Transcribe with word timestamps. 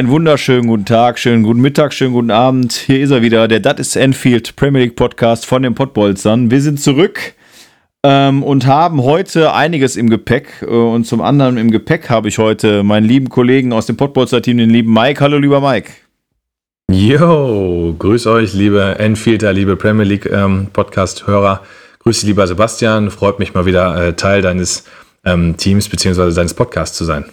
Einen 0.00 0.08
wunderschönen 0.08 0.66
guten 0.66 0.86
Tag, 0.86 1.18
schönen 1.18 1.42
guten 1.42 1.60
Mittag, 1.60 1.92
schönen 1.92 2.14
guten 2.14 2.30
Abend. 2.30 2.72
Hier 2.72 3.00
ist 3.00 3.10
er 3.10 3.20
wieder, 3.20 3.48
der 3.48 3.60
Dat 3.60 3.78
ist 3.78 3.96
Enfield 3.96 4.56
Premier 4.56 4.84
League 4.84 4.96
Podcast 4.96 5.44
von 5.44 5.62
den 5.62 5.74
Pottbolzern. 5.74 6.50
Wir 6.50 6.62
sind 6.62 6.80
zurück 6.80 7.34
ähm, 8.02 8.42
und 8.42 8.64
haben 8.64 9.02
heute 9.02 9.52
einiges 9.52 9.96
im 9.96 10.08
Gepäck. 10.08 10.62
Äh, 10.62 10.68
und 10.68 11.04
zum 11.04 11.20
anderen 11.20 11.58
im 11.58 11.70
Gepäck 11.70 12.08
habe 12.08 12.28
ich 12.28 12.38
heute 12.38 12.82
meinen 12.82 13.04
lieben 13.04 13.28
Kollegen 13.28 13.74
aus 13.74 13.84
dem 13.84 13.98
Pottbolzer 13.98 14.40
Team, 14.40 14.56
den 14.56 14.70
lieben 14.70 14.90
Mike. 14.90 15.20
Hallo, 15.20 15.36
lieber 15.36 15.60
Mike. 15.60 15.90
Yo, 16.90 17.94
grüß 17.98 18.26
euch, 18.28 18.54
liebe 18.54 18.98
Enfielder, 18.98 19.52
liebe 19.52 19.76
Premier 19.76 20.06
League 20.06 20.24
ähm, 20.24 20.68
Podcast-Hörer. 20.72 21.60
Grüß 21.98 22.20
dich, 22.20 22.28
lieber 22.28 22.46
Sebastian. 22.46 23.10
Freut 23.10 23.38
mich 23.38 23.52
mal 23.52 23.66
wieder 23.66 24.02
äh, 24.02 24.12
Teil 24.14 24.40
deines 24.40 24.84
ähm, 25.26 25.58
Teams 25.58 25.90
bzw. 25.90 26.32
deines 26.32 26.54
Podcasts 26.54 26.96
zu 26.96 27.04
sein. 27.04 27.26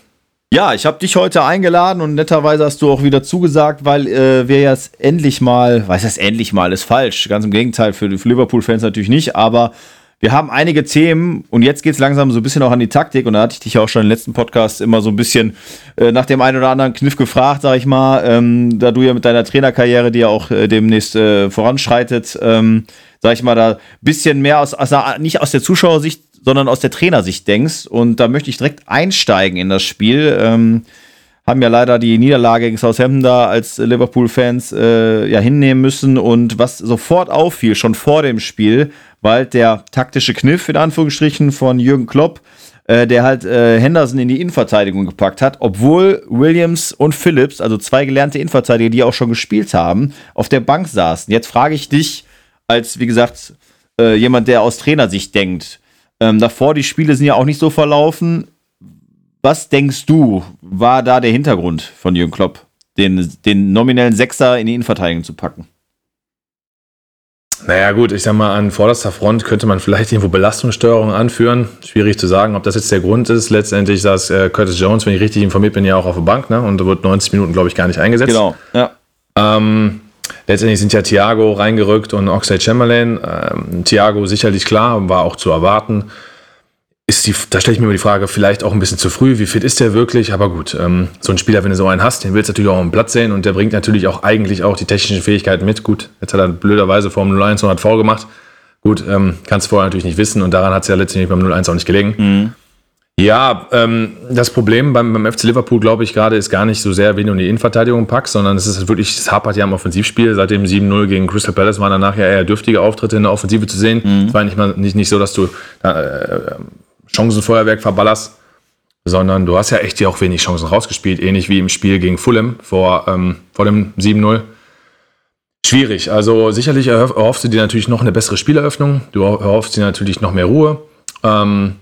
Ja, 0.53 0.73
ich 0.73 0.85
habe 0.85 0.97
dich 0.97 1.17
heute 1.17 1.43
eingeladen 1.43 2.01
und 2.01 2.15
netterweise 2.15 2.63
hast 2.63 2.81
du 2.81 2.89
auch 2.89 3.03
wieder 3.03 3.21
zugesagt, 3.21 3.83
weil 3.83 4.07
äh, 4.07 4.47
wir 4.47 4.61
jetzt 4.61 4.97
endlich 4.97 5.41
mal, 5.41 5.85
weiß 5.85 6.03
das 6.03 6.17
endlich 6.17 6.53
mal, 6.53 6.71
ist 6.71 6.83
falsch, 6.83 7.27
ganz 7.27 7.43
im 7.43 7.51
Gegenteil, 7.51 7.91
für, 7.91 8.17
für 8.17 8.29
Liverpool-Fans 8.29 8.81
natürlich 8.81 9.09
nicht, 9.09 9.35
aber 9.35 9.73
wir 10.21 10.31
haben 10.31 10.49
einige 10.49 10.83
Themen 10.83 11.43
und 11.51 11.63
jetzt 11.63 11.83
geht 11.83 11.93
es 11.93 11.99
langsam 11.99 12.31
so 12.31 12.39
ein 12.39 12.43
bisschen 12.43 12.63
auch 12.63 12.71
an 12.71 12.79
die 12.79 12.87
Taktik. 12.87 13.27
Und 13.27 13.33
da 13.33 13.41
hatte 13.41 13.53
ich 13.53 13.59
dich 13.59 13.77
auch 13.77 13.87
schon 13.87 14.01
im 14.01 14.07
letzten 14.07 14.33
Podcast 14.33 14.81
immer 14.81 15.01
so 15.01 15.09
ein 15.09 15.15
bisschen 15.15 15.55
äh, 15.95 16.11
nach 16.11 16.25
dem 16.25 16.41
einen 16.41 16.57
oder 16.57 16.69
anderen 16.69 16.93
Kniff 16.93 17.17
gefragt, 17.17 17.61
sag 17.61 17.77
ich 17.77 17.85
mal, 17.85 18.23
ähm, 18.25 18.79
da 18.79 18.91
du 18.91 19.03
ja 19.03 19.13
mit 19.13 19.25
deiner 19.25 19.43
Trainerkarriere, 19.43 20.11
die 20.11 20.19
ja 20.19 20.27
auch 20.27 20.49
äh, 20.49 20.67
demnächst 20.67 21.15
äh, 21.15 21.51
voranschreitet, 21.51 22.39
ähm, 22.41 22.87
sag 23.21 23.33
ich 23.33 23.43
mal, 23.43 23.53
da 23.53 23.73
ein 23.73 23.77
bisschen 24.01 24.41
mehr 24.41 24.59
aus, 24.59 24.73
aus, 24.73 24.89
nicht 25.19 25.39
aus 25.41 25.51
der 25.51 25.61
Zuschauersicht 25.61 26.26
sondern 26.43 26.67
aus 26.67 26.79
der 26.79 26.91
Trainersicht 26.91 27.47
denkst. 27.47 27.87
Und 27.87 28.19
da 28.19 28.27
möchte 28.27 28.49
ich 28.49 28.57
direkt 28.57 28.87
einsteigen 28.87 29.57
in 29.57 29.69
das 29.69 29.83
Spiel. 29.83 30.37
Ähm, 30.39 30.83
haben 31.47 31.61
ja 31.61 31.69
leider 31.69 31.97
die 31.97 32.17
Niederlage 32.17 32.65
gegen 32.65 32.77
Southampton 32.77 33.23
da 33.23 33.47
als 33.47 33.77
Liverpool-Fans 33.77 34.73
äh, 34.73 35.27
ja 35.27 35.39
hinnehmen 35.39 35.81
müssen. 35.81 36.17
Und 36.17 36.59
was 36.59 36.77
sofort 36.77 37.29
auffiel, 37.29 37.73
schon 37.73 37.95
vor 37.95 38.21
dem 38.21 38.39
Spiel, 38.39 38.91
war 39.21 39.33
halt 39.33 39.53
der 39.53 39.85
taktische 39.91 40.33
Kniff 40.33 40.67
in 40.67 40.75
Anführungsstrichen 40.75 41.53
von 41.53 41.79
Jürgen 41.79 42.05
Klopp, 42.05 42.41
äh, 42.83 43.07
der 43.07 43.23
halt 43.23 43.45
äh, 43.45 43.79
Henderson 43.79 44.19
in 44.19 44.27
die 44.27 44.41
Innenverteidigung 44.41 45.05
gepackt 45.05 45.41
hat, 45.41 45.57
obwohl 45.61 46.21
Williams 46.27 46.91
und 46.91 47.15
Phillips, 47.15 47.61
also 47.61 47.77
zwei 47.77 48.03
gelernte 48.03 48.39
Innenverteidiger, 48.39 48.89
die 48.89 49.03
auch 49.03 49.13
schon 49.13 49.29
gespielt 49.29 49.73
haben, 49.73 50.13
auf 50.33 50.49
der 50.49 50.59
Bank 50.59 50.89
saßen. 50.89 51.31
Jetzt 51.31 51.47
frage 51.47 51.75
ich 51.75 51.87
dich, 51.87 52.25
als 52.67 52.99
wie 52.99 53.07
gesagt, 53.07 53.53
äh, 53.99 54.15
jemand, 54.15 54.49
der 54.49 54.61
aus 54.61 54.77
Trainersicht 54.77 55.33
denkt, 55.33 55.79
ähm, 56.19 56.39
davor, 56.39 56.73
die 56.73 56.83
Spiele 56.83 57.15
sind 57.15 57.25
ja 57.25 57.35
auch 57.35 57.45
nicht 57.45 57.59
so 57.59 57.69
verlaufen. 57.69 58.47
Was 59.41 59.69
denkst 59.69 60.05
du, 60.05 60.43
war 60.61 61.03
da 61.03 61.19
der 61.19 61.31
Hintergrund 61.31 61.81
von 61.81 62.15
Jürgen 62.15 62.31
Klopp, 62.31 62.65
den, 62.97 63.31
den 63.45 63.71
nominellen 63.71 64.15
Sechser 64.15 64.59
in 64.59 64.67
die 64.67 64.73
Innenverteidigung 64.73 65.23
zu 65.23 65.33
packen? 65.33 65.67
Naja, 67.65 67.91
gut, 67.91 68.11
ich 68.11 68.21
sag 68.21 68.33
mal, 68.33 68.55
an 68.55 68.69
vorderster 68.71 69.11
Front 69.11 69.43
könnte 69.43 69.65
man 69.65 69.79
vielleicht 69.79 70.11
irgendwo 70.11 70.29
Belastungssteuerung 70.29 71.11
anführen. 71.11 71.67
Schwierig 71.83 72.19
zu 72.19 72.27
sagen, 72.27 72.55
ob 72.55 72.63
das 72.63 72.75
jetzt 72.75 72.91
der 72.91 72.99
Grund 72.99 73.29
ist. 73.29 73.49
Letztendlich 73.49 74.01
saß 74.01 74.29
äh, 74.29 74.49
Curtis 74.49 74.79
Jones, 74.79 75.05
wenn 75.05 75.15
ich 75.15 75.21
richtig 75.21 75.41
informiert 75.41 75.73
bin, 75.73 75.83
ja 75.83 75.95
auch 75.95 76.05
auf 76.05 76.15
der 76.15 76.21
Bank, 76.21 76.49
ne? 76.49 76.61
Und 76.61 76.79
da 76.79 76.85
wird 76.85 77.03
90 77.03 77.33
Minuten, 77.33 77.53
glaube 77.53 77.67
ich, 77.67 77.75
gar 77.75 77.87
nicht 77.87 77.99
eingesetzt. 77.99 78.29
Genau, 78.29 78.55
ja. 78.73 78.91
Ähm, 79.35 80.01
Letztendlich 80.47 80.79
sind 80.79 80.93
ja 80.93 81.01
Thiago 81.01 81.53
reingerückt 81.53 82.13
und 82.13 82.27
Oxlade 82.29 82.61
Chamberlain. 82.61 83.19
Ähm, 83.23 83.83
Thiago 83.83 84.25
sicherlich 84.25 84.65
klar, 84.65 85.07
war 85.09 85.21
auch 85.23 85.35
zu 85.35 85.51
erwarten. 85.51 86.05
Ist 87.09 87.25
die, 87.25 87.33
da 87.49 87.61
stelle 87.61 87.73
ich 87.73 87.79
mir 87.79 87.85
immer 87.85 87.93
die 87.93 87.99
Frage, 87.99 88.27
vielleicht 88.27 88.65
auch 88.65 88.73
ein 88.73 88.79
bisschen 88.79 88.97
zu 88.97 89.09
früh, 89.09 89.39
wie 89.39 89.45
fit 89.45 89.63
ist 89.63 89.79
der 89.79 89.93
wirklich? 89.93 90.33
Aber 90.33 90.49
gut, 90.49 90.75
ähm, 90.77 91.07
so 91.21 91.31
ein 91.31 91.37
Spieler, 91.37 91.63
wenn 91.63 91.71
du 91.71 91.77
so 91.77 91.87
einen 91.87 92.03
hast, 92.03 92.25
den 92.25 92.33
willst 92.33 92.49
du 92.49 92.51
natürlich 92.51 92.69
auch 92.69 92.77
am 92.77 92.91
Platz 92.91 93.13
sehen 93.13 93.31
und 93.31 93.45
der 93.45 93.53
bringt 93.53 93.71
natürlich 93.71 94.07
auch 94.07 94.23
eigentlich 94.23 94.63
auch 94.63 94.75
die 94.75 94.83
technischen 94.83 95.23
Fähigkeiten 95.23 95.63
mit. 95.63 95.83
Gut, 95.83 96.09
jetzt 96.19 96.33
hat 96.33 96.41
er 96.41 96.49
blöderweise 96.49 97.09
vor 97.09 97.23
dem 97.23 97.33
0-1 97.37 97.59
100 97.59 97.79
V 97.79 97.97
gemacht. 97.97 98.27
Gut, 98.81 99.03
ähm, 99.07 99.37
kannst 99.47 99.67
du 99.67 99.69
vorher 99.69 99.85
natürlich 99.85 100.03
nicht 100.03 100.17
wissen 100.17 100.41
und 100.41 100.51
daran 100.51 100.73
hat 100.73 100.83
es 100.83 100.89
ja 100.89 100.95
letztendlich 100.95 101.29
beim 101.29 101.39
0-1 101.39 101.69
auch 101.69 101.73
nicht 101.75 101.85
gelegen. 101.85 102.15
Mhm. 102.17 102.53
Ja, 103.19 103.67
ähm, 103.71 104.15
das 104.29 104.51
Problem 104.51 104.93
beim, 104.93 105.11
beim 105.11 105.31
FC 105.31 105.43
Liverpool, 105.43 105.79
glaube 105.79 106.03
ich, 106.03 106.13
gerade 106.13 106.35
ist 106.35 106.51
gar 106.51 106.65
nicht 106.65 106.81
so 106.81 106.93
sehr, 106.93 107.17
wen 107.17 107.25
du 107.25 107.33
in 107.33 107.39
die 107.39 107.49
Innenverteidigung 107.49 108.05
packst, 108.05 108.33
sondern 108.33 108.57
es 108.57 108.67
ist 108.67 108.87
wirklich, 108.87 109.17
es 109.17 109.31
hapert 109.31 109.57
ja 109.57 109.63
am 109.63 109.73
Offensivspiel. 109.73 110.35
Seit 110.35 110.51
dem 110.51 110.65
7-0 110.65 111.07
gegen 111.07 111.25
Crystal 111.25 111.51
Palace 111.51 111.79
waren 111.79 111.89
danach 111.89 112.15
ja 112.15 112.25
eher 112.25 112.43
dürftige 112.43 112.79
Auftritte 112.79 113.17
in 113.17 113.23
der 113.23 113.31
Offensive 113.31 113.65
zu 113.65 113.75
sehen. 113.75 114.01
Mhm. 114.03 114.27
Es 114.27 114.33
war 114.35 114.43
nicht, 114.43 114.55
mal, 114.55 114.75
nicht, 114.77 114.95
nicht 114.95 115.09
so, 115.09 115.17
dass 115.17 115.33
du 115.33 115.49
äh, 115.81 116.57
Chancenfeuerwerk 117.07 117.81
verballerst, 117.81 118.37
sondern 119.03 119.47
du 119.47 119.57
hast 119.57 119.71
ja 119.71 119.79
echt 119.79 119.99
ja 119.99 120.09
auch 120.09 120.21
wenig 120.21 120.43
Chancen 120.43 120.67
rausgespielt, 120.67 121.19
ähnlich 121.19 121.49
wie 121.49 121.57
im 121.57 121.69
Spiel 121.69 121.97
gegen 121.97 122.19
Fulham 122.19 122.57
vor, 122.61 123.07
ähm, 123.07 123.37
vor 123.51 123.65
dem 123.65 123.93
7-0. 123.97 124.41
Schwierig. 125.65 126.11
Also 126.11 126.51
sicherlich 126.51 126.85
erhoffst 126.85 127.43
du 127.43 127.47
dir 127.47 127.61
natürlich 127.61 127.87
noch 127.87 128.01
eine 128.01 128.11
bessere 128.11 128.37
Spieleröffnung. 128.37 129.01
Du 129.11 129.23
erhoffst 129.23 129.75
dir 129.75 129.81
natürlich 129.81 130.21
noch 130.21 130.33
mehr 130.33 130.45
Ruhe. 130.45 130.77
Ähm, 131.23 131.77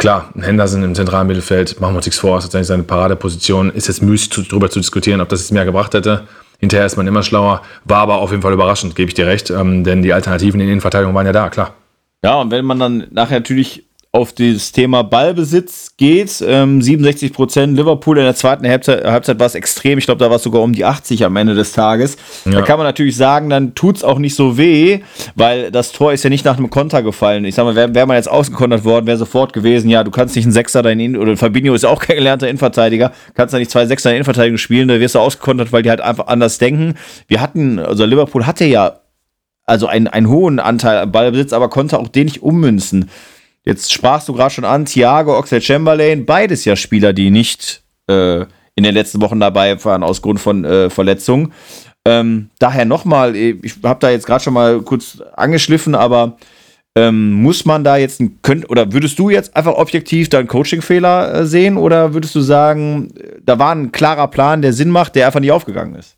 Klar, 0.00 0.32
Henderson 0.40 0.82
im 0.82 0.94
zentralen 0.94 1.26
Mittelfeld, 1.26 1.78
machen 1.78 1.92
wir 1.92 1.98
uns 1.98 2.06
nichts 2.06 2.18
vor, 2.18 2.38
ist 2.38 2.54
eigentlich 2.54 2.68
seine 2.68 2.84
Paradeposition. 2.84 3.68
Ist 3.68 3.86
jetzt 3.86 4.00
müßig 4.00 4.48
darüber 4.48 4.70
zu 4.70 4.80
diskutieren, 4.80 5.20
ob 5.20 5.28
das 5.28 5.40
jetzt 5.40 5.52
mehr 5.52 5.66
gebracht 5.66 5.92
hätte. 5.92 6.26
Hinterher 6.58 6.86
ist 6.86 6.96
man 6.96 7.06
immer 7.06 7.22
schlauer. 7.22 7.60
War 7.84 7.98
aber 7.98 8.16
auf 8.16 8.30
jeden 8.30 8.40
Fall 8.40 8.54
überraschend, 8.54 8.96
gebe 8.96 9.10
ich 9.10 9.14
dir 9.14 9.26
recht. 9.26 9.50
Ähm, 9.50 9.84
denn 9.84 10.00
die 10.00 10.14
Alternativen 10.14 10.58
in 10.58 10.68
der 10.68 10.72
Innenverteidigung 10.72 11.14
waren 11.14 11.26
ja 11.26 11.32
da, 11.32 11.50
klar. 11.50 11.74
Ja, 12.24 12.36
und 12.36 12.50
wenn 12.50 12.64
man 12.64 12.78
dann 12.78 13.08
nachher 13.10 13.40
natürlich 13.40 13.89
auf 14.12 14.32
das 14.32 14.72
Thema 14.72 15.04
Ballbesitz 15.04 15.94
geht. 15.96 16.42
Ähm, 16.44 16.82
67 16.82 17.32
Prozent 17.32 17.76
Liverpool 17.76 18.18
in 18.18 18.24
der 18.24 18.34
zweiten 18.34 18.68
Halbzeit, 18.68 19.04
Halbzeit 19.04 19.38
war 19.38 19.46
es 19.46 19.54
extrem. 19.54 19.98
Ich 19.98 20.06
glaube, 20.06 20.18
da 20.18 20.28
war 20.30 20.36
es 20.36 20.42
sogar 20.42 20.62
um 20.62 20.72
die 20.72 20.84
80 20.84 21.24
am 21.24 21.36
Ende 21.36 21.54
des 21.54 21.70
Tages. 21.72 22.16
Ja. 22.44 22.52
Da 22.52 22.62
kann 22.62 22.78
man 22.78 22.86
natürlich 22.86 23.16
sagen, 23.16 23.50
dann 23.50 23.76
tut 23.76 23.98
es 23.98 24.04
auch 24.04 24.18
nicht 24.18 24.34
so 24.34 24.58
weh, 24.58 25.00
weil 25.36 25.70
das 25.70 25.92
Tor 25.92 26.12
ist 26.12 26.24
ja 26.24 26.30
nicht 26.30 26.44
nach 26.44 26.56
einem 26.56 26.70
Konter 26.70 27.04
gefallen. 27.04 27.44
Ich 27.44 27.54
sag 27.54 27.64
mal, 27.64 27.76
wäre 27.76 27.94
wär 27.94 28.06
man 28.06 28.16
jetzt 28.16 28.28
ausgekontert 28.28 28.84
worden, 28.84 29.06
wäre 29.06 29.16
sofort 29.16 29.52
gewesen, 29.52 29.88
ja, 29.88 30.02
du 30.02 30.10
kannst 30.10 30.34
nicht 30.34 30.44
einen 30.44 30.52
Sechser 30.52 30.82
da 30.82 30.90
in, 30.90 31.16
oder 31.16 31.36
Fabinho 31.36 31.72
ist 31.72 31.86
auch 31.86 32.02
kein 32.02 32.16
gelernter 32.16 32.48
Innenverteidiger, 32.48 33.12
kannst 33.34 33.54
da 33.54 33.58
nicht 33.58 33.70
zwei 33.70 33.86
Sechser 33.86 34.10
in 34.10 34.16
Innenverteidigung 34.16 34.58
spielen, 34.58 34.88
da 34.88 34.98
wirst 34.98 35.14
du 35.14 35.20
ausgekontert, 35.20 35.72
weil 35.72 35.84
die 35.84 35.90
halt 35.90 36.00
einfach 36.00 36.26
anders 36.26 36.58
denken. 36.58 36.94
Wir 37.28 37.40
hatten, 37.40 37.78
also 37.78 38.04
Liverpool 38.04 38.44
hatte 38.44 38.64
ja 38.64 39.00
also 39.66 39.86
einen, 39.86 40.08
einen 40.08 40.28
hohen 40.28 40.58
Anteil 40.58 40.98
am 40.98 41.12
Ballbesitz, 41.12 41.52
aber 41.52 41.68
konnte 41.68 42.00
auch 42.00 42.08
den 42.08 42.24
nicht 42.24 42.42
ummünzen. 42.42 43.08
Jetzt 43.70 43.92
sprachst 43.92 44.28
du 44.28 44.32
gerade 44.32 44.52
schon 44.52 44.64
an, 44.64 44.84
Thiago, 44.84 45.38
Oxlade 45.38 45.62
Chamberlain, 45.62 46.26
beides 46.26 46.64
ja 46.64 46.74
Spieler, 46.74 47.12
die 47.12 47.30
nicht 47.30 47.84
äh, 48.08 48.40
in 48.74 48.82
den 48.82 48.92
letzten 48.92 49.20
Wochen 49.20 49.38
dabei 49.38 49.84
waren 49.84 50.02
aus 50.02 50.22
Grund 50.22 50.40
von 50.40 50.64
äh, 50.64 50.90
Verletzungen. 50.90 51.52
Ähm, 52.04 52.50
daher 52.58 52.84
nochmal, 52.84 53.36
ich 53.36 53.74
habe 53.84 54.00
da 54.00 54.10
jetzt 54.10 54.26
gerade 54.26 54.42
schon 54.42 54.54
mal 54.54 54.82
kurz 54.82 55.22
angeschliffen, 55.36 55.94
aber 55.94 56.36
ähm, 56.96 57.30
muss 57.30 57.64
man 57.64 57.84
da 57.84 57.96
jetzt, 57.96 58.20
könnt, 58.42 58.68
oder 58.70 58.92
würdest 58.92 59.20
du 59.20 59.30
jetzt 59.30 59.54
einfach 59.54 59.74
objektiv 59.74 60.28
da 60.28 60.40
einen 60.40 60.48
Coaching-Fehler 60.48 61.32
äh, 61.32 61.46
sehen 61.46 61.76
oder 61.76 62.12
würdest 62.12 62.34
du 62.34 62.40
sagen, 62.40 63.12
da 63.40 63.60
war 63.60 63.72
ein 63.72 63.92
klarer 63.92 64.26
Plan, 64.26 64.62
der 64.62 64.72
Sinn 64.72 64.90
macht, 64.90 65.14
der 65.14 65.26
einfach 65.26 65.38
nicht 65.38 65.52
aufgegangen 65.52 65.94
ist? 65.94 66.16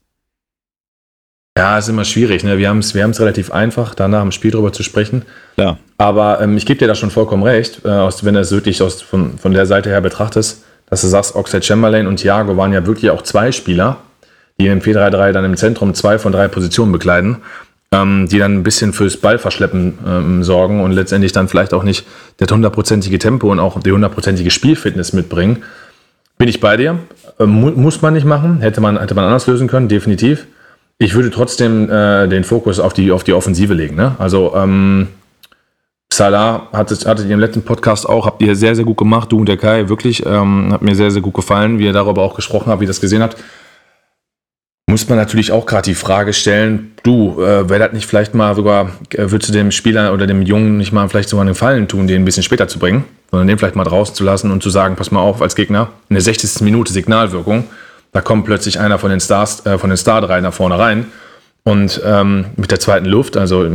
Ja, 1.56 1.76
ist 1.76 1.88
immer 1.88 2.04
schwierig. 2.04 2.44
Ne? 2.44 2.56
Wir 2.56 2.70
haben 2.70 2.78
es 2.78 2.94
wir 2.94 3.04
relativ 3.04 3.52
einfach, 3.52 3.94
da 3.94 4.08
nach 4.08 4.22
dem 4.22 4.32
Spiel 4.32 4.50
drüber 4.50 4.72
zu 4.72 4.82
sprechen. 4.82 5.22
Ja. 5.58 5.76
Aber 5.98 6.40
ähm, 6.40 6.56
ich 6.56 6.64
gebe 6.64 6.78
dir 6.78 6.88
da 6.88 6.94
schon 6.94 7.10
vollkommen 7.10 7.42
recht, 7.42 7.84
äh, 7.84 7.88
aus, 7.88 8.24
wenn 8.24 8.34
du 8.34 8.40
es 8.40 8.50
wirklich 8.50 8.82
aus, 8.82 9.02
von, 9.02 9.36
von 9.38 9.52
der 9.52 9.66
Seite 9.66 9.90
her 9.90 10.00
betrachtest, 10.00 10.64
dass 10.88 11.02
du 11.02 11.08
sagst, 11.08 11.34
Oxlade 11.36 11.64
Chamberlain 11.64 12.06
und 12.06 12.16
Thiago 12.16 12.56
waren 12.56 12.72
ja 12.72 12.86
wirklich 12.86 13.10
auch 13.10 13.22
zwei 13.22 13.52
Spieler, 13.52 13.98
die 14.58 14.66
im 14.66 14.80
4-3-3 14.80 15.32
dann 15.32 15.44
im 15.44 15.56
Zentrum 15.56 15.92
zwei 15.92 16.18
von 16.18 16.32
drei 16.32 16.48
Positionen 16.48 16.90
bekleiden, 16.90 17.36
ähm, 17.92 18.28
die 18.30 18.38
dann 18.38 18.54
ein 18.54 18.62
bisschen 18.62 18.94
fürs 18.94 19.18
Ballverschleppen 19.18 19.98
ähm, 20.06 20.44
sorgen 20.44 20.82
und 20.82 20.92
letztendlich 20.92 21.32
dann 21.32 21.48
vielleicht 21.48 21.74
auch 21.74 21.82
nicht 21.82 22.06
das 22.38 22.50
hundertprozentige 22.50 23.18
Tempo 23.18 23.52
und 23.52 23.60
auch 23.60 23.78
die 23.78 23.92
hundertprozentige 23.92 24.50
Spielfitness 24.50 25.12
mitbringen. 25.12 25.62
Bin 26.38 26.48
ich 26.48 26.60
bei 26.60 26.78
dir. 26.78 26.98
Ähm, 27.38 27.50
mu 27.50 27.70
muss 27.72 28.00
man 28.00 28.14
nicht 28.14 28.24
machen. 28.24 28.60
Hätte 28.60 28.80
man, 28.80 28.98
hätte 28.98 29.14
man 29.14 29.26
anders 29.26 29.46
lösen 29.46 29.68
können, 29.68 29.88
definitiv. 29.88 30.46
Ich 31.02 31.14
würde 31.14 31.30
trotzdem 31.30 31.90
äh, 31.90 32.28
den 32.28 32.44
Fokus 32.44 32.78
auf 32.78 32.92
die, 32.92 33.10
auf 33.10 33.24
die 33.24 33.32
Offensive 33.32 33.74
legen. 33.74 33.96
Ne? 33.96 34.14
Also 34.20 34.54
ähm, 34.54 35.08
Salah 36.12 36.68
hattet, 36.72 37.04
hattet 37.06 37.26
ihr 37.26 37.34
im 37.34 37.40
letzten 37.40 37.62
Podcast 37.62 38.08
auch, 38.08 38.24
habt 38.24 38.40
ihr 38.40 38.54
sehr, 38.54 38.76
sehr 38.76 38.84
gut 38.84 38.98
gemacht, 38.98 39.32
du 39.32 39.40
und 39.40 39.48
der 39.48 39.56
Kai, 39.56 39.88
wirklich. 39.88 40.24
Ähm, 40.24 40.72
hat 40.72 40.82
mir 40.82 40.94
sehr, 40.94 41.10
sehr 41.10 41.20
gut 41.20 41.34
gefallen, 41.34 41.80
wie 41.80 41.86
ihr 41.86 41.92
darüber 41.92 42.22
auch 42.22 42.34
gesprochen 42.36 42.68
habt, 42.68 42.80
wie 42.80 42.84
ihr 42.84 42.88
das 42.88 43.00
gesehen 43.00 43.20
habt. 43.20 43.36
muss 44.88 45.08
man 45.08 45.18
natürlich 45.18 45.50
auch 45.50 45.66
gerade 45.66 45.86
die 45.86 45.96
Frage 45.96 46.32
stellen, 46.32 46.92
du, 47.02 47.42
äh, 47.42 47.68
wäre 47.68 47.80
das 47.80 47.92
nicht 47.92 48.06
vielleicht 48.06 48.34
mal 48.34 48.54
sogar, 48.54 48.90
äh, 49.10 49.28
würdest 49.28 49.48
du 49.48 49.52
dem 49.52 49.72
Spieler 49.72 50.12
oder 50.12 50.28
dem 50.28 50.42
Jungen 50.42 50.76
nicht 50.76 50.92
mal 50.92 51.08
vielleicht 51.08 51.30
sogar 51.30 51.42
einen 51.42 51.54
Gefallen 51.54 51.88
tun, 51.88 52.06
den 52.06 52.22
ein 52.22 52.24
bisschen 52.24 52.44
später 52.44 52.68
zu 52.68 52.78
bringen, 52.78 53.04
sondern 53.32 53.48
den 53.48 53.58
vielleicht 53.58 53.74
mal 53.74 53.82
draußen 53.82 54.14
zu 54.14 54.22
lassen 54.22 54.52
und 54.52 54.62
zu 54.62 54.70
sagen, 54.70 54.94
pass 54.94 55.10
mal 55.10 55.20
auf, 55.20 55.42
als 55.42 55.56
Gegner, 55.56 55.88
in 56.10 56.14
der 56.14 56.22
60. 56.22 56.60
Minute 56.60 56.92
Signalwirkung, 56.92 57.64
da 58.12 58.20
kommt 58.20 58.44
plötzlich 58.44 58.78
einer 58.78 58.98
von 58.98 59.10
den 59.10 59.20
Stars, 59.20 59.66
äh, 59.66 59.78
von 59.78 59.90
den 59.90 59.96
Star 59.96 60.20
3 60.20 60.40
nach 60.40 60.54
vorne 60.54 60.78
rein 60.78 61.06
und 61.64 62.00
ähm, 62.04 62.46
mit 62.56 62.70
der 62.70 62.80
zweiten 62.80 63.06
Luft, 63.06 63.36
also 63.36 63.68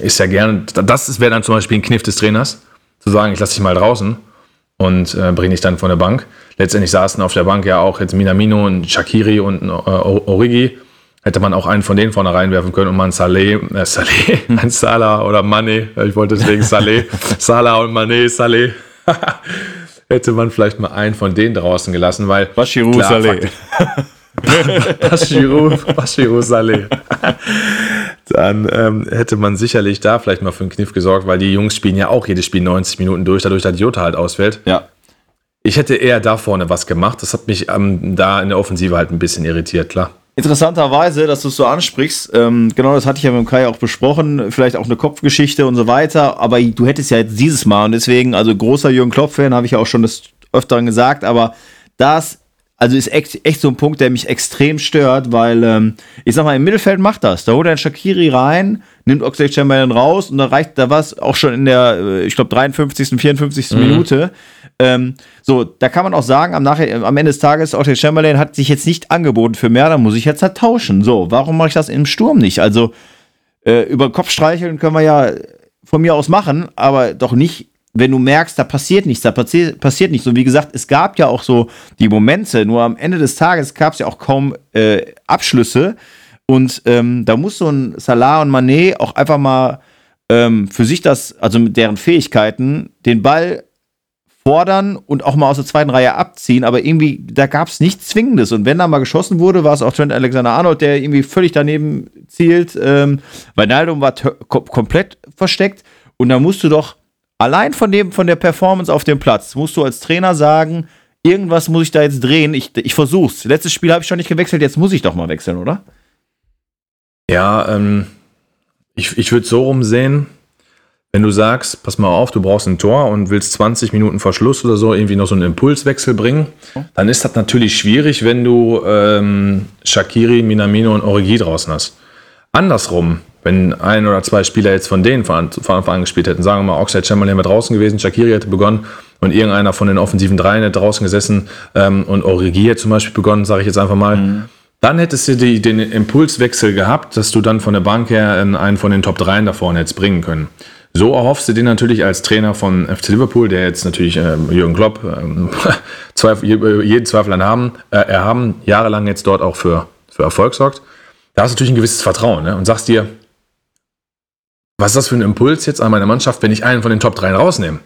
ist 0.00 0.18
ja 0.18 0.26
gerne, 0.26 0.64
das 0.74 1.20
wäre 1.20 1.30
dann 1.30 1.42
zum 1.42 1.54
Beispiel 1.54 1.78
ein 1.78 1.82
Kniff 1.82 2.02
des 2.02 2.16
Trainers, 2.16 2.62
zu 3.00 3.10
sagen, 3.10 3.32
ich 3.32 3.40
lasse 3.40 3.54
dich 3.54 3.62
mal 3.62 3.74
draußen 3.74 4.16
und 4.76 5.14
äh, 5.14 5.32
bringe 5.32 5.50
dich 5.50 5.60
dann 5.60 5.78
von 5.78 5.88
der 5.88 5.96
Bank. 5.96 6.26
Letztendlich 6.58 6.90
saßen 6.90 7.22
auf 7.22 7.32
der 7.32 7.44
Bank 7.44 7.64
ja 7.64 7.78
auch 7.78 8.00
jetzt 8.00 8.14
Minamino 8.14 8.66
und 8.66 8.88
Shakiri 8.90 9.40
und 9.40 9.62
äh, 9.62 9.72
Origi. 9.72 10.78
Hätte 11.24 11.40
man 11.40 11.54
auch 11.54 11.66
einen 11.66 11.82
von 11.82 11.96
denen 11.96 12.12
vorne 12.12 12.34
reinwerfen 12.34 12.72
können 12.72 12.88
und 12.88 12.96
mal 12.96 13.04
einen 13.04 13.12
Saleh, 13.12 13.54
äh, 13.54 13.86
Saleh, 13.86 14.40
ein 14.48 14.70
Salah 14.70 15.22
oder 15.22 15.42
Mane, 15.42 15.88
ich 16.04 16.16
wollte 16.16 16.36
deswegen 16.36 16.62
Saleh, 16.62 17.06
Salah 17.38 17.76
und 17.76 17.92
Mane, 17.92 18.28
Saleh. 18.28 18.72
Hätte 20.12 20.32
man 20.32 20.50
vielleicht 20.50 20.78
mal 20.78 20.92
einen 20.92 21.14
von 21.14 21.34
denen 21.34 21.54
draußen 21.54 21.92
gelassen, 21.92 22.28
weil. 22.28 22.46
Bashiru 22.46 23.00
Saleh. 23.00 23.48
Bashiru, 25.00 25.76
Bashiru 25.96 26.40
Saleh. 26.40 26.86
Dann 28.28 28.68
ähm, 28.72 29.06
hätte 29.10 29.36
man 29.36 29.56
sicherlich 29.56 30.00
da 30.00 30.18
vielleicht 30.18 30.42
mal 30.42 30.52
für 30.52 30.64
einen 30.64 30.70
Kniff 30.70 30.92
gesorgt, 30.92 31.26
weil 31.26 31.38
die 31.38 31.52
Jungs 31.52 31.74
spielen 31.74 31.96
ja 31.96 32.08
auch 32.08 32.26
jedes 32.26 32.46
Spiel 32.46 32.62
90 32.62 32.98
Minuten 32.98 33.24
durch, 33.24 33.42
dadurch, 33.42 33.62
dass 33.62 33.78
Jota 33.78 34.02
halt 34.02 34.16
ausfällt. 34.16 34.60
Ja. 34.64 34.88
Ich 35.62 35.76
hätte 35.76 35.94
eher 35.94 36.20
da 36.20 36.36
vorne 36.36 36.68
was 36.68 36.86
gemacht. 36.86 37.22
Das 37.22 37.34
hat 37.34 37.46
mich 37.46 37.68
ähm, 37.68 38.16
da 38.16 38.42
in 38.42 38.48
der 38.48 38.58
Offensive 38.58 38.96
halt 38.96 39.10
ein 39.10 39.18
bisschen 39.18 39.44
irritiert, 39.44 39.90
klar. 39.90 40.10
Interessanterweise, 40.34 41.26
dass 41.26 41.42
du 41.42 41.48
es 41.48 41.56
so 41.56 41.66
ansprichst, 41.66 42.30
ähm, 42.32 42.72
genau 42.74 42.94
das 42.94 43.04
hatte 43.04 43.18
ich 43.18 43.24
ja 43.24 43.30
mit 43.32 43.40
dem 43.40 43.46
Kai 43.46 43.68
auch 43.68 43.76
besprochen, 43.76 44.50
vielleicht 44.50 44.76
auch 44.76 44.86
eine 44.86 44.96
Kopfgeschichte 44.96 45.66
und 45.66 45.76
so 45.76 45.86
weiter, 45.86 46.40
aber 46.40 46.60
du 46.62 46.86
hättest 46.86 47.10
ja 47.10 47.18
jetzt 47.18 47.38
dieses 47.38 47.66
Mal 47.66 47.84
und 47.84 47.92
deswegen, 47.92 48.34
also 48.34 48.56
großer 48.56 48.88
Jürgen 48.88 49.10
Klopp-Fan, 49.10 49.52
habe 49.52 49.66
ich 49.66 49.72
ja 49.72 49.78
auch 49.78 49.86
schon 49.86 50.00
das 50.00 50.22
öfteren 50.52 50.86
gesagt, 50.86 51.22
aber 51.22 51.54
das 51.98 52.41
also 52.82 52.96
ist 52.96 53.12
echt, 53.12 53.46
echt 53.46 53.60
so 53.60 53.68
ein 53.68 53.76
Punkt, 53.76 54.00
der 54.00 54.10
mich 54.10 54.28
extrem 54.28 54.80
stört, 54.80 55.30
weil 55.30 55.62
ähm, 55.62 55.94
ich 56.24 56.34
sag 56.34 56.42
mal, 56.42 56.56
im 56.56 56.64
Mittelfeld 56.64 56.98
macht 56.98 57.22
das. 57.22 57.44
Da 57.44 57.52
holt 57.52 57.68
er 57.68 57.70
einen 57.70 57.78
Shakiri 57.78 58.28
rein, 58.28 58.82
nimmt 59.04 59.22
Oxlade 59.22 59.52
Chamberlain 59.52 59.92
raus 59.92 60.32
und 60.32 60.38
da 60.38 60.46
reicht, 60.46 60.76
da 60.78 60.90
war 60.90 60.98
es 60.98 61.16
auch 61.16 61.36
schon 61.36 61.54
in 61.54 61.64
der, 61.64 61.96
äh, 62.00 62.24
ich 62.24 62.34
glaube, 62.34 62.50
53., 62.52 63.20
54. 63.20 63.70
Mhm. 63.70 63.78
Minute. 63.78 64.32
Ähm, 64.80 65.14
so, 65.42 65.62
da 65.62 65.88
kann 65.88 66.02
man 66.02 66.12
auch 66.12 66.24
sagen, 66.24 66.56
am, 66.56 66.64
Nachher, 66.64 67.04
am 67.04 67.16
Ende 67.16 67.30
des 67.30 67.38
Tages, 67.38 67.72
Oxlade 67.72 67.94
Chamberlain 67.94 68.36
hat 68.36 68.56
sich 68.56 68.68
jetzt 68.68 68.84
nicht 68.84 69.12
angeboten 69.12 69.54
für 69.54 69.68
mehr, 69.68 69.88
da 69.88 69.96
muss 69.96 70.16
ich 70.16 70.24
jetzt 70.24 70.42
halt 70.42 70.56
tauschen. 70.56 71.04
So, 71.04 71.30
warum 71.30 71.56
mache 71.56 71.68
ich 71.68 71.74
das 71.74 71.88
im 71.88 72.04
Sturm 72.04 72.38
nicht? 72.38 72.58
Also, 72.58 72.92
äh, 73.64 73.82
über 73.82 74.10
Kopf 74.10 74.30
streicheln 74.30 74.80
können 74.80 74.96
wir 74.96 75.02
ja 75.02 75.30
von 75.84 76.02
mir 76.02 76.16
aus 76.16 76.28
machen, 76.28 76.66
aber 76.74 77.14
doch 77.14 77.32
nicht 77.32 77.68
wenn 77.94 78.10
du 78.10 78.18
merkst, 78.18 78.58
da 78.58 78.64
passiert 78.64 79.06
nichts, 79.06 79.22
da 79.22 79.32
passi 79.32 79.72
passiert 79.78 80.10
nichts. 80.10 80.26
Und 80.26 80.36
wie 80.36 80.44
gesagt, 80.44 80.74
es 80.74 80.86
gab 80.86 81.18
ja 81.18 81.26
auch 81.26 81.42
so 81.42 81.68
die 81.98 82.08
Momente, 82.08 82.64
nur 82.64 82.82
am 82.82 82.96
Ende 82.96 83.18
des 83.18 83.34
Tages 83.34 83.74
gab 83.74 83.92
es 83.92 83.98
ja 83.98 84.06
auch 84.06 84.18
kaum 84.18 84.54
äh, 84.72 85.02
Abschlüsse. 85.26 85.96
Und 86.46 86.82
ähm, 86.86 87.24
da 87.24 87.36
muss 87.36 87.58
so 87.58 87.68
ein 87.68 87.94
Salah 87.98 88.42
und 88.42 88.50
Manet 88.50 88.98
auch 89.00 89.14
einfach 89.14 89.38
mal 89.38 89.80
ähm, 90.28 90.68
für 90.68 90.84
sich 90.84 91.02
das, 91.02 91.38
also 91.38 91.58
mit 91.58 91.76
deren 91.76 91.96
Fähigkeiten, 91.96 92.90
den 93.04 93.22
Ball 93.22 93.64
fordern 94.44 94.96
und 94.96 95.24
auch 95.24 95.36
mal 95.36 95.48
aus 95.48 95.56
der 95.56 95.66
zweiten 95.66 95.90
Reihe 95.90 96.14
abziehen, 96.14 96.64
aber 96.64 96.84
irgendwie, 96.84 97.24
da 97.30 97.46
gab 97.46 97.68
es 97.68 97.78
nichts 97.78 98.08
Zwingendes. 98.08 98.50
Und 98.50 98.64
wenn 98.64 98.78
da 98.78 98.88
mal 98.88 98.98
geschossen 98.98 99.38
wurde, 99.38 99.62
war 99.62 99.74
es 99.74 99.82
auch 99.82 99.92
Trent 99.92 100.12
Alexander-Arnold, 100.12 100.80
der 100.80 101.00
irgendwie 101.00 101.22
völlig 101.22 101.52
daneben 101.52 102.10
zielt. 102.26 102.76
Ähm, 102.80 103.20
Wijnaldum 103.54 104.00
war 104.00 104.14
komplett 104.48 105.18
versteckt. 105.36 105.84
Und 106.16 106.28
da 106.30 106.40
musst 106.40 106.64
du 106.64 106.68
doch 106.68 106.96
allein 107.42 107.72
von, 107.72 107.90
dem, 107.90 108.12
von 108.12 108.26
der 108.26 108.36
Performance 108.36 108.92
auf 108.92 109.04
dem 109.04 109.18
Platz 109.18 109.54
musst 109.54 109.76
du 109.76 109.84
als 109.84 109.98
Trainer 110.00 110.34
sagen, 110.34 110.88
irgendwas 111.24 111.68
muss 111.68 111.82
ich 111.84 111.90
da 111.90 112.02
jetzt 112.02 112.20
drehen. 112.20 112.54
Ich, 112.54 112.70
ich 112.76 112.94
versuch's. 112.94 113.44
Letztes 113.44 113.72
Spiel 113.72 113.92
habe 113.92 114.02
ich 114.02 114.08
schon 114.08 114.18
nicht 114.18 114.28
gewechselt, 114.28 114.62
jetzt 114.62 114.76
muss 114.76 114.92
ich 114.92 115.02
doch 115.02 115.14
mal 115.14 115.28
wechseln, 115.28 115.56
oder? 115.56 115.82
Ja, 117.28 117.68
ähm, 117.68 118.06
ich, 118.94 119.18
ich 119.18 119.32
würde 119.32 119.46
so 119.46 119.64
rumsehen, 119.64 120.26
wenn 121.10 121.22
du 121.22 121.30
sagst, 121.30 121.82
pass 121.82 121.98
mal 121.98 122.08
auf, 122.08 122.30
du 122.30 122.40
brauchst 122.40 122.66
ein 122.68 122.78
Tor 122.78 123.06
und 123.10 123.28
willst 123.28 123.52
20 123.52 123.92
Minuten 123.92 124.20
Verschluss 124.20 124.64
oder 124.64 124.76
so 124.76 124.94
irgendwie 124.94 125.16
noch 125.16 125.26
so 125.26 125.34
einen 125.34 125.44
Impulswechsel 125.44 126.14
bringen, 126.14 126.46
dann 126.94 127.08
ist 127.08 127.24
das 127.24 127.34
natürlich 127.34 127.76
schwierig, 127.76 128.24
wenn 128.24 128.44
du 128.44 128.82
ähm, 128.86 129.66
Shakiri, 129.84 130.42
Minamino 130.42 130.94
und 130.94 131.02
Origi 131.02 131.36
draußen 131.38 131.72
hast. 131.72 131.96
Andersrum, 132.52 133.20
wenn 133.42 133.74
ein 133.80 134.06
oder 134.06 134.22
zwei 134.22 134.44
Spieler 134.44 134.72
jetzt 134.72 134.86
von 134.86 135.02
denen 135.02 135.24
von 135.24 135.50
Anfang 135.50 135.94
an 135.94 136.00
gespielt 136.02 136.26
hätten, 136.26 136.42
sagen 136.42 136.64
wir 136.64 136.74
mal, 136.74 136.80
Oxlade 136.80 137.06
Chamberlain 137.06 137.36
wäre 137.36 137.48
draußen 137.48 137.74
gewesen, 137.74 137.98
Shakiri 137.98 138.30
hätte 138.30 138.48
begonnen 138.48 138.86
und 139.20 139.32
irgendeiner 139.32 139.72
von 139.72 139.88
den 139.88 139.98
offensiven 139.98 140.36
Dreien 140.36 140.62
hätte 140.62 140.78
draußen 140.78 141.04
gesessen 141.04 141.48
ähm, 141.74 142.04
und 142.04 142.24
Origi 142.24 142.64
hätte 142.64 142.82
zum 142.82 142.90
Beispiel 142.90 143.14
begonnen, 143.14 143.44
sage 143.44 143.62
ich 143.62 143.66
jetzt 143.66 143.78
einfach 143.78 143.96
mal, 143.96 144.16
mhm. 144.16 144.44
dann 144.80 144.98
hättest 144.98 145.28
du 145.28 145.36
die, 145.36 145.60
den 145.60 145.78
Impulswechsel 145.78 146.74
gehabt, 146.74 147.16
dass 147.16 147.30
du 147.30 147.40
dann 147.40 147.60
von 147.60 147.74
der 147.74 147.80
Bank 147.80 148.10
her 148.10 148.40
in 148.40 148.54
einen 148.54 148.76
von 148.76 148.92
den 148.92 149.02
Top 149.02 149.18
3 149.18 149.42
da 149.42 149.52
vorne 149.52 149.80
hättest 149.80 149.96
bringen 149.96 150.22
können. 150.22 150.48
So 150.94 151.14
erhoffst 151.14 151.48
du 151.48 151.54
dir 151.54 151.64
natürlich 151.64 152.04
als 152.04 152.20
Trainer 152.20 152.52
von 152.52 152.86
FC 152.86 153.08
Liverpool, 153.08 153.48
der 153.48 153.64
jetzt 153.64 153.84
natürlich 153.84 154.18
äh, 154.18 154.36
Jürgen 154.50 154.74
Klopp 154.74 155.00
äh, 155.04 155.72
Zweifel, 156.14 156.84
jeden 156.84 157.06
Zweifel 157.06 157.32
an 157.32 157.42
haben, 157.42 157.72
äh, 157.90 157.96
erhaben, 157.96 158.56
jahrelang 158.66 159.06
jetzt 159.06 159.26
dort 159.26 159.40
auch 159.40 159.56
für, 159.56 159.88
für 160.10 160.22
Erfolg 160.22 160.54
sorgt. 160.54 160.82
Da 161.34 161.42
hast 161.42 161.52
du 161.52 161.54
natürlich 161.54 161.72
ein 161.72 161.76
gewisses 161.76 162.02
Vertrauen 162.02 162.44
ne? 162.44 162.56
und 162.56 162.66
sagst 162.66 162.88
dir, 162.88 163.06
was 164.82 164.90
ist 164.90 164.96
das 164.96 165.08
für 165.08 165.14
ein 165.14 165.22
Impuls 165.22 165.64
jetzt 165.66 165.80
an 165.80 165.92
meiner 165.92 166.06
Mannschaft, 166.06 166.42
wenn 166.42 166.50
ich 166.50 166.64
einen 166.64 166.82
von 166.82 166.90
den 166.90 166.98
Top 166.98 167.14
3 167.14 167.34
rausnehme? 167.34 167.78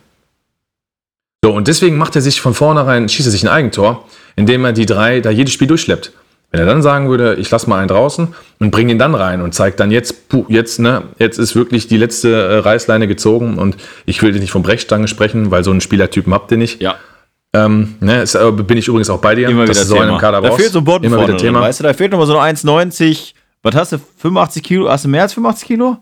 So, 1.45 1.53
und 1.53 1.69
deswegen 1.69 1.99
macht 1.99 2.17
er 2.17 2.23
sich 2.23 2.41
von 2.41 2.55
vornherein, 2.55 3.09
schießt 3.09 3.29
er 3.29 3.31
sich 3.31 3.45
ein 3.45 3.49
Eigentor, 3.49 4.05
indem 4.35 4.65
er 4.65 4.73
die 4.73 4.87
drei 4.87 5.21
da 5.21 5.31
jedes 5.31 5.53
Spiel 5.53 5.69
durchschleppt. 5.69 6.13
Wenn 6.51 6.61
er 6.61 6.67
dann 6.67 6.81
sagen 6.81 7.11
würde, 7.11 7.35
ich 7.35 7.51
lasse 7.51 7.69
mal 7.69 7.79
einen 7.79 7.89
draußen 7.89 8.35
und 8.61 8.71
bringe 8.71 8.93
ihn 8.93 8.99
dann 8.99 9.15
rein 9.15 9.43
und 9.43 9.53
zeigt 9.53 9.79
dann 9.79 9.91
jetzt, 9.91 10.31
puh, 10.31 10.47
jetzt, 10.49 10.79
ne, 10.79 11.03
jetzt 11.19 11.39
ist 11.39 11.55
wirklich 11.55 11.87
die 11.87 11.99
letzte 11.99 12.33
äh, 12.33 12.59
Reißleine 12.61 13.07
gezogen 13.07 13.59
und 13.59 13.77
ich 14.07 14.23
will 14.23 14.33
nicht 14.33 14.51
von 14.51 14.63
Brechstange 14.63 15.07
sprechen, 15.07 15.51
weil 15.51 15.65
so 15.65 15.73
einen 15.73 15.83
Spielertypen 15.83 16.33
habt 16.33 16.51
ihr 16.51 16.57
nicht. 16.57 16.81
Ja. 16.81 16.95
Ähm, 17.53 17.97
ne, 18.01 18.23
ist, 18.23 18.37
äh, 18.37 18.51
bin 18.53 18.79
ich 18.79 18.89
übrigens 18.89 19.11
auch 19.11 19.21
bei 19.21 19.35
dir, 19.35 19.51
Immer 19.51 19.67
dass 19.67 19.81
du 19.81 19.85
so 19.85 19.99
einen 19.99 20.17
Kader 20.17 20.41
brauchst. 20.41 20.55
Da 20.55 20.57
fehlt 20.57 20.73
so 20.73 20.79
ein 20.79 20.85
Boden 20.85 21.05
Immer 21.05 21.17
vorne, 21.17 21.35
wieder 21.35 21.43
Thema. 21.43 21.61
Weißt 21.61 21.81
du, 21.81 21.85
da 21.85 21.93
fehlt 21.93 22.11
nochmal 22.11 22.27
so 22.27 22.39
eine 22.39 22.57
1,90. 22.57 23.35
Was 23.63 23.75
hast 23.75 23.93
du? 23.93 23.99
85 24.19 24.63
Kilo? 24.63 24.89
Hast 24.89 25.05
du 25.05 25.09
mehr 25.09 25.23
als 25.23 25.35
85 25.35 25.67
Kilo? 25.69 25.99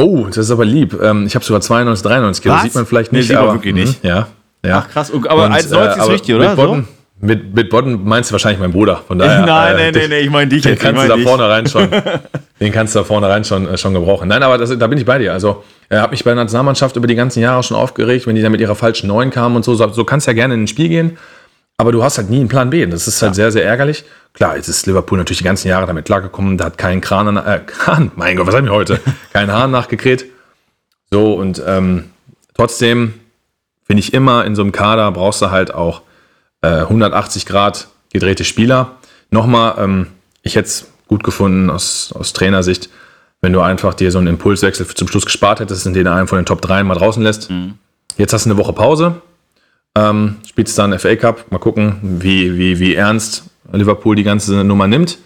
Oh, 0.00 0.26
das 0.26 0.38
ist 0.38 0.50
aber 0.50 0.64
lieb. 0.64 1.00
Ähm, 1.00 1.26
ich 1.26 1.34
habe 1.34 1.44
sogar 1.44 1.60
92, 1.60 2.04
93 2.04 2.42
Kilo. 2.42 2.54
Was? 2.54 2.62
Sieht 2.62 2.74
man 2.74 2.86
vielleicht 2.86 3.12
nicht, 3.12 3.30
nee, 3.30 3.36
aber 3.36 3.54
wirklich 3.54 3.74
nicht. 3.74 4.02
Mh, 4.02 4.10
ja, 4.10 4.28
ja. 4.64 4.84
Ach 4.84 4.90
krass, 4.90 5.12
aber 5.12 5.46
1,90 5.50 5.96
äh, 5.96 5.98
ist 6.00 6.08
richtig, 6.08 6.34
oder? 6.34 6.48
Mit 6.48 6.56
Bodden, 6.56 6.82
so? 6.82 7.26
mit, 7.26 7.54
mit 7.54 7.70
Bodden 7.70 8.04
meinst 8.04 8.30
du 8.30 8.32
wahrscheinlich 8.32 8.58
meinen 8.58 8.72
Bruder. 8.72 9.02
Von 9.06 9.18
daher, 9.18 9.46
nein, 9.46 9.78
äh, 9.78 9.92
nee, 9.92 10.08
nee, 10.08 10.20
ich 10.20 10.30
meine 10.30 10.48
dich. 10.48 10.62
Den 10.62 10.76
kannst 10.76 11.04
du 11.04 11.08
da 11.08 11.16
vorne 11.18 11.48
rein 11.48 11.66
schon. 11.68 11.88
den 12.60 12.72
kannst 12.72 12.94
du 12.94 12.98
da 12.98 13.04
vorne 13.04 13.28
rein 13.28 13.44
schon, 13.44 13.68
äh, 13.68 13.78
schon 13.78 13.94
gebrauchen. 13.94 14.28
Nein, 14.28 14.42
aber 14.42 14.58
das, 14.58 14.76
da 14.76 14.86
bin 14.88 14.98
ich 14.98 15.04
bei 15.04 15.18
dir. 15.18 15.32
Also, 15.32 15.62
er 15.88 16.02
hat 16.02 16.10
mich 16.10 16.24
bei 16.24 16.30
der 16.30 16.42
Nationalmannschaft 16.42 16.96
über 16.96 17.06
die 17.06 17.14
ganzen 17.14 17.40
Jahre 17.40 17.62
schon 17.62 17.76
aufgeregt, 17.76 18.26
wenn 18.26 18.34
die 18.34 18.42
da 18.42 18.48
mit 18.48 18.60
ihrer 18.60 18.74
falschen 18.74 19.06
Neuen 19.06 19.30
kamen 19.30 19.54
und 19.54 19.64
so. 19.64 19.76
So, 19.76 19.88
so 19.90 20.04
kannst 20.04 20.26
du 20.26 20.32
ja 20.32 20.34
gerne 20.34 20.54
in 20.54 20.64
ein 20.64 20.68
Spiel 20.68 20.88
gehen. 20.88 21.18
Aber 21.76 21.90
du 21.90 22.04
hast 22.04 22.18
halt 22.18 22.30
nie 22.30 22.38
einen 22.38 22.48
Plan 22.48 22.70
B. 22.70 22.86
Das 22.86 23.08
ist 23.08 23.20
halt 23.20 23.30
ja. 23.30 23.34
sehr, 23.34 23.52
sehr 23.52 23.64
ärgerlich. 23.64 24.04
Klar, 24.32 24.56
jetzt 24.56 24.68
ist 24.68 24.86
Liverpool 24.86 25.18
natürlich 25.18 25.38
die 25.38 25.44
ganzen 25.44 25.68
Jahre 25.68 25.86
damit 25.86 26.04
klargekommen. 26.04 26.56
Da 26.56 26.66
hat 26.66 26.78
kein 26.78 27.00
Kran, 27.00 27.28
an, 27.28 27.36
äh, 27.36 27.60
Kran, 27.66 28.12
mein 28.14 28.36
Gott, 28.36 28.46
was 28.46 28.54
haben 28.54 28.66
wir 28.66 28.72
heute? 28.72 29.00
kein 29.32 29.50
Hahn 29.50 29.70
nachgekräht. 29.70 30.26
So, 31.10 31.34
und 31.34 31.62
ähm, 31.66 32.10
trotzdem 32.54 33.14
finde 33.84 34.00
ich 34.00 34.14
immer, 34.14 34.44
in 34.44 34.54
so 34.54 34.62
einem 34.62 34.72
Kader 34.72 35.10
brauchst 35.12 35.42
du 35.42 35.50
halt 35.50 35.74
auch 35.74 36.02
äh, 36.62 36.68
180 36.68 37.46
Grad 37.46 37.88
gedrehte 38.12 38.44
Spieler. 38.44 38.92
Nochmal, 39.30 39.74
ähm, 39.78 40.06
ich 40.42 40.56
hätte 40.56 40.68
es 40.68 40.86
gut 41.08 41.24
gefunden 41.24 41.70
aus, 41.70 42.12
aus 42.12 42.32
Trainersicht, 42.32 42.88
wenn 43.40 43.52
du 43.52 43.60
einfach 43.60 43.94
dir 43.94 44.10
so 44.10 44.18
einen 44.18 44.28
Impulswechsel 44.28 44.86
zum 44.86 45.08
Schluss 45.08 45.26
gespart 45.26 45.60
hättest, 45.60 45.86
in 45.86 45.92
den 45.92 46.04
du 46.04 46.12
einen 46.12 46.28
von 46.28 46.38
den 46.38 46.46
Top 46.46 46.62
3 46.62 46.82
mal 46.84 46.94
draußen 46.94 47.22
lässt. 47.22 47.50
Mhm. 47.50 47.74
Jetzt 48.16 48.32
hast 48.32 48.46
du 48.46 48.50
eine 48.50 48.58
Woche 48.58 48.72
Pause 48.72 49.20
ähm, 49.96 50.36
spielst 50.46 50.76
dann 50.78 50.98
FA 50.98 51.16
Cup, 51.16 51.50
mal 51.50 51.58
gucken, 51.58 51.98
wie, 52.02 52.58
wie, 52.58 52.78
wie 52.78 52.94
ernst 52.94 53.44
Liverpool 53.72 54.16
die 54.16 54.24
ganze 54.24 54.64
Nummer 54.64 54.86
nimmt. 54.86 55.18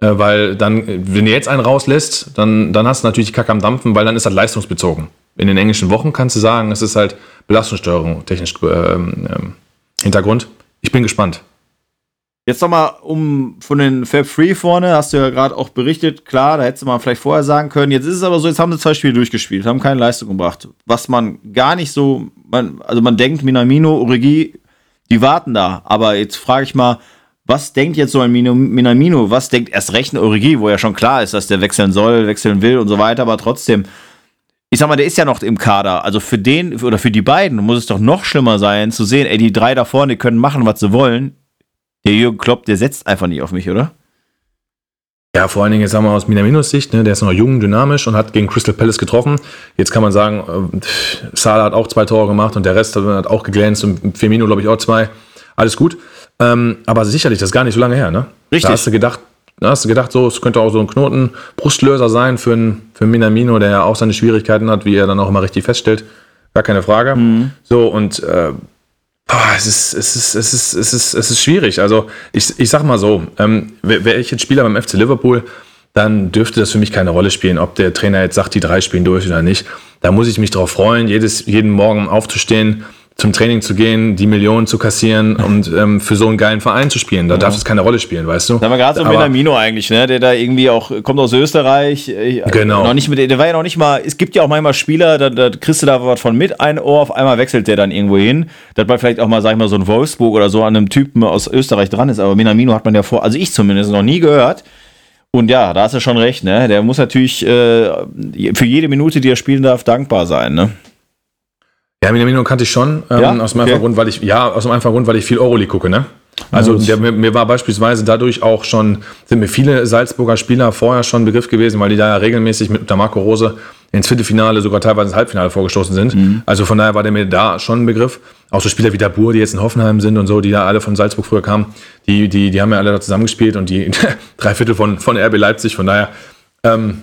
Äh, 0.00 0.18
weil 0.18 0.56
dann, 0.56 0.86
wenn 0.86 1.24
du 1.24 1.30
jetzt 1.30 1.48
einen 1.48 1.60
rauslässt, 1.60 2.30
dann, 2.34 2.72
dann 2.72 2.86
hast 2.86 3.02
du 3.02 3.08
natürlich 3.08 3.28
die 3.28 3.32
Kacke 3.32 3.52
am 3.52 3.60
Dampfen, 3.60 3.94
weil 3.94 4.04
dann 4.04 4.16
ist 4.16 4.26
das 4.26 4.32
leistungsbezogen. 4.32 5.08
In 5.36 5.48
den 5.48 5.56
englischen 5.56 5.90
Wochen 5.90 6.12
kannst 6.12 6.36
du 6.36 6.40
sagen, 6.40 6.70
es 6.72 6.82
ist 6.82 6.96
halt 6.96 7.16
Belastungssteuerung, 7.46 8.24
technisch 8.26 8.54
äh, 8.62 8.66
äh, 8.66 8.98
Hintergrund. 10.02 10.48
Ich 10.80 10.92
bin 10.92 11.02
gespannt. 11.02 11.42
Jetzt 12.48 12.62
nochmal 12.62 12.92
um 13.02 13.56
von 13.60 13.78
den 13.78 14.06
Fab 14.06 14.24
Free 14.24 14.54
vorne, 14.54 14.94
hast 14.94 15.12
du 15.12 15.16
ja 15.16 15.30
gerade 15.30 15.56
auch 15.56 15.70
berichtet, 15.70 16.24
klar, 16.24 16.58
da 16.58 16.64
hättest 16.64 16.82
du 16.82 16.86
mal 16.86 17.00
vielleicht 17.00 17.20
vorher 17.20 17.42
sagen 17.42 17.70
können. 17.70 17.90
Jetzt 17.90 18.06
ist 18.06 18.16
es 18.16 18.22
aber 18.22 18.38
so, 18.38 18.46
jetzt 18.46 18.60
haben 18.60 18.70
sie 18.70 18.78
zwei 18.78 18.94
Spiele 18.94 19.14
durchgespielt, 19.14 19.66
haben 19.66 19.80
keine 19.80 19.98
Leistung 19.98 20.28
gebracht. 20.28 20.68
Was 20.84 21.08
man 21.08 21.40
gar 21.52 21.74
nicht 21.74 21.90
so, 21.90 22.28
man, 22.48 22.80
also 22.82 23.02
man 23.02 23.16
denkt, 23.16 23.42
Minamino, 23.42 23.98
Origi, 23.98 24.58
die 25.10 25.20
warten 25.20 25.54
da. 25.54 25.82
Aber 25.84 26.14
jetzt 26.16 26.36
frage 26.36 26.64
ich 26.64 26.74
mal, 26.74 26.98
was 27.46 27.72
denkt 27.72 27.96
jetzt 27.96 28.12
so 28.12 28.20
ein 28.20 28.32
Minamino, 28.32 29.30
was 29.30 29.48
denkt 29.48 29.70
erst 29.70 29.92
recht 29.92 30.12
ein 30.12 30.18
Origi, 30.18 30.58
wo 30.58 30.68
ja 30.68 30.78
schon 30.78 30.94
klar 30.94 31.22
ist, 31.22 31.32
dass 31.32 31.46
der 31.46 31.60
wechseln 31.60 31.92
soll, 31.92 32.26
wechseln 32.26 32.60
will 32.60 32.78
und 32.78 32.88
so 32.88 32.98
weiter, 32.98 33.22
aber 33.22 33.38
trotzdem, 33.38 33.84
ich 34.70 34.80
sag 34.80 34.88
mal, 34.88 34.96
der 34.96 35.06
ist 35.06 35.16
ja 35.16 35.24
noch 35.24 35.40
im 35.42 35.56
Kader. 35.56 36.04
Also 36.04 36.18
für 36.18 36.38
den 36.38 36.82
oder 36.82 36.98
für 36.98 37.12
die 37.12 37.22
beiden 37.22 37.58
muss 37.58 37.78
es 37.78 37.86
doch 37.86 38.00
noch 38.00 38.24
schlimmer 38.24 38.58
sein, 38.58 38.90
zu 38.90 39.04
sehen, 39.04 39.26
ey, 39.26 39.38
die 39.38 39.52
drei 39.52 39.74
da 39.76 39.84
vorne 39.84 40.16
können 40.16 40.38
machen, 40.38 40.66
was 40.66 40.80
sie 40.80 40.92
wollen. 40.92 41.36
Der 42.04 42.14
Jürgen 42.14 42.38
Klopp, 42.38 42.66
der 42.66 42.76
setzt 42.76 43.06
einfach 43.06 43.28
nicht 43.28 43.42
auf 43.42 43.52
mich, 43.52 43.70
oder? 43.70 43.92
Ja, 45.36 45.48
vor 45.48 45.64
allen 45.64 45.72
Dingen, 45.72 45.82
jetzt 45.82 45.90
sagen 45.90 46.06
wir 46.06 46.12
aus 46.12 46.28
Minaminos 46.28 46.70
Sicht, 46.70 46.94
ne, 46.94 47.04
der 47.04 47.12
ist 47.12 47.20
noch 47.20 47.30
jung, 47.30 47.60
dynamisch 47.60 48.06
und 48.06 48.16
hat 48.16 48.32
gegen 48.32 48.46
Crystal 48.46 48.72
Palace 48.72 48.96
getroffen. 48.96 49.36
Jetzt 49.76 49.90
kann 49.90 50.02
man 50.02 50.10
sagen, 50.10 50.70
äh, 50.72 50.80
Salah 51.34 51.64
hat 51.64 51.74
auch 51.74 51.88
zwei 51.88 52.06
Tore 52.06 52.26
gemacht 52.26 52.56
und 52.56 52.64
der 52.64 52.74
Rest 52.74 52.96
hat 52.96 53.26
auch 53.26 53.42
geglänzt 53.42 53.84
und 53.84 54.16
Firmino, 54.16 54.46
glaube 54.46 54.62
ich, 54.62 54.68
auch 54.68 54.78
zwei. 54.78 55.10
Alles 55.54 55.76
gut. 55.76 55.98
Ähm, 56.38 56.78
aber 56.86 57.04
sicherlich, 57.04 57.38
das 57.38 57.48
ist 57.48 57.52
gar 57.52 57.64
nicht 57.64 57.74
so 57.74 57.80
lange 57.80 57.96
her, 57.96 58.10
ne? 58.10 58.24
Richtig. 58.50 58.62
Da 58.62 58.72
hast 58.72 58.86
du 58.86 58.90
gedacht, 58.90 59.20
da 59.60 59.68
hast 59.68 59.84
du 59.84 59.88
gedacht, 59.88 60.10
so, 60.10 60.26
es 60.26 60.40
könnte 60.40 60.58
auch 60.58 60.70
so 60.70 60.80
ein 60.80 60.86
Knoten 60.86 61.30
Brustlöser 61.56 62.08
sein 62.08 62.38
für, 62.38 62.54
einen, 62.54 62.90
für 62.94 63.04
Minamino, 63.04 63.58
der 63.58 63.68
ja 63.68 63.82
auch 63.82 63.96
seine 63.96 64.14
Schwierigkeiten 64.14 64.70
hat, 64.70 64.86
wie 64.86 64.96
er 64.96 65.06
dann 65.06 65.20
auch 65.20 65.28
immer 65.28 65.42
richtig 65.42 65.64
feststellt. 65.64 66.04
Gar 66.54 66.62
keine 66.62 66.82
Frage. 66.82 67.14
Mhm. 67.14 67.50
So, 67.62 67.88
und 67.88 68.22
äh, 68.22 68.52
boah, 69.26 69.52
es, 69.56 69.66
ist, 69.66 69.94
es, 69.94 70.16
ist, 70.16 70.34
es, 70.34 70.54
ist, 70.54 70.74
es, 70.74 70.92
ist, 70.92 71.14
es 71.14 71.30
ist 71.30 71.40
schwierig. 71.40 71.80
Also, 71.80 72.08
ich, 72.32 72.58
ich 72.58 72.70
sag 72.70 72.82
mal 72.84 72.98
so, 72.98 73.26
ähm, 73.38 73.72
wäre 73.82 74.18
ich 74.18 74.30
jetzt 74.30 74.42
Spieler 74.42 74.62
beim 74.62 74.80
FC 74.80 74.94
Liverpool, 74.94 75.44
dann 75.92 76.30
dürfte 76.30 76.60
das 76.60 76.72
für 76.72 76.78
mich 76.78 76.92
keine 76.92 77.10
Rolle 77.10 77.30
spielen, 77.30 77.58
ob 77.58 77.74
der 77.74 77.94
Trainer 77.94 78.22
jetzt 78.22 78.34
sagt, 78.34 78.54
die 78.54 78.60
drei 78.60 78.80
spielen 78.80 79.04
durch 79.04 79.26
oder 79.26 79.42
nicht. 79.42 79.66
Da 80.00 80.12
muss 80.12 80.28
ich 80.28 80.38
mich 80.38 80.50
darauf 80.50 80.70
freuen, 80.70 81.08
jedes, 81.08 81.46
jeden 81.46 81.70
Morgen 81.70 82.08
aufzustehen, 82.08 82.84
zum 83.16 83.32
Training 83.32 83.62
zu 83.62 83.74
gehen, 83.74 84.14
die 84.14 84.26
Millionen 84.26 84.66
zu 84.66 84.76
kassieren 84.76 85.36
und 85.46 85.72
ähm, 85.72 86.00
für 86.00 86.16
so 86.16 86.28
einen 86.28 86.36
geilen 86.36 86.60
Verein 86.60 86.90
zu 86.90 86.98
spielen. 86.98 87.28
Da 87.28 87.34
ja. 87.34 87.38
darf 87.38 87.56
es 87.56 87.64
keine 87.64 87.80
Rolle 87.80 87.98
spielen, 87.98 88.26
weißt 88.26 88.50
du? 88.50 88.58
Da 88.58 88.66
haben 88.66 88.72
wir 88.72 88.76
gerade 88.76 88.98
so 88.98 89.04
Benamino 89.04 89.56
eigentlich, 89.56 89.88
ne? 89.88 90.06
Der 90.06 90.18
da 90.18 90.32
irgendwie 90.34 90.68
auch 90.68 90.90
kommt 91.02 91.18
aus 91.18 91.32
Österreich. 91.32 92.08
Äh, 92.08 92.42
genau. 92.50 92.84
Noch 92.84 92.94
nicht 92.94 93.08
mit, 93.08 93.18
der 93.18 93.38
war 93.38 93.46
ja 93.46 93.54
noch 93.54 93.62
nicht 93.62 93.78
mal. 93.78 94.02
Es 94.04 94.18
gibt 94.18 94.34
ja 94.34 94.42
auch 94.42 94.48
manchmal 94.48 94.74
Spieler, 94.74 95.16
da, 95.16 95.30
da 95.30 95.48
kriegst 95.48 95.80
du 95.80 95.86
da 95.86 96.04
was 96.04 96.20
von 96.20 96.36
mit 96.36 96.60
ein 96.60 96.78
Ohr, 96.78 97.00
auf 97.00 97.14
einmal 97.14 97.38
wechselt 97.38 97.68
der 97.68 97.76
dann 97.76 97.90
irgendwo 97.90 98.18
hin. 98.18 98.46
Das 98.74 98.86
war 98.86 98.98
vielleicht 98.98 99.20
auch 99.20 99.28
mal, 99.28 99.40
sag 99.40 99.52
ich 99.52 99.58
mal, 99.58 99.68
so 99.68 99.76
ein 99.76 99.86
Wolfsburg 99.86 100.34
oder 100.34 100.50
so 100.50 100.62
an 100.62 100.76
einem 100.76 100.90
Typen 100.90 101.24
aus 101.24 101.46
Österreich 101.46 101.88
dran 101.88 102.10
ist. 102.10 102.18
Aber 102.18 102.36
Benamino 102.36 102.74
hat 102.74 102.84
man 102.84 102.94
ja 102.94 103.02
vor, 103.02 103.22
also 103.22 103.38
ich 103.38 103.50
zumindest 103.52 103.90
noch 103.90 104.02
nie 104.02 104.20
gehört. 104.20 104.62
Und 105.30 105.50
ja, 105.50 105.72
da 105.72 105.82
hast 105.82 105.94
du 105.94 106.00
schon 106.00 106.16
recht, 106.16 106.44
ne? 106.44 106.68
Der 106.68 106.82
muss 106.82 106.98
natürlich 106.98 107.44
äh, 107.44 107.90
für 108.54 108.64
jede 108.64 108.88
Minute, 108.88 109.20
die 109.20 109.30
er 109.30 109.36
spielen 109.36 109.62
darf, 109.62 109.84
dankbar 109.84 110.26
sein, 110.26 110.54
ne? 110.54 110.70
Ja, 112.04 112.12
Minamino 112.12 112.44
kannte 112.44 112.64
ich 112.64 112.70
schon. 112.70 113.02
Ähm, 113.10 113.20
ja? 113.20 113.38
Aus 113.38 113.52
dem 113.52 113.60
einfachen 113.60 113.74
okay. 113.74 113.80
Grund, 113.80 113.96
weil 113.96 114.08
ich, 114.08 114.20
ja, 114.22 114.48
aus 114.48 114.62
dem 114.64 114.72
einfachen 114.72 114.92
Grund, 114.92 115.06
weil 115.06 115.16
ich 115.16 115.24
viel 115.24 115.38
Euroleague 115.38 115.68
gucke, 115.68 115.88
ne? 115.88 116.06
Also 116.50 116.78
der, 116.78 116.98
mir, 116.98 117.12
mir, 117.12 117.32
war 117.32 117.46
beispielsweise 117.46 118.04
dadurch 118.04 118.42
auch 118.42 118.64
schon, 118.64 118.98
sind 119.24 119.40
mir 119.40 119.48
viele 119.48 119.86
Salzburger 119.86 120.36
Spieler 120.36 120.70
vorher 120.70 121.02
schon 121.02 121.24
Begriff 121.24 121.48
gewesen, 121.48 121.80
weil 121.80 121.88
die 121.88 121.96
da 121.96 122.08
ja 122.08 122.16
regelmäßig 122.16 122.68
mit 122.68 122.88
der 122.88 122.96
Marco 122.96 123.20
Rose 123.20 123.56
ins 123.90 124.06
Viertelfinale, 124.06 124.60
sogar 124.60 124.80
teilweise 124.80 125.08
ins 125.08 125.16
Halbfinale 125.16 125.48
vorgestoßen 125.48 125.94
sind. 125.94 126.14
Mhm. 126.14 126.42
Also 126.44 126.66
von 126.66 126.76
daher 126.76 126.94
war 126.94 127.02
der 127.02 127.12
mir 127.12 127.24
da 127.24 127.58
schon 127.58 127.82
ein 127.82 127.86
Begriff. 127.86 128.20
Auch 128.50 128.60
so 128.60 128.68
Spieler 128.68 128.92
wie 128.92 128.98
Dabur, 128.98 129.32
die 129.32 129.38
jetzt 129.38 129.54
in 129.54 129.62
Hoffenheim 129.62 130.00
sind 130.00 130.18
und 130.18 130.26
so, 130.26 130.40
die 130.40 130.50
da 130.50 130.66
alle 130.66 130.80
von 130.80 130.94
Salzburg 130.94 131.24
früher 131.24 131.42
kamen, 131.42 131.66
die, 132.06 132.28
die, 132.28 132.50
die 132.50 132.60
haben 132.60 132.70
ja 132.70 132.78
alle 132.78 132.92
da 132.92 133.00
zusammengespielt 133.00 133.56
und 133.56 133.70
die 133.70 133.90
drei 134.36 134.54
Viertel 134.54 134.74
von, 134.74 134.98
von 134.98 135.16
RB 135.16 135.36
Leipzig. 135.38 135.74
Von 135.74 135.86
daher, 135.86 136.10
ähm, 136.62 137.02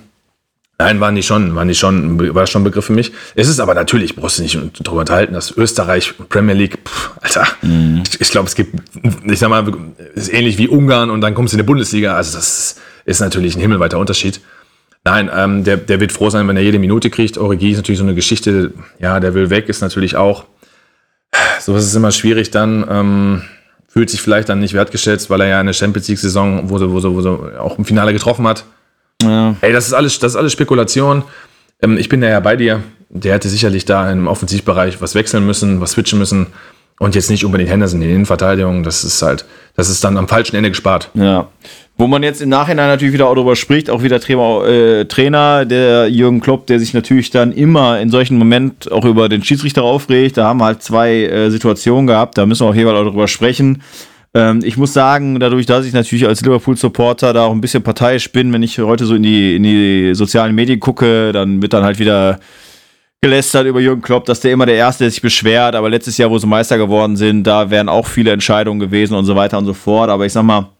Nein, 0.84 1.00
waren 1.00 1.16
die 1.16 1.24
schon, 1.24 1.56
waren 1.56 1.70
die 1.70 1.76
schon, 1.76 2.36
war 2.36 2.46
schon 2.46 2.62
ein 2.62 2.66
Begriff 2.66 2.84
für 2.84 2.92
mich. 2.92 3.14
Es 3.36 3.48
ist 3.48 3.62
aber 3.62 3.74
natürlich, 3.74 4.18
brauchst 4.18 4.40
du 4.40 4.44
nicht 4.44 4.60
darüber 4.82 5.00
unterhalten, 5.00 5.34
dass 5.34 5.56
Österreich, 5.56 6.14
Premier 6.28 6.56
League, 6.56 6.78
pff, 6.84 7.12
Alter, 7.22 7.48
mhm. 7.62 8.04
ich, 8.06 8.20
ich 8.20 8.30
glaube, 8.32 8.50
es 8.50 8.56
gibt, 8.56 8.76
ich 9.24 9.40
sag 9.40 9.50
mal, 9.50 9.66
ist 10.14 10.34
ähnlich 10.34 10.58
wie 10.58 10.68
Ungarn 10.68 11.10
und 11.10 11.22
dann 11.22 11.36
kommst 11.36 11.54
du 11.54 11.56
in 11.56 11.64
die 11.64 11.66
Bundesliga. 11.66 12.18
Also 12.18 12.36
das 12.36 12.76
ist 13.06 13.22
natürlich 13.22 13.56
ein 13.56 13.62
himmelweiter 13.62 13.98
Unterschied. 13.98 14.42
Nein, 15.06 15.32
ähm, 15.34 15.64
der, 15.64 15.78
der 15.78 16.02
wird 16.02 16.12
froh 16.12 16.30
sein, 16.30 16.50
wenn 16.50 16.58
er 16.58 16.64
jede 16.64 16.80
Minute 16.80 17.10
kriegt. 17.10 17.38
Origi 17.38 17.72
ist 17.72 17.78
natürlich 17.78 18.00
so 18.00 18.06
eine 18.06 18.16
Geschichte, 18.16 18.74
ja, 19.00 19.22
der 19.22 19.34
will 19.36 19.50
weg, 19.50 19.70
ist 19.70 19.80
natürlich 19.80 20.18
auch, 20.18 20.44
so 21.62 21.78
ist 21.78 21.86
es 21.86 21.96
immer 21.96 22.12
schwierig 22.12 22.52
dann, 22.52 22.86
ähm, 22.90 23.42
fühlt 23.88 24.10
sich 24.10 24.22
vielleicht 24.22 24.50
dann 24.50 24.60
nicht 24.60 24.74
wertgeschätzt, 24.74 25.30
weil 25.30 25.40
er 25.40 25.48
ja 25.48 25.60
eine 25.62 25.74
Champions 25.74 26.10
League-Saison, 26.10 26.70
wo 26.70 26.82
wo, 26.82 27.02
wo 27.02 27.22
sie 27.22 27.58
auch 27.58 27.78
im 27.78 27.86
Finale 27.86 28.12
getroffen 28.12 28.46
hat, 28.46 28.66
ja. 29.24 29.56
Ey, 29.62 29.74
das 29.74 29.88
ist 29.88 29.94
alles, 29.94 30.20
das 30.20 30.34
ist 30.34 30.36
alles 30.36 30.54
Spekulation. 30.54 31.24
Ähm, 31.82 31.98
ich 31.98 32.10
bin 32.10 32.22
da 32.22 32.30
ja 32.30 32.40
bei 32.40 32.56
dir. 32.56 32.84
Der 33.10 33.34
hätte 33.34 33.50
sicherlich 33.50 33.86
da 33.86 34.12
im 34.12 34.28
Offensivbereich 34.28 35.00
was 35.02 35.14
wechseln 35.14 35.46
müssen, 35.46 35.80
was 35.82 35.92
switchen 35.92 36.18
müssen. 36.18 36.48
Und 37.00 37.16
jetzt 37.16 37.30
nicht 37.30 37.44
unbedingt 37.44 37.70
Henderson 37.70 38.02
in 38.02 38.08
die 38.08 38.14
Innenverteidigung. 38.14 38.84
Das 38.84 39.04
ist 39.04 39.22
halt, 39.22 39.46
das 39.76 39.90
ist 39.90 40.04
dann 40.04 40.18
am 40.18 40.28
falschen 40.28 40.56
Ende 40.56 40.70
gespart. 40.70 41.10
Ja. 41.14 41.48
Wo 41.98 42.08
man 42.08 42.24
jetzt 42.24 42.42
im 42.42 42.50
Nachhinein 42.50 42.88
natürlich 42.88 43.14
wieder 43.14 43.28
auch 43.28 43.36
darüber 43.36 43.56
spricht, 43.56 43.90
auch 43.90 44.02
wieder 44.02 44.20
Trainer, 44.20 44.66
äh, 44.66 45.06
Trainer, 45.06 45.66
der 45.66 46.08
Jürgen 46.10 46.42
Klopp, 46.42 46.66
der 46.66 46.80
sich 46.80 46.94
natürlich 46.94 47.30
dann 47.30 47.52
immer 47.52 48.00
in 48.00 48.10
solchen 48.10 48.38
Momenten 48.38 48.92
auch 48.92 49.06
über 49.06 49.30
den 49.30 49.44
Schiedsrichter 49.44 49.84
aufregt. 49.84 50.38
Da 50.38 50.46
haben 50.46 50.60
wir 50.60 50.66
halt 50.66 50.82
zwei 50.82 51.24
äh, 51.26 51.50
Situationen 51.52 52.08
gehabt, 52.08 52.38
da 52.38 52.48
müssen 52.48 52.66
wir 52.66 52.70
auch 52.72 52.76
jeweils 52.76 52.98
auch 52.98 53.04
darüber 53.04 53.28
sprechen. 53.28 53.84
Ähm, 54.34 54.62
ich 54.64 54.78
muss 54.78 54.94
sagen, 54.94 55.40
dadurch, 55.40 55.66
dass 55.66 55.86
ich 55.86 55.94
natürlich 55.94 56.26
als 56.28 56.42
Liverpool-Supporter 56.42 57.34
da 57.34 57.46
auch 57.46 57.52
ein 57.52 57.62
bisschen 57.62 57.84
parteiisch 57.84 58.32
bin, 58.32 58.52
wenn 58.52 58.64
ich 58.64 58.80
heute 58.80 59.06
so 59.06 59.16
in 59.16 59.24
die, 59.24 59.56
in 59.56 59.64
die 59.64 60.16
sozialen 60.16 60.56
Medien 60.56 60.80
gucke, 60.80 61.32
dann 61.32 61.62
wird 61.62 61.74
dann 61.74 61.84
halt 61.84 62.00
wieder 62.00 62.40
gelästert 63.22 63.68
über 63.68 63.80
Jürgen 63.80 64.02
Klopp, 64.02 64.26
dass 64.26 64.42
der 64.42 64.52
immer 64.52 64.66
der 64.66 64.76
Erste, 64.76 65.06
der 65.06 65.12
sich 65.12 65.22
beschwert, 65.22 65.76
aber 65.76 65.90
letztes 65.90 66.18
Jahr, 66.18 66.30
wo 66.30 66.38
sie 66.38 66.48
Meister 66.48 66.78
geworden 66.78 67.16
sind, 67.16 67.44
da 67.46 67.70
wären 67.70 67.88
auch 67.88 68.06
viele 68.06 68.32
Entscheidungen 68.32 68.82
gewesen 68.82 69.16
und 69.16 69.24
so 69.24 69.36
weiter 69.36 69.58
und 69.58 69.66
so 69.66 69.74
fort. 69.74 70.10
Aber 70.10 70.26
ich 70.26 70.34
sag 70.34 70.44
mal, 70.44 70.72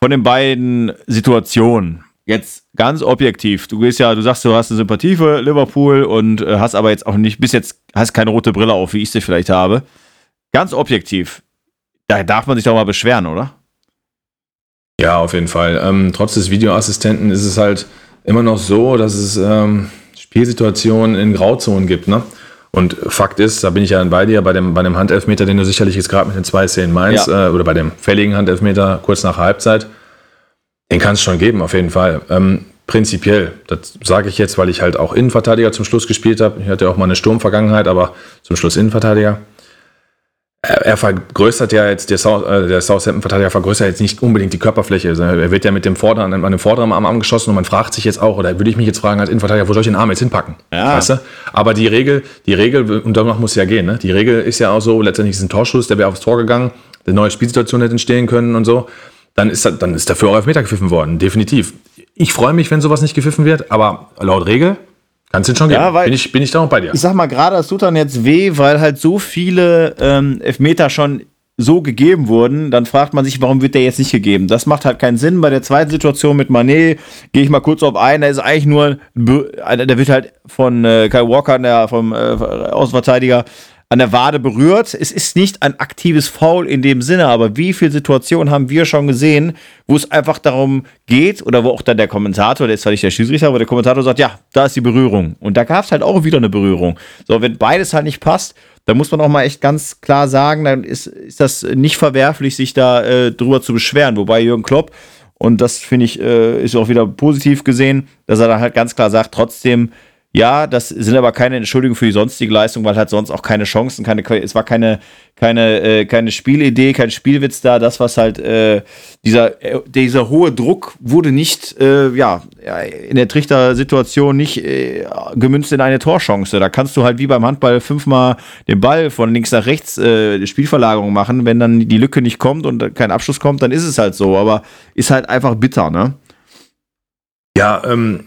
von 0.00 0.10
den 0.10 0.22
beiden 0.22 0.92
Situationen, 1.06 2.04
jetzt 2.24 2.64
ganz 2.74 3.02
objektiv, 3.02 3.66
du 3.66 3.80
gehst 3.80 3.98
ja, 3.98 4.14
du 4.14 4.22
sagst, 4.22 4.46
du 4.46 4.54
hast 4.54 4.70
eine 4.70 4.78
Sympathie 4.78 5.16
für 5.16 5.42
Liverpool 5.42 6.04
und 6.04 6.40
äh, 6.40 6.58
hast 6.58 6.74
aber 6.74 6.90
jetzt 6.90 7.06
auch 7.06 7.16
nicht, 7.16 7.38
bis 7.38 7.52
jetzt 7.52 7.82
hast 7.94 8.14
keine 8.14 8.30
rote 8.30 8.52
Brille 8.52 8.72
auf, 8.72 8.94
wie 8.94 9.02
ich 9.02 9.10
sie 9.10 9.20
vielleicht 9.20 9.50
habe. 9.50 9.82
Ganz 10.52 10.72
objektiv, 10.72 11.42
da 12.08 12.22
darf 12.22 12.46
man 12.46 12.56
sich 12.56 12.64
doch 12.64 12.74
mal 12.74 12.84
beschweren, 12.84 13.26
oder? 13.26 13.54
Ja, 15.00 15.18
auf 15.18 15.32
jeden 15.32 15.48
Fall. 15.48 15.80
Ähm, 15.82 16.12
trotz 16.12 16.34
des 16.34 16.50
Videoassistenten 16.50 17.30
ist 17.30 17.44
es 17.44 17.56
halt 17.56 17.86
immer 18.24 18.42
noch 18.42 18.58
so, 18.58 18.96
dass 18.96 19.14
es 19.14 19.36
ähm, 19.36 19.90
Spielsituationen 20.18 21.14
in 21.16 21.34
Grauzonen 21.34 21.86
gibt. 21.86 22.08
Ne? 22.08 22.22
Und 22.72 22.96
Fakt 23.06 23.38
ist, 23.38 23.62
da 23.62 23.70
bin 23.70 23.84
ich 23.84 23.90
ja 23.90 24.02
bei 24.04 24.26
dir, 24.26 24.42
bei 24.42 24.52
dem, 24.52 24.74
bei 24.74 24.82
dem 24.82 24.96
Handelfmeter, 24.96 25.46
den 25.46 25.56
du 25.56 25.64
sicherlich 25.64 25.94
jetzt 25.94 26.08
gerade 26.08 26.26
mit 26.26 26.36
den 26.36 26.44
zwei 26.44 26.66
Szenen 26.66 26.92
meinst, 26.92 27.28
ja. 27.28 27.48
äh, 27.48 27.50
oder 27.50 27.64
bei 27.64 27.74
dem 27.74 27.92
fälligen 27.92 28.34
Handelfmeter 28.34 29.00
kurz 29.02 29.22
nach 29.22 29.36
Halbzeit, 29.36 29.86
den 30.90 30.98
kann 30.98 31.14
es 31.14 31.22
schon 31.22 31.38
geben, 31.38 31.62
auf 31.62 31.74
jeden 31.74 31.90
Fall. 31.90 32.22
Ähm, 32.28 32.64
prinzipiell, 32.86 33.52
das 33.66 33.98
sage 34.02 34.28
ich 34.28 34.38
jetzt, 34.38 34.58
weil 34.58 34.68
ich 34.68 34.82
halt 34.82 34.98
auch 34.98 35.12
Innenverteidiger 35.12 35.72
zum 35.72 35.84
Schluss 35.84 36.06
gespielt 36.06 36.40
habe. 36.40 36.60
Ich 36.60 36.68
hatte 36.68 36.88
auch 36.90 36.96
mal 36.96 37.04
eine 37.04 37.16
Sturmvergangenheit, 37.16 37.86
aber 37.86 38.14
zum 38.42 38.56
Schluss 38.56 38.76
Innenverteidiger 38.76 39.38
er 40.68 40.96
vergrößert 40.96 41.72
ja 41.72 41.88
jetzt, 41.88 42.10
der, 42.10 42.18
South, 42.18 42.44
äh, 42.46 42.68
der 42.68 42.80
Southampton-Verteidiger 42.82 43.50
vergrößert 43.50 43.88
jetzt 43.88 44.00
nicht 44.00 44.22
unbedingt 44.22 44.52
die 44.52 44.58
Körperfläche. 44.58 45.08
Also 45.08 45.22
er 45.22 45.50
wird 45.50 45.64
ja 45.64 45.70
mit 45.70 45.84
dem 45.84 45.96
vorderen, 45.96 46.32
an 46.44 46.50
dem 46.50 46.58
vorderen 46.58 46.92
Arm 46.92 47.06
angeschossen 47.06 47.50
und 47.50 47.54
man 47.54 47.64
fragt 47.64 47.94
sich 47.94 48.04
jetzt 48.04 48.20
auch, 48.20 48.36
oder 48.36 48.58
würde 48.58 48.70
ich 48.70 48.76
mich 48.76 48.86
jetzt 48.86 48.98
fragen 48.98 49.20
als 49.20 49.30
Innenverteidiger, 49.30 49.68
wo 49.68 49.72
soll 49.72 49.80
ich 49.80 49.86
den 49.86 49.96
Arm 49.96 50.10
jetzt 50.10 50.18
hinpacken? 50.18 50.56
Ja. 50.72 50.96
Weißt 50.96 51.10
du? 51.10 51.20
Aber 51.52 51.72
die 51.72 51.86
Regel, 51.86 52.22
die 52.44 52.52
Regel, 52.52 53.00
und 53.00 53.16
danach 53.16 53.38
muss 53.38 53.52
es 53.52 53.56
ja 53.56 53.64
gehen, 53.64 53.86
ne? 53.86 53.98
Die 54.02 54.10
Regel 54.10 54.42
ist 54.42 54.58
ja 54.58 54.70
auch 54.70 54.80
so, 54.80 55.00
letztendlich 55.00 55.36
ist 55.36 55.42
ein 55.42 55.48
Torschuss, 55.48 55.88
der 55.88 55.96
wäre 55.96 56.08
aufs 56.08 56.20
Tor 56.20 56.36
gegangen, 56.36 56.70
eine 57.06 57.14
neue 57.14 57.30
Spielsituation 57.30 57.80
hätte 57.80 57.92
entstehen 57.92 58.26
können 58.26 58.54
und 58.54 58.64
so. 58.64 58.88
Dann 59.34 59.50
ist, 59.50 59.64
dann 59.64 59.94
ist 59.94 60.10
dafür 60.10 60.30
auch 60.30 60.36
Elfmeter 60.36 60.62
gepfiffen 60.62 60.90
worden, 60.90 61.18
definitiv. 61.18 61.72
Ich 62.14 62.32
freue 62.32 62.52
mich, 62.52 62.70
wenn 62.70 62.80
sowas 62.80 63.00
nicht 63.00 63.14
gepfiffen 63.14 63.44
wird, 63.44 63.70
aber 63.70 64.10
laut 64.20 64.46
Regel 64.46 64.76
Kannst 65.30 65.48
du 65.50 65.54
schon 65.54 65.68
geben. 65.68 65.80
Ja, 65.80 65.92
weil, 65.92 66.06
bin, 66.06 66.14
ich, 66.14 66.32
bin 66.32 66.42
ich 66.42 66.50
da 66.50 66.62
noch 66.62 66.68
bei 66.68 66.80
dir. 66.80 66.92
Ich 66.94 67.00
sag 67.00 67.14
mal, 67.14 67.26
gerade 67.26 67.56
das 67.56 67.68
tut 67.68 67.82
dann 67.82 67.96
jetzt 67.96 68.24
weh, 68.24 68.52
weil 68.54 68.80
halt 68.80 68.98
so 68.98 69.18
viele 69.18 69.94
ähm, 70.00 70.40
Elfmeter 70.40 70.88
schon 70.88 71.22
so 71.60 71.82
gegeben 71.82 72.28
wurden, 72.28 72.70
dann 72.70 72.86
fragt 72.86 73.12
man 73.14 73.24
sich, 73.24 73.42
warum 73.42 73.60
wird 73.60 73.74
der 73.74 73.82
jetzt 73.82 73.98
nicht 73.98 74.12
gegeben? 74.12 74.46
Das 74.46 74.64
macht 74.64 74.84
halt 74.84 75.00
keinen 75.00 75.16
Sinn. 75.16 75.40
Bei 75.40 75.50
der 75.50 75.60
zweiten 75.60 75.90
Situation 75.90 76.36
mit 76.36 76.50
Manet 76.50 77.00
gehe 77.32 77.42
ich 77.42 77.50
mal 77.50 77.60
kurz 77.60 77.82
auf 77.82 77.96
ein. 77.96 78.20
Da 78.20 78.28
ist 78.28 78.38
eigentlich 78.38 78.66
nur, 78.66 78.98
der 79.16 79.98
wird 79.98 80.08
halt 80.08 80.32
von 80.46 80.84
äh, 80.84 81.08
Kyle 81.10 81.28
Walker, 81.28 81.58
der 81.58 81.88
vom 81.88 82.12
äh, 82.12 82.16
Außenverteidiger, 82.16 83.44
an 83.90 83.98
der 83.98 84.12
Wade 84.12 84.38
berührt. 84.38 84.92
Es 84.92 85.10
ist 85.10 85.34
nicht 85.34 85.62
ein 85.62 85.80
aktives 85.80 86.28
Foul 86.28 86.68
in 86.68 86.82
dem 86.82 87.00
Sinne, 87.00 87.26
aber 87.26 87.56
wie 87.56 87.72
viele 87.72 87.90
Situationen 87.90 88.52
haben 88.52 88.68
wir 88.68 88.84
schon 88.84 89.06
gesehen, 89.06 89.54
wo 89.86 89.96
es 89.96 90.10
einfach 90.10 90.38
darum 90.38 90.84
geht, 91.06 91.44
oder 91.46 91.64
wo 91.64 91.70
auch 91.70 91.80
dann 91.80 91.96
der 91.96 92.08
Kommentator, 92.08 92.66
der 92.66 92.74
ist 92.74 92.82
zwar 92.82 92.92
nicht 92.92 93.02
der 93.02 93.10
Schiedsrichter, 93.10 93.48
aber 93.48 93.58
der 93.58 93.66
Kommentator 93.66 94.02
sagt, 94.02 94.18
ja, 94.18 94.38
da 94.52 94.66
ist 94.66 94.76
die 94.76 94.82
Berührung. 94.82 95.36
Und 95.40 95.56
da 95.56 95.64
gab 95.64 95.84
es 95.86 95.92
halt 95.92 96.02
auch 96.02 96.24
wieder 96.24 96.36
eine 96.36 96.50
Berührung. 96.50 96.98
So, 97.26 97.40
wenn 97.40 97.56
beides 97.56 97.94
halt 97.94 98.04
nicht 98.04 98.20
passt, 98.20 98.54
dann 98.84 98.98
muss 98.98 99.10
man 99.10 99.20
auch 99.20 99.28
mal 99.28 99.44
echt 99.44 99.60
ganz 99.60 100.00
klar 100.00 100.28
sagen, 100.28 100.64
dann 100.64 100.84
ist, 100.84 101.06
ist 101.06 101.40
das 101.40 101.62
nicht 101.62 101.96
verwerflich, 101.96 102.56
sich 102.56 102.74
da 102.74 103.02
äh, 103.02 103.32
drüber 103.32 103.62
zu 103.62 103.72
beschweren. 103.72 104.16
Wobei 104.16 104.40
Jürgen 104.40 104.62
Klopp, 104.62 104.92
und 105.38 105.60
das 105.60 105.78
finde 105.78 106.04
ich, 106.04 106.20
äh, 106.20 106.62
ist 106.62 106.76
auch 106.76 106.88
wieder 106.88 107.06
positiv 107.06 107.64
gesehen, 107.64 108.08
dass 108.26 108.40
er 108.40 108.48
dann 108.48 108.60
halt 108.60 108.74
ganz 108.74 108.94
klar 108.94 109.08
sagt, 109.08 109.32
trotzdem, 109.32 109.92
Ja, 110.38 110.68
das 110.68 110.90
sind 110.90 111.16
aber 111.16 111.32
keine 111.32 111.56
Entschuldigungen 111.56 111.96
für 111.96 112.06
die 112.06 112.12
sonstige 112.12 112.52
Leistung, 112.54 112.84
weil 112.84 112.94
halt 112.94 113.10
sonst 113.10 113.32
auch 113.32 113.42
keine 113.42 113.64
Chancen, 113.64 114.04
keine, 114.04 114.22
es 114.40 114.54
war 114.54 114.62
keine, 114.62 115.00
keine, 115.34 115.80
äh, 115.80 116.04
keine 116.04 116.30
Spielidee, 116.30 116.92
kein 116.92 117.10
Spielwitz 117.10 117.60
da. 117.60 117.80
Das, 117.80 117.98
was 117.98 118.16
halt, 118.16 118.38
äh, 118.38 118.82
dieser, 119.24 119.60
äh, 119.60 119.80
dieser 119.84 120.28
hohe 120.28 120.52
Druck 120.52 120.94
wurde 121.00 121.32
nicht, 121.32 121.80
äh, 121.80 122.10
ja, 122.10 122.42
in 123.08 123.16
der 123.16 123.26
Trichtersituation 123.26 124.36
nicht 124.36 124.64
äh, 124.64 125.06
gemünzt 125.34 125.72
in 125.72 125.80
eine 125.80 125.98
Torchance. 125.98 126.60
Da 126.60 126.68
kannst 126.68 126.96
du 126.96 127.02
halt 127.02 127.18
wie 127.18 127.26
beim 127.26 127.44
Handball 127.44 127.80
fünfmal 127.80 128.36
den 128.68 128.80
Ball 128.80 129.10
von 129.10 129.34
links 129.34 129.50
nach 129.50 129.66
rechts 129.66 129.98
äh, 129.98 130.46
Spielverlagerung 130.46 131.12
machen. 131.12 131.46
Wenn 131.46 131.58
dann 131.58 131.88
die 131.88 131.98
Lücke 131.98 132.22
nicht 132.22 132.38
kommt 132.38 132.64
und 132.64 132.94
kein 132.94 133.10
Abschluss 133.10 133.40
kommt, 133.40 133.60
dann 133.62 133.72
ist 133.72 133.82
es 133.82 133.98
halt 133.98 134.14
so. 134.14 134.36
Aber 134.36 134.62
ist 134.94 135.10
halt 135.10 135.28
einfach 135.28 135.56
bitter, 135.56 135.90
ne? 135.90 136.14
Ja, 137.58 137.82
ähm, 137.84 138.20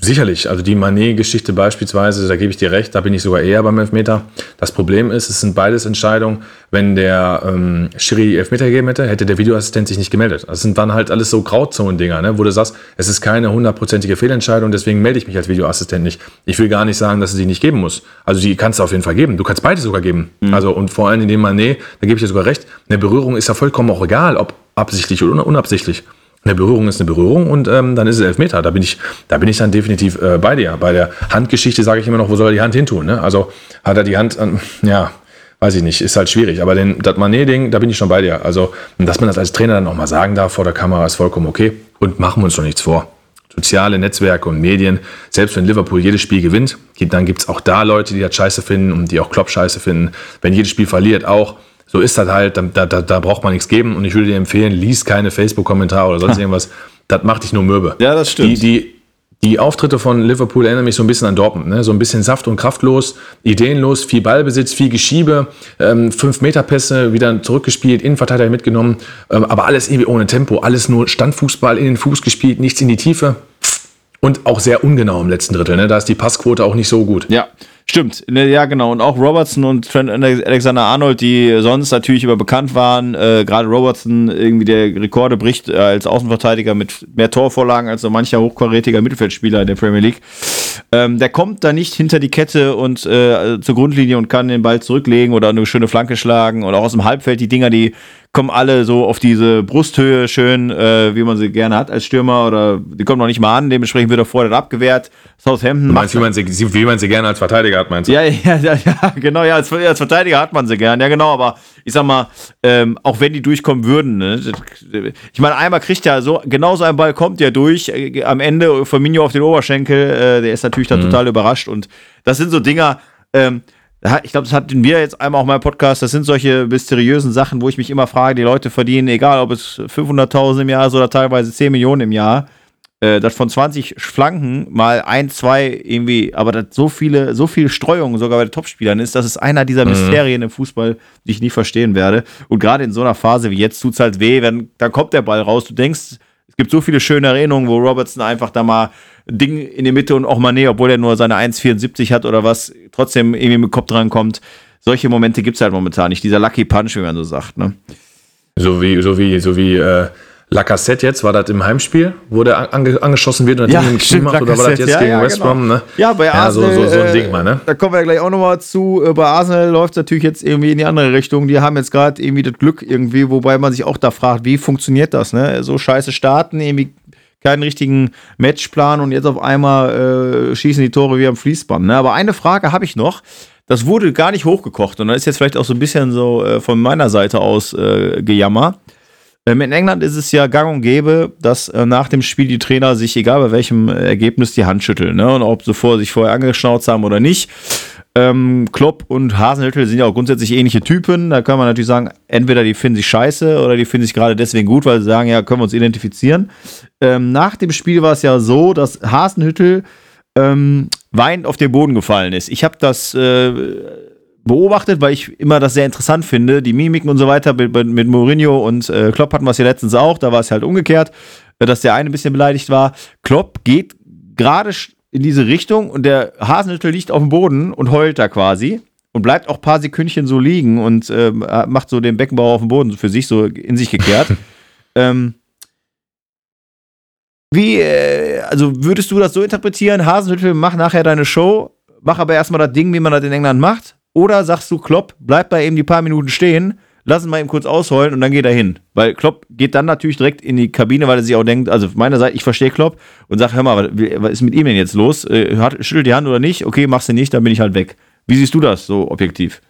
sicherlich. 0.00 0.50
Also 0.50 0.62
die 0.62 0.74
Manet-Geschichte 0.74 1.52
beispielsweise, 1.52 2.26
da 2.26 2.34
gebe 2.34 2.50
ich 2.50 2.56
dir 2.56 2.72
recht, 2.72 2.92
da 2.96 3.00
bin 3.02 3.14
ich 3.14 3.22
sogar 3.22 3.40
eher 3.40 3.62
beim 3.62 3.78
Elfmeter. 3.78 4.22
Das 4.58 4.72
Problem 4.72 5.12
ist, 5.12 5.30
es 5.30 5.40
sind 5.40 5.54
beides 5.54 5.86
Entscheidungen. 5.86 6.42
Wenn 6.72 6.96
der 6.96 7.42
ähm, 7.46 7.90
Schiri 7.96 8.36
Elfmeter 8.36 8.64
gegeben 8.66 8.88
hätte, 8.88 9.06
hätte 9.06 9.26
der 9.26 9.38
Videoassistent 9.38 9.86
sich 9.86 9.96
nicht 9.96 10.10
gemeldet. 10.10 10.44
Das 10.48 10.60
sind 10.60 10.76
dann 10.76 10.92
halt 10.92 11.12
alles 11.12 11.30
so 11.30 11.40
Grauzonen-Dinger, 11.42 12.20
ne? 12.20 12.36
wo 12.36 12.42
du 12.42 12.50
sagst, 12.50 12.74
es 12.96 13.06
ist 13.06 13.20
keine 13.20 13.52
hundertprozentige 13.52 14.16
Fehlentscheidung, 14.16 14.72
deswegen 14.72 15.00
melde 15.02 15.18
ich 15.20 15.28
mich 15.28 15.36
als 15.36 15.48
Videoassistent 15.48 16.02
nicht. 16.02 16.20
Ich 16.46 16.58
will 16.58 16.68
gar 16.68 16.84
nicht 16.84 16.96
sagen, 16.96 17.20
dass 17.20 17.30
es 17.30 17.36
die 17.36 17.46
nicht 17.46 17.62
geben 17.62 17.78
muss. 17.78 18.02
Also 18.24 18.40
die 18.40 18.56
kannst 18.56 18.80
du 18.80 18.82
auf 18.82 18.90
jeden 18.90 19.04
Fall 19.04 19.14
geben. 19.14 19.36
Du 19.36 19.44
kannst 19.44 19.62
beide 19.62 19.80
sogar 19.80 20.00
geben. 20.00 20.30
Mhm. 20.40 20.52
Also 20.52 20.72
und 20.72 20.90
vor 20.90 21.08
allem 21.08 21.20
in 21.20 21.28
dem 21.28 21.40
Manet, 21.40 21.78
da 22.00 22.08
gebe 22.08 22.14
ich 22.14 22.22
dir 22.22 22.28
sogar 22.28 22.44
recht, 22.44 22.66
eine 22.88 22.98
Berührung 22.98 23.36
ist 23.36 23.46
ja 23.46 23.54
vollkommen 23.54 23.90
auch 23.90 24.02
egal, 24.02 24.36
ob 24.36 24.54
absichtlich 24.74 25.22
oder 25.22 25.46
unabsichtlich. 25.46 26.02
Eine 26.42 26.54
Berührung 26.54 26.88
ist 26.88 26.98
eine 27.00 27.06
Berührung 27.06 27.50
und 27.50 27.68
ähm, 27.68 27.94
dann 27.94 28.06
ist 28.06 28.16
es 28.16 28.22
Elfmeter. 28.22 28.62
Da 28.62 28.70
bin 28.70 28.82
ich, 28.82 28.96
da 29.28 29.36
bin 29.36 29.48
ich 29.48 29.58
dann 29.58 29.70
definitiv 29.70 30.20
äh, 30.22 30.38
bei 30.38 30.56
dir. 30.56 30.76
Bei 30.80 30.92
der 30.92 31.10
Handgeschichte 31.30 31.82
sage 31.82 32.00
ich 32.00 32.08
immer 32.08 32.16
noch, 32.16 32.30
wo 32.30 32.36
soll 32.36 32.48
er 32.48 32.52
die 32.52 32.60
Hand 32.62 32.74
hin 32.74 32.86
tun? 32.86 33.06
Ne? 33.06 33.20
Also 33.20 33.52
hat 33.84 33.98
er 33.98 34.04
die 34.04 34.16
Hand, 34.16 34.38
ähm, 34.40 34.58
ja, 34.80 35.10
weiß 35.58 35.74
ich 35.74 35.82
nicht, 35.82 36.00
ist 36.00 36.16
halt 36.16 36.30
schwierig. 36.30 36.62
Aber 36.62 36.74
den, 36.74 36.98
das 37.00 37.18
Manet-Ding, 37.18 37.70
da 37.70 37.78
bin 37.78 37.90
ich 37.90 37.98
schon 37.98 38.08
bei 38.08 38.22
dir. 38.22 38.42
Also, 38.42 38.72
dass 38.96 39.20
man 39.20 39.26
das 39.26 39.36
als 39.36 39.52
Trainer 39.52 39.74
dann 39.74 39.86
auch 39.86 39.94
mal 39.94 40.06
sagen 40.06 40.34
darf 40.34 40.54
vor 40.54 40.64
der 40.64 40.72
Kamera, 40.72 41.04
ist 41.04 41.16
vollkommen 41.16 41.46
okay. 41.46 41.72
Und 41.98 42.18
machen 42.18 42.40
wir 42.40 42.46
uns 42.46 42.56
doch 42.56 42.62
nichts 42.62 42.80
vor. 42.80 43.12
Soziale 43.54 43.98
Netzwerke 43.98 44.48
und 44.48 44.60
Medien, 44.60 45.00
selbst 45.28 45.56
wenn 45.56 45.66
Liverpool 45.66 46.00
jedes 46.00 46.22
Spiel 46.22 46.40
gewinnt, 46.40 46.78
dann 47.00 47.26
gibt 47.26 47.42
es 47.42 47.48
auch 47.48 47.60
da 47.60 47.82
Leute, 47.82 48.14
die 48.14 48.20
das 48.20 48.34
scheiße 48.34 48.62
finden 48.62 48.92
und 48.92 49.12
die 49.12 49.20
auch 49.20 49.28
Klopp 49.28 49.50
scheiße 49.50 49.80
finden. 49.80 50.12
Wenn 50.40 50.54
jedes 50.54 50.70
Spiel 50.70 50.86
verliert, 50.86 51.26
auch 51.26 51.56
so 51.92 52.00
ist 52.00 52.16
das 52.16 52.28
halt, 52.28 52.56
da, 52.56 52.62
da, 52.62 53.02
da 53.02 53.20
braucht 53.20 53.42
man 53.42 53.52
nichts 53.52 53.68
geben. 53.68 53.96
Und 53.96 54.04
ich 54.04 54.14
würde 54.14 54.28
dir 54.28 54.36
empfehlen, 54.36 54.72
lies 54.72 55.04
keine 55.04 55.30
Facebook-Kommentare 55.30 56.08
oder 56.08 56.20
sonst 56.20 56.38
irgendwas. 56.38 56.70
Das 57.08 57.24
macht 57.24 57.42
dich 57.42 57.52
nur 57.52 57.64
mürbe. 57.64 57.96
Ja, 57.98 58.14
das 58.14 58.30
stimmt. 58.30 58.50
Die, 58.50 58.54
die, 58.60 58.94
die 59.42 59.58
Auftritte 59.58 59.98
von 59.98 60.22
Liverpool 60.22 60.66
erinnern 60.66 60.84
mich 60.84 60.94
so 60.94 61.02
ein 61.02 61.08
bisschen 61.08 61.26
an 61.26 61.34
Dortmund. 61.34 61.66
Ne? 61.66 61.82
So 61.82 61.90
ein 61.90 61.98
bisschen 61.98 62.22
saft- 62.22 62.46
und 62.46 62.54
kraftlos, 62.54 63.16
ideenlos, 63.42 64.04
viel 64.04 64.20
Ballbesitz, 64.20 64.72
viel 64.72 64.88
Geschiebe, 64.88 65.48
ähm, 65.80 66.12
fünf 66.12 66.42
Meter 66.42 66.62
Pässe 66.62 67.12
wieder 67.12 67.42
zurückgespielt, 67.42 68.02
Innenverteidiger 68.02 68.50
mitgenommen, 68.50 68.98
ähm, 69.30 69.44
aber 69.44 69.64
alles 69.64 69.88
irgendwie 69.88 70.06
ohne 70.06 70.26
Tempo, 70.26 70.58
alles 70.58 70.88
nur 70.88 71.08
Standfußball 71.08 71.76
in 71.76 71.86
den 71.86 71.96
Fuß 71.96 72.22
gespielt, 72.22 72.60
nichts 72.60 72.80
in 72.80 72.88
die 72.88 72.96
Tiefe. 72.96 73.36
Und 74.20 74.44
auch 74.44 74.60
sehr 74.60 74.84
ungenau 74.84 75.20
im 75.22 75.30
letzten 75.30 75.54
Drittel. 75.54 75.76
Ne? 75.76 75.88
Da 75.88 75.96
ist 75.96 76.04
die 76.04 76.14
Passquote 76.14 76.62
auch 76.62 76.74
nicht 76.74 76.88
so 76.88 77.06
gut. 77.06 77.26
Ja, 77.30 77.48
Stimmt, 77.90 78.22
ne, 78.30 78.48
ja 78.48 78.66
genau. 78.66 78.92
Und 78.92 79.00
auch 79.00 79.18
Robertson 79.18 79.64
und 79.64 79.90
Trent 79.90 80.08
Alexander 80.10 80.82
Arnold, 80.82 81.20
die 81.20 81.58
sonst 81.58 81.90
natürlich 81.90 82.22
über 82.22 82.36
bekannt 82.36 82.72
waren, 82.76 83.16
äh, 83.16 83.44
gerade 83.44 83.66
Robertson 83.66 84.28
irgendwie 84.28 84.64
der 84.64 84.94
Rekorde 84.94 85.36
bricht 85.36 85.68
äh, 85.68 85.74
als 85.74 86.06
Außenverteidiger 86.06 86.76
mit 86.76 87.04
mehr 87.16 87.32
Torvorlagen 87.32 87.90
als 87.90 88.02
so 88.02 88.08
mancher 88.08 88.40
hochkarätiger 88.40 89.02
Mittelfeldspieler 89.02 89.62
in 89.62 89.66
der 89.66 89.74
Premier 89.74 89.98
League. 89.98 90.20
Ähm, 90.92 91.18
der 91.18 91.30
kommt 91.30 91.64
da 91.64 91.72
nicht 91.72 91.92
hinter 91.94 92.20
die 92.20 92.30
Kette 92.30 92.76
und 92.76 93.04
äh, 93.06 93.60
zur 93.60 93.74
Grundlinie 93.74 94.18
und 94.18 94.28
kann 94.28 94.46
den 94.46 94.62
Ball 94.62 94.80
zurücklegen 94.80 95.34
oder 95.34 95.48
eine 95.48 95.66
schöne 95.66 95.88
Flanke 95.88 96.16
schlagen 96.16 96.62
und 96.62 96.72
auch 96.74 96.84
aus 96.84 96.92
dem 96.92 97.02
Halbfeld 97.02 97.40
die 97.40 97.48
Dinger, 97.48 97.70
die 97.70 97.92
kommen 98.32 98.50
alle 98.50 98.84
so 98.84 99.06
auf 99.06 99.18
diese 99.18 99.64
Brusthöhe 99.64 100.28
schön, 100.28 100.70
äh, 100.70 101.16
wie 101.16 101.24
man 101.24 101.36
sie 101.36 101.50
gerne 101.50 101.76
hat 101.76 101.90
als 101.90 102.04
Stürmer 102.04 102.46
oder 102.46 102.78
die 102.80 103.04
kommen 103.04 103.18
noch 103.18 103.26
nicht 103.26 103.40
mal 103.40 103.58
an, 103.58 103.70
dementsprechend 103.70 104.10
wird 104.10 104.20
er 104.20 104.24
vorher 104.24 104.52
abgewehrt. 104.52 105.10
Southampton. 105.36 105.88
Du 105.88 105.94
meinst, 105.94 106.14
wie 106.14 106.18
man, 106.18 106.32
sie, 106.32 106.46
wie 106.46 106.84
man 106.84 106.98
sie 106.98 107.08
gerne 107.08 107.26
als 107.26 107.38
Verteidiger 107.38 107.79
hat, 107.80 107.90
meinst 107.90 108.08
du? 108.08 108.12
Ja, 108.12 108.22
ja, 108.22 108.56
ja, 108.56 108.74
ja 108.74 109.12
genau, 109.16 109.44
ja, 109.44 109.56
als, 109.56 109.72
als, 109.72 109.98
Verteidiger 109.98 110.40
hat 110.40 110.52
man 110.52 110.66
sie 110.66 110.76
gern, 110.76 111.00
ja 111.00 111.08
genau, 111.08 111.32
aber 111.32 111.56
ich 111.84 111.92
sag 111.92 112.04
mal, 112.04 112.28
ähm, 112.62 112.98
auch 113.02 113.20
wenn 113.20 113.32
die 113.32 113.42
durchkommen 113.42 113.84
würden, 113.84 114.18
ne, 114.18 114.40
ich 115.32 115.40
meine, 115.40 115.56
einmal 115.56 115.80
kriegt 115.80 116.04
ja 116.04 116.20
so, 116.20 116.40
genau 116.44 116.76
so 116.76 116.84
ein 116.84 116.96
Ball 116.96 117.14
kommt 117.14 117.40
ja 117.40 117.50
durch, 117.50 117.88
äh, 117.88 118.22
am 118.22 118.40
Ende 118.40 118.86
Firmino 118.86 119.24
auf 119.24 119.32
den 119.32 119.42
Oberschenkel, 119.42 120.10
äh, 120.10 120.42
der 120.42 120.52
ist 120.52 120.62
natürlich 120.62 120.88
dann 120.88 121.00
mhm. 121.00 121.04
total 121.04 121.26
überrascht 121.28 121.68
und 121.68 121.88
das 122.24 122.36
sind 122.36 122.50
so 122.50 122.60
Dinger, 122.60 123.00
ähm, 123.32 123.62
ich 124.22 124.32
glaube, 124.32 124.46
das 124.46 124.54
hatten 124.54 124.82
wir 124.82 124.98
jetzt 124.98 125.20
einmal 125.20 125.42
auch 125.42 125.44
mal 125.44 125.56
im 125.56 125.60
Podcast. 125.60 126.00
Das 126.00 126.10
sind 126.10 126.24
solche 126.24 126.66
mysteriösen 126.66 127.32
Sachen, 127.32 127.60
wo 127.60 127.68
ich 127.68 127.76
mich 127.76 127.90
immer 127.90 128.06
frage, 128.06 128.34
die 128.36 128.42
Leute 128.42 128.70
verdienen, 128.70 129.08
egal 129.08 129.40
ob 129.40 129.50
es 129.50 129.78
500.000 129.78 130.62
im 130.62 130.70
Jahr 130.70 130.86
ist 130.86 130.94
oder 130.94 131.10
teilweise 131.10 131.52
10 131.52 131.70
Millionen 131.70 132.00
im 132.02 132.12
Jahr, 132.12 132.46
äh, 133.00 133.18
das 133.18 133.34
von 133.34 133.48
20 133.48 133.94
Flanken 133.96 134.66
mal 134.70 135.02
ein, 135.02 135.30
zwei 135.30 135.80
irgendwie, 135.82 136.34
aber 136.34 136.52
das 136.52 136.66
so 136.70 136.88
viele, 136.88 137.34
so 137.34 137.46
viel 137.46 137.68
Streuung 137.68 138.18
sogar 138.18 138.38
bei 138.38 138.44
den 138.44 138.52
Topspielern 138.52 139.00
ist, 139.00 139.14
das 139.14 139.24
ist 139.24 139.38
einer 139.38 139.64
dieser 139.64 139.84
mhm. 139.84 139.92
Mysterien 139.92 140.42
im 140.42 140.50
Fußball, 140.50 140.96
die 141.24 141.30
ich 141.30 141.40
nie 141.40 141.50
verstehen 141.50 141.94
werde. 141.94 142.24
Und 142.48 142.58
gerade 142.58 142.84
in 142.84 142.92
so 142.92 143.00
einer 143.00 143.14
Phase 143.14 143.50
wie 143.50 143.56
jetzt 143.56 143.80
tut 143.80 143.94
es 143.94 144.00
halt 144.00 144.20
weh, 144.20 144.42
wenn, 144.42 144.70
dann 144.78 144.92
kommt 144.92 145.14
der 145.14 145.22
Ball 145.22 145.40
raus. 145.40 145.64
Du 145.64 145.74
denkst, 145.74 146.18
es 146.48 146.56
gibt 146.56 146.70
so 146.70 146.80
viele 146.80 147.00
schöne 147.00 147.28
Erinnerungen, 147.28 147.68
wo 147.68 147.78
Robertson 147.78 148.22
einfach 148.22 148.50
da 148.50 148.62
mal 148.62 148.90
Ding 149.26 149.58
in 149.58 149.84
die 149.84 149.92
Mitte 149.92 150.14
und 150.14 150.24
auch 150.26 150.38
Mané, 150.38 150.68
obwohl 150.68 150.90
er 150.90 150.98
nur 150.98 151.16
seine 151.16 151.36
1,74 151.36 152.12
hat 152.12 152.26
oder 152.26 152.44
was, 152.44 152.72
trotzdem 152.92 153.34
irgendwie 153.34 153.58
mit 153.58 153.68
dem 153.68 153.70
Kopf 153.70 153.86
dran 153.86 154.10
kommt. 154.10 154.40
Solche 154.80 155.08
Momente 155.08 155.42
gibt 155.42 155.56
es 155.56 155.60
halt 155.60 155.72
momentan 155.72 156.10
nicht. 156.10 156.24
Dieser 156.24 156.38
Lucky 156.38 156.64
Punch, 156.64 156.96
wie 156.96 157.00
man 157.00 157.14
so 157.14 157.22
sagt. 157.22 157.56
Ne? 157.56 157.74
So 158.56 158.82
wie, 158.82 159.00
so 159.00 159.16
wie, 159.16 159.38
so 159.38 159.56
wie 159.56 159.76
äh, 159.76 160.08
Lacassette 160.52 161.06
jetzt, 161.06 161.22
war 161.22 161.32
das 161.32 161.48
im 161.48 161.64
Heimspiel, 161.64 162.12
wo 162.28 162.42
der 162.42 162.74
ange 162.74 163.00
angeschossen 163.00 163.46
wird 163.46 163.60
und 163.60 163.70
ja, 163.70 163.82
Ding 163.82 164.00
stimmt, 164.00 164.24
macht, 164.24 164.42
oder 164.42 164.58
war 164.58 164.70
das 164.70 164.80
jetzt 164.80 164.88
ja, 164.88 164.98
gegen 164.98 165.12
ja, 165.12 165.22
West 165.22 165.38
Brom? 165.38 165.62
Genau. 165.62 165.74
Ne? 165.74 165.82
Ja, 165.96 166.12
bei 166.12 166.32
Arsenal. 166.32 166.70
Ja, 166.70 166.76
so, 166.76 166.82
so, 166.82 166.90
so 166.90 167.00
ein 167.00 167.12
Ding 167.12 167.30
mal, 167.30 167.44
ne? 167.44 167.60
Da 167.64 167.74
kommen 167.74 167.94
wir 167.94 168.02
gleich 168.02 168.18
auch 168.18 168.30
nochmal 168.30 168.60
zu. 168.60 169.00
Äh, 169.06 169.12
bei 169.12 169.26
Arsenal 169.26 169.70
läuft 169.70 169.92
es 169.92 169.98
natürlich 169.98 170.24
jetzt 170.24 170.42
irgendwie 170.42 170.72
in 170.72 170.78
die 170.78 170.84
andere 170.84 171.12
Richtung. 171.12 171.46
Die 171.46 171.60
haben 171.60 171.76
jetzt 171.76 171.92
gerade 171.92 172.20
irgendwie 172.20 172.42
das 172.42 172.54
Glück 172.54 172.82
irgendwie, 172.82 173.30
wobei 173.30 173.58
man 173.58 173.70
sich 173.72 173.84
auch 173.84 173.96
da 173.96 174.10
fragt, 174.10 174.44
wie 174.44 174.58
funktioniert 174.58 175.14
das, 175.14 175.32
ne? 175.32 175.62
So 175.62 175.78
scheiße 175.78 176.10
starten, 176.10 176.60
irgendwie 176.60 176.94
keinen 177.42 177.62
richtigen 177.62 178.10
Matchplan 178.36 179.00
und 179.00 179.12
jetzt 179.12 179.26
auf 179.26 179.40
einmal 179.40 180.50
äh, 180.50 180.56
schießen 180.56 180.82
die 180.82 180.90
Tore 180.90 181.18
wie 181.18 181.26
am 181.26 181.36
Fließband. 181.36 181.86
Ne? 181.86 181.96
Aber 181.96 182.12
eine 182.12 182.34
Frage 182.34 182.72
habe 182.72 182.84
ich 182.84 182.96
noch. 182.96 183.22
Das 183.66 183.86
wurde 183.86 184.12
gar 184.12 184.32
nicht 184.32 184.44
hochgekocht 184.44 185.00
und 185.00 185.08
da 185.08 185.14
ist 185.14 185.26
jetzt 185.26 185.36
vielleicht 185.36 185.56
auch 185.56 185.64
so 185.64 185.72
ein 185.72 185.78
bisschen 185.78 186.12
so 186.12 186.44
äh, 186.44 186.60
von 186.60 186.80
meiner 186.80 187.08
Seite 187.08 187.38
aus 187.38 187.72
äh, 187.72 188.20
gejammer. 188.20 188.78
Ähm, 189.46 189.60
in 189.62 189.72
England 189.72 190.02
ist 190.02 190.16
es 190.16 190.32
ja 190.32 190.46
gang 190.46 190.74
und 190.74 190.82
gäbe, 190.82 191.32
dass 191.40 191.68
äh, 191.68 191.86
nach 191.86 192.08
dem 192.08 192.22
Spiel 192.22 192.46
die 192.46 192.58
Trainer 192.58 192.94
sich, 192.94 193.16
egal 193.16 193.40
bei 193.40 193.50
welchem 193.50 193.88
Ergebnis, 193.88 194.54
die 194.54 194.66
Hand 194.66 194.84
schütteln. 194.84 195.16
Ne? 195.16 195.32
Und 195.34 195.42
ob 195.42 195.64
sie 195.64 195.74
vor, 195.74 195.98
sich 195.98 196.12
vorher 196.12 196.34
angeschnauzt 196.34 196.88
haben 196.88 197.04
oder 197.04 197.20
nicht. 197.20 197.50
Ähm, 198.16 198.68
Klopp 198.72 199.04
und 199.06 199.38
Hasenhüttel 199.38 199.86
sind 199.86 199.98
ja 199.98 200.04
auch 200.04 200.14
grundsätzlich 200.14 200.52
ähnliche 200.52 200.80
Typen. 200.80 201.30
Da 201.30 201.42
kann 201.42 201.58
man 201.58 201.68
natürlich 201.68 201.86
sagen, 201.86 202.10
entweder 202.26 202.64
die 202.64 202.74
finden 202.74 202.96
sich 202.96 203.06
scheiße 203.06 203.62
oder 203.62 203.76
die 203.76 203.84
finden 203.84 204.04
sich 204.04 204.14
gerade 204.14 204.36
deswegen 204.36 204.66
gut, 204.66 204.84
weil 204.84 204.98
sie 204.98 205.06
sagen, 205.06 205.28
ja, 205.28 205.42
können 205.42 205.60
wir 205.60 205.64
uns 205.64 205.72
identifizieren. 205.72 206.50
Ähm, 207.00 207.32
nach 207.32 207.56
dem 207.56 207.70
Spiel 207.70 208.02
war 208.02 208.12
es 208.12 208.22
ja 208.22 208.40
so, 208.40 208.74
dass 208.74 209.00
Hasenhüttel 209.00 209.84
ähm, 210.36 210.88
weinend 211.12 211.46
auf 211.46 211.56
den 211.56 211.72
Boden 211.72 211.94
gefallen 211.94 212.32
ist. 212.32 212.48
Ich 212.48 212.64
habe 212.64 212.76
das 212.78 213.14
äh, 213.14 213.52
beobachtet, 214.44 215.00
weil 215.00 215.12
ich 215.12 215.38
immer 215.38 215.60
das 215.60 215.74
sehr 215.74 215.86
interessant 215.86 216.24
finde. 216.24 216.62
Die 216.62 216.72
Mimiken 216.72 217.08
und 217.10 217.18
so 217.18 217.26
weiter 217.26 217.52
mit, 217.52 217.72
mit 217.72 218.08
Mourinho 218.08 218.66
und 218.66 218.88
äh, 218.88 219.12
Klopp 219.12 219.32
hatten 219.32 219.44
wir 219.44 219.50
es 219.50 219.58
ja 219.58 219.64
letztens 219.64 219.94
auch. 219.94 220.18
Da 220.18 220.32
war 220.32 220.40
es 220.40 220.50
halt 220.50 220.64
umgekehrt, 220.64 221.12
äh, 221.58 221.66
dass 221.66 221.80
der 221.80 221.94
eine 221.94 222.08
ein 222.08 222.12
bisschen 222.12 222.32
beleidigt 222.32 222.70
war. 222.70 222.92
Klopp 223.22 223.64
geht 223.64 223.96
gerade 224.36 224.70
in 225.10 225.22
diese 225.22 225.46
Richtung 225.46 225.90
und 225.90 226.04
der 226.04 226.32
Hasenhüttel 226.40 226.90
liegt 226.90 227.10
auf 227.10 227.20
dem 227.20 227.28
Boden 227.28 227.72
und 227.72 227.90
heult 227.90 228.18
da 228.18 228.28
quasi 228.28 228.80
und 229.12 229.22
bleibt 229.22 229.48
auch 229.48 229.56
ein 229.56 229.60
paar 229.60 229.80
Sekündchen 229.80 230.26
so 230.26 230.38
liegen 230.38 230.78
und 230.78 231.10
ähm, 231.10 231.44
macht 231.66 231.90
so 231.90 232.00
den 232.00 232.16
Beckenbauer 232.16 232.54
auf 232.54 232.60
dem 232.60 232.68
Boden 232.68 232.92
für 232.92 233.08
sich 233.08 233.26
so 233.26 233.44
in 233.44 233.76
sich 233.76 233.90
gekehrt. 233.90 234.28
ähm, 234.94 235.34
wie, 237.52 237.80
äh, 237.80 238.40
also 238.42 238.72
würdest 238.84 239.10
du 239.10 239.18
das 239.18 239.32
so 239.32 239.42
interpretieren? 239.42 240.06
Hasenhüttel, 240.06 240.54
mach 240.54 240.76
nachher 240.76 241.02
deine 241.02 241.24
Show, 241.24 241.76
mach 242.00 242.18
aber 242.18 242.34
erstmal 242.34 242.60
das 242.60 242.72
Ding, 242.72 242.92
wie 242.94 243.00
man 243.00 243.12
das 243.12 243.24
in 243.24 243.32
England 243.32 243.60
macht. 243.60 243.96
Oder 244.12 244.44
sagst 244.44 244.70
du, 244.70 244.78
Klopp, 244.78 245.14
bleib 245.20 245.50
bei 245.50 245.66
ihm 245.66 245.76
die 245.76 245.82
paar 245.82 246.02
Minuten 246.02 246.28
stehen, 246.28 246.78
lass 247.04 247.24
ihn 247.24 247.30
mal 247.30 247.38
eben 247.40 247.48
kurz 247.48 247.66
ausheulen 247.66 248.14
und 248.14 248.20
dann 248.20 248.32
geht 248.32 248.44
er 248.44 248.52
hin. 248.52 248.78
Weil 248.94 249.14
Klopp 249.14 249.46
geht 249.50 249.74
dann 249.74 249.86
natürlich 249.86 250.16
direkt 250.16 250.42
in 250.42 250.56
die 250.56 250.72
Kabine, 250.72 251.06
weil 251.06 251.18
er 251.18 251.22
sich 251.22 251.36
auch 251.36 251.44
denkt, 251.44 251.68
also 251.68 251.86
auf 251.86 251.94
meiner 251.94 252.18
Seite, 252.18 252.34
ich 252.34 252.42
verstehe 252.42 252.70
Klopp 252.70 253.00
und 253.28 253.38
sag, 253.38 253.52
hör 253.52 253.62
mal, 253.62 253.90
was 254.16 254.32
ist 254.32 254.42
mit 254.42 254.54
ihm 254.54 254.64
denn 254.64 254.76
jetzt 254.76 254.94
los? 254.94 255.24
Äh, 255.24 255.56
schüttelt 255.80 256.06
die 256.06 256.14
Hand 256.14 256.26
oder 256.26 256.40
nicht? 256.40 256.66
Okay, 256.66 256.86
machst 256.86 257.08
du 257.08 257.12
nicht, 257.12 257.32
dann 257.32 257.44
bin 257.44 257.52
ich 257.52 257.60
halt 257.60 257.74
weg. 257.74 257.96
Wie 258.26 258.36
siehst 258.36 258.54
du 258.54 258.60
das 258.60 258.86
so 258.86 259.10
objektiv? 259.10 259.60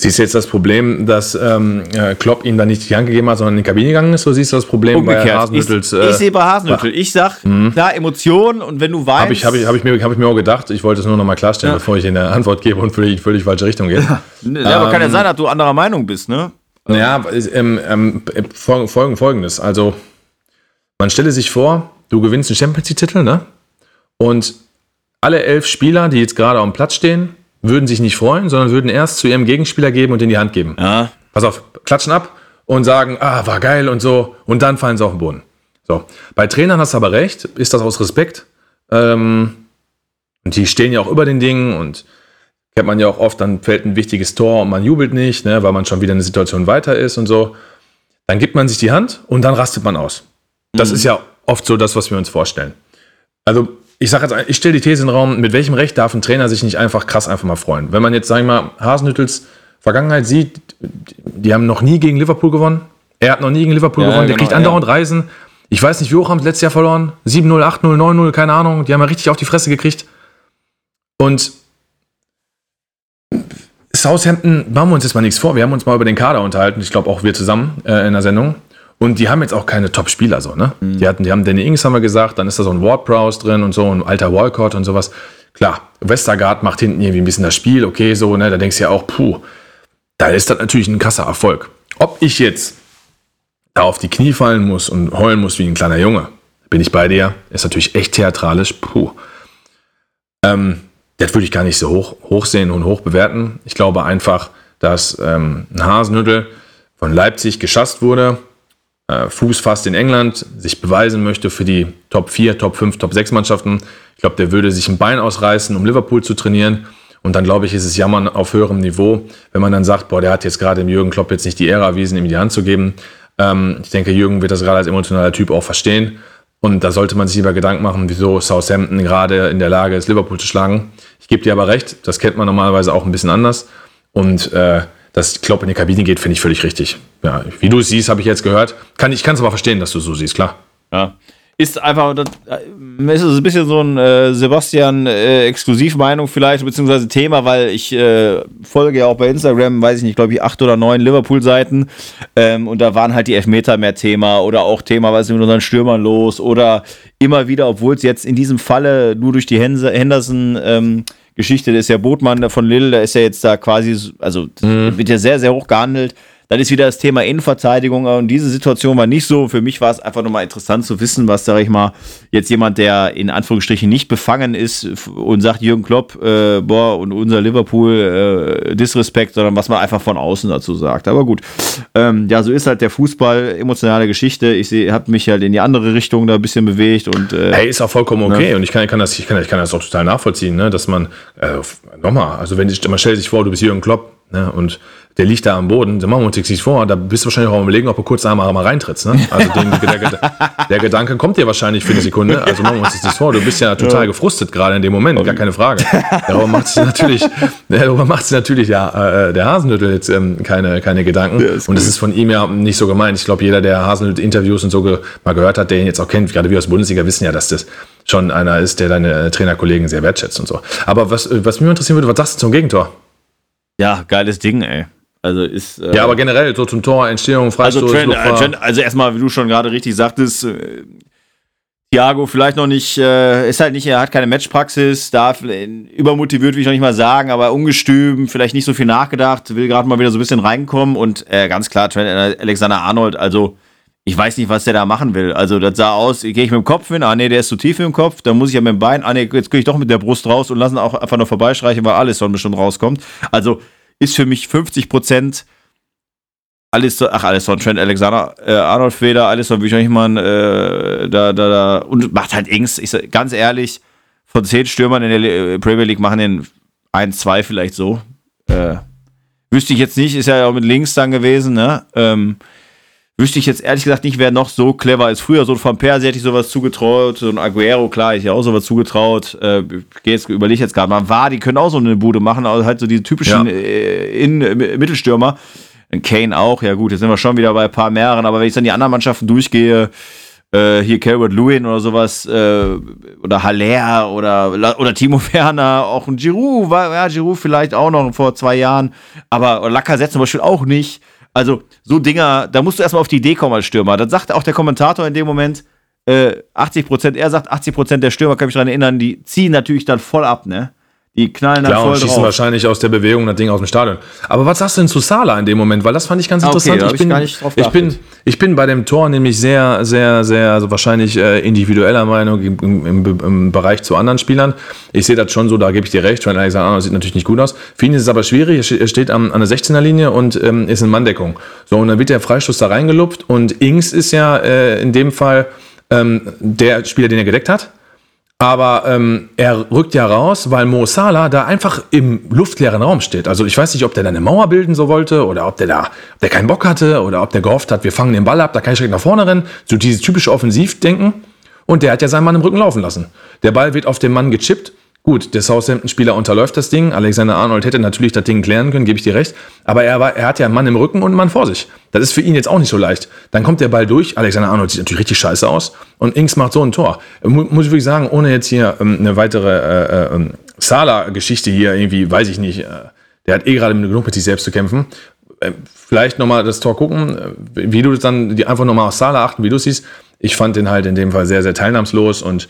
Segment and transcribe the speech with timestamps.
[0.00, 3.28] Siehst du jetzt das Problem, dass ähm, äh, Klopp ihm da nicht die Hand gegeben
[3.28, 4.24] hat, sondern in die Kabine gegangen ist?
[4.28, 5.26] Oder siehst du das Problem Umgekehrt.
[5.26, 5.92] bei Hasenhüttels?
[5.92, 6.94] Ich, äh, ich sehe bei Hasenhüttel.
[6.94, 7.72] Ich sag, mhm.
[7.72, 9.22] klar, Emotionen und wenn du weißt.
[9.22, 10.70] Habe ich, hab ich, hab ich, mir, hab ich mir auch gedacht.
[10.70, 11.78] Ich wollte es nur noch mal klarstellen, ja.
[11.78, 14.00] bevor ich in der Antwort gebe und völlig, völlig falsche Richtung gehe.
[14.42, 16.52] Ja, aber kann ja ähm, sein, dass du anderer Meinung bist, ne?
[16.88, 18.22] Ja, ähm, ähm,
[18.54, 19.58] folgen, folgendes.
[19.58, 19.94] Also,
[21.00, 23.40] man stelle sich vor, du gewinnst einen Champions League-Titel, ne?
[24.16, 24.54] Und
[25.20, 28.90] alle elf Spieler, die jetzt gerade am Platz stehen, würden sich nicht freuen, sondern würden
[28.90, 30.76] erst zu ihrem Gegenspieler geben und in die Hand geben.
[30.78, 31.10] Ja.
[31.32, 32.32] Pass auf, klatschen ab
[32.66, 34.36] und sagen, ah, war geil und so.
[34.46, 35.42] Und dann fallen sie auf den Boden.
[35.86, 36.04] So.
[36.34, 38.46] Bei Trainern hast du aber recht, ist das aus Respekt.
[38.90, 39.66] Ähm,
[40.44, 42.04] und die stehen ja auch über den Dingen und
[42.74, 45.62] kennt man ja auch oft, dann fällt ein wichtiges Tor und man jubelt nicht, ne,
[45.62, 47.56] weil man schon wieder eine Situation weiter ist und so.
[48.26, 50.24] Dann gibt man sich die Hand und dann rastet man aus.
[50.72, 50.94] Das mhm.
[50.94, 52.74] ist ja oft so das, was wir uns vorstellen.
[53.44, 53.68] Also
[53.98, 56.22] ich sage jetzt, ich stelle die These in den Raum, mit welchem Recht darf ein
[56.22, 57.92] Trainer sich nicht einfach krass einfach mal freuen?
[57.92, 59.46] Wenn man jetzt, sagen wir mal, Hasenhüttels
[59.80, 62.82] Vergangenheit sieht, die haben noch nie gegen Liverpool gewonnen.
[63.20, 64.28] Er hat noch nie gegen Liverpool ja, gewonnen.
[64.28, 64.92] Der genau, kriegt andauernd ja.
[64.92, 65.30] Reisen.
[65.68, 67.12] Ich weiß nicht, wie hoch haben sie letztes Jahr verloren?
[67.26, 68.84] 7-0, 8-0, 9-0, keine Ahnung.
[68.84, 70.06] Die haben ja richtig auf die Fresse gekriegt.
[71.18, 71.52] Und
[73.92, 75.56] Southampton, machen wir uns jetzt mal nichts vor.
[75.56, 76.80] Wir haben uns mal über den Kader unterhalten.
[76.80, 78.54] Ich glaube auch wir zusammen äh, in der Sendung.
[78.98, 80.72] Und die haben jetzt auch keine Top-Spieler so, ne?
[80.80, 80.98] Mhm.
[80.98, 83.38] Die hatten, die haben Danny Ings haben wir gesagt, dann ist da so ein Ward-Prowse
[83.38, 85.12] drin und so, ein alter Walcott und sowas.
[85.52, 88.50] Klar, Westergaard macht hinten irgendwie ein bisschen das Spiel, okay, so, ne?
[88.50, 89.40] Da denkst du ja auch, puh,
[90.18, 91.70] da ist das natürlich ein krasser Erfolg.
[91.98, 92.76] Ob ich jetzt
[93.74, 96.28] da auf die Knie fallen muss und heulen muss wie ein kleiner Junge,
[96.70, 99.12] bin ich bei dir, ist natürlich echt theatralisch, puh.
[100.44, 100.80] Ähm,
[101.18, 103.60] das würde ich gar nicht so hoch, hoch sehen und hoch bewerten.
[103.64, 106.46] Ich glaube einfach, dass ähm, ein Hasenhüttel
[106.96, 108.38] von Leipzig geschasst wurde,
[109.08, 113.14] äh, Fuß fasst in England, sich beweisen möchte für die Top 4, Top 5, Top
[113.14, 113.78] 6 Mannschaften.
[114.14, 116.86] Ich glaube, der würde sich ein Bein ausreißen, um Liverpool zu trainieren.
[117.22, 120.20] Und dann glaube ich, ist es Jammern auf höherem Niveau, wenn man dann sagt, boah,
[120.20, 122.52] der hat jetzt gerade dem Jürgen Klopp jetzt nicht die Ehre erwiesen, ihm die Hand
[122.52, 122.94] zu geben.
[123.38, 126.18] Ähm, ich denke, Jürgen wird das gerade als emotionaler Typ auch verstehen.
[126.60, 130.08] Und da sollte man sich lieber Gedanken machen, wieso Southampton gerade in der Lage ist,
[130.08, 130.92] Liverpool zu schlagen.
[131.20, 133.68] Ich gebe dir aber recht, das kennt man normalerweise auch ein bisschen anders.
[134.12, 134.82] Und äh,
[135.18, 136.96] dass Klopp in die Kabine geht, finde ich völlig richtig.
[137.24, 138.76] Ja, wie du es siehst, habe ich jetzt gehört.
[138.96, 140.56] Kann, ich kann es aber verstehen, dass du so siehst, klar.
[140.92, 141.16] Ja.
[141.60, 147.44] Ist einfach, das, äh, ist ein bisschen so ein äh, Sebastian äh, vielleicht, beziehungsweise Thema,
[147.44, 150.76] weil ich äh, folge ja auch bei Instagram, weiß ich nicht, glaube ich, acht oder
[150.76, 151.88] neun Liverpool-Seiten
[152.36, 155.42] ähm, und da waren halt die Elfmeter mehr Thema oder auch Thema, was ist mit
[155.42, 156.84] unseren Stürmern los oder
[157.18, 161.04] immer wieder, obwohl es jetzt in diesem Falle nur durch die Henderson ähm,
[161.38, 164.98] Geschichte, der ist ja Botmann von Lille, der ist ja jetzt da quasi, also mhm.
[164.98, 166.14] wird ja sehr, sehr hoch gehandelt.
[166.50, 169.48] Dann ist wieder das Thema Innenverteidigung und diese Situation war nicht so.
[169.48, 171.92] Für mich war es einfach nochmal interessant zu wissen, was, sag ich mal,
[172.32, 177.12] jetzt jemand, der in Anführungsstrichen nicht befangen ist und sagt, Jürgen Klopp, äh, boah, und
[177.12, 181.06] unser Liverpool, äh, Disrespekt, sondern was man einfach von außen dazu sagt.
[181.06, 181.42] Aber gut,
[181.94, 184.54] ähm, ja, so ist halt der Fußball, emotionale Geschichte.
[184.54, 187.34] Ich habe mich halt in die andere Richtung da ein bisschen bewegt und.
[187.34, 188.56] Äh, hey, ist auch vollkommen okay ne?
[188.56, 190.70] und ich kann, kann, das, ich, kann, ich kann das auch total nachvollziehen, ne?
[190.70, 191.08] dass man,
[191.38, 191.58] äh,
[192.00, 194.52] nochmal, also wenn ich, man stellt sich vor, du bist Jürgen Klopp, Ne?
[194.52, 194.78] Und
[195.18, 197.52] der liegt da am Boden, da machen wir uns nichts vor, da bist du wahrscheinlich
[197.52, 199.06] auch am überlegen, ob du kurz einmal mal reintrittst.
[199.06, 199.18] Ne?
[199.30, 200.30] Also den, der,
[200.70, 203.40] der, Gedanke kommt dir wahrscheinlich für eine Sekunde, also machen wir uns nichts vor, du
[203.40, 205.84] bist ja total gefrustet gerade in dem Moment, gar keine Frage.
[206.26, 207.24] Darüber macht sich natürlich,
[207.68, 211.60] darüber macht sich natürlich ja, äh, der Hasenhüttel jetzt ähm, keine, keine Gedanken.
[211.66, 213.18] Und es ist von ihm ja nicht so gemeint.
[213.18, 216.08] Ich glaube, jeder, der Hasenhüttel-Interviews und so ge mal gehört hat, der ihn jetzt auch
[216.08, 217.66] kennt, gerade wir aus der Bundesliga, wissen ja, dass das
[218.04, 220.60] schon einer ist, der deine äh, Trainerkollegen sehr wertschätzt und so.
[220.86, 222.92] Aber was, was mich interessieren würde, was sagst du zum Gegentor?
[223.80, 224.86] Ja, geiles Ding, ey.
[225.22, 225.78] Also ist.
[225.78, 227.82] Äh, ja, aber generell so zum Tor, Entstehung, Freistoß.
[227.82, 230.84] Also, Trent, äh, Trent, also erstmal, wie du schon gerade richtig sagtest, äh,
[231.90, 236.60] Thiago vielleicht noch nicht, äh, ist halt nicht, er hat keine Matchpraxis, darf übermotiviert, will
[236.60, 239.98] ich noch nicht mal sagen, aber ungestüm, vielleicht nicht so viel nachgedacht, will gerade mal
[239.98, 243.56] wieder so ein bisschen reinkommen und äh, ganz klar, Trent Alexander Arnold, also
[244.04, 245.32] ich weiß nicht, was der da machen will.
[245.34, 247.56] Also das sah aus, gehe ich mit dem Kopf hin, ah nee, der ist zu
[247.56, 249.64] tief im Kopf, dann muss ich ja mit dem Bein, ah nee, jetzt gehe ich
[249.64, 252.56] doch mit der Brust raus und lassen auch einfach nur vorbeistreichen, weil alles Alisson bestimmt
[252.56, 253.02] rauskommt.
[253.30, 253.60] Also
[253.98, 255.44] ist für mich 50 Prozent
[256.70, 261.48] Alisson, ach Alisson, Trent Alexander, äh, Arnold Feder, wie ich nicht mal, äh, da, da,
[261.48, 262.78] da, und macht halt Ings.
[262.78, 263.80] Ich sag, ganz ehrlich,
[264.26, 266.46] von zehn Stürmern in der äh, Premier League machen den
[266.92, 268.02] ein, zwei vielleicht so.
[268.48, 268.76] Äh,
[269.50, 271.86] wüsste ich jetzt nicht, ist ja auch mit links dann gewesen, ne?
[271.94, 272.36] Ähm,
[273.18, 275.44] wüsste ich jetzt ehrlich gesagt nicht, wer noch so clever als früher.
[275.44, 277.18] So ein Van Persie hätte ich sowas zugetraut.
[277.18, 279.36] So ein Aguero, klar, ich auch sowas zugetraut.
[279.42, 279.64] Äh,
[280.04, 281.08] jetzt, überlege jetzt gerade mal.
[281.08, 283.52] War, die können auch so eine Bude machen, also halt so die typischen ja.
[283.52, 285.36] äh, in, äh, Mittelstürmer.
[286.02, 288.46] Kane auch, ja gut, jetzt sind wir schon wieder bei ein paar mehreren, aber wenn
[288.46, 289.90] ich dann die anderen Mannschaften durchgehe,
[290.52, 292.76] äh, hier Calvert Lewin oder sowas, äh,
[293.22, 298.12] oder Haller oder, oder Timo Werner, auch ein Giroud, war, ja, Giroud vielleicht auch noch
[298.14, 298.92] vor zwei Jahren,
[299.30, 301.00] aber Lacazette zum Beispiel auch nicht.
[301.32, 303.96] Also, so Dinger, da musst du erstmal auf die Idee kommen als Stürmer.
[303.96, 305.64] Das sagt auch der Kommentator in dem Moment,
[306.06, 309.52] äh, 80 Prozent, er sagt 80 Prozent der Stürmer, kann mich daran erinnern, die ziehen
[309.52, 310.72] natürlich dann voll ab, ne?
[311.18, 312.24] Die knallen Klar, voll und schießen drauf.
[312.26, 313.96] wahrscheinlich aus der Bewegung das Ding aus dem Stadion.
[314.28, 315.82] Aber was sagst du denn zu Sala in dem Moment?
[315.82, 316.82] Weil das fand ich ganz Ah, okay, interessant.
[316.82, 319.84] da hab ich, ich bin, drauf ich, bin, ich bin bei dem Tor nämlich sehr,
[319.84, 324.54] sehr, sehr, also wahrscheinlich äh, individueller Meinung im, im, im, Bereich zu anderen Spielern.
[324.92, 326.22] Ich sehe das schon so, da gebe ich dir recht.
[326.22, 327.56] Trent Alexander sieht natürlich nicht gut aus.
[327.74, 328.58] Für ihn ist es aber schwierig.
[328.58, 331.40] Er ste- steht am, an der 16er-Linie und ähm, ist in Manndeckung.
[331.68, 335.10] So, und dann wird der Freistoß da reingelupft und Ings ist ja äh, in dem
[335.10, 335.46] Fall
[335.90, 337.70] ähm, der Spieler, den er gedeckt hat.
[338.40, 343.26] Aber ähm, er rückt ja raus, weil Mo Salah da einfach im luftleeren Raum steht.
[343.26, 345.66] Also ich weiß nicht, ob der da eine Mauer bilden so wollte oder ob der
[345.66, 345.80] da
[346.14, 348.52] ob der keinen Bock hatte oder ob der gehofft hat, wir fangen den Ball ab,
[348.52, 349.42] da kann ich direkt nach vorne rennen.
[349.64, 351.14] So dieses typische Offensivdenken.
[351.66, 353.06] Und der hat ja seinen Mann im Rücken laufen lassen.
[353.42, 354.72] Der Ball wird auf den Mann gechippt.
[355.08, 356.92] Gut, der Southampton-Spieler unterläuft das Ding.
[356.92, 359.34] Alexander Arnold hätte natürlich das Ding klären können, gebe ich dir recht.
[359.64, 361.66] Aber er, war, er hat ja einen Mann im Rücken und einen Mann vor sich.
[361.92, 363.08] Das ist für ihn jetzt auch nicht so leicht.
[363.30, 364.18] Dann kommt der Ball durch.
[364.18, 365.72] Alexander Arnold sieht natürlich richtig scheiße aus.
[365.96, 366.98] Und Ings macht so ein Tor.
[367.22, 371.50] Mu- Muss ich wirklich sagen, ohne jetzt hier ähm, eine weitere äh, äh, ähm, Sala-Geschichte
[371.50, 372.58] hier irgendwie, weiß ich nicht.
[372.58, 372.66] Äh,
[373.26, 374.88] der hat eh gerade genug mit sich selbst zu kämpfen.
[375.40, 378.94] Äh, vielleicht nochmal das Tor gucken, äh, wie du das dann, die einfach nochmal auf
[378.94, 379.86] Sala achten, wie du siehst.
[380.18, 382.46] Ich fand den halt in dem Fall sehr, sehr teilnahmslos und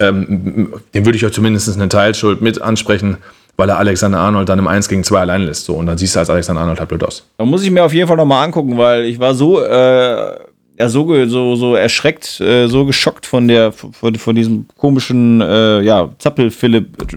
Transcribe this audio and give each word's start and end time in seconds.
ähm, 0.00 0.72
dem 0.94 1.04
würde 1.04 1.16
ich 1.16 1.24
euch 1.24 1.32
zumindest 1.32 1.74
eine 1.74 1.88
Teilschuld 1.88 2.40
mit 2.40 2.60
ansprechen, 2.60 3.18
weil 3.56 3.68
er 3.68 3.78
Alexander 3.78 4.20
Arnold 4.20 4.48
dann 4.48 4.58
im 4.58 4.68
1 4.68 4.88
gegen 4.88 5.02
2 5.02 5.20
allein 5.20 5.42
lässt. 5.42 5.64
So, 5.64 5.74
und 5.74 5.86
dann 5.86 5.98
siehst 5.98 6.14
du 6.14 6.20
als 6.20 6.30
Alexander 6.30 6.62
Arnold 6.62 6.78
halt 6.78 6.88
blöd 6.88 7.02
aus. 7.02 7.24
Da 7.38 7.44
muss 7.44 7.62
ich 7.62 7.70
mir 7.70 7.84
auf 7.84 7.92
jeden 7.92 8.06
Fall 8.06 8.16
nochmal 8.16 8.44
angucken, 8.44 8.78
weil 8.78 9.04
ich 9.04 9.18
war 9.18 9.34
so, 9.34 9.60
äh, 9.60 10.36
ja, 10.78 10.88
so, 10.88 11.26
so, 11.26 11.56
so 11.56 11.74
erschreckt, 11.74 12.40
äh, 12.40 12.68
so 12.68 12.84
geschockt 12.84 13.26
von 13.26 13.48
der, 13.48 13.72
von, 13.72 14.14
von 14.14 14.36
diesem 14.36 14.66
komischen, 14.76 15.40
äh, 15.40 15.80
ja, 15.80 16.08
Zappel-Philipp, 16.18 17.12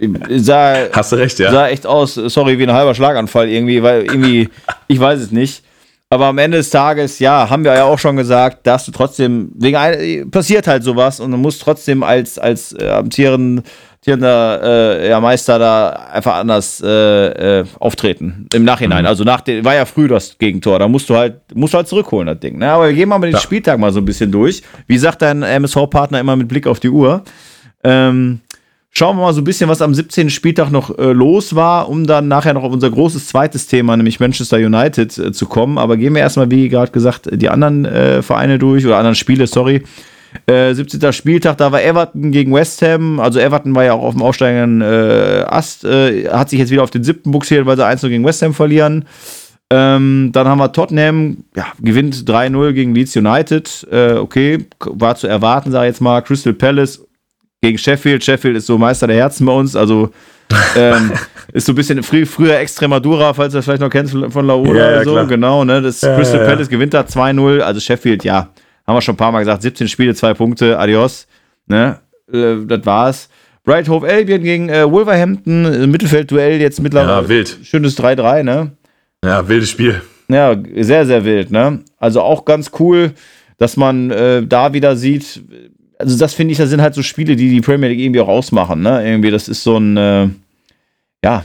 äh, 0.00 0.38
sah, 0.38 0.76
Hast 0.92 1.12
du 1.12 1.16
recht, 1.16 1.38
ja? 1.38 1.50
sah 1.50 1.68
echt 1.68 1.86
aus, 1.86 2.14
sorry, 2.14 2.58
wie 2.58 2.62
ein 2.62 2.72
halber 2.72 2.94
Schlaganfall 2.94 3.50
irgendwie, 3.50 3.82
weil 3.82 4.04
irgendwie, 4.04 4.48
ich 4.88 4.98
weiß 4.98 5.20
es 5.20 5.32
nicht. 5.32 5.62
Aber 6.08 6.26
am 6.26 6.38
Ende 6.38 6.58
des 6.58 6.70
Tages, 6.70 7.18
ja, 7.18 7.50
haben 7.50 7.64
wir 7.64 7.74
ja 7.74 7.84
auch 7.84 7.98
schon 7.98 8.16
gesagt, 8.16 8.64
dass 8.64 8.86
du 8.86 8.92
trotzdem, 8.92 9.50
wegen 9.56 10.30
passiert 10.30 10.68
halt 10.68 10.84
sowas 10.84 11.18
und 11.18 11.32
du 11.32 11.36
musst 11.36 11.60
trotzdem 11.62 12.04
als, 12.04 12.38
als 12.38 12.72
äh, 12.74 12.88
amtierender 12.88 13.62
äh, 14.62 15.08
ja, 15.08 15.20
Meister 15.20 15.58
da 15.58 15.88
einfach 15.90 16.36
anders 16.36 16.80
äh, 16.80 17.58
äh, 17.60 17.64
auftreten. 17.80 18.46
Im 18.54 18.62
Nachhinein. 18.62 19.04
Also 19.04 19.24
nach 19.24 19.40
dem, 19.40 19.64
war 19.64 19.74
ja 19.74 19.84
früh 19.84 20.06
das 20.06 20.38
Gegentor. 20.38 20.78
Da 20.78 20.86
musst 20.86 21.10
du 21.10 21.16
halt, 21.16 21.40
musst 21.56 21.74
du 21.74 21.78
halt 21.78 21.88
zurückholen, 21.88 22.28
das 22.28 22.38
Ding. 22.38 22.58
Ne? 22.58 22.70
Aber 22.70 22.86
wir 22.86 22.94
gehen 22.94 23.08
mal 23.08 23.18
mit 23.18 23.30
den 23.30 23.34
Ja. 23.34 23.40
Spieltag 23.40 23.80
mal 23.80 23.90
so 23.92 23.98
ein 23.98 24.04
bisschen 24.04 24.30
durch. 24.30 24.62
Wie 24.86 24.98
sagt 24.98 25.22
dein 25.22 25.42
MSV-Partner 25.42 26.20
immer 26.20 26.36
mit 26.36 26.46
Blick 26.46 26.68
auf 26.68 26.78
die 26.78 26.90
Uhr? 26.90 27.24
Ähm, 27.82 28.42
Schauen 28.98 29.18
wir 29.18 29.24
mal 29.24 29.34
so 29.34 29.42
ein 29.42 29.44
bisschen, 29.44 29.68
was 29.68 29.82
am 29.82 29.92
17. 29.92 30.30
Spieltag 30.30 30.70
noch 30.70 30.96
äh, 30.96 31.12
los 31.12 31.54
war, 31.54 31.90
um 31.90 32.06
dann 32.06 32.28
nachher 32.28 32.54
noch 32.54 32.62
auf 32.62 32.72
unser 32.72 32.90
großes 32.90 33.26
zweites 33.26 33.66
Thema, 33.66 33.94
nämlich 33.94 34.20
Manchester 34.20 34.56
United, 34.56 35.18
äh, 35.18 35.32
zu 35.32 35.44
kommen. 35.44 35.76
Aber 35.76 35.98
gehen 35.98 36.14
wir 36.14 36.22
erstmal, 36.22 36.50
wie 36.50 36.70
gerade 36.70 36.90
gesagt, 36.92 37.28
die 37.30 37.50
anderen 37.50 37.84
äh, 37.84 38.22
Vereine 38.22 38.58
durch 38.58 38.86
oder 38.86 38.96
anderen 38.96 39.14
Spiele, 39.14 39.46
sorry. 39.48 39.82
Äh, 40.46 40.72
17. 40.72 41.12
Spieltag, 41.12 41.58
da 41.58 41.72
war 41.72 41.82
Everton 41.82 42.32
gegen 42.32 42.54
West 42.54 42.80
Ham. 42.80 43.20
Also 43.20 43.38
Everton 43.38 43.74
war 43.74 43.84
ja 43.84 43.92
auch 43.92 44.02
auf 44.02 44.14
dem 44.14 44.22
aufsteigenden 44.22 44.80
äh, 44.80 45.44
Ast, 45.46 45.84
äh, 45.84 46.30
hat 46.30 46.48
sich 46.48 46.58
jetzt 46.58 46.70
wieder 46.70 46.82
auf 46.82 46.90
den 46.90 47.04
siebten 47.04 47.32
buxiert, 47.32 47.66
weil 47.66 47.76
sie 47.76 47.84
1 47.84 48.00
gegen 48.00 48.24
West 48.24 48.40
Ham 48.40 48.54
verlieren. 48.54 49.04
Ähm, 49.68 50.30
dann 50.32 50.48
haben 50.48 50.58
wir 50.58 50.72
Tottenham, 50.72 51.44
ja, 51.54 51.66
gewinnt 51.82 52.24
3-0 52.26 52.72
gegen 52.72 52.94
Leeds 52.94 53.14
United. 53.14 53.86
Äh, 53.92 54.14
okay, 54.14 54.64
war 54.80 55.16
zu 55.16 55.26
erwarten, 55.26 55.70
sage 55.70 55.84
ich 55.84 55.90
jetzt 55.90 56.00
mal. 56.00 56.22
Crystal 56.22 56.54
Palace 56.54 57.02
gegen 57.62 57.78
Sheffield. 57.78 58.22
Sheffield 58.24 58.56
ist 58.56 58.66
so 58.66 58.78
Meister 58.78 59.06
der 59.06 59.16
Herzen 59.16 59.46
bei 59.46 59.52
uns, 59.52 59.74
also 59.76 60.10
ähm, 60.76 61.12
ist 61.52 61.66
so 61.66 61.72
ein 61.72 61.74
bisschen 61.74 62.02
frü 62.02 62.24
früher 62.26 62.58
Extremadura, 62.58 63.34
falls 63.34 63.52
du 63.52 63.58
das 63.58 63.64
vielleicht 63.64 63.80
noch 63.80 63.90
kennst 63.90 64.12
von 64.12 64.46
Laola 64.46 64.78
Ja, 64.78 64.88
oder 64.88 65.04
so. 65.04 65.12
klar. 65.12 65.26
Genau, 65.26 65.64
ne? 65.64 65.82
Das 65.82 66.00
Ja, 66.00 66.16
Crystal 66.16 66.40
ja. 66.40 66.46
Palace 66.46 66.68
gewinnt 66.68 66.94
da 66.94 67.00
2-0, 67.02 67.60
also 67.60 67.80
Sheffield, 67.80 68.24
ja, 68.24 68.48
haben 68.86 68.96
wir 68.96 69.00
schon 69.00 69.14
ein 69.14 69.18
paar 69.18 69.32
Mal 69.32 69.40
gesagt, 69.40 69.62
17 69.62 69.88
Spiele, 69.88 70.14
2 70.14 70.34
Punkte, 70.34 70.78
adios. 70.78 71.26
Ne? 71.66 71.98
Äh, 72.32 72.56
das 72.66 72.84
war's. 72.86 73.28
Bright 73.64 73.88
Hove 73.88 74.06
Albion 74.08 74.42
gegen 74.42 74.68
äh, 74.68 74.88
Wolverhampton, 74.88 75.64
äh, 75.64 75.86
Mittelfeldduell 75.88 76.60
jetzt 76.60 76.80
mittlerweile. 76.80 77.22
Ja, 77.22 77.28
wild. 77.28 77.58
Schönes 77.64 77.98
3-3, 77.98 78.44
ne? 78.44 78.70
Ja, 79.24 79.48
wildes 79.48 79.70
Spiel. 79.70 80.00
Ja, 80.28 80.56
sehr, 80.76 81.04
sehr 81.06 81.24
wild, 81.24 81.50
ne? 81.50 81.80
Also 81.98 82.20
auch 82.20 82.44
ganz 82.44 82.70
cool, 82.78 83.12
dass 83.58 83.76
man 83.76 84.10
äh, 84.12 84.46
da 84.46 84.72
wieder 84.72 84.94
sieht. 84.94 85.42
Also, 85.98 86.18
das 86.18 86.34
finde 86.34 86.52
ich, 86.52 86.58
das 86.58 86.70
sind 86.70 86.82
halt 86.82 86.94
so 86.94 87.02
Spiele, 87.02 87.36
die 87.36 87.48
die 87.50 87.60
Premier 87.60 87.88
League 87.88 88.00
irgendwie 88.00 88.20
auch 88.20 88.28
ausmachen, 88.28 88.82
ne? 88.82 89.06
Irgendwie, 89.08 89.30
das 89.30 89.48
ist 89.48 89.62
so 89.62 89.78
ein, 89.78 89.96
äh, 89.96 90.28
ja. 91.24 91.44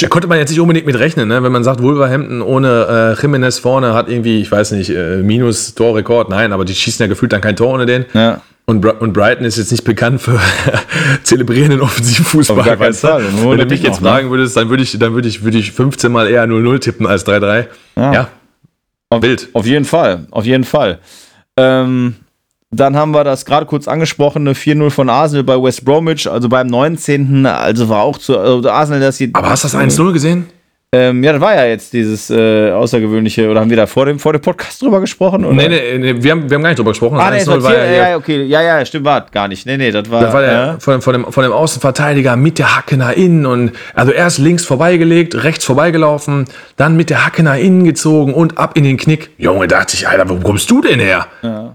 Da 0.00 0.08
konnte 0.08 0.28
man 0.28 0.38
jetzt 0.38 0.50
nicht 0.50 0.60
unbedingt 0.60 0.84
mit 0.86 0.98
rechnen, 0.98 1.28
ne? 1.28 1.42
wenn 1.42 1.50
man 1.52 1.64
sagt, 1.64 1.82
Wolverhampton 1.82 2.42
ohne 2.42 3.14
äh, 3.18 3.20
Jimenez 3.22 3.58
vorne 3.58 3.94
hat 3.94 4.08
irgendwie, 4.08 4.40
ich 4.42 4.52
weiß 4.52 4.72
nicht, 4.72 4.90
äh, 4.90 5.22
Minus-Torrekord. 5.22 6.28
Nein, 6.28 6.52
aber 6.52 6.66
die 6.66 6.74
schießen 6.74 7.02
ja 7.02 7.06
gefühlt 7.08 7.32
dann 7.32 7.40
kein 7.40 7.56
Tor 7.56 7.72
ohne 7.72 7.86
den. 7.86 8.04
ja, 8.12 8.42
Und, 8.66 8.84
und 8.84 9.14
Brighton 9.14 9.46
ist 9.46 9.56
jetzt 9.56 9.70
nicht 9.72 9.84
bekannt 9.84 10.20
für 10.20 10.38
zelebrierenden 11.22 11.80
Auf 11.80 11.92
Offensivfußball. 11.92 12.78
weißt 12.78 13.04
du? 13.04 13.08
Wenn 13.08 13.58
du 13.58 13.64
mich 13.64 13.82
jetzt 13.82 13.94
noch, 13.94 14.00
ne? 14.02 14.08
fragen 14.10 14.30
würdest, 14.30 14.58
dann 14.58 14.68
würde 14.68 14.82
ich, 14.82 14.98
dann 14.98 15.14
würde 15.14 15.28
ich, 15.28 15.42
würde 15.42 15.56
ich 15.56 15.72
15 15.72 16.12
Mal 16.12 16.28
eher 16.28 16.44
0-0 16.44 16.78
tippen 16.80 17.06
als 17.06 17.26
3-3. 17.26 17.66
Ja. 17.96 18.12
Ja. 18.12 18.28
Wild. 19.22 19.48
Auf 19.54 19.64
jeden 19.66 19.86
Fall, 19.86 20.26
auf 20.30 20.44
jeden 20.44 20.64
Fall. 20.64 20.98
Ähm, 21.56 22.16
dann 22.70 22.96
haben 22.96 23.12
wir 23.12 23.22
das 23.22 23.44
gerade 23.44 23.66
kurz 23.66 23.86
angesprochene 23.86 24.54
4-0 24.54 24.90
von 24.90 25.10
Arsenal 25.10 25.44
bei 25.44 25.62
West 25.62 25.84
Bromwich, 25.84 26.30
also 26.30 26.48
beim 26.48 26.68
19. 26.68 27.44
Also 27.44 27.88
war 27.88 28.02
auch 28.02 28.18
zu 28.18 28.38
also 28.38 28.68
Arsenal, 28.70 29.00
das 29.00 29.18
hier. 29.18 29.28
Aber 29.34 29.50
hast 29.50 29.64
du 29.64 29.68
das 29.68 29.76
1-0 29.76 30.12
gesehen? 30.12 30.46
Ähm, 30.94 31.24
ja, 31.24 31.32
das 31.32 31.40
war 31.40 31.54
ja 31.54 31.64
jetzt 31.64 31.94
dieses 31.94 32.28
äh, 32.28 32.70
außergewöhnliche, 32.70 33.48
oder 33.48 33.60
haben 33.60 33.70
wir 33.70 33.78
da 33.78 33.86
vor 33.86 34.04
dem, 34.04 34.18
vor 34.18 34.34
dem 34.34 34.42
Podcast 34.42 34.82
drüber 34.82 35.00
gesprochen? 35.00 35.42
Oder? 35.42 35.54
Nee, 35.54 35.68
nee, 35.68 35.96
nee, 35.96 36.22
wir 36.22 36.32
haben, 36.32 36.50
wir 36.50 36.54
haben 36.54 36.62
gar 36.62 36.68
nicht 36.68 36.78
drüber 36.78 36.90
gesprochen. 36.90 37.18
Ah, 37.18 37.30
nee, 37.30 37.38
1-0 37.38 37.46
das 37.46 37.64
war 37.64 37.74
ja, 37.74 37.84
ja, 37.84 38.08
ja, 38.10 38.16
okay, 38.16 38.42
ja, 38.42 38.60
ja, 38.60 38.84
stimmt, 38.84 39.06
war 39.06 39.24
gar 39.32 39.48
nicht. 39.48 39.64
Nee, 39.64 39.78
nee, 39.78 39.90
das 39.90 40.10
war. 40.10 40.20
Das 40.20 40.34
war 40.34 40.42
der, 40.42 40.52
ja. 40.52 40.76
von, 40.78 41.00
von, 41.00 41.12
dem, 41.14 41.32
von 41.32 41.44
dem 41.44 41.52
Außenverteidiger 41.52 42.36
mit 42.36 42.58
der 42.58 42.76
Hacke 42.76 42.98
nach 42.98 43.12
innen 43.12 43.46
und 43.46 43.72
also 43.94 44.12
erst 44.12 44.36
links 44.36 44.66
vorbeigelegt, 44.66 45.42
rechts 45.42 45.64
vorbeigelaufen, 45.64 46.44
dann 46.76 46.94
mit 46.94 47.08
der 47.08 47.24
Hacke 47.24 47.42
nach 47.42 47.56
innen 47.56 47.84
gezogen 47.84 48.34
und 48.34 48.58
ab 48.58 48.76
in 48.76 48.84
den 48.84 48.98
Knick. 48.98 49.30
Junge, 49.38 49.68
dachte 49.68 49.94
ich, 49.96 50.06
Alter, 50.06 50.28
wo 50.28 50.36
kommst 50.36 50.70
du 50.70 50.82
denn 50.82 51.00
her? 51.00 51.26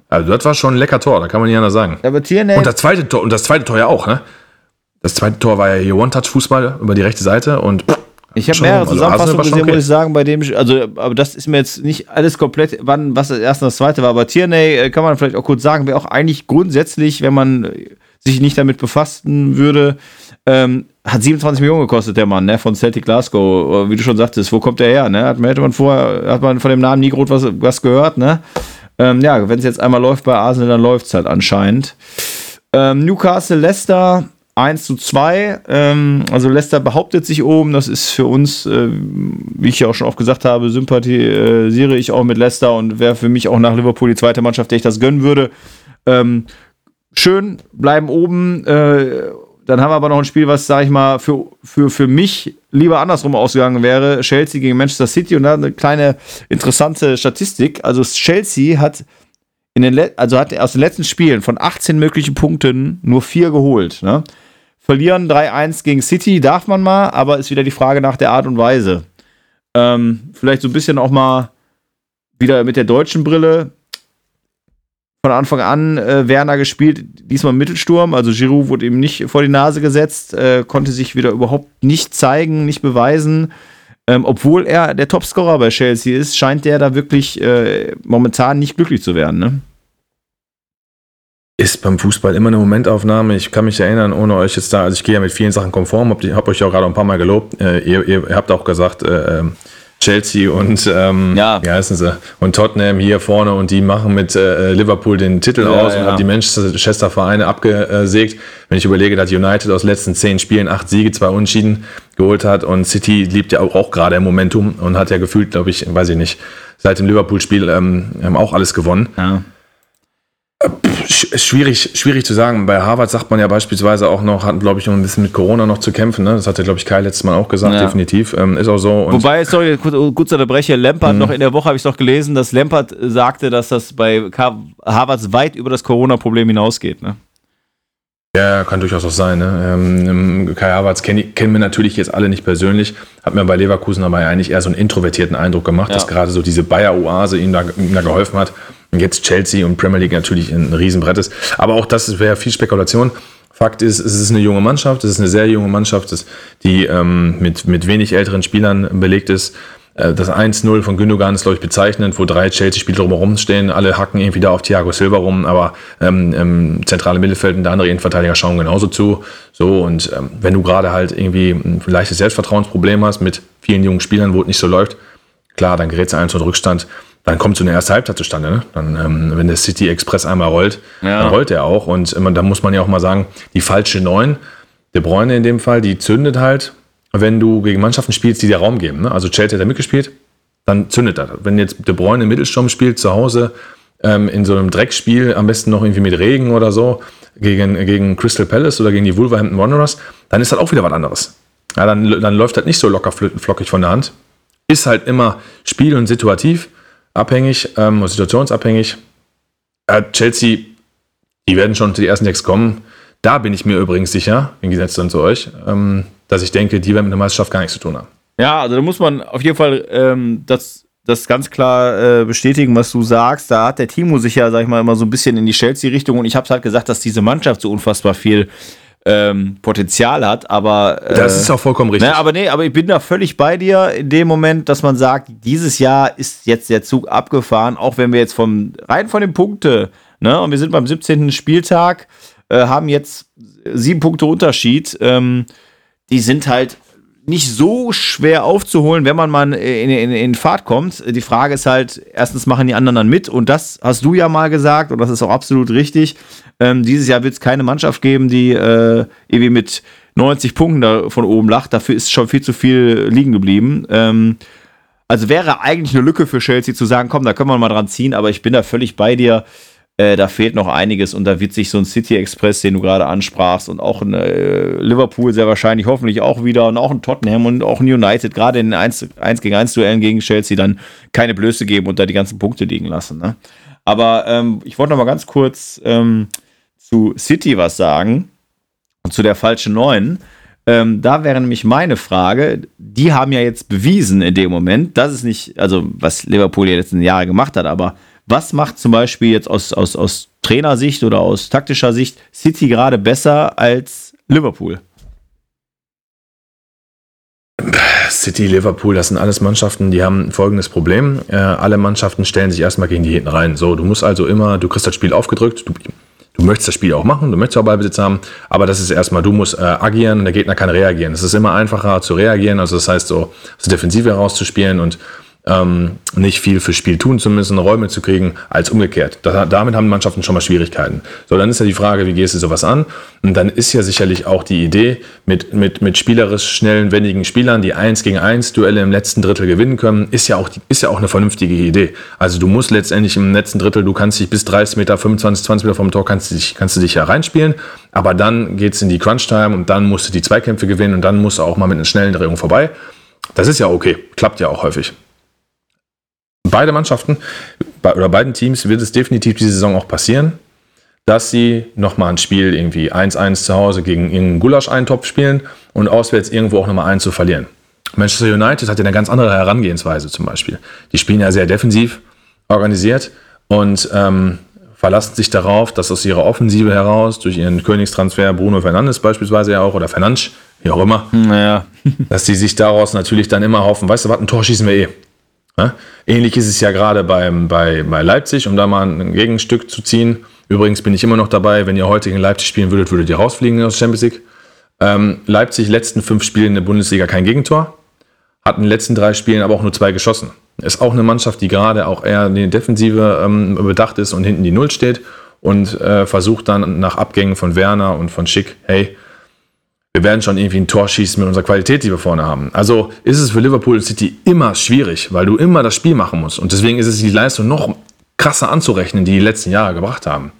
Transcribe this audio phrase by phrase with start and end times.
[0.09, 1.97] Also das war schon ein lecker Tor, da kann man nicht anders sagen.
[2.03, 4.21] Aber Tierney, Und das zweite Tor, und das zweite Tor ja auch, ne?
[5.01, 7.83] Das zweite Tor war ja hier One-Touch-Fußball über die rechte Seite und
[8.37, 9.71] ich habe mehrere also Zusammenfassungen schon gesehen, okay.
[9.71, 13.15] muss ich sagen, bei dem, also, aber das ist mir jetzt nicht alles komplett, wann,
[13.15, 14.09] was das erste und das zweite war.
[14.09, 17.65] Aber Tierney, äh, kann man vielleicht auch kurz sagen, wäre auch eigentlich grundsätzlich, wenn man
[17.65, 19.97] äh, sich nicht damit befassen würde,
[20.45, 23.85] ähm, hat 27 Millionen gekostet, der Mann, ne, von Celtic Glasgow.
[23.87, 25.23] Äh, Wie du schon sagtest, wo kommt der her, ne?
[25.23, 28.17] Hat, man- hätte man vorher, hat man von dem Namen nie groß was, was gehört,
[28.17, 28.39] ne?
[28.99, 31.95] Ähm, ja, wenn es jetzt einmal läuft bei Arsenal, dann läuft es halt anscheinend.
[32.73, 34.25] Ähm, Newcastle, Leicester,
[34.57, 35.61] 1 zu 2.
[35.67, 37.73] Ähm, also Leicester behauptet sich oben.
[37.73, 42.11] Das ist für uns, äh, wie ich ja auch schon oft gesagt habe, sympathisiere ich
[42.11, 44.81] auch mit Leicester und wäre für mich auch nach Liverpool die zweite Mannschaft, der ich
[44.81, 45.51] das gönnen würde.
[46.05, 46.47] Ähm,
[47.13, 48.65] schön, bleiben oben.
[48.65, 49.31] Äh,
[49.67, 52.55] dann haben wir aber noch ein Spiel, was, sag ich mal, für, für, für mich
[52.71, 54.21] lieber andersrum ausgegangen wäre.
[54.21, 56.15] Chelsea gegen Manchester City und da eine kleine
[56.49, 57.81] interessante Statistik.
[57.83, 59.03] Also Chelsea hat
[59.75, 64.01] in den also hat aus den letzten Spielen von 18 möglichen Punkten nur vier geholt.
[64.01, 64.23] Ne?
[64.87, 68.47] Verlieren 3-1 gegen City darf man mal, aber ist wieder die Frage nach der Art
[68.47, 69.03] und Weise.
[69.75, 71.51] Ähm, vielleicht so ein bisschen auch mal
[72.39, 73.71] wieder mit der deutschen Brille
[75.25, 78.13] von Anfang an äh, Werner gespielt, diesmal Mittelsturm.
[78.13, 82.13] Also Giroud wurde ihm nicht vor die Nase gesetzt, äh, konnte sich wieder überhaupt nicht
[82.13, 83.51] zeigen, nicht beweisen.
[84.09, 88.77] Ähm, obwohl er der Topscorer bei Chelsea ist, scheint der da wirklich äh, momentan nicht
[88.77, 89.37] glücklich zu werden.
[89.37, 89.59] Ne?
[91.59, 93.35] Ist beim Fußball immer eine Momentaufnahme.
[93.35, 95.71] Ich kann mich erinnern, ohne euch jetzt da, also ich gehe ja mit vielen Sachen
[95.71, 97.59] konform, habe hab euch auch gerade ein paar Mal gelobt.
[97.59, 99.53] Äh, ihr, ihr, habt auch gesagt, äh, ähm,
[99.99, 101.59] Chelsea und ähm, ja.
[101.63, 102.15] wie heißen sie?
[102.39, 106.01] Und Tottenham hier vorne und die machen mit äh, Liverpool den Titel ja, aus und
[106.01, 106.05] ja.
[106.05, 108.39] haben die Manchester Vereine abgesägt.
[108.69, 111.85] Wenn ich überlege, dass United aus den letzten zehn Spielen acht Siege, zwei Unschieden
[112.17, 115.49] geholt hat und City liebt ja auch, auch gerade im Momentum und hat ja gefühlt,
[115.49, 116.39] glaube ich, weiß ich nicht,
[116.77, 119.09] seit dem Liverpool-Spiel ähm, auch alles gewonnen.
[119.17, 119.41] Ja.
[121.09, 122.65] Schwierig, schwierig zu sagen.
[122.65, 125.31] Bei Harvard sagt man ja beispielsweise auch noch, hatten, glaube ich, noch ein bisschen mit
[125.31, 126.25] Corona noch zu kämpfen.
[126.25, 126.31] Ne?
[126.35, 127.81] Das hat ja, glaube ich, Kai letztes Mal auch gesagt, ja.
[127.81, 128.35] definitiv.
[128.37, 129.03] Ähm, ist auch so.
[129.03, 131.19] Und Wobei, sorry, kurz, kurz unterbreche, Lampard, mhm.
[131.19, 134.29] noch in der Woche habe ich es noch gelesen, dass Lampard sagte, dass das bei
[134.85, 137.01] Harvards weit über das Corona-Problem hinausgeht.
[137.01, 137.15] Ne?
[138.37, 139.39] Ja, kann durchaus auch sein.
[139.39, 139.73] Ne?
[139.73, 142.93] Ähm, Kai Havertz kennen, kennen wir natürlich jetzt alle nicht persönlich,
[143.23, 145.95] hat mir bei Leverkusen aber eigentlich eher so einen introvertierten Eindruck gemacht, ja.
[145.95, 148.53] dass gerade so diese Bayer-Oase ihm da, ihm da geholfen hat.
[148.91, 151.31] Jetzt Chelsea und Premier League natürlich ein Riesenbrett ist.
[151.57, 153.11] Aber auch das wäre viel Spekulation.
[153.51, 156.13] Fakt ist, es ist eine junge Mannschaft, es ist eine sehr junge Mannschaft,
[156.63, 159.55] die ähm, mit, mit wenig älteren Spielern belegt ist.
[159.95, 163.69] Äh, das 1-0 von Gündogan ist, glaube ich, bezeichnend, wo drei Chelsea-Spieler drumherum stehen.
[163.69, 167.71] Alle hacken irgendwie da auf Thiago Silva rum, aber ähm, im zentralen Mittelfeld und der
[167.73, 169.23] andere Innenverteidiger schauen genauso zu.
[169.51, 173.99] So, und ähm, wenn du gerade halt irgendwie ein leichtes Selbstvertrauensproblem hast mit vielen jungen
[173.99, 174.97] Spielern, wo es nicht so läuft,
[175.57, 176.87] klar, dann gerät es eins und Rückstand.
[177.23, 178.49] Dann kommt so eine erste Halbzeit zustande.
[178.49, 178.61] Ne?
[178.73, 181.23] Dann, ähm, wenn der City Express einmal rollt, ja.
[181.23, 181.87] dann rollt er auch.
[181.87, 184.37] Und ähm, da muss man ja auch mal sagen, die falsche Neun,
[184.93, 186.71] De Bruyne in dem Fall, die zündet halt
[187.21, 189.01] wenn du gegen Mannschaften spielst, die dir Raum geben.
[189.01, 189.11] Ne?
[189.11, 190.11] Also Chelsea hat da mitgespielt,
[190.65, 191.29] dann zündet das.
[191.43, 193.51] Wenn jetzt De Bruyne im Mittelsturm spielt, zu Hause,
[194.03, 197.01] ähm, in so einem Dreckspiel, am besten noch irgendwie mit Regen oder so,
[197.39, 199.97] gegen, gegen Crystal Palace oder gegen die Wolverhampton Wanderers,
[200.29, 201.35] dann ist das auch wieder was anderes.
[201.75, 204.11] Ja, dann, dann läuft das nicht so locker flockig von der Hand.
[204.67, 206.69] Ist halt immer spiel- und situativ
[207.13, 208.97] abhängig, ähm, situationsabhängig.
[209.87, 210.59] Äh, Chelsea,
[211.47, 212.81] die werden schon zu die ersten sechs kommen.
[213.21, 216.79] Da bin ich mir übrigens sicher, im Gegensatz dann zu euch, ähm, dass ich denke,
[216.79, 218.07] die werden mit der Meisterschaft gar nichts zu tun haben.
[218.39, 222.75] Ja, also da muss man auf jeden Fall ähm, das, das ganz klar äh, bestätigen,
[222.75, 223.49] was du sagst.
[223.49, 225.53] Da hat der Timo sich ja, sag ich mal, immer so ein bisschen in die
[225.53, 228.49] Chelsea-Richtung und ich habe halt gesagt, dass diese Mannschaft so unfassbar viel
[229.05, 231.01] ähm, Potenzial hat, aber.
[231.03, 232.09] Äh, das ist auch vollkommen richtig.
[232.09, 234.95] Ne, aber nee, aber ich bin da völlig bei dir in dem Moment, dass man
[234.97, 239.21] sagt, dieses Jahr ist jetzt der Zug abgefahren, auch wenn wir jetzt vom, rein von
[239.21, 239.87] den Punkten,
[240.19, 241.31] ne, und wir sind beim 17.
[241.31, 242.07] Spieltag,
[242.49, 243.27] äh, haben jetzt
[243.73, 244.97] sieben Punkte Unterschied.
[245.01, 245.45] Ähm,
[246.09, 246.77] die sind halt
[247.29, 251.03] nicht so schwer aufzuholen, wenn man mal in, in, in Fahrt kommt.
[251.05, 254.29] Die Frage ist halt, erstens machen die anderen dann mit und das hast du ja
[254.29, 256.15] mal gesagt und das ist auch absolut richtig.
[256.61, 259.83] Ähm, dieses Jahr wird es keine Mannschaft geben, die äh, irgendwie mit
[260.15, 261.73] 90 Punkten da von oben lacht.
[261.73, 263.85] Dafür ist schon viel zu viel liegen geblieben.
[263.89, 264.37] Ähm,
[265.09, 267.89] also wäre eigentlich eine Lücke für Chelsea zu sagen, komm, da können wir mal dran
[267.89, 269.43] ziehen, aber ich bin da völlig bei dir.
[269.99, 272.81] Äh, da fehlt noch einiges und da wird sich so ein City Express, den du
[272.81, 277.01] gerade ansprachst, und auch ein äh, Liverpool sehr wahrscheinlich hoffentlich auch wieder und auch ein
[277.01, 280.79] Tottenham und auch ein United, gerade in 1, 1 gegen 1 Duellen gegen Chelsea, dann
[281.13, 283.17] keine Blöße geben und da die ganzen Punkte liegen lassen.
[283.17, 283.35] Ne?
[283.85, 286.27] Aber ähm, ich wollte noch mal ganz kurz ähm,
[286.77, 288.29] zu City was sagen
[289.03, 290.19] und zu der falschen Neuen.
[290.67, 295.11] Ähm, da wäre nämlich meine Frage, die haben ja jetzt bewiesen in dem Moment, dass
[295.11, 297.95] es nicht, also was Liverpool ja letzten Jahre gemacht hat, aber
[298.27, 302.97] was macht zum Beispiel jetzt aus, aus, aus Trainersicht oder aus taktischer Sicht City gerade
[302.97, 304.79] besser als Liverpool?
[308.09, 311.19] City, Liverpool, das sind alles Mannschaften, die haben folgendes Problem.
[311.27, 313.57] Äh, alle Mannschaften stellen sich erstmal gegen die hinten rein.
[313.57, 315.73] So, du musst also immer, du kriegst das Spiel aufgedrückt, du,
[316.33, 318.19] du möchtest das Spiel auch machen, du möchtest auch Ballbesitz haben,
[318.49, 321.13] aber das ist erstmal, du musst äh, agieren und der Gegner kann reagieren.
[321.13, 324.97] Es ist immer einfacher zu reagieren, also das heißt so, so Defensive herauszuspielen und
[325.47, 329.19] ähm, nicht viel fürs Spiel tun zu müssen, Räume zu kriegen, als umgekehrt.
[329.21, 331.01] Da, damit haben Mannschaften schon mal Schwierigkeiten.
[331.27, 332.85] So, dann ist ja die Frage, wie gehst du sowas an?
[333.23, 337.61] Und dann ist ja sicherlich auch die Idee, mit, mit, mit spielerisch schnellen, wendigen Spielern,
[337.61, 340.89] die eins gegen eins Duelle im letzten Drittel gewinnen können, ist ja auch, ist ja
[340.89, 341.93] auch eine vernünftige Idee.
[342.19, 345.65] Also du musst letztendlich im letzten Drittel, du kannst dich bis 30 Meter, 25, 20
[345.65, 347.55] Meter vom Tor, kannst du dich, kannst du dich ja reinspielen,
[347.91, 351.01] aber dann geht es in die Crunch-Time und dann musst du die Zweikämpfe gewinnen und
[351.01, 352.69] dann musst du auch mal mit einer schnellen Drehung vorbei.
[353.35, 354.93] Das ist ja okay, klappt ja auch häufig
[356.49, 357.17] beide Mannschaften
[357.83, 360.33] oder beiden Teams wird es definitiv diese Saison auch passieren,
[361.05, 365.41] dass sie nochmal ein Spiel irgendwie 1-1 zu Hause gegen irgendeinen Gulasch-Eintopf spielen
[365.73, 367.47] und auswärts irgendwo auch nochmal einen zu verlieren.
[367.95, 370.59] Manchester United hat ja eine ganz andere Herangehensweise zum Beispiel.
[370.91, 372.01] Die spielen ja sehr defensiv
[372.49, 373.11] organisiert
[373.47, 374.39] und ähm,
[374.75, 379.61] verlassen sich darauf, dass aus ihrer Offensive heraus, durch ihren Königstransfer Bruno Fernandes beispielsweise ja
[379.61, 380.31] auch oder Fernandes,
[380.61, 381.65] wie auch immer, naja.
[382.09, 384.73] dass die sich daraus natürlich dann immer hoffen, weißt du was, ein Tor schießen wir
[384.73, 384.87] eh.
[385.59, 385.73] Ne?
[386.05, 389.81] Ähnlich ist es ja gerade beim, bei, bei Leipzig, um da mal ein Gegenstück zu
[389.81, 390.23] ziehen.
[390.49, 393.15] Übrigens bin ich immer noch dabei, wenn ihr heute gegen Leipzig spielen würdet, würdet ihr
[393.15, 394.21] rausfliegen aus Champions League.
[394.79, 397.75] Ähm, Leipzig letzten fünf Spielen in der Bundesliga kein Gegentor,
[398.45, 400.29] hat in den letzten drei Spielen aber auch nur zwei geschossen.
[400.61, 404.23] Ist auch eine Mannschaft, die gerade auch eher in die Defensive ähm, bedacht ist und
[404.23, 405.01] hinten die Null steht
[405.41, 408.95] und äh, versucht dann nach Abgängen von Werner und von Schick, hey,
[409.97, 412.51] wir werden schon irgendwie ein Tor schießen mit unserer Qualität, die wir vorne haben.
[412.53, 416.37] Also ist es für Liverpool City immer schwierig, weil du immer das Spiel machen musst.
[416.37, 417.75] Und deswegen ist es die Leistung noch
[418.15, 420.31] krasser anzurechnen, die die letzten Jahre gebracht haben.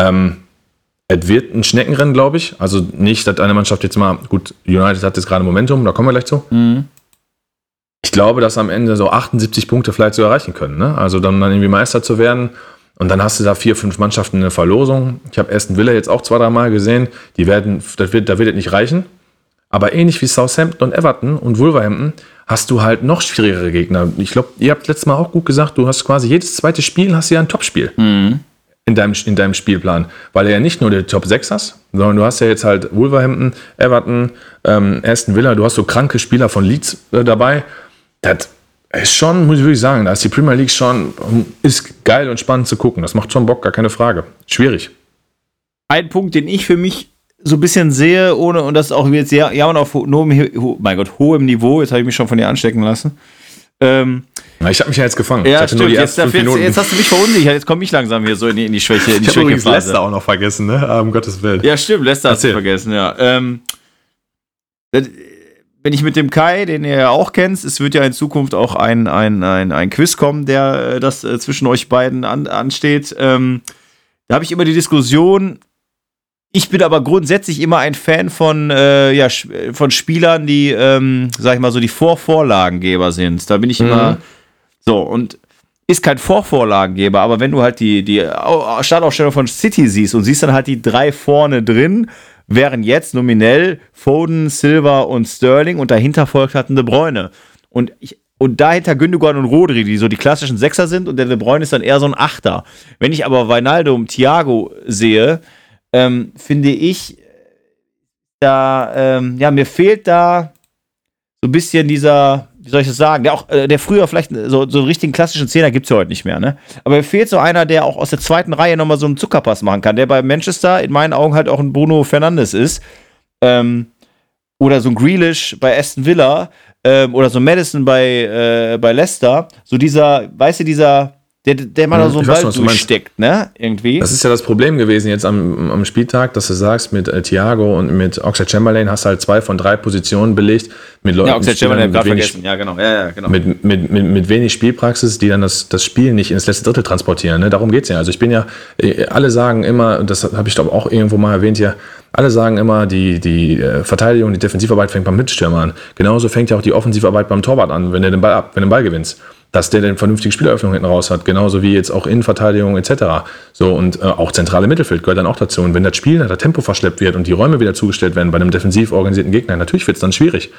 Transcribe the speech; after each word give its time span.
Ähm, 0.00 0.38
es 1.08 1.28
wird 1.28 1.54
ein 1.54 1.62
Schneckenrennen, 1.62 2.14
glaube 2.14 2.38
ich. 2.38 2.54
Also 2.58 2.86
nicht, 2.96 3.26
dass 3.26 3.38
eine 3.38 3.52
Mannschaft 3.52 3.82
jetzt 3.82 3.98
mal, 3.98 4.16
gut, 4.30 4.54
United 4.66 5.02
hat 5.02 5.14
jetzt 5.18 5.26
gerade 5.26 5.44
Momentum, 5.44 5.84
da 5.84 5.92
kommen 5.92 6.08
wir 6.08 6.12
gleich 6.12 6.24
zu. 6.24 6.44
Mhm. 6.48 6.84
Ich 8.02 8.12
glaube, 8.12 8.40
dass 8.40 8.56
am 8.56 8.70
Ende 8.70 8.96
so 8.96 9.10
78 9.10 9.68
Punkte 9.68 9.92
vielleicht 9.92 10.14
so 10.14 10.22
erreichen 10.22 10.54
können. 10.54 10.78
Ne? 10.78 10.96
Also 10.96 11.20
dann, 11.20 11.38
dann 11.38 11.50
irgendwie 11.50 11.68
Meister 11.68 12.02
zu 12.02 12.16
werden 12.16 12.48
und 12.98 13.08
dann 13.08 13.22
hast 13.22 13.38
du 13.38 13.44
da 13.44 13.54
vier, 13.54 13.76
fünf 13.76 13.98
Mannschaften 13.98 14.36
in 14.36 14.42
der 14.42 14.50
Verlosung. 14.50 15.20
Ich 15.30 15.38
habe 15.38 15.54
Aston 15.54 15.76
Villa 15.76 15.92
jetzt 15.92 16.08
auch 16.08 16.22
zwei, 16.22 16.38
drei 16.38 16.50
Mal 16.50 16.70
gesehen. 16.70 17.08
Die 17.36 17.46
werden, 17.46 17.82
das 17.96 18.12
wird, 18.12 18.28
da 18.28 18.38
wird 18.38 18.48
es 18.48 18.54
nicht 18.54 18.72
reichen. 18.72 19.04
Aber 19.68 19.92
ähnlich 19.92 20.22
wie 20.22 20.26
Southampton 20.26 20.88
und 20.88 20.94
Everton 20.94 21.36
und 21.36 21.58
Wolverhampton 21.58 22.14
hast 22.46 22.70
du 22.70 22.82
halt 22.82 23.02
noch 23.02 23.20
schwierigere 23.20 23.70
Gegner. 23.70 24.08
Ich 24.16 24.30
glaube, 24.30 24.48
ihr 24.58 24.70
habt 24.70 24.86
letztes 24.88 25.06
Mal 25.06 25.14
auch 25.14 25.32
gut 25.32 25.44
gesagt, 25.44 25.76
du 25.76 25.86
hast 25.86 26.04
quasi 26.04 26.28
jedes 26.28 26.56
zweite 26.56 26.80
Spiel 26.80 27.14
hast 27.14 27.30
du 27.30 27.34
ja 27.34 27.40
ein 27.40 27.48
Topspiel 27.48 27.92
mhm. 27.96 28.40
in, 28.86 28.94
deinem, 28.94 29.12
in 29.26 29.36
deinem 29.36 29.52
Spielplan. 29.52 30.06
Weil 30.32 30.46
du 30.46 30.52
ja 30.52 30.60
nicht 30.60 30.80
nur 30.80 30.90
die 30.90 31.02
Top 31.02 31.26
6 31.26 31.50
hast, 31.50 31.78
sondern 31.92 32.16
du 32.16 32.24
hast 32.24 32.40
ja 32.40 32.46
jetzt 32.46 32.64
halt 32.64 32.88
Wolverhampton, 32.94 33.52
Everton, 33.76 34.30
ähm, 34.64 35.02
Aston 35.04 35.34
Villa, 35.34 35.54
du 35.54 35.64
hast 35.64 35.74
so 35.74 35.84
kranke 35.84 36.18
Spieler 36.18 36.48
von 36.48 36.64
Leeds 36.64 36.96
äh, 37.12 37.24
dabei. 37.24 37.64
Das 38.22 38.48
ist 38.96 39.14
schon, 39.14 39.46
muss 39.46 39.58
ich 39.58 39.64
wirklich 39.64 39.80
sagen, 39.80 40.04
da 40.04 40.12
ist 40.12 40.22
die 40.24 40.28
Premier 40.28 40.54
League 40.54 40.70
schon, 40.70 41.14
ist 41.62 42.04
geil 42.04 42.28
und 42.28 42.38
spannend 42.38 42.68
zu 42.68 42.76
gucken. 42.76 43.02
Das 43.02 43.14
macht 43.14 43.32
schon 43.32 43.46
Bock, 43.46 43.62
gar 43.62 43.72
keine 43.72 43.90
Frage. 43.90 44.24
Schwierig. 44.46 44.90
Ein 45.88 46.08
Punkt, 46.08 46.34
den 46.34 46.48
ich 46.48 46.66
für 46.66 46.76
mich 46.76 47.10
so 47.42 47.56
ein 47.56 47.60
bisschen 47.60 47.90
sehe, 47.90 48.36
ohne, 48.36 48.62
und 48.62 48.74
das 48.74 48.86
ist 48.86 48.92
auch 48.92 49.08
jetzt 49.08 49.30
sehr, 49.30 49.52
ja, 49.52 49.66
und 49.66 49.76
auf 49.76 49.94
hohem, 49.94 50.50
ho, 50.56 50.76
mein 50.80 50.96
Gott, 50.96 51.18
hohem 51.18 51.44
Niveau, 51.44 51.80
jetzt 51.80 51.90
habe 51.90 52.00
ich 52.00 52.06
mich 52.06 52.14
schon 52.14 52.28
von 52.28 52.38
dir 52.38 52.48
anstecken 52.48 52.82
lassen. 52.82 53.18
Ähm, 53.78 54.24
Na, 54.58 54.70
ich 54.70 54.80
habe 54.80 54.88
mich 54.88 54.96
ja 54.96 55.04
jetzt 55.04 55.16
gefangen. 55.16 55.44
Ja, 55.44 55.68
stimmt. 55.68 55.90
Jetzt, 55.90 56.16
jetzt, 56.16 56.34
jetzt, 56.34 56.78
hast 56.78 56.92
du 56.92 56.96
mich 56.96 57.08
verunsichert. 57.08 57.52
Jetzt 57.52 57.66
komme 57.66 57.84
ich 57.84 57.92
langsam 57.92 58.24
hier 58.24 58.34
so 58.34 58.48
in 58.48 58.56
die, 58.56 58.66
in 58.66 58.72
die 58.72 58.80
Schwäche. 58.80 59.12
In 59.12 59.18
die 59.18 59.24
ich 59.24 59.28
habe 59.30 59.42
übrigens 59.42 59.64
Leicester 59.64 60.00
auch 60.00 60.10
noch 60.10 60.22
vergessen, 60.22 60.66
ne? 60.66 61.00
Um 61.00 61.12
Gottes 61.12 61.42
Willen. 61.42 61.62
Ja, 61.62 61.76
stimmt. 61.76 62.04
Leicester 62.04 62.30
hast 62.30 62.42
du 62.42 62.52
vergessen, 62.52 62.92
ja. 62.92 63.14
Ähm, 63.18 63.60
wenn 65.86 65.92
ich 65.92 66.02
mit 66.02 66.16
dem 66.16 66.30
Kai, 66.30 66.64
den 66.64 66.82
ihr 66.82 66.96
ja 66.96 67.10
auch 67.10 67.32
kennt, 67.32 67.62
es 67.62 67.78
wird 67.78 67.94
ja 67.94 68.02
in 68.02 68.12
Zukunft 68.12 68.56
auch 68.56 68.74
ein, 68.74 69.06
ein, 69.06 69.44
ein, 69.44 69.70
ein 69.70 69.88
Quiz 69.88 70.16
kommen, 70.16 70.44
der 70.44 70.94
äh, 70.96 71.00
das 71.00 71.22
äh, 71.22 71.38
zwischen 71.38 71.68
euch 71.68 71.88
beiden 71.88 72.24
an, 72.24 72.48
ansteht. 72.48 73.14
Ähm, 73.20 73.60
da 74.26 74.34
habe 74.34 74.44
ich 74.44 74.50
immer 74.50 74.64
die 74.64 74.74
Diskussion. 74.74 75.60
Ich 76.50 76.70
bin 76.70 76.82
aber 76.82 77.04
grundsätzlich 77.04 77.60
immer 77.60 77.78
ein 77.78 77.94
Fan 77.94 78.30
von, 78.30 78.68
äh, 78.72 79.12
ja, 79.12 79.28
von 79.70 79.92
Spielern, 79.92 80.48
die, 80.48 80.72
ähm, 80.72 81.28
sag 81.38 81.54
ich 81.54 81.60
mal 81.60 81.70
so, 81.70 81.78
die 81.78 81.86
Vorvorlagengeber 81.86 83.12
sind. 83.12 83.48
Da 83.48 83.56
bin 83.56 83.70
ich 83.70 83.78
mhm. 83.78 83.86
immer 83.86 84.18
so 84.80 85.02
und 85.02 85.38
ist 85.86 86.02
kein 86.02 86.18
Vorvorlagengeber, 86.18 87.20
aber 87.20 87.38
wenn 87.38 87.52
du 87.52 87.62
halt 87.62 87.78
die, 87.78 88.02
die 88.02 88.28
Startaufstellung 88.80 89.30
von 89.30 89.46
City 89.46 89.88
siehst 89.88 90.16
und 90.16 90.24
siehst 90.24 90.42
dann 90.42 90.52
halt 90.52 90.66
die 90.66 90.82
drei 90.82 91.12
vorne 91.12 91.62
drin 91.62 92.10
wären 92.46 92.82
jetzt 92.82 93.14
nominell 93.14 93.80
Foden, 93.92 94.48
Silva 94.48 95.00
und 95.00 95.26
Sterling 95.26 95.78
und 95.78 95.90
dahinter 95.90 96.26
folgt 96.26 96.54
ein 96.54 96.76
De 96.76 96.84
Bruyne. 96.84 97.30
Und 97.68 97.92
ich, 98.00 98.18
und 98.38 98.60
dahinter 98.60 98.94
Gündogan 98.94 99.36
und 99.36 99.46
Rodri, 99.46 99.84
die 99.84 99.96
so 99.96 100.08
die 100.08 100.16
klassischen 100.16 100.58
Sechser 100.58 100.86
sind 100.86 101.08
und 101.08 101.16
der 101.16 101.26
De 101.26 101.36
Bruyne 101.36 101.62
ist 101.62 101.72
dann 101.72 101.82
eher 101.82 102.00
so 102.00 102.06
ein 102.06 102.14
Achter. 102.14 102.64
Wenn 102.98 103.12
ich 103.12 103.24
aber 103.24 103.48
Weinaldo 103.48 103.94
und 103.94 104.08
Thiago 104.08 104.72
sehe, 104.86 105.40
ähm, 105.92 106.32
finde 106.36 106.70
ich, 106.70 107.18
da, 108.38 108.92
ähm, 108.94 109.38
ja, 109.38 109.50
mir 109.50 109.64
fehlt 109.64 110.06
da 110.06 110.52
so 111.40 111.48
ein 111.48 111.52
bisschen 111.52 111.88
dieser, 111.88 112.48
wie 112.66 112.70
soll 112.70 112.80
ich 112.80 112.88
das 112.88 112.96
sagen, 112.96 113.22
der 113.22 113.32
auch, 113.32 113.48
äh, 113.48 113.68
der 113.68 113.78
früher 113.78 114.08
vielleicht 114.08 114.32
so, 114.32 114.68
so 114.68 114.78
einen 114.78 114.88
richtigen 114.88 115.12
klassischen 115.12 115.46
Zehner 115.46 115.70
gibt 115.70 115.86
es 115.86 115.90
ja 115.90 115.96
heute 115.96 116.08
nicht 116.08 116.24
mehr, 116.24 116.40
ne? 116.40 116.58
Aber 116.82 116.96
mir 116.96 117.04
fehlt 117.04 117.28
so 117.28 117.38
einer, 117.38 117.64
der 117.64 117.84
auch 117.84 117.96
aus 117.96 118.10
der 118.10 118.18
zweiten 118.18 118.52
Reihe 118.52 118.76
nochmal 118.76 118.98
so 118.98 119.06
einen 119.06 119.16
Zuckerpass 119.16 119.62
machen 119.62 119.80
kann, 119.80 119.94
der 119.94 120.06
bei 120.06 120.20
Manchester 120.20 120.82
in 120.82 120.90
meinen 120.90 121.12
Augen 121.12 121.34
halt 121.34 121.48
auch 121.48 121.60
ein 121.60 121.72
Bruno 121.72 122.02
Fernandes 122.02 122.54
ist. 122.54 122.82
Ähm, 123.40 123.86
oder 124.58 124.80
so 124.80 124.88
ein 124.88 124.94
Grealish 124.94 125.56
bei 125.60 125.78
Aston 125.78 126.04
Villa 126.04 126.50
ähm, 126.82 127.14
oder 127.14 127.30
so 127.30 127.38
ein 127.38 127.44
Madison 127.44 127.84
bei, 127.84 128.04
äh, 128.04 128.78
bei 128.78 128.92
Leicester. 128.92 129.46
So 129.64 129.78
dieser, 129.78 130.28
weißt 130.36 130.60
du, 130.60 130.64
dieser, 130.64 131.15
der, 131.46 131.54
der 131.54 131.86
mal 131.86 131.98
da 131.98 132.10
so 132.10 132.18
einen 132.18 132.26
Ball 132.26 132.42
durchsteckt, 132.42 133.20
ne? 133.20 133.50
Irgendwie. 133.56 134.00
Das 134.00 134.10
ist 134.10 134.24
ja 134.24 134.30
das 134.30 134.42
Problem 134.42 134.78
gewesen 134.78 135.08
jetzt 135.08 135.24
am, 135.24 135.70
am 135.70 135.84
Spieltag, 135.84 136.34
dass 136.34 136.48
du 136.48 136.54
sagst, 136.54 136.92
mit 136.92 137.06
äh, 137.06 137.22
Thiago 137.22 137.78
und 137.78 137.96
mit 137.96 138.18
Oxford 138.18 138.50
Chamberlain 138.50 138.90
hast 138.90 139.04
du 139.04 139.10
halt 139.10 139.20
zwei 139.20 139.40
von 139.40 139.56
drei 139.56 139.76
Positionen 139.76 140.34
belegt. 140.34 140.70
Mit 141.04 141.14
Leuten, 141.14 141.28
ja, 141.28 141.36
Oxford 141.36 141.56
Chamberlain 141.56 141.92
mit 141.92 142.04
wenig, 142.04 142.24
vergessen. 142.24 142.44
Ja, 142.44 142.56
genau. 142.56 142.76
Ja, 142.76 142.92
ja, 142.92 143.10
genau. 143.12 143.28
Mit, 143.28 143.62
mit, 143.62 143.92
mit, 143.92 144.04
mit 144.04 144.28
wenig 144.28 144.52
Spielpraxis, 144.52 145.18
die 145.18 145.28
dann 145.28 145.40
das, 145.40 145.68
das 145.68 145.84
Spiel 145.84 146.12
nicht 146.12 146.32
ins 146.32 146.48
letzte 146.48 146.64
Drittel 146.64 146.82
transportieren. 146.82 147.40
Ne? 147.40 147.48
Darum 147.48 147.70
geht's 147.70 147.90
ja. 147.90 147.98
Also 147.98 148.10
ich 148.10 148.18
bin 148.18 148.32
ja, 148.32 148.46
äh, 148.78 149.06
alle 149.06 149.30
sagen 149.30 149.62
immer, 149.62 150.02
das 150.02 150.24
habe 150.24 150.48
ich 150.48 150.54
glaube 150.56 150.72
auch 150.72 150.90
irgendwo 150.90 151.16
mal 151.16 151.32
erwähnt 151.32 151.58
hier, 151.58 151.76
alle 152.10 152.30
sagen 152.30 152.56
immer, 152.56 152.86
die, 152.86 153.20
die 153.20 153.60
äh, 153.60 153.84
Verteidigung, 153.84 154.32
die 154.32 154.40
Defensivarbeit 154.40 154.90
fängt 154.90 155.04
beim 155.04 155.16
Mitstürmer 155.16 155.58
an. 155.58 155.74
Genauso 155.94 156.28
fängt 156.28 156.50
ja 156.50 156.56
auch 156.56 156.62
die 156.62 156.72
Offensivarbeit 156.72 157.28
beim 157.28 157.42
Torwart 157.42 157.70
an, 157.70 157.92
wenn 157.92 158.02
du 158.02 158.10
den 158.10 158.20
Ball 158.20 158.32
ab, 158.32 158.50
wenn 158.54 158.62
du 158.62 158.66
den 158.66 158.70
Ball 158.70 158.82
gewinnst 158.82 159.20
dass 159.52 159.70
der 159.70 159.80
dann 159.80 159.96
vernünftige 159.96 160.32
Spieleröffnung 160.32 160.72
hinten 160.72 160.86
raus 160.86 161.10
hat, 161.10 161.24
genauso 161.24 161.62
wie 161.62 161.72
jetzt 161.72 161.90
auch 161.90 162.06
Innenverteidigung 162.06 162.76
etc. 162.76 163.26
So 163.52 163.74
und 163.74 164.00
äh, 164.00 164.04
auch 164.04 164.32
zentrale 164.32 164.66
Mittelfeld 164.66 165.02
gehört 165.02 165.18
dann 165.18 165.26
auch 165.26 165.36
dazu. 165.36 165.62
Und 165.62 165.74
wenn 165.74 165.82
das 165.82 165.96
Spiel, 165.96 166.18
das 166.18 166.38
Tempo 166.38 166.60
verschleppt 166.60 167.00
wird 167.00 167.16
und 167.16 167.26
die 167.26 167.32
Räume 167.32 167.60
wieder 167.60 167.74
zugestellt 167.74 168.16
werden 168.16 168.30
bei 168.30 168.36
einem 168.36 168.50
defensiv 168.50 168.92
organisierten 168.92 169.32
Gegner, 169.32 169.56
natürlich 169.56 169.86
wird 169.86 169.96
es 169.96 170.00
dann 170.00 170.12
schwierig. 170.12 170.50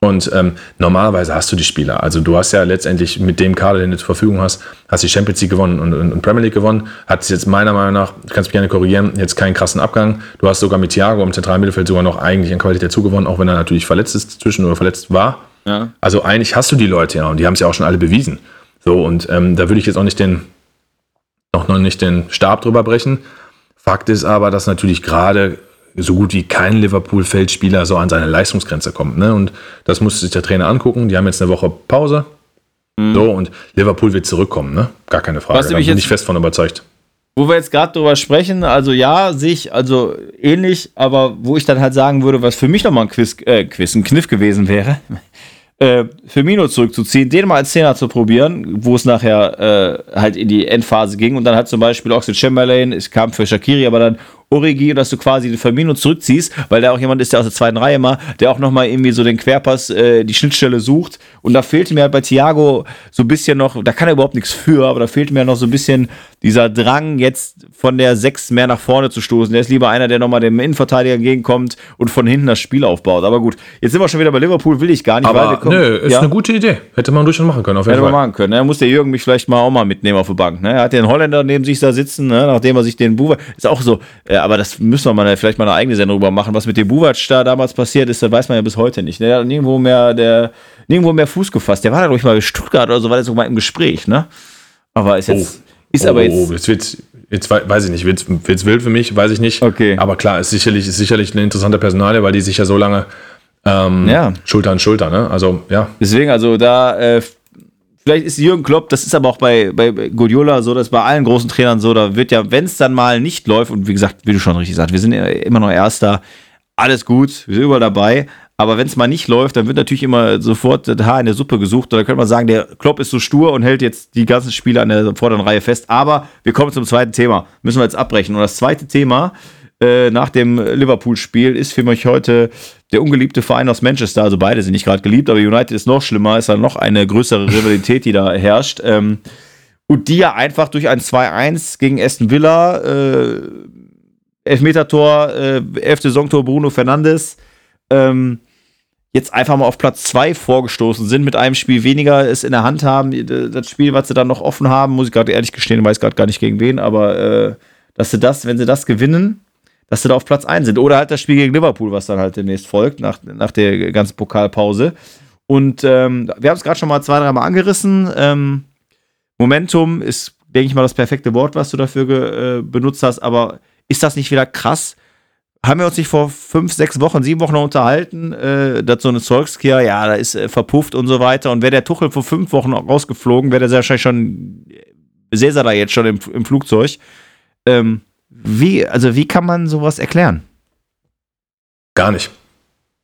Und 0.00 0.30
ähm, 0.34 0.52
normalerweise 0.78 1.34
hast 1.34 1.50
du 1.50 1.56
die 1.56 1.64
Spieler. 1.64 2.02
Also 2.02 2.20
du 2.20 2.36
hast 2.36 2.52
ja 2.52 2.62
letztendlich 2.64 3.18
mit 3.18 3.40
dem 3.40 3.54
Kader, 3.54 3.78
den 3.78 3.90
du 3.90 3.96
zur 3.96 4.06
Verfügung 4.06 4.40
hast, 4.42 4.62
hast 4.88 5.02
die 5.02 5.08
Champions 5.08 5.40
League 5.40 5.50
gewonnen 5.50 5.80
und, 5.80 5.94
und, 5.94 6.12
und 6.12 6.20
Premier 6.20 6.42
League 6.42 6.54
gewonnen. 6.54 6.88
Hat 7.06 7.26
jetzt 7.30 7.46
meiner 7.46 7.72
Meinung 7.72 7.94
nach, 7.94 8.12
du 8.12 8.34
kannst 8.34 8.48
mich 8.48 8.52
gerne 8.52 8.68
korrigieren, 8.68 9.14
jetzt 9.16 9.36
keinen 9.36 9.54
krassen 9.54 9.80
Abgang. 9.80 10.20
Du 10.38 10.48
hast 10.48 10.60
sogar 10.60 10.78
mit 10.78 10.90
Thiago 10.90 11.22
im 11.22 11.32
zentralen 11.32 11.60
Mittelfeld 11.60 11.88
sogar 11.88 12.02
noch 12.02 12.18
eigentlich 12.18 12.52
an 12.52 12.58
Qualität 12.58 12.92
zugewonnen, 12.92 13.26
auch 13.26 13.38
wenn 13.38 13.48
er 13.48 13.54
natürlich 13.54 13.86
verletzt 13.86 14.14
ist 14.14 14.38
zwischen 14.42 14.66
oder 14.66 14.76
verletzt 14.76 15.10
war. 15.10 15.40
Ja. 15.66 15.92
Also 16.00 16.22
eigentlich 16.22 16.54
hast 16.56 16.70
du 16.72 16.76
die 16.76 16.86
Leute 16.86 17.18
ja 17.18 17.28
und 17.28 17.38
die 17.38 17.46
haben 17.46 17.54
es 17.54 17.60
ja 17.60 17.66
auch 17.66 17.74
schon 17.74 17.86
alle 17.86 17.98
bewiesen. 17.98 18.38
So, 18.84 19.04
und 19.04 19.28
ähm, 19.30 19.56
da 19.56 19.68
würde 19.68 19.80
ich 19.80 19.86
jetzt 19.86 19.96
auch 19.96 20.04
nicht 20.04 20.18
den, 20.18 20.42
noch, 21.52 21.66
noch 21.66 21.78
nicht 21.78 22.00
den 22.00 22.26
Stab 22.28 22.62
drüber 22.62 22.84
brechen. 22.84 23.18
Fakt 23.76 24.08
ist 24.08 24.24
aber, 24.24 24.50
dass 24.50 24.66
natürlich 24.66 25.02
gerade 25.02 25.58
so 25.96 26.14
gut 26.14 26.32
wie 26.34 26.44
kein 26.44 26.74
Liverpool-Feldspieler 26.74 27.86
so 27.86 27.96
an 27.96 28.08
seine 28.08 28.26
Leistungsgrenze 28.26 28.92
kommt. 28.92 29.18
Ne? 29.18 29.34
Und 29.34 29.52
das 29.84 30.00
musste 30.00 30.20
sich 30.20 30.30
der 30.30 30.42
Trainer 30.42 30.68
angucken. 30.68 31.08
Die 31.08 31.16
haben 31.16 31.26
jetzt 31.26 31.42
eine 31.42 31.50
Woche 31.50 31.70
Pause. 31.88 32.26
Mhm. 32.96 33.14
So, 33.14 33.30
und 33.32 33.50
Liverpool 33.74 34.12
wird 34.12 34.26
zurückkommen, 34.26 34.74
ne? 34.74 34.88
Gar 35.08 35.20
keine 35.20 35.40
Frage. 35.40 35.58
Was 35.58 35.68
da 35.68 35.76
bin 35.76 35.98
ich 35.98 36.06
fest 36.08 36.24
von 36.24 36.36
überzeugt. 36.36 36.82
Wo 37.34 37.46
wir 37.46 37.56
jetzt 37.56 37.70
gerade 37.70 37.92
drüber 37.92 38.16
sprechen, 38.16 38.64
also 38.64 38.92
ja, 38.92 39.34
sich, 39.34 39.74
also 39.74 40.16
ähnlich, 40.40 40.90
aber 40.94 41.36
wo 41.38 41.58
ich 41.58 41.66
dann 41.66 41.80
halt 41.80 41.92
sagen 41.92 42.22
würde, 42.22 42.40
was 42.40 42.54
für 42.54 42.68
mich 42.68 42.82
nochmal 42.82 43.04
ein 43.04 43.10
Quiz, 43.10 43.36
äh, 43.44 43.64
Quiz, 43.64 43.94
ein 43.94 44.04
Kniff 44.04 44.26
gewesen 44.26 44.68
wäre, 44.68 45.00
äh, 45.78 46.04
Firmino 46.26 46.68
zurückzuziehen, 46.68 47.28
den 47.28 47.46
mal 47.46 47.56
als 47.56 47.72
Zehner 47.72 47.94
zu 47.94 48.08
probieren, 48.08 48.64
wo 48.84 48.94
es 48.94 49.04
nachher 49.04 50.04
äh, 50.14 50.18
halt 50.18 50.36
in 50.36 50.48
die 50.48 50.66
Endphase 50.66 51.16
ging. 51.16 51.36
Und 51.36 51.44
dann 51.44 51.54
hat 51.54 51.68
zum 51.68 51.80
Beispiel 51.80 52.12
Oxford 52.12 52.36
Chamberlain, 52.36 52.92
es 52.92 53.10
kam 53.10 53.32
für 53.32 53.46
Shakiri, 53.46 53.86
aber 53.86 53.98
dann 53.98 54.18
Origi, 54.48 54.94
dass 54.94 55.10
du 55.10 55.16
quasi 55.16 55.48
den 55.48 55.58
Firmino 55.58 55.94
zurückziehst, 55.94 56.52
weil 56.68 56.80
der 56.80 56.92
auch 56.92 57.00
jemand 57.00 57.20
ist, 57.20 57.32
der 57.32 57.40
aus 57.40 57.46
der 57.46 57.52
zweiten 57.52 57.76
Reihe 57.76 57.98
mal, 57.98 58.18
der 58.38 58.50
auch 58.50 58.60
nochmal 58.60 58.86
irgendwie 58.86 59.10
so 59.10 59.24
den 59.24 59.36
Querpass, 59.36 59.90
äh, 59.90 60.24
die 60.24 60.34
Schnittstelle 60.34 60.78
sucht. 60.78 61.18
Und 61.42 61.52
da 61.52 61.62
fehlte 61.62 61.94
mir 61.94 62.02
halt 62.02 62.12
bei 62.12 62.20
Thiago 62.20 62.84
so 63.10 63.24
ein 63.24 63.28
bisschen 63.28 63.58
noch, 63.58 63.82
da 63.82 63.92
kann 63.92 64.06
er 64.06 64.12
überhaupt 64.12 64.34
nichts 64.34 64.52
für, 64.52 64.86
aber 64.86 65.00
da 65.00 65.08
fehlte 65.08 65.34
mir 65.34 65.44
noch 65.44 65.56
so 65.56 65.66
ein 65.66 65.70
bisschen 65.70 66.08
dieser 66.42 66.68
Drang, 66.68 67.18
jetzt 67.18 67.66
von 67.72 67.98
der 67.98 68.14
6 68.14 68.52
mehr 68.52 68.68
nach 68.68 68.78
vorne 68.78 69.10
zu 69.10 69.20
stoßen. 69.20 69.52
Der 69.52 69.62
ist 69.62 69.68
lieber 69.68 69.88
einer, 69.88 70.06
der 70.06 70.20
nochmal 70.20 70.38
dem 70.38 70.60
Innenverteidiger 70.60 71.16
entgegenkommt 71.16 71.76
und 71.96 72.08
von 72.08 72.26
hinten 72.26 72.46
das 72.46 72.60
Spiel 72.60 72.84
aufbaut. 72.84 73.24
Aber 73.24 73.40
gut, 73.40 73.56
jetzt 73.80 73.92
sind 73.92 74.00
wir 74.00 74.08
schon 74.08 74.20
wieder 74.20 74.30
bei 74.30 74.38
Liverpool, 74.38 74.80
will 74.80 74.90
ich 74.90 75.02
gar 75.02 75.20
nicht. 75.20 75.28
Aber 75.28 75.56
kommen, 75.56 75.76
nö, 75.76 75.96
ist 75.96 76.12
ja. 76.12 76.20
eine 76.20 76.28
gute 76.28 76.52
Idee. 76.52 76.78
Hätte 76.94 77.10
man 77.10 77.24
durchaus 77.24 77.44
machen 77.46 77.64
können, 77.64 77.78
auf 77.78 77.86
jeden 77.86 77.94
Hätte 77.94 78.02
Fall. 78.02 78.12
man 78.12 78.28
machen 78.28 78.32
können. 78.32 78.52
Da 78.52 78.58
ne? 78.58 78.64
muss 78.64 78.78
der 78.78 78.88
Jürgen 78.88 79.10
mich 79.10 79.22
vielleicht 79.22 79.48
mal 79.48 79.58
auch 79.58 79.70
mal 79.70 79.84
mitnehmen 79.84 80.18
auf 80.18 80.28
die 80.28 80.34
Bank. 80.34 80.62
Ne? 80.62 80.72
Er 80.72 80.82
hat 80.82 80.92
den 80.92 81.08
Holländer 81.08 81.42
neben 81.42 81.64
sich 81.64 81.80
da 81.80 81.92
sitzen, 81.92 82.28
ne? 82.28 82.46
nachdem 82.46 82.76
er 82.76 82.84
sich 82.84 82.96
den 82.96 83.16
Buwe, 83.16 83.38
ist 83.56 83.66
auch 83.66 83.80
so, 83.80 83.98
ja, 84.36 84.44
aber 84.44 84.58
das 84.58 84.78
müssen 84.78 85.06
wir 85.06 85.14
mal 85.14 85.36
vielleicht 85.36 85.58
mal 85.58 85.64
eine 85.64 85.72
eigene 85.72 85.96
Sendung 85.96 86.18
drüber 86.18 86.30
machen. 86.30 86.54
Was 86.54 86.66
mit 86.66 86.76
dem 86.76 86.86
Buwac 86.86 87.16
da 87.28 87.42
damals 87.42 87.72
passiert 87.72 88.08
ist, 88.10 88.22
das 88.22 88.30
weiß 88.30 88.48
man 88.48 88.56
ja 88.56 88.62
bis 88.62 88.76
heute 88.76 89.02
nicht. 89.02 89.18
Ne? 89.18 89.28
Der 89.28 89.38
hat 89.38 89.46
nirgendwo 89.46 89.78
mehr, 89.78 90.12
der, 90.12 90.52
nirgendwo 90.88 91.12
mehr 91.12 91.26
Fuß 91.26 91.50
gefasst. 91.50 91.84
Der 91.84 91.92
war 91.92 92.00
da, 92.00 92.06
glaube 92.06 92.18
ich, 92.18 92.24
mal 92.24 92.34
in 92.34 92.42
Stuttgart 92.42 92.88
oder 92.88 93.00
so, 93.00 93.08
war 93.08 93.16
der 93.16 93.24
sogar 93.24 93.44
mal 93.44 93.48
im 93.48 93.54
Gespräch, 93.54 94.06
ne? 94.06 94.26
Aber 94.92 95.18
ist 95.18 95.28
jetzt. 95.28 95.60
Oh. 95.60 95.72
Ist 95.92 96.04
oh, 96.04 96.08
aber 96.10 96.22
jetzt. 96.22 96.34
Oh, 96.34 96.52
jetzt 96.52 96.68
wird's, 96.68 96.96
jetzt 97.30 97.50
weiß 97.50 97.86
ich 97.86 97.90
nicht, 97.90 98.04
wird's, 98.04 98.26
wird's 98.28 98.66
wild 98.66 98.82
für 98.82 98.90
mich, 98.90 99.16
weiß 99.16 99.30
ich 99.30 99.40
nicht. 99.40 99.62
Okay. 99.62 99.96
Aber 99.98 100.16
klar, 100.16 100.38
ist 100.38 100.50
sicherlich, 100.50 100.86
ist 100.86 100.98
sicherlich 100.98 101.32
eine 101.32 101.42
interessante 101.42 101.78
Personalie, 101.78 102.22
weil 102.22 102.32
die 102.32 102.42
sich 102.42 102.58
ja 102.58 102.66
so 102.66 102.76
lange 102.76 103.06
ähm, 103.64 104.06
ja. 104.06 104.34
Schulter 104.44 104.70
an 104.70 104.78
Schulter, 104.78 105.08
ne? 105.08 105.30
Also, 105.30 105.62
ja. 105.70 105.88
Deswegen, 105.98 106.30
also 106.30 106.58
da, 106.58 106.98
äh, 106.98 107.22
vielleicht 108.06 108.26
ist 108.26 108.38
Jürgen 108.38 108.62
Klopp, 108.62 108.88
das 108.88 109.04
ist 109.04 109.14
aber 109.14 109.28
auch 109.28 109.36
bei, 109.36 109.72
bei 109.72 109.90
Guardiola 109.90 110.62
so, 110.62 110.74
das 110.74 110.86
ist 110.86 110.90
bei 110.90 111.02
allen 111.02 111.24
großen 111.24 111.48
Trainern 111.48 111.80
so, 111.80 111.92
da 111.92 112.14
wird 112.14 112.30
ja, 112.30 112.50
wenn 112.50 112.64
es 112.64 112.76
dann 112.76 112.94
mal 112.94 113.20
nicht 113.20 113.48
läuft, 113.48 113.72
und 113.72 113.88
wie 113.88 113.92
gesagt, 113.92 114.18
wie 114.24 114.32
du 114.32 114.38
schon 114.38 114.56
richtig 114.56 114.76
sagst, 114.76 114.92
wir 114.92 115.00
sind 115.00 115.12
immer 115.12 115.58
noch 115.58 115.70
Erster, 115.70 116.22
alles 116.76 117.04
gut, 117.04 117.44
wir 117.48 117.56
sind 117.56 117.64
überall 117.64 117.80
dabei, 117.80 118.26
aber 118.58 118.78
wenn 118.78 118.86
es 118.86 118.96
mal 118.96 119.08
nicht 119.08 119.26
läuft, 119.26 119.56
dann 119.56 119.66
wird 119.66 119.76
natürlich 119.76 120.04
immer 120.04 120.40
sofort 120.40 120.86
das 120.88 121.04
Haar 121.04 121.20
in 121.20 121.26
der 121.26 121.34
Suppe 121.34 121.58
gesucht. 121.58 121.92
Da 121.92 121.98
könnte 121.98 122.16
man 122.16 122.26
sagen, 122.26 122.46
der 122.46 122.64
Klopp 122.78 123.00
ist 123.00 123.10
so 123.10 123.18
stur 123.18 123.52
und 123.52 123.62
hält 123.62 123.82
jetzt 123.82 124.14
die 124.14 124.24
ganzen 124.24 124.50
Spiele 124.50 124.80
an 124.80 124.88
der 124.88 125.14
vorderen 125.14 125.42
Reihe 125.44 125.60
fest. 125.60 125.90
Aber 125.90 126.26
wir 126.42 126.54
kommen 126.54 126.72
zum 126.72 126.84
zweiten 126.84 127.12
Thema. 127.12 127.46
Müssen 127.60 127.80
wir 127.80 127.84
jetzt 127.84 127.96
abbrechen. 127.96 128.34
Und 128.34 128.40
das 128.40 128.56
zweite 128.56 128.86
Thema 128.86 129.34
äh, 129.78 130.10
nach 130.10 130.30
dem 130.30 130.58
Liverpool-Spiel 130.58 131.54
ist 131.54 131.74
für 131.74 131.82
mich 131.82 132.06
heute 132.06 132.48
der 132.92 133.02
ungeliebte 133.02 133.42
Verein 133.42 133.68
aus 133.68 133.82
Manchester. 133.82 134.22
Also 134.22 134.38
beide 134.38 134.62
sind 134.62 134.72
nicht 134.72 134.84
gerade 134.84 135.02
geliebt, 135.02 135.28
aber 135.28 135.38
United 135.38 135.72
ist 135.72 135.86
noch 135.86 136.02
schlimmer. 136.02 136.38
Ist 136.38 136.48
dann 136.48 136.60
noch 136.60 136.76
eine 136.76 137.06
größere 137.06 137.46
Rivalität, 137.46 138.04
die 138.04 138.12
da 138.12 138.32
herrscht. 138.32 138.80
Ähm, 138.84 139.18
und 139.88 140.08
die 140.08 140.18
ja 140.18 140.34
einfach 140.34 140.68
durch 140.68 140.88
ein 140.88 141.00
2-1 141.00 141.78
gegen 141.78 142.00
Aston 142.00 142.30
Villa, 142.30 142.78
äh, 142.78 143.40
Elfmeter-Tor, 144.44 145.34
äh, 145.34 145.62
elfte 145.80 146.08
Saisontor 146.08 146.44
Bruno 146.44 146.70
Fernandes, 146.70 147.36
ähm, 147.90 148.40
jetzt 149.12 149.32
einfach 149.32 149.56
mal 149.56 149.64
auf 149.64 149.78
Platz 149.78 150.02
2 150.04 150.34
vorgestoßen 150.34 151.08
sind, 151.08 151.24
mit 151.24 151.36
einem 151.36 151.54
Spiel 151.54 151.84
weniger 151.84 152.28
es 152.28 152.44
in 152.44 152.52
der 152.52 152.62
Hand 152.62 152.82
haben. 152.82 153.12
Das 153.50 153.70
Spiel, 153.70 153.92
was 153.92 154.08
sie 154.08 154.14
dann 154.14 154.28
noch 154.28 154.40
offen 154.40 154.68
haben, 154.68 154.92
muss 154.92 155.06
ich 155.06 155.12
gerade 155.12 155.32
ehrlich 155.32 155.52
gestehen, 155.52 155.84
weiß 155.84 156.00
gerade 156.00 156.16
gar 156.16 156.26
nicht 156.26 156.40
gegen 156.40 156.60
wen, 156.60 156.78
aber 156.78 157.18
äh, 157.18 157.54
dass 157.94 158.10
sie 158.10 158.18
das, 158.18 158.44
wenn 158.44 158.58
sie 158.58 158.66
das 158.66 158.86
gewinnen, 158.86 159.40
dass 159.88 160.02
sie 160.02 160.08
da 160.08 160.14
auf 160.14 160.24
Platz 160.24 160.44
1 160.44 160.66
sind. 160.66 160.78
Oder 160.78 160.96
halt 160.96 161.10
das 161.10 161.20
Spiel 161.20 161.36
gegen 161.36 161.54
Liverpool, 161.54 161.92
was 161.92 162.06
dann 162.06 162.18
halt 162.18 162.36
demnächst 162.36 162.66
folgt, 162.66 163.00
nach, 163.00 163.22
nach 163.22 163.50
der 163.50 163.92
ganzen 163.92 164.16
Pokalpause. 164.16 164.94
Und 165.46 165.84
ähm, 165.84 166.30
wir 166.38 166.50
haben 166.50 166.56
es 166.56 166.64
gerade 166.64 166.78
schon 166.78 166.88
mal 166.88 167.02
zwei, 167.02 167.20
dreimal 167.20 167.46
angerissen. 167.46 168.10
Ähm, 168.16 168.64
Momentum 169.38 170.02
ist, 170.02 170.34
denke 170.48 170.66
ich 170.66 170.74
mal, 170.74 170.82
das 170.82 170.94
perfekte 170.94 171.34
Wort, 171.34 171.54
was 171.54 171.70
du 171.70 171.76
dafür 171.76 172.58
äh, 172.58 172.62
benutzt 172.62 173.02
hast, 173.02 173.20
aber 173.20 173.60
ist 173.88 174.02
das 174.02 174.16
nicht 174.16 174.30
wieder 174.30 174.46
krass? 174.46 174.96
haben 175.66 175.80
wir 175.80 175.86
uns 175.86 175.96
nicht 175.96 176.08
vor 176.08 176.30
fünf, 176.30 176.72
sechs 176.72 177.00
Wochen, 177.00 177.22
sieben 177.22 177.40
Wochen 177.40 177.54
noch 177.54 177.64
unterhalten, 177.64 178.32
äh, 178.32 178.84
dass 178.84 179.02
so 179.02 179.08
eine 179.08 179.20
Zeugskehr, 179.20 179.80
ja, 179.80 180.06
da 180.06 180.14
ist 180.14 180.34
äh, 180.34 180.48
verpufft 180.48 180.94
und 180.94 181.06
so 181.08 181.18
weiter. 181.20 181.50
Und 181.50 181.62
wäre 181.62 181.72
der 181.72 181.84
Tuchel 181.84 182.10
vor 182.10 182.22
fünf 182.22 182.52
Wochen 182.52 182.72
rausgeflogen, 182.72 183.50
wäre 183.50 183.60
der 183.60 183.68
sehr 183.68 183.78
wahrscheinlich 183.78 184.02
schon, 184.02 184.66
säße 185.32 185.62
da 185.62 185.72
jetzt 185.72 185.92
schon 185.92 186.06
im, 186.06 186.18
im 186.32 186.44
Flugzeug. 186.44 186.98
Ähm, 187.66 188.02
wie, 188.28 188.86
also 188.86 189.14
wie 189.14 189.28
kann 189.28 189.44
man 189.44 189.66
sowas 189.66 189.98
erklären? 189.98 190.42
Gar 191.94 192.12
nicht. 192.12 192.30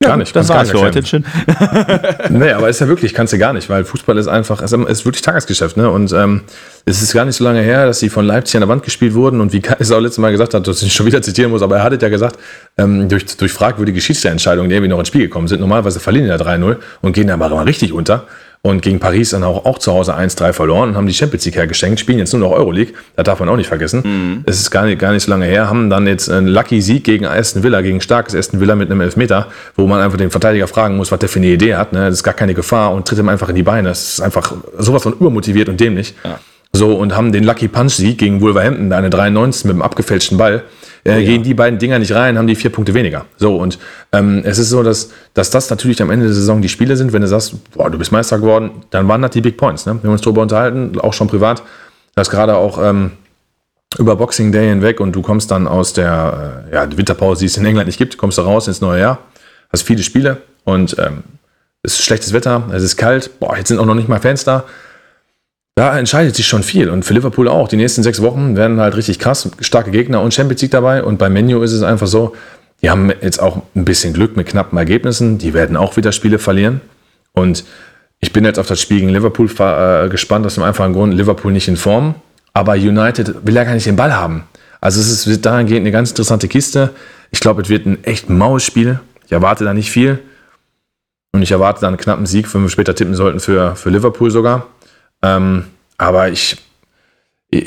Gar 0.02 0.16
nicht. 0.16 0.34
Das 0.34 0.48
war's 0.48 0.70
für 0.70 0.80
heute. 0.80 1.04
Schön. 1.04 1.24
nee, 2.30 2.50
aber 2.50 2.68
ist 2.68 2.80
ja 2.80 2.88
wirklich, 2.88 3.14
kannst 3.14 3.32
du 3.32 3.38
gar 3.38 3.52
nicht, 3.52 3.68
weil 3.70 3.84
Fußball 3.84 4.18
ist 4.18 4.28
einfach, 4.28 4.60
es 4.62 4.72
ist 4.72 5.04
wirklich 5.04 5.22
Tagesgeschäft, 5.22 5.76
ne? 5.76 5.88
Und 5.90 6.12
ähm, 6.12 6.42
es 6.84 7.02
ist 7.02 7.12
gar 7.12 7.24
nicht 7.24 7.36
so 7.36 7.44
lange 7.44 7.60
her, 7.60 7.86
dass 7.86 8.00
sie 8.00 8.08
von 8.08 8.26
Leipzig 8.26 8.56
an 8.56 8.62
der 8.62 8.68
Wand 8.68 8.82
gespielt 8.82 9.14
wurden 9.14 9.40
und 9.40 9.52
wie 9.52 9.62
es 9.78 9.92
auch 9.92 10.00
letztes 10.00 10.18
Mal 10.18 10.32
gesagt 10.32 10.54
hat, 10.54 10.66
dass 10.66 10.82
ich 10.82 10.92
schon 10.92 11.06
wieder 11.06 11.22
zitieren 11.22 11.50
muss, 11.50 11.62
aber 11.62 11.76
er 11.76 11.84
hat 11.84 12.02
ja 12.02 12.08
gesagt, 12.08 12.38
ähm, 12.78 13.08
durch, 13.08 13.24
durch 13.36 13.52
fragwürdige 13.52 14.00
Schiedsrichterentscheidungen, 14.00 14.68
die 14.68 14.74
irgendwie 14.74 14.90
noch 14.90 14.98
ins 14.98 15.08
Spiel 15.08 15.22
gekommen 15.22 15.48
sind, 15.48 15.60
normalerweise 15.60 16.00
verlieren 16.00 16.26
die 16.26 16.30
ja 16.30 16.36
3-0 16.36 16.76
und 17.00 17.12
gehen 17.12 17.30
aber 17.30 17.48
mal 17.50 17.64
richtig 17.64 17.92
unter 17.92 18.26
und 18.64 18.80
gegen 18.80 19.00
Paris 19.00 19.30
dann 19.30 19.42
auch, 19.42 19.64
auch 19.64 19.78
zu 19.78 19.92
Hause 19.92 20.16
1-3 20.16 20.52
verloren 20.52 20.90
und 20.90 20.96
haben 20.96 21.08
die 21.08 21.14
Champions 21.14 21.44
League 21.44 21.56
hergeschenkt, 21.56 21.98
spielen 21.98 22.20
jetzt 22.20 22.32
nur 22.32 22.40
noch 22.40 22.52
Euroleague, 22.56 22.94
das 23.16 23.24
darf 23.24 23.40
man 23.40 23.48
auch 23.48 23.56
nicht 23.56 23.66
vergessen. 23.66 24.02
Mhm. 24.04 24.44
Es 24.46 24.60
ist 24.60 24.70
gar 24.70 24.86
nicht, 24.86 25.00
gar 25.00 25.12
nicht 25.12 25.24
so 25.24 25.30
lange 25.32 25.46
her, 25.46 25.68
haben 25.68 25.90
dann 25.90 26.06
jetzt 26.06 26.30
einen 26.30 26.46
Lucky 26.46 26.80
Sieg 26.80 27.02
gegen 27.02 27.26
Aston 27.26 27.64
Villa, 27.64 27.80
gegen 27.80 28.00
starkes 28.00 28.36
Aston 28.36 28.60
Villa 28.60 28.76
mit 28.76 28.88
einem 28.88 29.00
Elfmeter, 29.00 29.48
wo 29.74 29.88
man 29.88 30.00
einfach 30.00 30.16
den 30.16 30.30
Verteidiger 30.30 30.68
fragen 30.68 30.96
muss, 30.96 31.10
was 31.10 31.18
der 31.18 31.28
für 31.28 31.40
eine 31.40 31.48
Idee 31.48 31.74
hat. 31.74 31.92
Ne? 31.92 32.04
Das 32.06 32.14
ist 32.14 32.22
gar 32.22 32.34
keine 32.34 32.54
Gefahr 32.54 32.92
und 32.92 33.06
tritt 33.06 33.18
ihm 33.18 33.28
einfach 33.28 33.48
in 33.48 33.56
die 33.56 33.64
Beine. 33.64 33.88
Das 33.88 34.14
ist 34.14 34.20
einfach 34.20 34.54
sowas 34.78 35.02
von 35.02 35.14
übermotiviert 35.14 35.68
und 35.68 35.80
dämlich. 35.80 36.14
Ja. 36.22 36.38
So, 36.72 36.94
und 36.94 37.14
haben 37.16 37.32
den 37.32 37.44
Lucky 37.44 37.68
Punch 37.68 37.92
Sieg 37.94 38.16
gegen 38.16 38.40
Wolverhampton, 38.40 38.90
da 38.90 38.96
eine 38.96 39.10
93 39.10 39.64
mit 39.64 39.72
einem 39.72 39.82
abgefälschten 39.82 40.38
Ball. 40.38 40.62
Äh, 41.05 41.11
oh, 41.11 41.12
ja. 41.12 41.20
Gehen 41.20 41.42
die 41.42 41.55
beiden 41.55 41.78
Dinger 41.78 41.98
nicht 41.98 42.12
rein, 42.12 42.38
haben 42.38 42.46
die 42.46 42.55
vier 42.55 42.70
Punkte 42.70 42.94
weniger. 42.94 43.26
So, 43.36 43.57
und 43.57 43.78
ähm, 44.12 44.42
es 44.44 44.59
ist 44.59 44.70
so, 44.70 44.82
dass, 44.82 45.11
dass 45.34 45.50
das 45.50 45.68
natürlich 45.70 46.00
am 46.00 46.11
Ende 46.11 46.26
der 46.26 46.34
Saison 46.34 46.62
die 46.62 46.68
Spiele 46.68 46.96
sind. 46.96 47.12
Wenn 47.12 47.22
du 47.22 47.28
sagst, 47.28 47.55
boah, 47.72 47.90
du 47.90 47.98
bist 47.98 48.12
Meister 48.12 48.38
geworden, 48.38 48.70
dann 48.90 49.09
waren 49.09 49.22
das 49.22 49.32
die 49.32 49.40
Big 49.40 49.57
Points. 49.57 49.86
Ne? 49.86 49.94
Wir 49.94 50.05
haben 50.05 50.12
uns 50.12 50.22
darüber 50.22 50.42
unterhalten, 50.42 50.98
auch 51.00 51.12
schon 51.12 51.28
privat, 51.28 51.62
dass 52.14 52.30
gerade 52.30 52.57
auch 52.57 52.82
ähm, 52.82 53.12
über 53.98 54.16
Boxing 54.16 54.53
Day 54.53 54.68
hinweg 54.68 55.00
und 55.00 55.12
du 55.14 55.22
kommst 55.22 55.50
dann 55.50 55.66
aus 55.66 55.92
der 55.92 56.64
äh, 56.70 56.74
ja, 56.74 56.96
Winterpause, 56.96 57.40
die 57.40 57.46
es 57.46 57.57
in 57.57 57.64
England 57.64 57.86
nicht 57.86 57.98
gibt, 57.98 58.16
kommst 58.16 58.38
du 58.38 58.42
raus 58.42 58.68
ins 58.68 58.80
neue 58.80 59.00
Jahr, 59.00 59.18
hast 59.70 59.82
viele 59.82 60.03
Spiele 60.03 60.38
und 60.64 60.96
ähm, 60.98 61.24
es 61.82 61.94
ist 61.94 62.05
schlechtes 62.05 62.32
Wetter, 62.32 62.62
es 62.72 62.82
ist 62.82 62.96
kalt, 62.96 63.38
boah, 63.40 63.57
jetzt 63.57 63.68
sind 63.68 63.78
auch 63.78 63.86
noch 63.86 63.94
nicht 63.94 64.09
mal 64.09 64.20
Fans 64.20 64.44
da. 64.44 64.64
Da 65.74 65.98
entscheidet 65.98 66.36
sich 66.36 66.46
schon 66.46 66.62
viel. 66.62 66.90
Und 66.90 67.04
für 67.04 67.14
Liverpool 67.14 67.48
auch. 67.48 67.68
Die 67.68 67.76
nächsten 67.76 68.02
sechs 68.02 68.20
Wochen 68.20 68.56
werden 68.56 68.80
halt 68.80 68.96
richtig 68.96 69.18
krass. 69.18 69.48
Starke 69.60 69.90
Gegner 69.90 70.20
und 70.20 70.34
Champions 70.34 70.62
League 70.62 70.70
dabei. 70.70 71.02
Und 71.02 71.18
bei 71.18 71.30
Menu 71.30 71.62
ist 71.62 71.72
es 71.72 71.82
einfach 71.82 72.06
so, 72.06 72.34
die 72.82 72.90
haben 72.90 73.10
jetzt 73.20 73.40
auch 73.40 73.62
ein 73.74 73.84
bisschen 73.84 74.12
Glück 74.12 74.36
mit 74.36 74.48
knappen 74.48 74.76
Ergebnissen. 74.76 75.38
Die 75.38 75.54
werden 75.54 75.76
auch 75.76 75.96
wieder 75.96 76.12
Spiele 76.12 76.38
verlieren. 76.38 76.80
Und 77.32 77.64
ich 78.20 78.32
bin 78.32 78.44
jetzt 78.44 78.58
auf 78.58 78.66
das 78.66 78.80
Spiel 78.80 79.00
gegen 79.00 79.08
Liverpool 79.08 79.48
äh, 79.58 80.08
gespannt, 80.08 80.44
aus 80.44 80.54
dem 80.54 80.62
einfachen 80.62 80.92
Grund, 80.92 81.14
Liverpool 81.14 81.52
nicht 81.52 81.68
in 81.68 81.76
Form. 81.76 82.16
Aber 82.52 82.74
United 82.74 83.46
will 83.46 83.54
ja 83.54 83.64
gar 83.64 83.72
nicht 83.72 83.86
den 83.86 83.96
Ball 83.96 84.14
haben. 84.14 84.44
Also 84.80 85.00
es 85.00 85.10
ist 85.10 85.26
wird 85.26 85.46
dahingehend 85.46 85.82
eine 85.82 85.92
ganz 85.92 86.10
interessante 86.10 86.48
Kiste. 86.48 86.90
Ich 87.30 87.40
glaube, 87.40 87.62
es 87.62 87.68
wird 87.68 87.86
ein 87.86 88.04
echt 88.04 88.28
maues 88.28 88.64
Spiel. 88.64 89.00
Ich 89.24 89.32
erwarte 89.32 89.64
da 89.64 89.72
nicht 89.72 89.90
viel. 89.90 90.18
Und 91.32 91.40
ich 91.40 91.50
erwarte 91.50 91.80
da 91.80 91.88
einen 91.88 91.96
knappen 91.96 92.26
Sieg, 92.26 92.52
wenn 92.52 92.62
wir 92.62 92.68
später 92.68 92.94
tippen 92.94 93.14
sollten 93.14 93.40
für, 93.40 93.74
für 93.74 93.88
Liverpool 93.88 94.30
sogar. 94.30 94.66
Ähm, 95.22 95.64
aber 95.98 96.30
ich, 96.30 96.56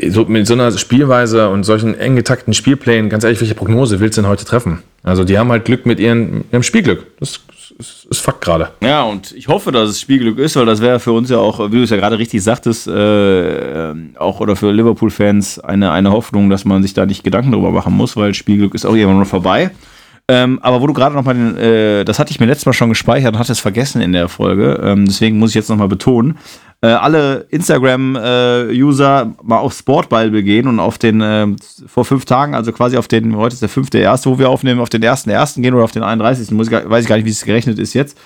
so, 0.09 0.25
mit 0.25 0.47
so 0.47 0.53
einer 0.53 0.71
Spielweise 0.77 1.49
und 1.49 1.63
solchen 1.63 1.97
eng 1.97 2.15
getakten 2.15 2.53
Spielplänen, 2.53 3.09
ganz 3.09 3.23
ehrlich, 3.23 3.39
welche 3.39 3.55
Prognose 3.55 3.99
willst 3.99 4.17
du 4.17 4.21
denn 4.21 4.29
heute 4.29 4.45
treffen? 4.45 4.81
Also 5.03 5.23
die 5.23 5.37
haben 5.37 5.51
halt 5.51 5.65
Glück 5.65 5.85
mit 5.85 5.99
ihren, 5.99 6.45
ihrem 6.51 6.63
Spielglück. 6.63 7.05
Das 7.19 7.39
ist, 7.77 8.05
ist 8.05 8.19
Fakt 8.19 8.41
gerade. 8.41 8.69
Ja, 8.81 9.03
und 9.03 9.31
ich 9.33 9.47
hoffe, 9.47 9.71
dass 9.71 9.89
es 9.89 10.01
Spielglück 10.01 10.39
ist, 10.39 10.55
weil 10.55 10.65
das 10.65 10.81
wäre 10.81 10.99
für 10.99 11.11
uns 11.11 11.29
ja 11.29 11.37
auch, 11.37 11.71
wie 11.71 11.77
du 11.77 11.83
es 11.83 11.91
ja 11.91 11.97
gerade 11.97 12.17
richtig 12.17 12.43
sagtest, 12.43 12.87
äh, 12.87 13.93
auch 14.17 14.39
oder 14.39 14.55
für 14.55 14.71
Liverpool-Fans 14.71 15.59
eine, 15.59 15.91
eine 15.91 16.11
Hoffnung, 16.11 16.49
dass 16.49 16.65
man 16.65 16.81
sich 16.81 16.93
da 16.93 17.05
nicht 17.05 17.23
Gedanken 17.23 17.51
drüber 17.51 17.71
machen 17.71 17.93
muss, 17.93 18.17
weil 18.17 18.33
Spielglück 18.33 18.73
ist 18.73 18.85
auch 18.85 18.95
irgendwann 18.95 19.19
noch 19.19 19.27
vorbei. 19.27 19.71
Ähm, 20.27 20.59
aber 20.63 20.81
wo 20.81 20.87
du 20.87 20.93
gerade 20.93 21.13
nochmal 21.13 21.35
den, 21.35 21.55
äh, 21.57 22.03
das 22.03 22.17
hatte 22.17 22.31
ich 22.31 22.39
mir 22.39 22.47
letztes 22.47 22.65
Mal 22.65 22.73
schon 22.73 22.89
gespeichert 22.89 23.33
und 23.33 23.39
hatte 23.39 23.51
es 23.51 23.59
vergessen 23.59 24.01
in 24.01 24.11
der 24.11 24.27
Folge, 24.27 24.79
ähm, 24.83 25.05
deswegen 25.05 25.37
muss 25.37 25.51
ich 25.51 25.55
jetzt 25.55 25.69
nochmal 25.69 25.87
betonen, 25.87 26.39
äh, 26.81 26.87
alle 26.87 27.45
Instagram-User 27.49 29.21
äh, 29.21 29.43
mal 29.43 29.59
auf 29.59 29.73
Sportball 29.73 30.31
begehen 30.31 30.67
und 30.67 30.79
auf 30.79 30.97
den, 30.97 31.21
äh, 31.21 31.47
vor 31.85 32.05
fünf 32.05 32.25
Tagen, 32.25 32.55
also 32.55 32.71
quasi 32.71 32.97
auf 32.97 33.07
den, 33.07 33.35
heute 33.37 33.53
ist 33.53 33.61
der 33.61 33.69
fünfte 33.69 33.99
erste, 33.99 34.29
wo 34.31 34.39
wir 34.39 34.49
aufnehmen, 34.49 34.79
auf 34.79 34.89
den 34.89 35.03
ersten 35.03 35.29
ersten 35.29 35.61
gehen 35.61 35.75
oder 35.75 35.83
auf 35.83 35.91
den 35.91 36.03
31. 36.03 36.49
Muss 36.51 36.67
ich, 36.67 36.73
weiß 36.73 37.03
ich 37.03 37.09
gar 37.09 37.17
nicht, 37.17 37.25
wie 37.25 37.31
es 37.31 37.45
gerechnet 37.45 37.77
ist 37.77 37.93
jetzt. 37.93 38.17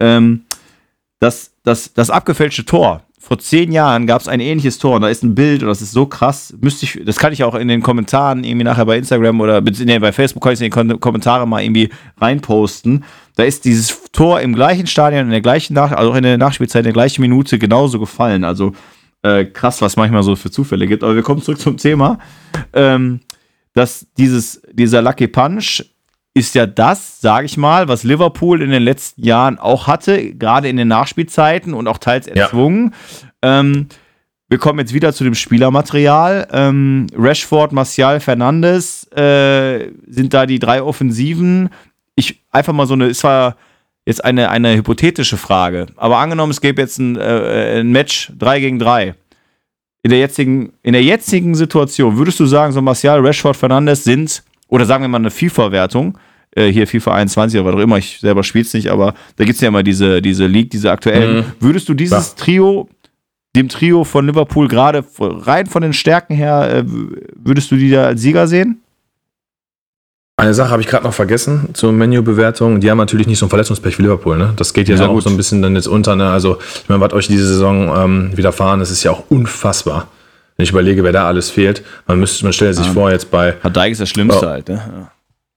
Ähm, 0.00 0.42
das, 1.20 1.52
das, 1.62 1.94
das 1.94 2.10
abgefälschte 2.10 2.64
Tor 2.64 3.02
vor 3.26 3.38
zehn 3.38 3.72
Jahren 3.72 4.06
gab 4.06 4.20
es 4.20 4.28
ein 4.28 4.38
ähnliches 4.38 4.76
Tor 4.76 4.96
und 4.96 5.02
da 5.02 5.08
ist 5.08 5.22
ein 5.22 5.34
Bild 5.34 5.62
und 5.62 5.68
das 5.68 5.80
ist 5.80 5.92
so 5.92 6.04
krass. 6.04 6.54
Müsste 6.60 6.84
ich, 6.84 7.00
das 7.06 7.18
kann 7.18 7.32
ich 7.32 7.42
auch 7.42 7.54
in 7.54 7.68
den 7.68 7.80
Kommentaren 7.80 8.44
irgendwie 8.44 8.64
nachher 8.64 8.84
bei 8.84 8.98
Instagram 8.98 9.40
oder 9.40 9.62
nee, 9.62 9.98
bei 9.98 10.12
Facebook 10.12 10.42
kann 10.42 10.52
ich 10.52 10.60
in 10.60 10.70
die 10.70 10.98
Kommentare 10.98 11.48
mal 11.48 11.62
irgendwie 11.62 11.88
reinposten. 12.20 13.02
Da 13.36 13.44
ist 13.44 13.64
dieses 13.64 13.98
Tor 14.12 14.42
im 14.42 14.54
gleichen 14.54 14.86
Stadion, 14.86 15.24
in 15.24 15.30
der 15.30 15.40
gleichen 15.40 15.72
Nach 15.72 15.90
also 15.92 16.12
auch 16.12 16.16
in 16.16 16.22
der 16.22 16.36
Nachspielzeit, 16.36 16.80
in 16.80 16.84
der 16.84 16.92
gleichen 16.92 17.22
Minute 17.22 17.58
genauso 17.58 17.98
gefallen. 17.98 18.44
Also 18.44 18.72
äh, 19.22 19.46
krass, 19.46 19.80
was 19.80 19.96
manchmal 19.96 20.22
so 20.22 20.36
für 20.36 20.50
Zufälle 20.50 20.86
gibt. 20.86 21.02
Aber 21.02 21.14
wir 21.14 21.22
kommen 21.22 21.40
zurück 21.40 21.58
zum 21.58 21.78
Thema. 21.78 22.18
Ähm, 22.74 23.20
dass 23.72 24.06
dieses, 24.18 24.60
dieser 24.70 25.00
Lucky 25.00 25.28
Punch 25.28 25.82
ist 26.34 26.56
ja 26.56 26.66
das, 26.66 27.20
sage 27.20 27.46
ich 27.46 27.56
mal, 27.56 27.86
was 27.86 28.02
Liverpool 28.02 28.60
in 28.60 28.70
den 28.70 28.82
letzten 28.82 29.24
Jahren 29.24 29.58
auch 29.58 29.86
hatte, 29.86 30.34
gerade 30.34 30.68
in 30.68 30.76
den 30.76 30.88
Nachspielzeiten 30.88 31.72
und 31.72 31.86
auch 31.86 31.98
teils 31.98 32.26
erzwungen. 32.26 32.92
Ja. 33.42 33.60
Ähm, 33.60 33.86
wir 34.48 34.58
kommen 34.58 34.80
jetzt 34.80 34.92
wieder 34.92 35.12
zu 35.12 35.22
dem 35.24 35.34
Spielermaterial. 35.34 36.48
Ähm, 36.52 37.06
Rashford, 37.16 37.72
Martial, 37.72 38.18
Fernandes 38.18 39.10
äh, 39.12 39.90
sind 40.06 40.34
da 40.34 40.44
die 40.46 40.58
drei 40.58 40.82
Offensiven. 40.82 41.70
Ich 42.16 42.42
einfach 42.50 42.72
mal 42.72 42.86
so 42.86 42.94
eine, 42.94 43.06
es 43.06 43.22
war 43.22 43.56
jetzt 44.04 44.24
eine, 44.24 44.50
eine 44.50 44.76
hypothetische 44.76 45.36
Frage, 45.36 45.86
aber 45.96 46.18
angenommen, 46.18 46.50
es 46.50 46.60
gäbe 46.60 46.82
jetzt 46.82 46.98
ein, 46.98 47.16
äh, 47.16 47.80
ein 47.80 47.90
Match 47.92 48.32
3 48.36 48.60
gegen 48.60 48.78
3. 48.78 49.14
In 50.02 50.10
der, 50.10 50.18
jetzigen, 50.18 50.74
in 50.82 50.92
der 50.92 51.02
jetzigen 51.02 51.54
Situation, 51.54 52.18
würdest 52.18 52.38
du 52.38 52.44
sagen, 52.44 52.72
so 52.72 52.82
Martial, 52.82 53.24
Rashford, 53.24 53.56
Fernandes 53.56 54.04
sind 54.04 54.42
oder 54.68 54.84
sagen 54.86 55.04
wir 55.04 55.08
mal 55.08 55.18
eine 55.18 55.30
FIFA-Wertung, 55.30 56.18
äh, 56.56 56.70
hier 56.70 56.86
FIFA 56.86 57.14
21 57.14 57.60
oder 57.60 57.70
was 57.70 57.76
auch 57.76 57.82
immer, 57.82 57.98
ich 57.98 58.20
selber 58.20 58.42
spiele 58.42 58.64
es 58.64 58.74
nicht, 58.74 58.88
aber 58.88 59.14
da 59.36 59.44
gibt 59.44 59.56
es 59.56 59.60
ja 59.60 59.68
immer 59.68 59.82
diese, 59.82 60.22
diese 60.22 60.46
League, 60.46 60.70
diese 60.70 60.90
aktuellen. 60.90 61.38
Mhm. 61.38 61.44
Würdest 61.60 61.88
du 61.88 61.94
dieses 61.94 62.28
ja. 62.30 62.34
Trio, 62.36 62.88
dem 63.56 63.68
Trio 63.68 64.04
von 64.04 64.26
Liverpool 64.26 64.68
gerade 64.68 65.04
rein 65.18 65.66
von 65.66 65.82
den 65.82 65.92
Stärken 65.92 66.34
her, 66.34 66.68
äh, 66.72 66.84
würdest 67.34 67.70
du 67.70 67.76
die 67.76 67.90
da 67.90 68.06
als 68.06 68.20
Sieger 68.20 68.46
sehen? 68.46 68.80
Eine 70.36 70.52
Sache 70.52 70.70
habe 70.70 70.82
ich 70.82 70.88
gerade 70.88 71.04
noch 71.04 71.14
vergessen 71.14 71.68
zur 71.74 71.92
Menü-Bewertung. 71.92 72.80
Die 72.80 72.90
haben 72.90 72.98
natürlich 72.98 73.28
nicht 73.28 73.38
so 73.38 73.46
ein 73.46 73.50
Verletzungspech 73.50 73.98
wie 73.98 74.02
Liverpool. 74.02 74.36
Ne? 74.36 74.52
Das 74.56 74.74
geht 74.74 74.88
ja, 74.88 74.96
ja 74.96 75.06
so 75.06 75.20
so 75.20 75.30
ein 75.30 75.36
bisschen 75.36 75.62
dann 75.62 75.76
jetzt 75.76 75.86
unter. 75.86 76.16
Ne? 76.16 76.28
Also, 76.28 76.58
ich 76.82 76.88
meine, 76.88 77.00
was 77.00 77.12
euch 77.12 77.28
diese 77.28 77.46
Saison 77.46 77.94
ähm, 77.96 78.36
widerfahren 78.36 78.80
ist, 78.80 78.90
ist 78.90 79.04
ja 79.04 79.12
auch 79.12 79.22
unfassbar. 79.28 80.08
Wenn 80.56 80.64
ich 80.64 80.70
überlege, 80.70 81.02
wer 81.02 81.12
da 81.12 81.26
alles 81.26 81.50
fehlt, 81.50 81.82
man 82.06 82.20
müsste, 82.20 82.44
man 82.44 82.52
stellt 82.52 82.76
sich 82.76 82.86
ja. 82.86 82.92
vor, 82.92 83.10
jetzt 83.10 83.30
bei. 83.30 83.54
Hat 83.62 83.74
Dijk 83.74 83.92
ist 83.92 84.00
das 84.00 84.08
Schlimmste 84.08 84.46
oh, 84.46 84.48
halt, 84.48 84.68
ne? 84.68 85.08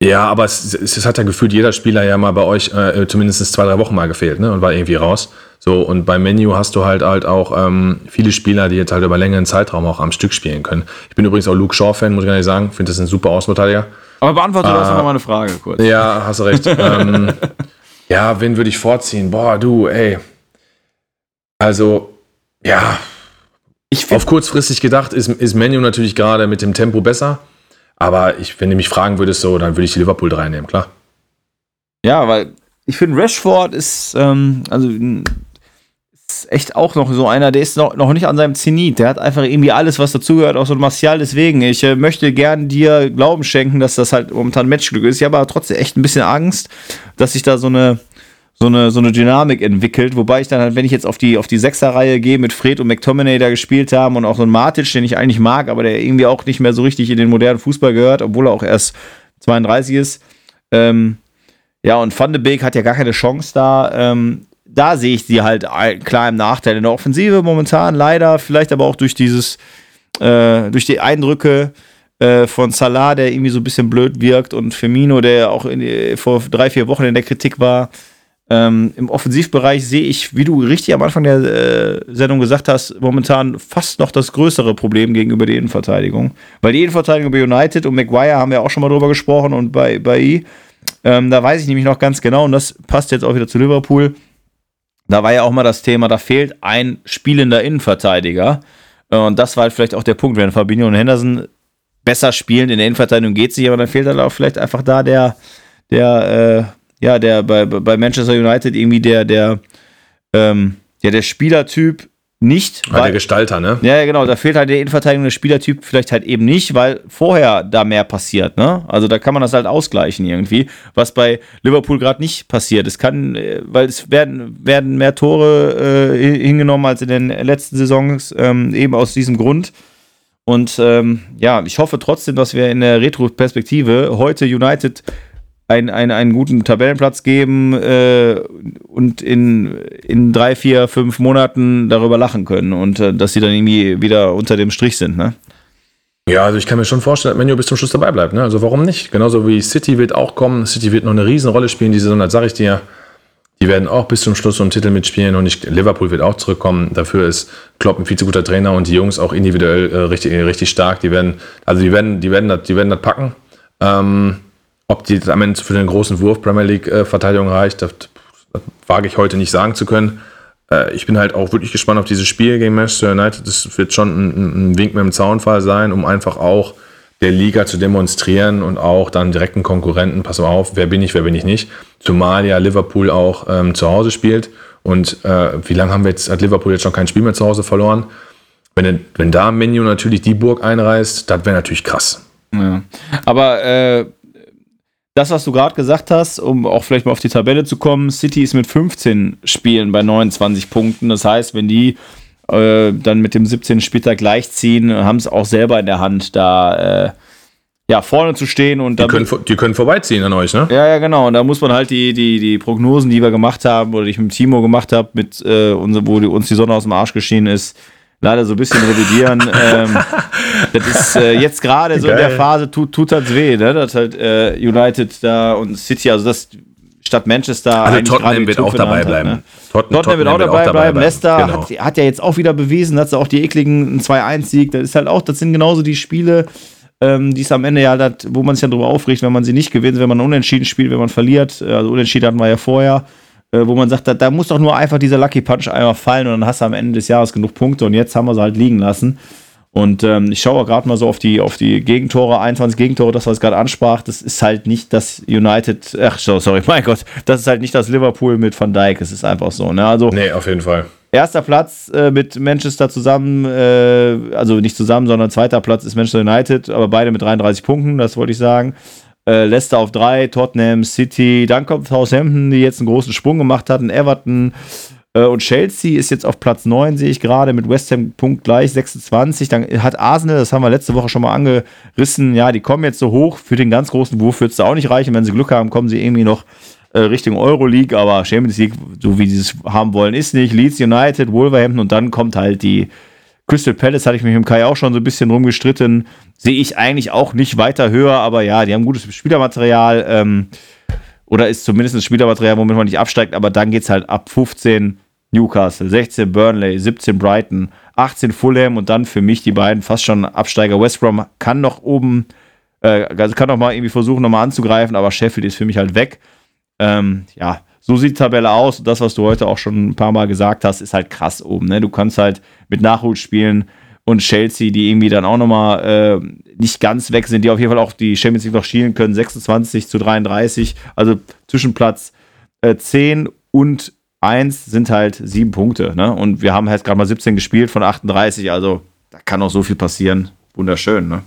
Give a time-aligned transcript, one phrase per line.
[0.02, 3.52] Ja, aber es, es, hat ja gefühlt jeder Spieler ja mal bei euch äh, zumindest
[3.52, 4.52] zwei, drei Wochen mal gefehlt, ne?
[4.52, 5.34] Und war irgendwie raus.
[5.60, 9.04] So, und beim Menu hast du halt halt auch ähm, viele Spieler, die jetzt halt
[9.04, 10.84] über längeren Zeitraum auch am Stück spielen können.
[11.10, 12.72] Ich bin übrigens auch Luke Shaw-Fan, muss ich gar nicht sagen.
[12.72, 13.88] Finde das ein super Außenverteidiger.
[14.20, 15.82] Aber beantworte äh, du erstmal meine Frage kurz.
[15.82, 16.68] Ja, hast du recht.
[16.78, 17.34] ähm,
[18.08, 19.32] ja, wen würde ich vorziehen?
[19.32, 20.20] Boah, du, ey.
[21.58, 22.14] Also,
[22.64, 23.00] ja,
[23.90, 27.40] ich Auf kurzfristig gedacht ist, ist Menu natürlich gerade mit dem Tempo besser.
[27.96, 30.88] Aber ich, wenn du mich fragen würdest, so, dann würde ich Liverpool 3 nehmen, klar.
[32.06, 32.54] Ja, weil
[32.86, 34.90] ich finde, Rashford ist, ähm, also
[36.30, 39.00] ist echt auch noch so einer, der ist noch, noch nicht an seinem Zenit.
[39.00, 41.20] Der hat einfach irgendwie alles, was dazugehört, auch so ein Martial.
[41.20, 45.18] Deswegen, ich äh, möchte gern dir Glauben schenken, dass das halt momentan Matchglück ist.
[45.18, 46.70] Ich habe aber trotzdem echt ein bisschen Angst,
[47.16, 48.00] dass sich da so eine
[48.60, 51.38] so eine, so eine Dynamik entwickelt, wobei ich dann halt, wenn ich jetzt auf die,
[51.38, 54.50] auf die Sechserreihe gehe, mit Fred und McTominay da gespielt haben und auch so ein
[54.50, 57.30] Matic, den ich eigentlich mag, aber der irgendwie auch nicht mehr so richtig in den
[57.30, 58.96] modernen Fußball gehört, obwohl er auch erst
[59.42, 60.24] 32 ist.
[60.72, 61.18] Ähm,
[61.84, 63.92] ja, und Van de Beek hat ja gar keine Chance da.
[64.12, 65.66] Ähm, da sehe ich sie halt
[66.04, 69.58] klar im Nachteil in der Offensive momentan, leider, vielleicht aber auch durch dieses,
[70.20, 71.74] äh, durch die Eindrücke
[72.20, 76.18] äh, von Salah, der irgendwie so ein bisschen blöd wirkt und Firmino, der auch in,
[76.18, 77.90] vor drei, vier Wochen in der Kritik war.
[78.50, 83.00] Ähm, Im Offensivbereich sehe ich, wie du richtig am Anfang der äh, Sendung gesagt hast,
[83.02, 86.32] momentan fast noch das größere Problem gegenüber der Innenverteidigung.
[86.62, 89.72] Weil die Innenverteidigung bei United und Maguire haben wir auch schon mal drüber gesprochen und
[89.72, 90.46] bei, bei I,
[91.04, 93.58] ähm, da weiß ich nämlich noch ganz genau, und das passt jetzt auch wieder zu
[93.58, 94.16] Liverpool.
[95.10, 98.62] Da war ja auch mal das Thema, da fehlt ein spielender Innenverteidiger.
[99.10, 101.48] Und das war halt vielleicht auch der Punkt, wenn Fabinho und Henderson
[102.04, 104.82] besser spielen in der Innenverteidigung geht es nicht, aber dann fehlt halt auch vielleicht einfach
[104.82, 105.36] da der,
[105.92, 109.60] der, äh, ja, der bei, bei Manchester United irgendwie der, der,
[110.34, 112.84] ähm, ja, der Spielertyp nicht.
[112.90, 113.80] Ah, weil, der Gestalter, ne?
[113.82, 117.64] Ja, genau, da fehlt halt der Innenverteidigung der Spielertyp vielleicht halt eben nicht, weil vorher
[117.64, 118.84] da mehr passiert, ne?
[118.88, 122.86] Also da kann man das halt ausgleichen irgendwie, was bei Liverpool gerade nicht passiert.
[122.86, 127.78] Es kann, äh, weil es werden, werden mehr Tore äh, hingenommen als in den letzten
[127.78, 129.74] Saisons, ähm, eben aus diesem Grund.
[130.46, 135.04] Und ähm, ja, ich hoffe trotzdem, dass wir in der Retro-Perspektive heute United
[135.68, 138.40] ein, ein, einen guten Tabellenplatz geben äh,
[138.88, 143.52] und in, in drei, vier, fünf Monaten darüber lachen können und äh, dass sie dann
[143.52, 145.34] irgendwie wieder unter dem Strich sind, ne?
[146.30, 148.34] Ja, also ich kann mir schon vorstellen, dass Menu bis zum Schluss dabei bleibt.
[148.34, 148.44] Ne?
[148.44, 149.14] Also warum nicht?
[149.14, 150.66] Genauso wie City wird auch kommen.
[150.66, 152.82] City wird noch eine Riesenrolle spielen diese Saison, das sage ich dir.
[153.62, 156.36] Die werden auch bis zum Schluss so einen Titel mitspielen und ich, Liverpool wird auch
[156.36, 156.92] zurückkommen.
[156.94, 157.50] Dafür ist
[157.80, 161.00] Klopp ein viel zu guter Trainer und die Jungs auch individuell äh, richtig, richtig stark.
[161.00, 163.34] Die werden, also die werden, die werden das, die werden das packen.
[163.80, 164.36] Ähm,
[164.88, 167.94] ob die am Ende für den großen Wurf Premier League-Verteidigung äh, reicht, das,
[168.54, 170.22] das, wage ich heute nicht sagen zu können.
[170.72, 173.46] Äh, ich bin halt auch wirklich gespannt auf dieses Spiel gegen Manchester United.
[173.46, 176.74] Das wird schon ein, ein Wink mit dem Zaunfall sein, um einfach auch
[177.20, 181.14] der Liga zu demonstrieren und auch dann direkten Konkurrenten, pass mal auf, wer bin ich,
[181.14, 181.70] wer bin ich nicht.
[182.00, 184.50] Zumal ja Liverpool auch ähm, zu Hause spielt.
[184.84, 187.46] Und äh, wie lange haben wir jetzt, hat Liverpool jetzt schon kein Spiel mehr zu
[187.46, 188.06] Hause verloren?
[188.76, 192.24] Wenn, wenn da Menu natürlich die Burg einreißt, das wäre natürlich krass.
[192.54, 192.84] Ja.
[193.26, 194.06] Aber äh,
[195.18, 198.12] das, was du gerade gesagt hast, um auch vielleicht mal auf die Tabelle zu kommen,
[198.12, 201.10] City ist mit 15 Spielen bei 29 Punkten.
[201.10, 201.98] Das heißt, wenn die
[202.50, 203.82] äh, dann mit dem 17.
[203.82, 207.12] Spieltag gleichziehen, haben es auch selber in der Hand, da äh,
[207.90, 210.68] ja, vorne zu stehen und die können, die können vorbeiziehen an euch, ne?
[210.70, 211.28] Ja, ja, genau.
[211.28, 214.12] Und da muss man halt die, die, die Prognosen, die wir gemacht haben, oder die
[214.12, 217.14] ich mit Timo gemacht habe, mit äh, wo die, uns die Sonne aus dem Arsch
[217.14, 217.78] geschienen ist,
[218.22, 219.42] leider so ein bisschen revidieren.
[219.74, 219.98] ähm,
[220.74, 223.74] das ist äh, jetzt gerade so in der Phase, tut, tut das weh, ne?
[223.74, 226.50] Dass halt äh, United da und City, also das
[227.08, 227.84] statt Manchester.
[227.84, 229.30] Also Tottenham wird auch dabei hat, bleiben.
[229.30, 229.44] Ne?
[229.72, 231.00] Tottenham, Tottenham, wird auch dabei, dabei bleiben.
[231.00, 231.62] Leicester genau.
[231.62, 234.96] hat, hat, ja jetzt auch wieder bewiesen, dass sie auch die ekligen 2-1-Sieg, das ist
[234.96, 236.46] halt auch, das sind genauso die Spiele,
[237.02, 239.44] ähm, die ist am Ende ja, dat, wo man sich dann darüber aufregt, wenn man
[239.44, 241.62] sie nicht gewinnt, wenn man unentschieden spielt, wenn man verliert.
[241.62, 244.76] Also unentschieden hatten wir ja vorher, äh, wo man sagt, da, da, muss doch nur
[244.76, 247.54] einfach dieser Lucky Punch einmal fallen und dann hast du am Ende des Jahres genug
[247.54, 249.18] Punkte und jetzt haben wir sie halt liegen lassen.
[249.72, 253.28] Und ähm, ich schaue gerade mal so auf die, auf die Gegentore, 21 Gegentore, das,
[253.28, 257.06] was ich gerade ansprach, das ist halt nicht das United, ach so, sorry, mein Gott,
[257.26, 259.86] das ist halt nicht das Liverpool mit Van Dijk, es ist einfach so, ne?
[259.86, 260.86] Also, nee, auf jeden Fall.
[261.12, 266.20] Erster Platz äh, mit Manchester zusammen, äh, also nicht zusammen, sondern zweiter Platz ist Manchester
[266.20, 268.74] United, aber beide mit 33 Punkten, das wollte ich sagen.
[269.28, 273.70] Äh, Leicester auf drei, Tottenham, City, dann kommt Southampton, die jetzt einen großen Sprung gemacht
[273.70, 274.54] hatten, Everton
[275.18, 278.72] äh, und Chelsea ist jetzt auf Platz 9, sehe ich gerade, mit West Ham punktgleich
[278.72, 279.50] 26.
[279.50, 283.00] Dann hat Arsenal, das haben wir letzte Woche schon mal angerissen, ja, die kommen jetzt
[283.00, 283.38] so hoch.
[283.38, 285.14] Für den ganz großen Wurf wird es da auch nicht reichen.
[285.14, 286.46] Wenn sie Glück haben, kommen sie irgendwie noch
[286.94, 290.54] äh, Richtung Euroleague, aber Champions League, so wie sie es haben wollen, ist nicht.
[290.54, 292.88] Leeds United, Wolverhampton und dann kommt halt die
[293.48, 296.06] Crystal Palace, hatte ich mich mit Kai auch schon so ein bisschen rumgestritten.
[296.38, 300.06] Sehe ich eigentlich auch nicht weiter höher, aber ja, die haben gutes Spielermaterial.
[300.08, 300.48] Ähm,
[301.26, 304.30] oder ist zumindest ein Spielermaterial, womit man nicht absteigt, aber dann geht es halt ab
[304.30, 305.00] 15
[305.32, 310.26] Newcastle, 16 Burnley, 17 Brighton, 18 Fulham und dann für mich die beiden fast schon
[310.26, 310.80] Absteiger.
[310.80, 312.28] West Brom kann noch oben,
[312.82, 315.96] äh, also kann noch mal irgendwie versuchen, nochmal anzugreifen, aber Sheffield ist für mich halt
[315.96, 316.20] weg.
[316.80, 318.84] Ähm, ja, so sieht die Tabelle aus.
[318.84, 321.68] Das, was du heute auch schon ein paar Mal gesagt hast, ist halt krass oben.
[321.68, 321.80] Ne?
[321.80, 323.70] Du kannst halt mit Nachhut spielen
[324.04, 327.72] und Chelsea, die irgendwie dann auch nochmal äh, nicht ganz weg sind, die auf jeden
[327.72, 331.16] Fall auch die Champions League noch schielen können, 26 zu 33, also
[331.48, 332.12] zwischen Platz
[332.60, 335.94] äh, 10 und 1 sind halt sieben Punkte.
[335.96, 336.12] Ne?
[336.12, 338.82] Und wir haben halt gerade mal 17 gespielt von 38, also
[339.12, 340.30] da kann auch so viel passieren.
[340.56, 341.22] Wunderschön, ne?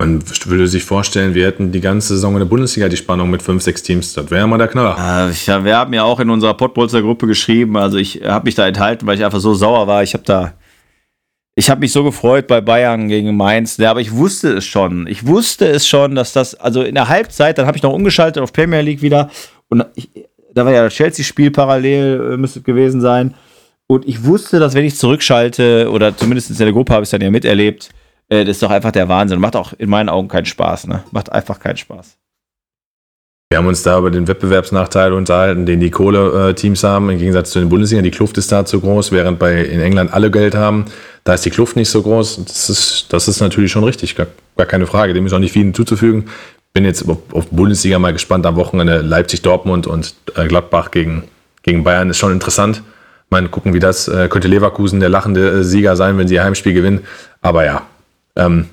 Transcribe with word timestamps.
Man 0.00 0.24
würde 0.46 0.66
sich 0.66 0.82
vorstellen, 0.82 1.34
wir 1.34 1.44
hätten 1.44 1.72
die 1.72 1.80
ganze 1.82 2.14
Saison 2.14 2.32
in 2.32 2.38
der 2.38 2.46
Bundesliga 2.46 2.88
die 2.88 2.96
Spannung 2.96 3.28
mit 3.28 3.42
fünf, 3.42 3.62
sechs 3.62 3.82
Teams. 3.82 4.14
Das 4.14 4.30
wäre 4.30 4.48
mal 4.48 4.56
der 4.56 4.68
Knaller. 4.68 5.28
Äh, 5.28 5.34
ja, 5.44 5.62
wir 5.62 5.76
haben 5.76 5.92
ja 5.92 6.04
auch 6.04 6.20
in 6.20 6.30
unserer 6.30 6.54
Pottbolzer 6.54 7.02
Gruppe 7.02 7.26
geschrieben. 7.26 7.76
Also 7.76 7.98
ich 7.98 8.22
habe 8.24 8.46
mich 8.46 8.54
da 8.54 8.66
enthalten, 8.66 9.06
weil 9.06 9.18
ich 9.18 9.26
einfach 9.26 9.40
so 9.40 9.52
sauer 9.52 9.86
war. 9.86 10.02
Ich 10.02 10.14
habe 10.14 10.24
da, 10.24 10.54
ich 11.54 11.68
habe 11.68 11.80
mich 11.80 11.92
so 11.92 12.02
gefreut 12.02 12.46
bei 12.46 12.62
Bayern 12.62 13.08
gegen 13.08 13.36
Mainz. 13.36 13.76
Ja, 13.76 13.90
aber 13.90 14.00
ich 14.00 14.12
wusste 14.12 14.54
es 14.54 14.64
schon. 14.64 15.06
Ich 15.06 15.26
wusste 15.26 15.66
es 15.66 15.86
schon, 15.86 16.14
dass 16.14 16.32
das, 16.32 16.54
also 16.54 16.80
in 16.80 16.94
der 16.94 17.08
Halbzeit, 17.08 17.58
dann 17.58 17.66
habe 17.66 17.76
ich 17.76 17.82
noch 17.82 17.92
umgeschaltet 17.92 18.42
auf 18.42 18.54
Premier 18.54 18.80
League 18.80 19.02
wieder. 19.02 19.28
Und 19.68 19.84
ich, 19.96 20.08
da 20.54 20.64
war 20.64 20.72
ja 20.72 20.84
das 20.84 20.94
Chelsea-Spiel 20.94 21.50
parallel, 21.50 22.30
äh, 22.32 22.36
müsste 22.38 22.62
gewesen 22.62 23.02
sein. 23.02 23.34
Und 23.86 24.08
ich 24.08 24.24
wusste, 24.24 24.60
dass 24.60 24.72
wenn 24.72 24.86
ich 24.86 24.96
zurückschalte, 24.96 25.90
oder 25.90 26.16
zumindest 26.16 26.48
in 26.48 26.56
der 26.56 26.72
Gruppe 26.72 26.94
habe 26.94 27.02
ich 27.02 27.08
es 27.08 27.10
dann 27.10 27.20
ja 27.20 27.30
miterlebt, 27.30 27.90
das 28.30 28.48
ist 28.48 28.62
doch 28.62 28.70
einfach 28.70 28.92
der 28.92 29.08
Wahnsinn. 29.08 29.40
Macht 29.40 29.56
auch 29.56 29.72
in 29.76 29.90
meinen 29.90 30.08
Augen 30.08 30.28
keinen 30.28 30.46
Spaß, 30.46 30.86
ne? 30.86 31.04
Macht 31.10 31.30
einfach 31.30 31.58
keinen 31.60 31.76
Spaß. 31.76 32.16
Wir 33.52 33.58
haben 33.58 33.66
uns 33.66 33.82
da 33.82 33.98
über 33.98 34.12
den 34.12 34.28
Wettbewerbsnachteil 34.28 35.12
unterhalten, 35.12 35.66
den 35.66 35.80
die 35.80 35.90
Kohle-Teams 35.90 36.84
haben, 36.84 37.10
im 37.10 37.18
Gegensatz 37.18 37.50
zu 37.50 37.58
den 37.58 37.68
Bundesliga. 37.68 38.00
Die 38.00 38.12
Kluft 38.12 38.38
ist 38.38 38.52
da 38.52 38.64
zu 38.64 38.80
groß, 38.80 39.10
während 39.10 39.40
bei 39.40 39.64
in 39.64 39.80
England 39.80 40.14
alle 40.14 40.30
Geld 40.30 40.54
haben. 40.54 40.84
Da 41.24 41.34
ist 41.34 41.44
die 41.44 41.50
Kluft 41.50 41.74
nicht 41.74 41.90
so 41.90 42.00
groß. 42.00 42.44
Das 42.44 42.70
ist, 42.70 43.06
das 43.12 43.26
ist 43.26 43.40
natürlich 43.40 43.72
schon 43.72 43.82
richtig, 43.82 44.14
gar, 44.14 44.28
gar 44.56 44.66
keine 44.66 44.86
Frage. 44.86 45.14
Dem 45.14 45.26
ist 45.26 45.32
auch 45.32 45.40
nicht 45.40 45.52
viel 45.52 45.64
hinzuzufügen 45.64 46.26
bin 46.72 46.84
jetzt 46.84 47.08
auf, 47.08 47.18
auf 47.32 47.48
Bundesliga 47.48 47.98
mal 47.98 48.12
gespannt 48.12 48.46
am 48.46 48.56
Wochenende. 48.56 49.00
Leipzig-Dortmund 49.00 49.86
und 49.86 50.14
äh, 50.36 50.46
Gladbach 50.46 50.90
gegen, 50.90 51.24
gegen 51.62 51.84
Bayern 51.84 52.10
ist 52.10 52.18
schon 52.18 52.32
interessant. 52.32 52.82
Mal 53.28 53.46
gucken, 53.48 53.74
wie 53.74 53.80
das 53.80 54.08
äh, 54.08 54.28
könnte 54.28 54.48
Leverkusen 54.48 55.00
der 55.00 55.08
lachende 55.08 55.60
äh, 55.60 55.64
Sieger 55.64 55.96
sein, 55.96 56.18
wenn 56.18 56.28
sie 56.28 56.34
ihr 56.34 56.44
Heimspiel 56.44 56.74
gewinnen. 56.74 57.00
Aber 57.42 57.64
ja, 57.64 57.82
ähm, 58.46 58.66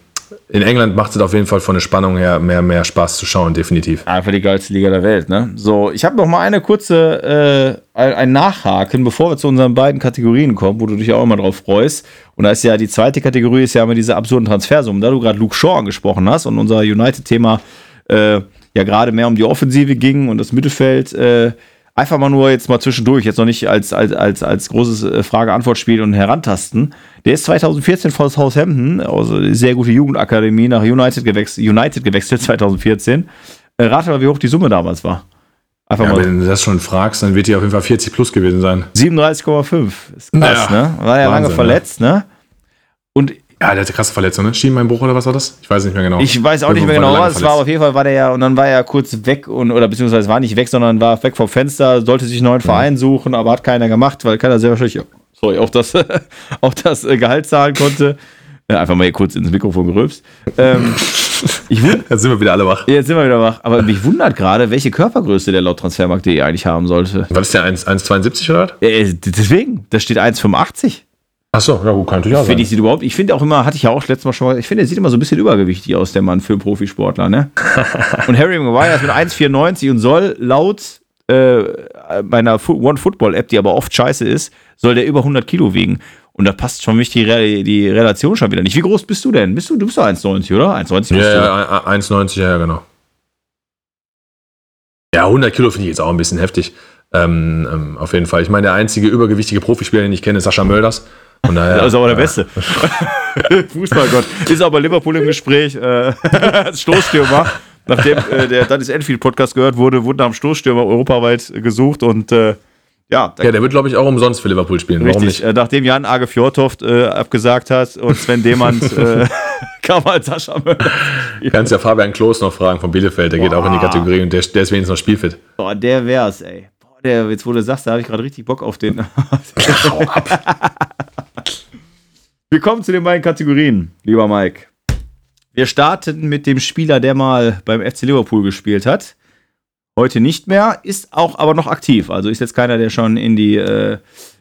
in 0.49 0.61
England 0.61 0.95
macht 0.95 1.15
es 1.15 1.21
auf 1.21 1.33
jeden 1.33 1.45
Fall 1.45 1.59
von 1.59 1.75
der 1.75 1.81
Spannung 1.81 2.17
her 2.17 2.39
mehr, 2.39 2.61
mehr 2.61 2.83
Spaß 2.83 3.17
zu 3.17 3.25
schauen, 3.25 3.53
definitiv. 3.53 4.05
Einfach 4.05 4.31
die 4.31 4.41
geilste 4.41 4.73
Liga 4.73 4.89
der 4.89 5.03
Welt, 5.03 5.29
ne? 5.29 5.51
So, 5.55 5.91
ich 5.91 6.03
habe 6.03 6.15
noch 6.15 6.25
mal 6.25 6.41
eine 6.41 6.61
kurze, 6.61 7.81
äh, 7.93 7.99
ein 7.99 8.31
Nachhaken, 8.31 9.03
bevor 9.03 9.31
wir 9.31 9.37
zu 9.37 9.47
unseren 9.47 9.73
beiden 9.73 9.99
Kategorien 9.99 10.55
kommen, 10.55 10.79
wo 10.79 10.85
du 10.85 10.95
dich 10.95 11.11
auch 11.13 11.23
immer 11.23 11.37
drauf 11.37 11.63
freust. 11.65 12.05
Und 12.35 12.43
da 12.43 12.51
ist 12.51 12.63
ja 12.63 12.77
die 12.77 12.87
zweite 12.87 13.21
Kategorie, 13.21 13.63
ist 13.63 13.73
ja 13.73 13.83
immer 13.83 13.95
diese 13.95 14.15
absurden 14.15 14.45
Transfersummen. 14.45 15.01
Da 15.01 15.09
du 15.09 15.19
gerade 15.19 15.39
Luke 15.39 15.55
Shaw 15.55 15.79
angesprochen 15.79 16.29
hast 16.29 16.45
und 16.45 16.57
unser 16.57 16.79
United-Thema 16.79 17.61
äh, 18.09 18.41
ja 18.73 18.83
gerade 18.83 19.11
mehr 19.11 19.27
um 19.27 19.35
die 19.35 19.43
Offensive 19.43 19.95
ging 19.95 20.29
und 20.29 20.37
das 20.37 20.51
Mittelfeld. 20.51 21.13
Äh, 21.13 21.53
einfach 21.97 22.17
mal 22.19 22.29
nur 22.29 22.51
jetzt 22.51 22.69
mal 22.69 22.79
zwischendurch, 22.79 23.25
jetzt 23.25 23.37
noch 23.37 23.45
nicht 23.45 23.67
als, 23.67 23.91
als, 23.91 24.13
als, 24.13 24.43
als 24.43 24.69
großes 24.69 25.03
äh, 25.03 25.23
Frage-Antwort-Spiel 25.23 26.01
und 26.01 26.13
herantasten. 26.13 26.93
Der 27.25 27.33
ist 27.33 27.45
2014 27.45 28.11
von 28.11 28.29
Southampton, 28.29 29.01
also 29.01 29.53
sehr 29.53 29.73
gute 29.75 29.91
Jugendakademie, 29.91 30.67
nach 30.67 30.83
United 30.83 31.25
gewechselt, 31.25 31.67
United 31.67 32.03
gewechselt 32.03 32.41
2014. 32.41 33.27
Äh, 33.77 33.85
rate 33.85 34.11
mal, 34.11 34.21
wie 34.21 34.27
hoch 34.27 34.37
die 34.37 34.47
Summe 34.47 34.69
damals 34.69 35.03
war. 35.03 35.25
Einfach 35.87 36.05
ja, 36.05 36.13
mal. 36.13 36.23
Wenn 36.23 36.39
du 36.39 36.45
das 36.45 36.61
schon 36.61 36.79
fragst, 36.79 37.23
dann 37.23 37.33
wird 37.33 37.47
die 37.47 37.55
auf 37.55 37.61
jeden 37.61 37.71
Fall 37.71 37.81
40 37.81 38.13
plus 38.13 38.31
gewesen 38.31 38.61
sein. 38.61 38.85
37,5. 38.95 39.87
Ist 40.15 40.31
krass, 40.31 40.69
naja, 40.69 40.69
ne? 40.69 40.93
War 40.99 41.19
ja 41.19 41.29
Wahnsinn, 41.29 41.43
lange 41.43 41.49
verletzt, 41.49 41.99
ne? 41.99 42.13
Und 42.13 42.23
ja, 43.59 43.71
der 43.73 43.81
hatte 43.81 43.93
krasse 43.93 44.13
Verletzung, 44.13 44.45
ne? 44.45 44.53
Schienbeinbruch 44.53 45.01
oder 45.01 45.15
was 45.15 45.25
war 45.25 45.33
das? 45.33 45.57
Ich 45.61 45.69
weiß 45.69 45.85
nicht 45.85 45.95
mehr 45.95 46.03
genau. 46.03 46.19
Ich 46.19 46.41
weiß 46.41 46.63
auch 46.63 46.73
nicht 46.73 46.85
mehr 46.85 46.95
genau, 46.95 47.13
was 47.13 47.37
es 47.37 47.41
war. 47.41 47.53
Auf 47.53 47.67
jeden 47.67 47.79
Fall 47.79 47.93
war 47.93 48.03
der 48.03 48.13
ja, 48.13 48.31
und 48.31 48.39
dann 48.39 48.55
war 48.55 48.67
er 48.67 48.83
kurz 48.83 49.17
weg 49.23 49.47
und, 49.47 49.71
oder 49.71 49.87
beziehungsweise 49.87 50.29
war 50.29 50.39
nicht 50.39 50.55
weg, 50.55 50.69
sondern 50.69 51.01
war 51.01 51.21
weg 51.23 51.35
vom 51.35 51.47
Fenster, 51.47 52.03
sollte 52.03 52.25
sich 52.25 52.37
einen 52.37 52.45
neuen 52.45 52.61
Verein 52.61 52.93
mhm. 52.93 52.97
suchen, 52.97 53.33
aber 53.33 53.51
hat 53.51 53.63
keiner 53.63 53.87
gemacht, 53.87 54.23
weil 54.25 54.37
keiner 54.37 54.59
sehr 54.59 54.69
wahrscheinlich, 54.69 54.99
sorry, 55.33 55.57
auch 55.57 55.71
das, 55.71 55.93
auch 56.61 56.73
das 56.75 57.03
äh, 57.03 57.17
Gehalt 57.17 57.47
zahlen 57.47 57.73
konnte. 57.73 58.17
Ja, 58.69 58.81
einfach 58.81 58.95
mal 58.95 59.05
hier 59.05 59.13
kurz 59.13 59.35
ins 59.35 59.49
Mikrofon 59.49 59.87
gerülpst. 59.87 60.23
Ähm, 60.57 60.93
ich 61.69 61.81
jetzt 61.81 62.21
sind 62.21 62.29
wir 62.29 62.39
wieder 62.39 62.51
alle 62.51 62.65
wach. 62.67 62.87
Jetzt 62.87 63.07
sind 63.07 63.15
wir 63.15 63.25
wieder 63.25 63.39
wach. 63.39 63.61
Aber 63.63 63.81
mich 63.81 64.03
wundert 64.03 64.35
gerade, 64.35 64.69
welche 64.69 64.91
Körpergröße 64.91 65.51
der 65.51 65.61
laut 65.61 65.79
Transfermarkt.de 65.79 66.41
eigentlich 66.41 66.65
haben 66.65 66.85
sollte. 66.85 67.21
War 67.29 67.39
das 67.39 67.51
der 67.51 67.65
1,72 67.65 68.49
oder? 68.51 68.71
Ja, 68.81 69.11
deswegen, 69.25 69.87
da 69.89 69.99
steht 69.99 70.19
1,85. 70.19 71.06
Achso, 71.57 71.81
ja 71.83 71.91
gut, 71.91 72.05
kann 72.05 72.19
natürlich 72.19 72.37
auch 72.37 72.45
sein. 72.45 72.59
Ich, 72.59 72.71
überhaupt, 72.71 73.01
ich 73.01 73.15
finde 73.15 73.33
auch 73.33 73.41
immer, 73.41 73.65
hatte 73.65 73.77
ich 73.77 73.81
ja 73.81 73.89
auch 73.89 74.07
letztes 74.07 74.25
Mal 74.25 74.33
schon 74.33 74.45
mal, 74.45 74.59
ich 74.59 74.67
finde, 74.67 74.83
er 74.83 74.87
sieht 74.87 74.99
immer 74.99 75.09
so 75.09 75.17
ein 75.17 75.19
bisschen 75.19 75.39
übergewichtig 75.39 75.95
aus, 75.95 76.11
der 76.11 76.21
Mann 76.21 76.39
für 76.39 76.55
Profisportler, 76.55 77.29
ne? 77.29 77.49
und 78.27 78.37
Harry 78.37 78.59
Maguire 78.59 78.93
ist 78.93 79.01
mit 79.01 79.09
1,94 79.09 79.89
und 79.89 79.97
soll 79.97 80.35
laut 80.37 81.01
äh, 81.27 81.63
meiner 82.21 82.59
One-Football-App, 82.69 83.47
die 83.47 83.57
aber 83.57 83.73
oft 83.73 83.91
scheiße 83.91 84.23
ist, 84.27 84.53
soll 84.75 84.93
der 84.93 85.07
über 85.07 85.21
100 85.21 85.47
Kilo 85.47 85.73
wiegen. 85.73 85.97
Und 86.33 86.45
da 86.45 86.51
passt 86.51 86.83
schon 86.83 86.95
mich 86.95 87.09
die, 87.09 87.23
Re 87.23 87.63
die 87.63 87.89
Relation 87.89 88.35
schon 88.35 88.51
wieder 88.51 88.61
nicht. 88.61 88.75
Wie 88.75 88.81
groß 88.81 89.07
bist 89.07 89.25
du 89.25 89.31
denn? 89.31 89.55
Bist 89.55 89.71
du, 89.71 89.77
du 89.77 89.87
bist 89.87 89.97
doch 89.97 90.05
1,90, 90.05 90.55
oder? 90.55 90.75
1,90 90.75 91.15
Ja, 91.15 91.21
ja 91.33 91.87
1,90, 91.87 92.39
ja, 92.39 92.57
genau. 92.59 92.83
Ja, 95.15 95.25
100 95.25 95.51
Kilo 95.55 95.71
finde 95.71 95.85
ich 95.85 95.89
jetzt 95.89 96.01
auch 96.01 96.09
ein 96.11 96.17
bisschen 96.17 96.37
heftig. 96.37 96.73
Ähm, 97.15 97.67
ähm, 97.71 97.97
auf 97.97 98.13
jeden 98.13 98.27
Fall. 98.27 98.43
Ich 98.43 98.49
meine, 98.49 98.67
der 98.67 98.73
einzige 98.73 99.07
übergewichtige 99.07 99.59
Profispieler, 99.59 100.03
den 100.03 100.13
ich 100.13 100.21
kenne, 100.21 100.37
ist 100.37 100.43
Sascha 100.43 100.63
Mölders. 100.63 101.07
Von 101.45 101.55
daher, 101.55 101.77
Das 101.77 101.87
ist 101.87 101.95
aber 101.95 102.07
der. 102.09 102.15
Beste. 102.15 102.45
Fußballgott. 103.73 104.25
Ist 104.49 104.61
aber 104.61 104.79
Liverpool 104.79 105.15
im 105.17 105.25
Gespräch. 105.25 105.75
Äh, 105.75 106.13
als 106.31 106.81
Stoßstürmer. 106.81 107.45
Nachdem 107.87 108.17
äh, 108.31 108.47
der 108.47 108.65
Dennis 108.65 108.89
Enfield 108.89 109.19
Podcast 109.19 109.55
gehört 109.55 109.77
wurde, 109.77 110.03
wurde 110.03 110.17
nach 110.17 110.25
dem 110.29 110.33
Stoßstürmer 110.33 110.85
europaweit 110.85 111.51
gesucht 111.55 112.03
und 112.03 112.31
äh, 112.33 112.55
ja, 113.09 113.33
Ja, 113.41 113.51
der 113.53 113.61
wird, 113.61 113.71
glaube 113.71 113.87
ich, 113.87 113.95
auch 113.95 114.05
umsonst 114.05 114.41
für 114.41 114.49
Liverpool 114.49 114.77
spielen. 114.81 114.99
Warum 115.05 115.21
Richtig, 115.23 115.39
nicht? 115.41 115.49
äh, 115.49 115.53
nachdem 115.53 115.85
Jan 115.85 116.03
Age 116.03 116.27
Fjordhoft 116.27 116.81
äh, 116.81 117.05
abgesagt 117.05 117.69
hat 117.71 117.95
und 117.95 118.17
Sven 118.17 118.43
Demand 118.43 118.83
äh, 118.97 119.25
kam 119.81 120.03
halt 120.03 120.25
Sascha 120.25 120.59
Möller. 120.59 120.77
Du 121.41 121.49
kannst 121.49 121.71
ja 121.71 121.77
Fabian 121.79 122.11
Klos 122.11 122.41
noch 122.41 122.51
fragen 122.51 122.81
von 122.81 122.91
Bielefeld, 122.91 123.31
der 123.31 123.39
geht 123.39 123.53
auch 123.53 123.65
in 123.65 123.71
die 123.71 123.77
Boah. 123.77 123.85
Kategorie 123.85 124.21
und 124.21 124.33
der, 124.33 124.41
der 124.41 124.61
ist 124.63 124.71
wenigstens 124.73 124.89
noch 124.89 124.97
spielfit. 124.97 125.37
Boah, 125.55 125.73
der 125.73 126.05
wär's, 126.05 126.41
ey. 126.41 126.67
Boah, 126.81 126.97
der, 127.01 127.29
jetzt 127.29 127.45
wo 127.45 127.53
du 127.53 127.61
sagst, 127.63 127.87
da 127.87 127.91
habe 127.91 128.01
ich 128.01 128.07
gerade 128.07 128.23
richtig 128.23 128.43
Bock 128.43 128.61
auf 128.61 128.77
den. 128.77 128.99
Hau 129.89 130.01
ab. 130.01 130.96
Wir 132.49 132.61
kommen 132.61 132.81
zu 132.81 132.93
den 132.93 133.03
beiden 133.03 133.21
Kategorien, 133.21 133.91
lieber 134.03 134.25
Mike. 134.25 134.67
Wir 135.53 135.65
starten 135.65 136.29
mit 136.29 136.45
dem 136.45 136.61
Spieler, 136.61 137.01
der 137.01 137.13
mal 137.13 137.61
beim 137.65 137.81
FC 137.81 138.03
Liverpool 138.03 138.41
gespielt 138.41 138.85
hat. 138.85 139.17
Heute 139.97 140.21
nicht 140.21 140.47
mehr, 140.47 140.79
ist 140.83 141.11
auch 141.11 141.37
aber 141.39 141.53
noch 141.53 141.67
aktiv. 141.67 142.09
Also 142.09 142.29
ist 142.29 142.39
jetzt 142.39 142.53
keiner, 142.53 142.77
der 142.77 142.89
schon 142.89 143.17
in 143.17 143.35
die, 143.35 143.57
äh, 143.57 143.97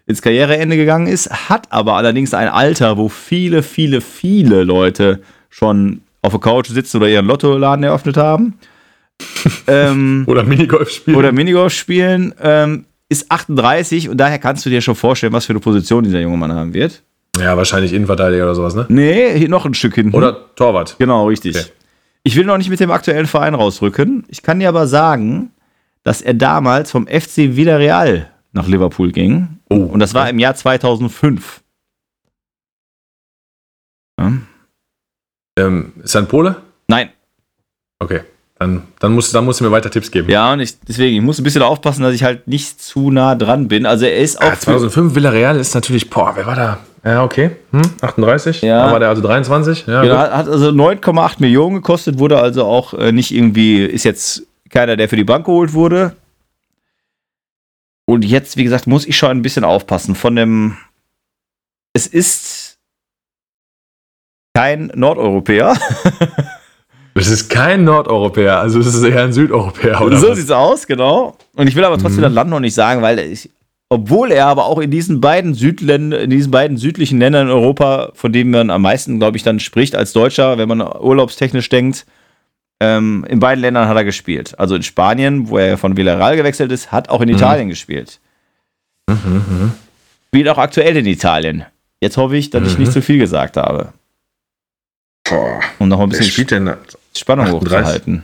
ins 0.06 0.22
Karriereende 0.22 0.76
gegangen 0.76 1.08
ist, 1.08 1.48
hat 1.48 1.72
aber 1.72 1.94
allerdings 1.94 2.32
ein 2.32 2.46
Alter, 2.46 2.96
wo 2.96 3.08
viele, 3.08 3.64
viele, 3.64 4.00
viele 4.00 4.62
Leute 4.62 5.20
schon 5.50 6.02
auf 6.22 6.30
der 6.30 6.40
Couch 6.40 6.68
sitzen 6.68 6.98
oder 6.98 7.08
ihren 7.08 7.26
Lottoladen 7.26 7.82
eröffnet 7.82 8.16
haben. 8.18 8.54
ähm, 9.66 10.22
Oder 10.28 10.44
Minigolf 10.44 10.90
spielen. 10.90 11.16
oder 11.16 11.32
Minigolf 11.32 11.72
spielen, 11.72 12.34
ähm, 12.40 12.84
ist 13.08 13.32
38 13.32 14.08
und 14.08 14.18
daher 14.18 14.38
kannst 14.38 14.64
du 14.64 14.70
dir 14.70 14.80
schon 14.80 14.94
vorstellen, 14.94 15.32
was 15.32 15.46
für 15.46 15.54
eine 15.54 15.60
Position 15.60 16.04
dieser 16.04 16.20
junge 16.20 16.36
Mann 16.36 16.52
haben 16.52 16.72
wird. 16.72 17.02
Ja, 17.40 17.56
wahrscheinlich 17.56 17.92
Innenverteidiger 17.92 18.44
oder 18.44 18.54
sowas, 18.54 18.74
ne? 18.74 18.86
Nee, 18.88 19.38
hier 19.38 19.48
noch 19.48 19.64
ein 19.64 19.74
Stück 19.74 19.94
hinten. 19.94 20.14
Oder 20.14 20.54
Torwart. 20.54 20.96
Genau, 20.98 21.26
richtig. 21.28 21.56
Okay. 21.56 21.66
Ich 22.22 22.34
will 22.36 22.44
noch 22.44 22.58
nicht 22.58 22.70
mit 22.70 22.80
dem 22.80 22.90
aktuellen 22.90 23.26
Verein 23.26 23.54
rausrücken. 23.54 24.24
Ich 24.28 24.42
kann 24.42 24.58
dir 24.58 24.68
aber 24.68 24.86
sagen, 24.86 25.52
dass 26.02 26.22
er 26.22 26.34
damals 26.34 26.90
vom 26.90 27.06
FC 27.06 27.56
Villarreal 27.56 28.30
nach 28.52 28.66
Liverpool 28.66 29.12
ging. 29.12 29.60
Oh, 29.70 29.76
Und 29.76 30.00
das 30.00 30.14
war 30.14 30.28
im 30.28 30.38
Jahr 30.38 30.54
2005. 30.54 31.62
Ja. 34.18 34.32
Ähm, 35.58 35.92
ist 36.02 36.14
er 36.14 36.22
ein 36.22 36.28
Pole? 36.28 36.56
Nein. 36.88 37.10
Okay. 37.98 38.20
Dann, 38.58 38.84
dann, 39.00 39.12
musst, 39.12 39.34
dann 39.34 39.44
musst 39.44 39.60
du 39.60 39.64
mir 39.64 39.70
weiter 39.70 39.90
Tipps 39.90 40.10
geben. 40.10 40.30
Ja, 40.30 40.52
und 40.54 40.60
ich, 40.60 40.80
deswegen, 40.80 41.16
ich 41.16 41.22
muss 41.22 41.38
ein 41.38 41.44
bisschen 41.44 41.62
aufpassen, 41.62 42.02
dass 42.02 42.14
ich 42.14 42.22
halt 42.22 42.48
nicht 42.48 42.80
zu 42.80 43.10
nah 43.10 43.34
dran 43.34 43.68
bin. 43.68 43.84
Also 43.84 44.06
er 44.06 44.16
ist 44.16 44.40
auch. 44.40 44.50
Ah, 44.52 44.58
2005 44.58 45.14
Villarreal 45.14 45.58
ist 45.58 45.74
natürlich, 45.74 46.08
boah, 46.08 46.32
wer 46.34 46.46
war 46.46 46.56
da? 46.56 46.78
Ja, 47.06 47.22
okay. 47.22 47.52
Hm, 47.70 47.82
38? 48.00 48.62
Ja. 48.62 48.86
Da 48.86 48.92
war 48.92 48.98
der 49.00 49.08
also 49.10 49.22
23? 49.22 49.86
Ja, 49.86 50.02
Genau, 50.02 50.16
hat 50.16 50.48
also 50.48 50.70
9,8 50.70 51.36
Millionen 51.38 51.76
gekostet, 51.76 52.18
wurde 52.18 52.40
also 52.40 52.64
auch 52.64 52.94
äh, 52.94 53.12
nicht 53.12 53.32
irgendwie, 53.32 53.84
ist 53.84 54.04
jetzt 54.04 54.42
keiner, 54.70 54.96
der 54.96 55.08
für 55.08 55.14
die 55.16 55.22
Bank 55.24 55.46
geholt 55.46 55.72
wurde. 55.72 56.16
Und 58.06 58.24
jetzt, 58.24 58.56
wie 58.56 58.64
gesagt, 58.64 58.86
muss 58.88 59.06
ich 59.06 59.16
schon 59.16 59.30
ein 59.30 59.42
bisschen 59.42 59.64
aufpassen. 59.64 60.14
Von 60.16 60.34
dem, 60.36 60.76
es 61.92 62.06
ist 62.08 62.78
kein 64.54 64.90
Nordeuropäer. 64.94 65.74
Das 67.14 67.28
ist 67.28 67.48
kein 67.48 67.84
Nordeuropäer, 67.84 68.58
also 68.60 68.78
es 68.78 68.88
ist 68.94 69.02
eher 69.02 69.22
ein 69.24 69.32
Südeuropäer, 69.32 70.02
oder? 70.02 70.18
so 70.18 70.28
was? 70.28 70.36
sieht's 70.36 70.50
aus, 70.50 70.86
genau. 70.86 71.34
Und 71.54 71.66
ich 71.66 71.74
will 71.74 71.82
aber 71.82 71.96
trotzdem 71.96 72.18
Mhm. 72.18 72.22
das 72.24 72.32
Land 72.34 72.50
noch 72.50 72.60
nicht 72.60 72.74
sagen, 72.74 73.00
weil 73.00 73.18
ich, 73.18 73.48
obwohl 73.88 74.32
er 74.32 74.46
aber 74.46 74.66
auch 74.66 74.78
in 74.78 74.90
diesen 74.90 75.20
beiden 75.20 75.54
Südländern, 75.54 76.20
in 76.20 76.30
diesen 76.30 76.50
beiden 76.50 76.76
südlichen 76.76 77.18
Ländern 77.18 77.46
in 77.46 77.52
Europa, 77.52 78.10
von 78.14 78.32
denen 78.32 78.50
man 78.50 78.70
am 78.70 78.82
meisten, 78.82 79.18
glaube 79.18 79.36
ich, 79.36 79.42
dann 79.42 79.60
spricht 79.60 79.94
als 79.94 80.12
Deutscher, 80.12 80.58
wenn 80.58 80.68
man 80.68 80.80
urlaubstechnisch 80.80 81.68
denkt, 81.68 82.04
ähm, 82.80 83.24
in 83.28 83.38
beiden 83.40 83.62
Ländern 83.62 83.88
hat 83.88 83.96
er 83.96 84.04
gespielt. 84.04 84.58
Also 84.58 84.74
in 84.74 84.82
Spanien, 84.82 85.48
wo 85.48 85.58
er 85.58 85.78
von 85.78 85.96
Villarreal 85.96 86.36
gewechselt 86.36 86.72
ist, 86.72 86.90
hat 86.92 87.08
auch 87.08 87.20
in 87.20 87.28
Italien 87.28 87.68
gespielt. 87.68 88.20
Mhm, 89.08 89.72
Spielt 90.28 90.48
auch 90.48 90.58
aktuell 90.58 90.96
in 90.96 91.06
Italien. 91.06 91.64
Jetzt 92.00 92.16
hoffe 92.18 92.36
ich, 92.36 92.50
dass 92.50 92.66
ich 92.66 92.74
Mhm. 92.74 92.80
nicht 92.80 92.92
zu 92.92 93.00
viel 93.00 93.18
gesagt 93.18 93.56
habe. 93.56 93.92
Boah, 95.28 95.60
Um 95.78 95.88
noch 95.88 96.00
ein 96.00 96.08
bisschen? 96.10 96.26
Spannung 97.16 97.46
38? 97.46 97.52
hochzuhalten. 97.52 98.22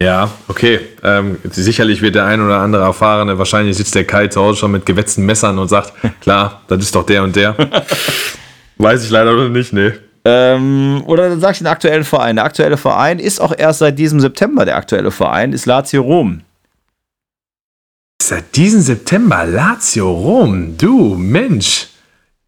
Ja, 0.00 0.30
okay. 0.46 0.80
Ähm, 1.02 1.38
sicherlich 1.50 2.00
wird 2.02 2.14
der 2.14 2.24
ein 2.24 2.40
oder 2.40 2.58
andere 2.60 2.84
erfahrene, 2.84 3.36
wahrscheinlich 3.36 3.76
sitzt 3.76 3.94
der 3.96 4.04
Kai 4.04 4.28
zu 4.28 4.40
Hause 4.40 4.60
schon 4.60 4.70
mit 4.70 4.86
gewetzten 4.86 5.26
Messern 5.26 5.58
und 5.58 5.68
sagt, 5.68 5.92
klar, 6.20 6.62
das 6.68 6.80
ist 6.82 6.94
doch 6.94 7.04
der 7.04 7.24
und 7.24 7.34
der. 7.34 7.56
Weiß 8.76 9.04
ich 9.04 9.10
leider 9.10 9.32
noch 9.32 9.48
nicht, 9.48 9.72
nee. 9.72 9.92
Ähm, 10.24 11.02
oder 11.06 11.28
dann 11.30 11.40
sag 11.40 11.52
ich 11.52 11.58
den 11.58 11.66
aktuellen 11.66 12.04
Verein. 12.04 12.36
Der 12.36 12.44
aktuelle 12.44 12.76
Verein 12.76 13.18
ist 13.18 13.40
auch 13.40 13.52
erst 13.56 13.80
seit 13.80 13.98
diesem 13.98 14.20
September 14.20 14.64
der 14.64 14.76
aktuelle 14.76 15.10
Verein, 15.10 15.52
ist 15.52 15.66
Lazio 15.66 16.02
Rom. 16.02 16.42
Seit 18.22 18.54
diesem 18.54 18.80
September 18.82 19.44
Lazio 19.46 20.12
Rom. 20.12 20.76
Du, 20.76 21.16
Mensch. 21.16 21.88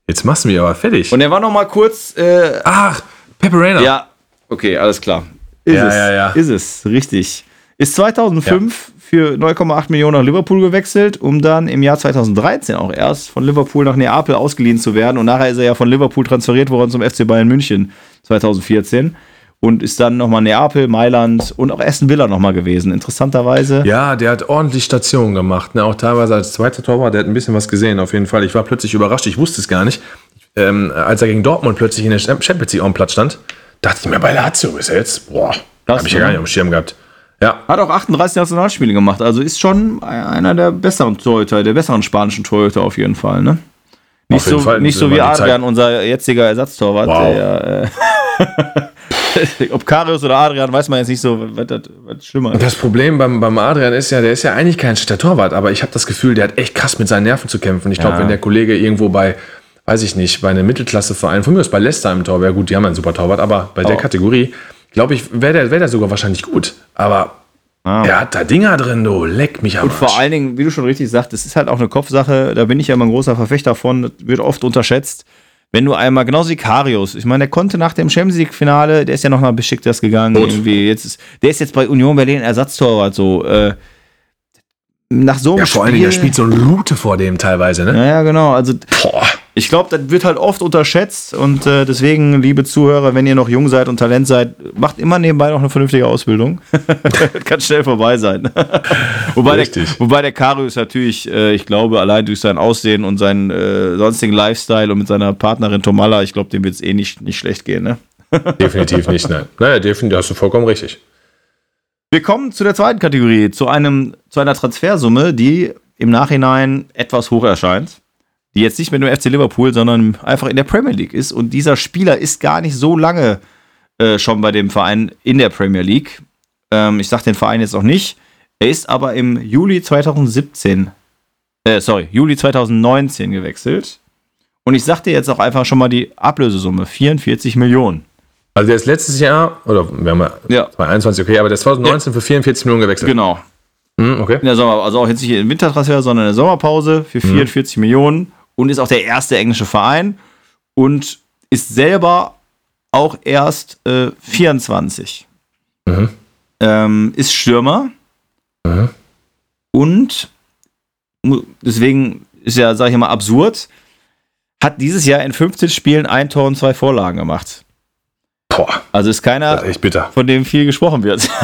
Jetzt 0.07 0.25
machst 0.25 0.45
du 0.45 0.49
mich 0.49 0.59
aber 0.61 0.75
fertig. 0.75 1.13
Und 1.13 1.21
er 1.21 1.31
war 1.31 1.41
noch 1.41 1.51
mal 1.51 1.65
kurz, 1.65 2.17
äh, 2.17 2.61
Ach, 2.65 3.01
Pepperina. 3.39 3.81
ja, 3.81 4.09
okay, 4.49 4.77
alles 4.77 5.01
klar. 5.01 5.25
Ist 5.65 5.75
Ja, 5.75 5.89
es, 5.89 5.95
ja, 5.95 6.13
ja. 6.13 6.31
ist 6.31 6.49
es, 6.49 6.87
richtig. 6.87 7.45
Ist 7.79 7.95
2005 7.95 8.93
für 8.99 9.35
9,8 9.35 9.87
Millionen 9.89 10.19
nach 10.19 10.25
Liverpool 10.25 10.61
gewechselt, 10.61 11.21
um 11.21 11.41
dann 11.41 11.67
im 11.67 11.83
Jahr 11.83 11.99
2013 11.99 12.77
auch 12.77 12.93
erst 12.93 13.31
von 13.31 13.43
Liverpool 13.43 13.85
nach 13.85 13.97
Neapel 13.97 14.35
ausgeliehen 14.35 14.79
zu 14.79 14.95
werden. 14.95 15.19
Und 15.19 15.27
nachher 15.27 15.49
ist 15.49 15.59
er 15.59 15.65
ja 15.65 15.75
von 15.75 15.89
Liverpool 15.89 16.25
transferiert 16.25 16.71
worden 16.71 16.91
zum 16.91 17.03
FC 17.03 17.27
Bayern 17.27 17.49
München 17.49 17.93
2014 18.23 19.17
und 19.61 19.83
ist 19.83 20.01
dann 20.01 20.17
nochmal 20.17 20.43
Neapel, 20.43 20.89
Mailand 20.89 21.53
und 21.57 21.71
auch 21.71 21.81
Aston 21.81 22.09
Villa 22.09 22.27
nochmal 22.27 22.53
gewesen. 22.53 22.93
Interessanterweise. 22.93 23.83
Ja, 23.85 24.17
der 24.17 24.31
hat 24.31 24.49
ordentlich 24.49 24.85
Stationen 24.85 25.35
gemacht. 25.35 25.75
Ne? 25.75 25.85
Auch 25.85 25.95
teilweise 25.95 26.35
als 26.35 26.53
zweiter 26.53 26.83
Torwart, 26.83 27.15
der 27.15 27.21
hat 27.21 27.27
ein 27.27 27.35
bisschen 27.35 27.55
was 27.55 27.69
gesehen, 27.69 27.99
auf 27.99 28.13
jeden 28.13 28.27
Fall. 28.27 28.45
Ich 28.45 28.55
war 28.55 28.63
plötzlich 28.63 28.95
überrascht, 28.95 29.27
ich 29.27 29.39
wusste 29.39 29.61
es 29.61 29.69
gar 29.69 29.85
nicht. 29.85 30.01
Ähm, 30.57 30.93
als 30.95 31.23
er 31.23 31.29
gegen 31.29 31.43
Dortmund 31.43 31.77
plötzlich 31.77 32.05
in 32.05 32.11
der 32.11 32.19
Champions 32.19 32.73
League 32.73 32.83
auf 32.83 32.89
dem 32.89 32.95
Platz 32.95 33.13
stand, 33.13 33.39
dachte 33.81 34.01
ich 34.03 34.09
mir, 34.09 34.19
bei 34.21 34.33
Lazio 34.33 34.77
ist 34.77 34.89
er 34.89 34.97
jetzt, 34.99 35.31
boah, 35.33 35.55
habe 35.89 36.07
ich 36.07 36.13
ja 36.13 36.21
gar 36.21 36.29
nicht 36.29 36.39
auf 36.39 36.45
dem 36.45 36.47
Schirm 36.47 36.71
gehabt. 36.71 36.95
Ja, 37.43 37.61
Hat 37.67 37.79
auch 37.79 37.89
38 37.89 38.37
Nationalspiele 38.37 38.93
gemacht, 38.93 39.23
also 39.23 39.41
ist 39.41 39.59
schon 39.59 40.03
einer 40.03 40.55
der 40.55 40.71
besseren 40.73 41.17
Torhüter, 41.17 41.63
der 41.63 41.73
besseren 41.73 42.03
spanischen 42.03 42.45
Torhüter 42.45 42.83
auf 42.83 42.99
jeden 42.99 43.15
Fall, 43.15 43.43
ne? 43.43 43.59
Nicht 44.29 44.45
so, 44.45 44.61
Fall. 44.61 44.81
nicht 44.81 44.97
so 44.97 45.11
wie 45.11 45.21
Adrian, 45.21 45.63
unser 45.65 46.05
jetziger 46.05 46.45
Ersatztorwart. 46.45 47.09
Wow. 47.09 47.35
Der, 47.35 47.91
äh, 48.39 49.67
ob 49.73 49.85
Karius 49.85 50.23
oder 50.23 50.37
Adrian, 50.37 50.73
weiß 50.73 50.89
man 50.89 51.01
jetzt 51.01 51.09
nicht 51.09 51.21
so, 51.21 51.49
was, 51.57 51.67
das, 51.67 51.81
was 52.05 52.25
schlimmer 52.25 52.53
ist. 52.55 52.63
Das 52.63 52.77
Problem 52.77 53.19
beim, 53.19 53.41
beim 53.41 53.59
Adrian 53.59 53.93
ist 53.93 54.11
ja, 54.11 54.21
der 54.21 54.31
ist 54.31 54.45
ja 54.45 54.55
eigentlich 54.55 54.79
kein 54.79 54.95
Torwart, 54.95 55.53
aber 55.53 55.73
ich 55.73 55.83
habe 55.83 55.91
das 55.93 56.07
Gefühl, 56.07 56.35
der 56.35 56.45
hat 56.45 56.59
echt 56.59 56.77
krass 56.77 57.01
mit 57.01 57.09
seinen 57.09 57.25
Nerven 57.25 57.49
zu 57.49 57.59
kämpfen. 57.59 57.91
Ich 57.91 57.99
glaube, 57.99 58.15
Ja. 58.17 58.21
wenn 58.21 58.29
der 58.29 58.39
Kollege 58.39 58.77
irgendwo 58.77 59.09
bei, 59.09 59.35
weiß 59.91 60.03
ich 60.05 60.15
nicht, 60.15 60.41
bei 60.41 60.49
einem 60.51 60.67
Mittelklasseverein, 60.67 61.43
von 61.43 61.53
mir 61.55 61.61
aus 61.61 61.69
bei 61.69 61.81
Leicester 61.81 62.13
im 62.13 62.23
Tor 62.23 62.41
wäre 62.41 62.55
gut, 62.55 62.71
die 62.71 62.77
haben 62.77 62.85
einen 62.85 62.95
super 62.95 63.13
Torwart, 63.13 63.41
aber 63.41 63.71
bei 63.75 63.83
der 63.83 63.97
Oh. 63.97 63.99
Kategorie, 63.99 64.55
glaube 64.93 65.15
ich, 65.15 65.25
wäre 65.33 65.53
der, 65.53 65.71
wär 65.73 65.81
der 65.81 65.89
sogar 65.89 66.11
wahrscheinlich 66.11 66.43
gut. 66.43 66.75
Aber 66.95 67.33
Ah. 67.83 68.05
er 68.07 68.21
hat 68.21 68.35
da 68.37 68.45
Dinger 68.45 68.77
drin, 68.77 69.03
du, 69.03 69.25
leck 69.25 69.63
mich 69.65 69.79
am 69.79 69.85
Und 69.85 69.93
vor 69.93 70.17
allen 70.17 70.31
Dingen, 70.31 70.59
wie 70.59 70.63
du 70.65 70.71
schon 70.71 70.85
richtig 70.85 71.11
sagst, 71.11 71.33
es 71.33 71.45
ist 71.45 71.57
halt 71.57 71.67
auch 71.69 71.79
eine 71.81 71.89
Kopfsache, 71.89 72.55
da 72.55 72.67
bin 72.67 72.79
ich 72.79 72.87
ja 72.89 72.95
immer 72.95 73.07
ein 73.07 73.11
großer 73.11 73.35
Verfechter 73.35 73.75
von, 73.75 74.03
das 74.03 74.13
wird 74.23 74.39
oft 74.39 74.63
unterschätzt. 74.63 75.25
Wenn 75.73 75.85
du 75.87 75.95
einmal, 75.95 76.25
genauso 76.25 76.51
wie 76.51 76.57
Karius, 76.57 77.17
ich 77.17 77.25
meine, 77.25 77.43
der 77.45 77.49
konnte 77.49 77.77
nach 77.79 77.93
dem 77.95 78.11
Champions 78.11 78.37
League-Finale, 78.39 79.05
der 79.07 79.15
ist 79.17 79.25
ja 79.25 79.31
noch 79.31 79.41
nach 79.41 79.53
Besiktas 79.53 80.01
gegangen, 80.01 80.35
Gut. 80.37 80.51
irgendwie, 80.51 80.87
jetzt 80.87 81.05
ist, 81.05 81.21
der 81.43 81.51
ist 81.51 81.59
jetzt 81.59 81.73
bei 81.75 81.89
Union 81.89 82.15
Berlin 82.15 82.43
Ersatztorwart, 82.43 83.15
so, 83.15 83.45
äh, 83.45 83.75
nach 85.09 85.39
so 85.39 85.53
einem 85.53 85.59
Ja, 85.61 85.67
vor 85.67 85.85
allen 85.85 85.95
Dingen, 85.95 86.05
da 86.05 86.13
spielt 86.13 86.35
so 86.37 86.45
ein 86.45 86.53
Lute 86.53 86.95
vor 86.97 87.17
dem 87.17 87.39
teilweise, 87.39 87.85
ne? 87.85 87.97
Ja, 87.97 88.05
ja, 88.05 88.23
genau. 88.23 88.53
Also 88.53 88.75
Boah. 89.03 89.27
Ich 89.55 89.69
glaube, 89.69 89.89
das 89.91 90.11
wird 90.11 90.25
halt 90.25 90.37
oft 90.37 90.63
unterschätzt 90.63 91.35
und 91.35 91.67
äh, 91.67 91.85
deswegen, 91.85 92.41
liebe 92.41 92.63
Zuhörer, 92.63 93.15
wenn 93.15 93.27
ihr 93.27 93.35
noch 93.35 93.49
jung 93.49 93.69
seid 93.69 93.89
und 93.89 93.97
Talent 93.97 94.29
seid, 94.29 94.55
macht 94.79 94.99
immer 94.99 95.19
nebenbei 95.19 95.51
noch 95.51 95.59
eine 95.59 95.69
vernünftige 95.69 96.07
Ausbildung. 96.07 96.61
Kann 97.45 97.61
schnell 97.61 97.83
vorbei 97.83 98.17
sein. 98.17 98.49
wobei, 99.35 99.53
der, 99.53 99.61
Richtig. 99.63 99.99
wobei 99.99 100.23
der 100.23 100.33
Karius 100.33 100.77
natürlich, 100.77 101.31
äh, 101.31 101.53
ich 101.53 101.67
glaube, 101.67 102.01
allein 102.01 102.25
durch 102.27 102.41
sein 102.41 102.59
Aussehen 102.59 103.05
und 103.05 103.19
seinen 103.19 103.51
äh, 103.51 103.97
sonstigen 103.97 104.33
Lifestyle 104.33 104.93
und 104.93 104.99
mit 104.99 105.09
seiner 105.09 105.33
Partnerin 105.33 105.83
Tomala, 105.83 106.23
ich 106.23 106.33
glaube, 106.33 106.51
dem 106.51 106.63
wird 106.63 106.75
es 106.75 106.81
eh 106.81 106.95
nicht, 106.95 107.21
nicht 107.21 107.39
schlecht 107.39 107.65
gehen. 107.65 107.83
Ne? 107.83 107.99
Definitiv 108.61 109.09
nicht, 109.09 109.29
nein. 109.29 109.47
Naja, 109.59 109.81
definitiv, 109.81 110.19
hast 110.19 110.31
du 110.31 110.35
vollkommen 110.35 110.67
richtig. 110.67 110.99
Wir 112.13 112.23
kommen 112.23 112.53
zu 112.53 112.63
der 112.63 112.75
zweiten 112.75 113.01
Kategorie, 113.01 113.51
zu, 113.51 113.67
einem, 113.67 114.15
zu 114.29 114.41
einer 114.41 114.55
Transfersumme, 114.55 115.35
die 115.35 115.73
im 115.97 116.11
Nachhinein 116.11 116.87
etwas 116.93 117.31
hoch 117.31 117.45
erscheint. 117.45 118.00
Die 118.55 118.63
jetzt 118.63 118.79
nicht 118.79 118.91
mit 118.91 119.03
dem 119.03 119.15
FC 119.15 119.27
Liverpool, 119.27 119.73
sondern 119.73 120.17
einfach 120.23 120.49
in 120.49 120.57
der 120.57 120.65
Premier 120.65 120.93
League 120.93 121.15
ist. 121.15 121.31
Und 121.33 121.51
dieser 121.51 121.77
Spieler 121.77 122.19
ist 122.19 122.41
gar 122.41 122.61
nicht 122.61 122.75
so 122.75 122.97
lange 122.97 123.41
äh, 123.99 124.19
schon 124.19 124.41
bei 124.41 124.51
dem 124.51 124.71
Verein 124.71 125.13
in 125.23 125.39
der 125.39 125.51
Premier 125.51 125.83
League. 125.83 126.21
Ähm, 126.73 126.99
ich 127.01 127.09
sage 127.09 127.25
den 127.25 127.35
Verein 127.35 127.61
jetzt 127.61 127.75
auch 127.75 127.83
nicht. 127.83 128.17
Er 128.59 128.69
ist 128.69 128.89
aber 128.89 129.15
im 129.15 129.41
Juli 129.41 129.83
2017, 129.83 130.91
äh, 131.65 131.81
sorry, 131.81 132.09
Juli 132.11 132.37
2019 132.37 133.31
gewechselt. 133.31 134.01
Und 134.65 134.75
ich 134.75 134.85
sag 134.85 135.01
dir 135.03 135.13
jetzt 135.13 135.31
auch 135.31 135.39
einfach 135.39 135.65
schon 135.65 135.79
mal 135.79 135.89
die 135.89 136.11
Ablösesumme: 136.17 136.87
44 136.87 137.57
Millionen. 137.57 138.05
Also 138.55 138.67
der 138.67 138.77
ist 138.77 138.87
letztes 138.87 139.21
Jahr, 139.21 139.61
oder 139.65 139.89
wir 139.91 140.11
haben 140.11 140.21
Ja. 140.49 140.71
2021, 140.71 141.25
okay, 141.25 141.39
aber 141.39 141.49
der 141.49 141.55
ist 141.55 141.63
2019 141.63 142.13
für 142.13 142.21
44 142.21 142.65
Millionen 142.67 142.83
gewechselt. 142.83 143.09
Genau. 143.09 143.39
Hm, 143.99 144.21
okay. 144.21 144.39
In 144.41 144.47
der 144.47 144.57
Sommer, 144.57 144.83
also 144.83 145.01
auch 145.01 145.09
jetzt 145.09 145.23
nicht 145.23 145.31
im 145.31 145.49
Wintertransfer, 145.49 146.03
sondern 146.03 146.25
in 146.27 146.29
der 146.29 146.35
Sommerpause 146.35 147.05
für 147.05 147.21
44 147.21 147.77
Millionen 147.77 148.33
und 148.57 148.69
ist 148.69 148.79
auch 148.79 148.89
der 148.89 149.05
erste 149.05 149.37
englische 149.39 149.67
Verein 149.67 150.19
und 150.75 151.19
ist 151.51 151.69
selber 151.75 152.35
auch 152.93 153.19
erst 153.25 153.79
äh, 153.87 154.11
24. 154.21 155.27
Mhm. 155.87 156.09
Ähm, 156.61 157.13
ist 157.17 157.33
Stürmer 157.35 157.91
Mhm. 158.67 158.91
und 159.73 160.29
deswegen 161.63 162.27
ist 162.45 162.59
ja, 162.59 162.75
sag 162.75 162.91
ich 162.91 162.97
mal, 162.97 163.09
absurd, 163.09 163.69
hat 164.63 164.81
dieses 164.81 165.07
Jahr 165.07 165.23
in 165.23 165.33
15 165.33 165.71
Spielen 165.71 166.05
ein 166.07 166.29
Tor 166.29 166.47
und 166.47 166.57
zwei 166.57 166.75
Vorlagen 166.75 167.17
gemacht. 167.17 167.65
Boah, 168.49 168.83
Also 168.93 169.09
ist 169.09 169.23
keiner, 169.23 169.63
ist 169.63 169.81
von 170.13 170.27
dem 170.27 170.45
viel 170.45 170.67
gesprochen 170.67 171.03
wird. 171.03 171.29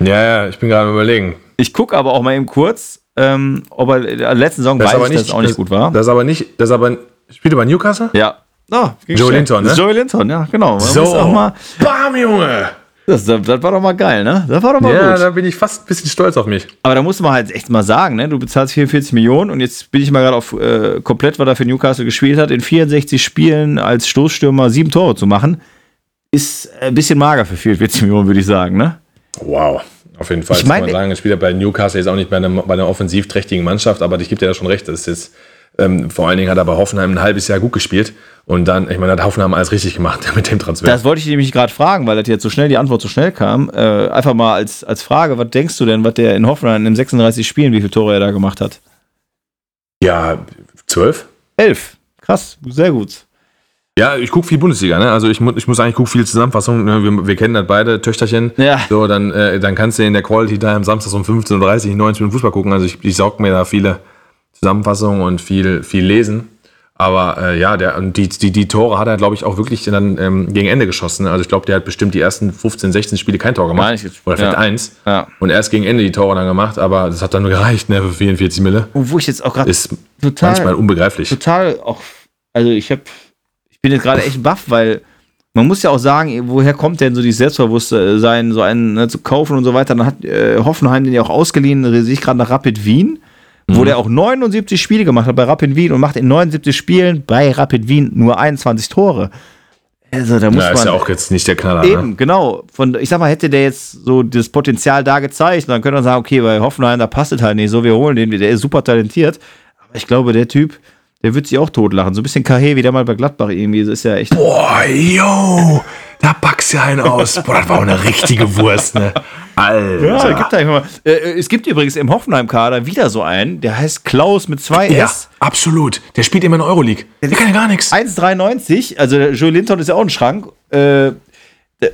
Ja, 0.00 0.22
ja, 0.22 0.48
ich 0.48 0.58
bin 0.58 0.68
gerade 0.68 0.86
am 0.88 0.94
überlegen. 0.94 1.34
Ich 1.56 1.72
gucke 1.72 1.96
aber 1.96 2.12
auch 2.12 2.22
mal 2.22 2.34
eben 2.36 2.46
kurz, 2.46 3.00
ähm, 3.18 3.62
ob 3.70 3.90
er 3.90 4.08
in 4.08 4.18
der 4.18 4.34
letzten 4.34 4.62
Saison 4.62 4.78
Das 4.78 4.88
weiß 4.88 4.94
aber 4.94 5.04
ich, 5.04 5.10
nicht, 5.10 5.20
dass 5.20 5.28
es 5.28 5.34
auch 5.34 5.40
nicht 5.40 5.50
das, 5.50 5.56
gut 5.56 5.70
war. 5.70 5.90
Das 5.90 6.08
aber 6.08 6.24
nicht, 6.24 6.46
das 6.58 6.70
aber, 6.70 6.96
spielt 7.30 7.54
er 7.54 7.56
bei 7.56 7.64
Newcastle? 7.64 8.10
Ja. 8.12 8.38
Oh, 8.70 8.90
Joe 9.06 9.16
schnell. 9.16 9.32
Linton, 9.32 9.64
ne? 9.64 9.72
Joey 9.72 9.94
Linton, 9.94 10.28
ja, 10.28 10.46
genau. 10.50 10.78
So. 10.78 11.02
mal, 11.32 11.54
Bam, 11.82 12.16
Junge! 12.16 12.68
das, 13.06 13.24
das 13.24 13.46
war 13.46 13.72
doch 13.72 13.80
mal 13.80 13.96
geil, 13.96 14.22
ne? 14.22 14.44
Das 14.46 14.62
war 14.62 14.74
doch 14.74 14.80
mal 14.80 14.92
Ja, 14.94 15.12
gut. 15.12 15.20
da 15.22 15.30
bin 15.30 15.46
ich 15.46 15.54
fast 15.56 15.82
ein 15.82 15.86
bisschen 15.86 16.10
stolz 16.10 16.36
auf 16.36 16.44
mich. 16.44 16.66
Aber 16.82 16.94
da 16.94 17.00
muss 17.02 17.18
man 17.20 17.32
halt 17.32 17.50
echt 17.50 17.70
mal 17.70 17.82
sagen, 17.82 18.16
ne? 18.16 18.28
Du 18.28 18.38
bezahlst 18.38 18.74
44 18.74 19.14
Millionen 19.14 19.50
und 19.50 19.60
jetzt 19.60 19.90
bin 19.90 20.02
ich 20.02 20.10
mal 20.10 20.20
gerade 20.20 20.36
auf 20.36 20.52
äh, 20.52 21.00
komplett, 21.00 21.38
was 21.38 21.48
er 21.48 21.56
für 21.56 21.64
Newcastle 21.64 22.04
gespielt 22.04 22.38
hat, 22.38 22.50
in 22.50 22.60
64 22.60 23.22
Spielen 23.22 23.78
als 23.78 24.06
Stoßstürmer 24.06 24.68
sieben 24.68 24.90
Tore 24.90 25.14
zu 25.14 25.26
machen, 25.26 25.62
ist 26.30 26.70
ein 26.82 26.94
bisschen 26.94 27.18
mager 27.18 27.46
für 27.46 27.56
44 27.56 28.02
Millionen, 28.02 28.26
würde 28.26 28.40
ich 28.40 28.46
sagen, 28.46 28.76
ne? 28.76 28.98
Wow. 29.40 29.80
Auf 30.18 30.30
jeden 30.30 30.42
Fall. 30.42 30.56
Ich 30.56 30.66
meine- 30.66 30.86
kann 30.86 30.92
man 30.92 31.00
sagen, 31.02 31.16
spielt 31.16 31.32
er 31.34 31.36
bei 31.38 31.52
Newcastle 31.52 32.00
jetzt 32.00 32.08
auch 32.08 32.16
nicht 32.16 32.30
bei 32.30 32.36
einer, 32.36 32.48
bei 32.50 32.74
einer 32.74 32.88
offensivträchtigen 32.88 33.64
Mannschaft, 33.64 34.02
aber 34.02 34.18
ich 34.20 34.28
gebe 34.28 34.38
dir 34.38 34.46
da 34.48 34.54
schon 34.54 34.66
recht. 34.66 34.88
Das 34.88 35.00
ist 35.00 35.06
jetzt, 35.06 35.34
ähm, 35.78 36.10
vor 36.10 36.28
allen 36.28 36.38
Dingen 36.38 36.50
hat 36.50 36.58
er 36.58 36.64
bei 36.64 36.76
Hoffenheim 36.76 37.12
ein 37.12 37.20
halbes 37.22 37.46
Jahr 37.48 37.60
gut 37.60 37.72
gespielt 37.72 38.12
und 38.44 38.64
dann, 38.66 38.90
ich 38.90 38.98
meine, 38.98 39.12
hat 39.12 39.22
Hoffenheim 39.22 39.54
alles 39.54 39.70
richtig 39.70 39.94
gemacht 39.94 40.20
mit 40.34 40.50
dem 40.50 40.58
Transfer. 40.58 40.86
Das 40.86 41.04
wollte 41.04 41.20
ich 41.20 41.26
nämlich 41.26 41.52
gerade 41.52 41.72
fragen, 41.72 42.06
weil 42.06 42.16
das 42.16 42.26
jetzt 42.26 42.42
so 42.42 42.50
schnell, 42.50 42.68
die 42.68 42.76
Antwort 42.78 43.00
so 43.00 43.08
schnell 43.08 43.30
kam. 43.30 43.70
Äh, 43.70 44.08
einfach 44.08 44.34
mal 44.34 44.54
als, 44.54 44.82
als 44.82 45.02
Frage, 45.02 45.38
was 45.38 45.50
denkst 45.50 45.76
du 45.78 45.86
denn, 45.86 46.02
was 46.04 46.14
der 46.14 46.34
in 46.34 46.46
Hoffenheim 46.46 46.84
in 46.86 46.96
36 46.96 47.46
Spielen, 47.46 47.72
wie 47.72 47.78
viele 47.78 47.90
Tore 47.90 48.14
er 48.14 48.20
da 48.20 48.30
gemacht 48.32 48.60
hat? 48.60 48.80
ja, 50.02 50.38
zwölf? 50.86 51.26
Elf. 51.56 51.96
Krass, 52.20 52.58
sehr 52.68 52.90
gut. 52.92 53.24
Ja, 53.98 54.16
ich 54.16 54.30
gucke 54.30 54.46
viel 54.46 54.58
Bundesliga, 54.58 54.98
ne? 54.98 55.10
Also 55.10 55.28
ich, 55.28 55.40
ich 55.40 55.66
muss 55.68 55.80
eigentlich 55.80 55.94
gucken 55.96 56.10
viel 56.12 56.24
Zusammenfassung. 56.26 56.84
Ne? 56.84 57.02
Wir, 57.02 57.26
wir 57.26 57.36
kennen 57.36 57.54
das 57.54 57.66
beide, 57.66 58.00
Töchterchen. 58.00 58.52
Ja. 58.56 58.80
So, 58.88 59.06
dann, 59.06 59.32
äh, 59.32 59.58
dann 59.58 59.74
kannst 59.74 59.98
du 59.98 60.04
in 60.04 60.12
der 60.12 60.22
Quality 60.22 60.58
da 60.58 60.76
am 60.76 60.84
Samstag 60.84 61.12
um 61.14 61.22
15.30 61.22 61.90
Uhr 61.90 61.96
90 61.96 62.20
Minuten 62.20 62.32
Fußball 62.32 62.50
gucken. 62.52 62.72
Also 62.72 62.86
ich, 62.86 62.98
ich 63.02 63.16
saug 63.16 63.40
mir 63.40 63.50
da 63.50 63.64
viele 63.64 63.98
Zusammenfassungen 64.52 65.20
und 65.22 65.40
viel, 65.40 65.82
viel 65.82 66.04
lesen. 66.04 66.48
Aber 67.00 67.38
äh, 67.40 67.58
ja, 67.60 67.76
der, 67.76 68.00
die, 68.00 68.28
die, 68.28 68.50
die 68.50 68.66
Tore 68.66 68.98
hat 68.98 69.06
er, 69.06 69.16
glaube 69.16 69.36
ich, 69.36 69.44
auch 69.44 69.56
wirklich 69.56 69.84
dann 69.84 70.18
ähm, 70.18 70.52
gegen 70.52 70.66
Ende 70.68 70.84
geschossen. 70.84 71.28
Also 71.28 71.42
ich 71.42 71.48
glaube, 71.48 71.64
der 71.64 71.76
hat 71.76 71.84
bestimmt 71.84 72.12
die 72.12 72.20
ersten 72.20 72.52
15, 72.52 72.90
16 72.90 73.18
Spiele 73.18 73.38
kein 73.38 73.54
Tor 73.54 73.68
gemacht. 73.68 74.02
Jetzt. 74.02 74.20
Oder 74.26 74.36
vielleicht 74.36 74.52
Ja. 74.54 74.58
eins. 74.58 74.96
Ja. 75.06 75.28
Und 75.38 75.50
erst 75.50 75.70
gegen 75.70 75.84
Ende 75.84 76.02
die 76.02 76.10
Tore 76.10 76.34
dann 76.34 76.46
gemacht, 76.48 76.76
aber 76.78 77.06
das 77.08 77.22
hat 77.22 77.34
dann 77.34 77.42
nur 77.42 77.52
gereicht, 77.52 77.88
ne, 77.88 78.02
für 78.02 78.12
44 78.12 78.60
Mille. 78.62 78.88
Und 78.94 79.10
wo 79.12 79.18
ich 79.18 79.28
jetzt 79.28 79.44
auch 79.44 79.54
gerade 79.54 79.70
Ist 79.70 79.90
total, 80.20 80.50
manchmal 80.54 80.74
unbegreiflich. 80.74 81.28
total 81.28 81.78
auch, 81.84 82.00
also 82.52 82.70
ich 82.70 82.90
habe, 82.90 83.02
ich 83.78 83.82
bin 83.82 83.92
jetzt 83.92 84.02
gerade 84.02 84.22
echt 84.24 84.42
baff, 84.42 84.64
weil 84.66 85.02
man 85.54 85.66
muss 85.68 85.82
ja 85.82 85.90
auch 85.90 85.98
sagen, 85.98 86.42
woher 86.48 86.74
kommt 86.74 87.00
denn 87.00 87.14
so 87.14 87.22
dieses 87.22 87.38
Selbstbewusstsein, 87.38 88.52
so 88.52 88.60
einen 88.60 88.94
ne, 88.94 89.08
zu 89.08 89.18
kaufen 89.18 89.56
und 89.56 89.62
so 89.64 89.72
weiter. 89.72 89.94
Dann 89.94 90.04
hat 90.06 90.24
äh, 90.24 90.58
Hoffenheim 90.58 91.04
den 91.04 91.12
ja 91.12 91.22
auch 91.22 91.30
ausgeliehen, 91.30 91.84
sehe 92.04 92.12
ich 92.12 92.20
gerade 92.20 92.38
nach 92.38 92.50
Rapid 92.50 92.84
Wien, 92.84 93.20
wo 93.70 93.84
der 93.84 93.98
auch 93.98 94.08
79 94.08 94.80
Spiele 94.80 95.04
gemacht 95.04 95.26
hat 95.26 95.36
bei 95.36 95.44
Rapid 95.44 95.76
Wien 95.76 95.92
und 95.92 96.00
macht 96.00 96.16
in 96.16 96.26
79 96.26 96.76
Spielen 96.76 97.22
bei 97.24 97.52
Rapid 97.52 97.86
Wien 97.88 98.10
nur 98.14 98.38
21 98.38 98.88
Tore. 98.88 99.30
Also 100.10 100.38
da 100.38 100.50
muss 100.50 100.64
Ja, 100.64 100.70
man 100.70 100.78
ist 100.78 100.84
ja 100.84 100.92
auch 100.92 101.08
jetzt 101.08 101.30
nicht 101.30 101.46
der 101.46 101.54
Knaller. 101.54 101.84
Eben, 101.84 102.10
Ne? 102.10 102.16
genau. 102.16 102.64
Von, 102.72 102.96
ich 102.98 103.08
sag 103.08 103.20
mal, 103.20 103.30
hätte 103.30 103.48
der 103.50 103.62
jetzt 103.62 103.92
so 104.04 104.22
das 104.22 104.48
Potenzial 104.48 105.04
da 105.04 105.20
gezeigt, 105.20 105.68
dann 105.68 105.82
könnte 105.82 105.96
man 105.96 106.04
sagen, 106.04 106.18
okay, 106.20 106.40
bei 106.40 106.60
Hoffenheim, 106.60 106.98
da 106.98 107.06
passt 107.06 107.32
es 107.32 107.42
halt 107.42 107.56
nicht 107.56 107.70
so, 107.70 107.84
wir 107.84 107.94
holen 107.94 108.16
den, 108.16 108.30
der 108.30 108.50
ist 108.50 108.62
super 108.62 108.82
talentiert. 108.82 109.38
Aber 109.86 109.96
ich 109.96 110.06
glaube, 110.06 110.32
der 110.32 110.48
Typ, 110.48 110.78
der 111.22 111.34
wird 111.34 111.46
sich 111.46 111.58
auch 111.58 111.70
totlachen. 111.70 112.14
So 112.14 112.20
ein 112.20 112.22
bisschen 112.22 112.44
Kahe, 112.44 112.76
wie 112.76 112.82
der 112.82 112.92
mal 112.92 113.04
bei 113.04 113.14
Gladbach 113.14 113.48
irgendwie, 113.48 113.80
das 113.80 113.88
ist 113.88 114.04
ja 114.04 114.16
echt. 114.16 114.34
Boah, 114.34 114.84
yo, 114.86 115.82
da 116.20 116.32
packst 116.32 116.74
du 116.74 116.80
einen 116.82 117.00
aus. 117.00 117.42
Boah, 117.42 117.54
das 117.54 117.68
war 117.68 117.78
auch 117.78 117.82
eine 117.82 118.02
richtige 118.04 118.56
Wurst, 118.56 118.94
ne? 118.94 119.12
Alter. 119.56 120.06
Ja, 120.28 120.32
gibt 120.38 120.52
da 120.52 120.64
mal. 120.64 120.82
Äh, 121.04 121.10
es 121.38 121.48
gibt 121.48 121.66
übrigens 121.66 121.96
im 121.96 122.10
Hoffenheim-Kader 122.10 122.86
wieder 122.86 123.10
so 123.10 123.22
einen, 123.22 123.60
der 123.60 123.76
heißt 123.76 124.04
Klaus 124.04 124.46
mit 124.46 124.60
zwei 124.60 124.88
Ja, 124.88 125.06
S. 125.06 125.28
absolut. 125.40 126.00
Der 126.14 126.22
spielt 126.22 126.44
immer 126.44 126.54
in 126.56 126.60
der 126.60 126.68
Euroleague. 126.68 127.06
Der 127.20 127.30
kann 127.30 127.48
ja 127.48 127.52
gar 127.52 127.66
nichts. 127.66 127.92
1,93, 127.92 128.98
also 128.98 129.18
der 129.18 129.32
Joe 129.32 129.50
Linton 129.50 129.80
ist 129.80 129.88
ja 129.88 129.96
auch 129.96 130.00
ein 130.02 130.10
Schrank. 130.10 130.46
Äh, 130.70 131.12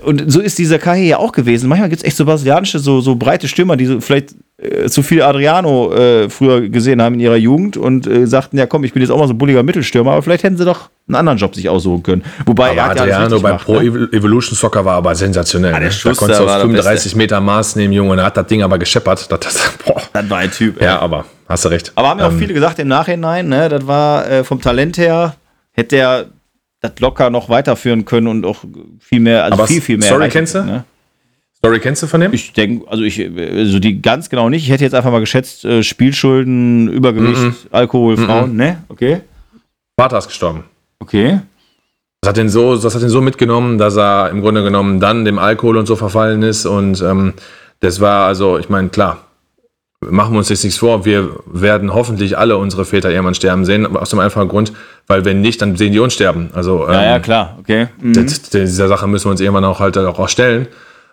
und 0.04 0.32
so 0.32 0.40
ist 0.40 0.58
dieser 0.58 0.78
Kahe 0.78 1.02
ja 1.04 1.18
auch 1.18 1.32
gewesen. 1.32 1.68
Manchmal 1.68 1.90
gibt 1.90 2.00
es 2.02 2.06
echt 2.06 2.16
so 2.16 2.24
brasilianische, 2.24 2.78
so, 2.78 3.00
so 3.02 3.16
breite 3.16 3.48
Stürmer, 3.48 3.76
die 3.76 3.84
so 3.84 4.00
vielleicht 4.00 4.34
äh, 4.56 4.88
zu 4.88 5.02
viel 5.02 5.20
Adriano 5.20 5.92
äh, 5.92 6.30
früher 6.30 6.62
gesehen 6.70 7.02
haben 7.02 7.14
in 7.14 7.20
ihrer 7.20 7.36
Jugend 7.36 7.76
und 7.76 8.06
äh, 8.06 8.26
sagten, 8.26 8.56
ja 8.56 8.64
komm, 8.66 8.84
ich 8.84 8.94
bin 8.94 9.02
jetzt 9.02 9.10
auch 9.10 9.18
mal 9.18 9.26
so 9.28 9.34
ein 9.34 9.38
bulliger 9.38 9.62
Mittelstürmer, 9.62 10.12
aber 10.12 10.22
vielleicht 10.22 10.42
hätten 10.42 10.56
sie 10.56 10.64
doch 10.64 10.88
einen 11.06 11.16
anderen 11.16 11.36
Job 11.36 11.54
sich 11.54 11.68
aussuchen 11.68 12.02
können. 12.02 12.24
Wobei 12.46 12.70
Aber 12.70 12.84
Adriano 12.92 13.24
richtig 13.26 13.42
bei 13.42 13.48
gemacht, 13.50 13.64
Pro 13.66 13.74
ne? 13.74 13.80
Evo- 13.90 14.12
Evolution 14.16 14.56
Soccer 14.56 14.84
war 14.86 14.94
aber 14.94 15.14
sensationell. 15.14 15.72
der 15.72 15.80
ne? 15.80 15.88
Da 15.90 16.12
konntest 16.14 16.40
du 16.40 16.44
auf 16.44 16.50
der 16.50 16.60
35 16.60 17.14
Meter 17.16 17.40
Maß 17.42 17.76
nehmen, 17.76 17.92
Junge, 17.92 18.12
und 18.12 18.18
er 18.20 18.24
hat 18.24 18.38
das 18.38 18.46
Ding 18.46 18.62
aber 18.62 18.78
gescheppert. 18.78 19.30
Das, 19.30 19.40
das. 19.40 19.72
Das 20.14 20.30
war 20.30 20.38
ein 20.38 20.50
Typ. 20.50 20.80
ey. 20.80 20.86
Ja, 20.86 21.00
aber 21.00 21.24
hast 21.48 21.64
du 21.64 21.68
recht. 21.70 21.92
Aber 21.96 22.08
haben 22.08 22.20
ja 22.20 22.26
auch 22.28 22.30
Ähm, 22.30 22.38
viele 22.38 22.54
gesagt 22.54 22.78
im 22.78 22.86
Nachhinein, 22.88 23.48
ne, 23.48 23.68
das 23.68 23.84
war 23.86 24.30
äh, 24.30 24.44
vom 24.44 24.60
Talent 24.62 24.96
her, 24.96 25.34
hätte 25.72 25.96
er 25.96 26.26
das 26.84 27.00
locker 27.00 27.30
noch 27.30 27.48
weiterführen 27.48 28.04
können 28.04 28.26
und 28.26 28.44
auch 28.44 28.64
viel 29.00 29.20
mehr, 29.20 29.44
also 29.44 29.54
Aber 29.54 29.66
viel, 29.66 29.80
viel 29.80 29.96
mehr. 29.98 30.08
Story 30.08 30.28
kennst 30.28 30.54
du? 30.54 30.62
Ne? 30.64 30.84
Story 31.56 31.80
kennst 31.80 32.02
du 32.02 32.06
von 32.06 32.20
dem? 32.20 32.32
Ich 32.34 32.52
denke, 32.52 32.86
also 32.90 33.02
ich, 33.04 33.18
also 33.20 33.78
die 33.78 34.02
ganz 34.02 34.28
genau 34.28 34.50
nicht. 34.50 34.64
Ich 34.64 34.70
hätte 34.70 34.84
jetzt 34.84 34.94
einfach 34.94 35.10
mal 35.10 35.20
geschätzt, 35.20 35.64
äh, 35.64 35.82
Spielschulden, 35.82 36.88
Übergewicht, 36.88 37.40
Mhm. 37.40 37.54
Alkohol, 37.70 38.16
Frauen, 38.18 38.56
ne? 38.56 38.84
Okay. 38.88 39.22
Vater 39.98 40.18
ist 40.18 40.26
gestorben. 40.28 40.64
Okay. 41.00 41.40
Das 42.20 42.30
hat 42.30 42.38
ihn 42.38 42.48
so, 42.50 42.76
das 42.76 42.94
hat 42.94 43.02
ihn 43.02 43.08
so 43.08 43.20
mitgenommen, 43.22 43.78
dass 43.78 43.96
er 43.96 44.28
im 44.30 44.42
Grunde 44.42 44.62
genommen 44.62 45.00
dann 45.00 45.24
dem 45.24 45.38
Alkohol 45.38 45.78
und 45.78 45.86
so 45.86 45.96
verfallen 45.96 46.42
ist. 46.42 46.66
Und 46.66 47.00
ähm, 47.00 47.32
das 47.80 48.00
war 48.00 48.26
also, 48.26 48.58
ich 48.58 48.68
meine, 48.68 48.88
klar, 48.90 49.18
machen 50.10 50.32
wir 50.32 50.38
uns 50.38 50.48
jetzt 50.48 50.64
nichts 50.64 50.78
vor, 50.78 51.04
wir 51.04 51.30
werden 51.46 51.92
hoffentlich 51.92 52.38
alle 52.38 52.56
unsere 52.56 52.84
Väter 52.84 53.10
irgendwann 53.10 53.34
sterben 53.34 53.64
sehen, 53.64 53.96
aus 53.96 54.10
dem 54.10 54.18
einfachen 54.18 54.48
Grund, 54.48 54.72
weil 55.06 55.24
wenn 55.24 55.40
nicht, 55.40 55.60
dann 55.62 55.76
sehen 55.76 55.92
die 55.92 55.98
uns 55.98 56.14
sterben. 56.14 56.50
Also 56.54 56.86
Ja, 56.88 57.02
ja, 57.02 57.16
ähm, 57.16 57.22
klar, 57.22 57.56
okay. 57.60 57.88
Mhm. 58.00 58.26
dieser 58.52 58.88
Sache 58.88 59.06
müssen 59.06 59.26
wir 59.26 59.30
uns 59.32 59.40
irgendwann 59.40 59.64
auch 59.64 59.80
halt 59.80 59.96
auch 59.98 60.28
stellen. 60.28 60.68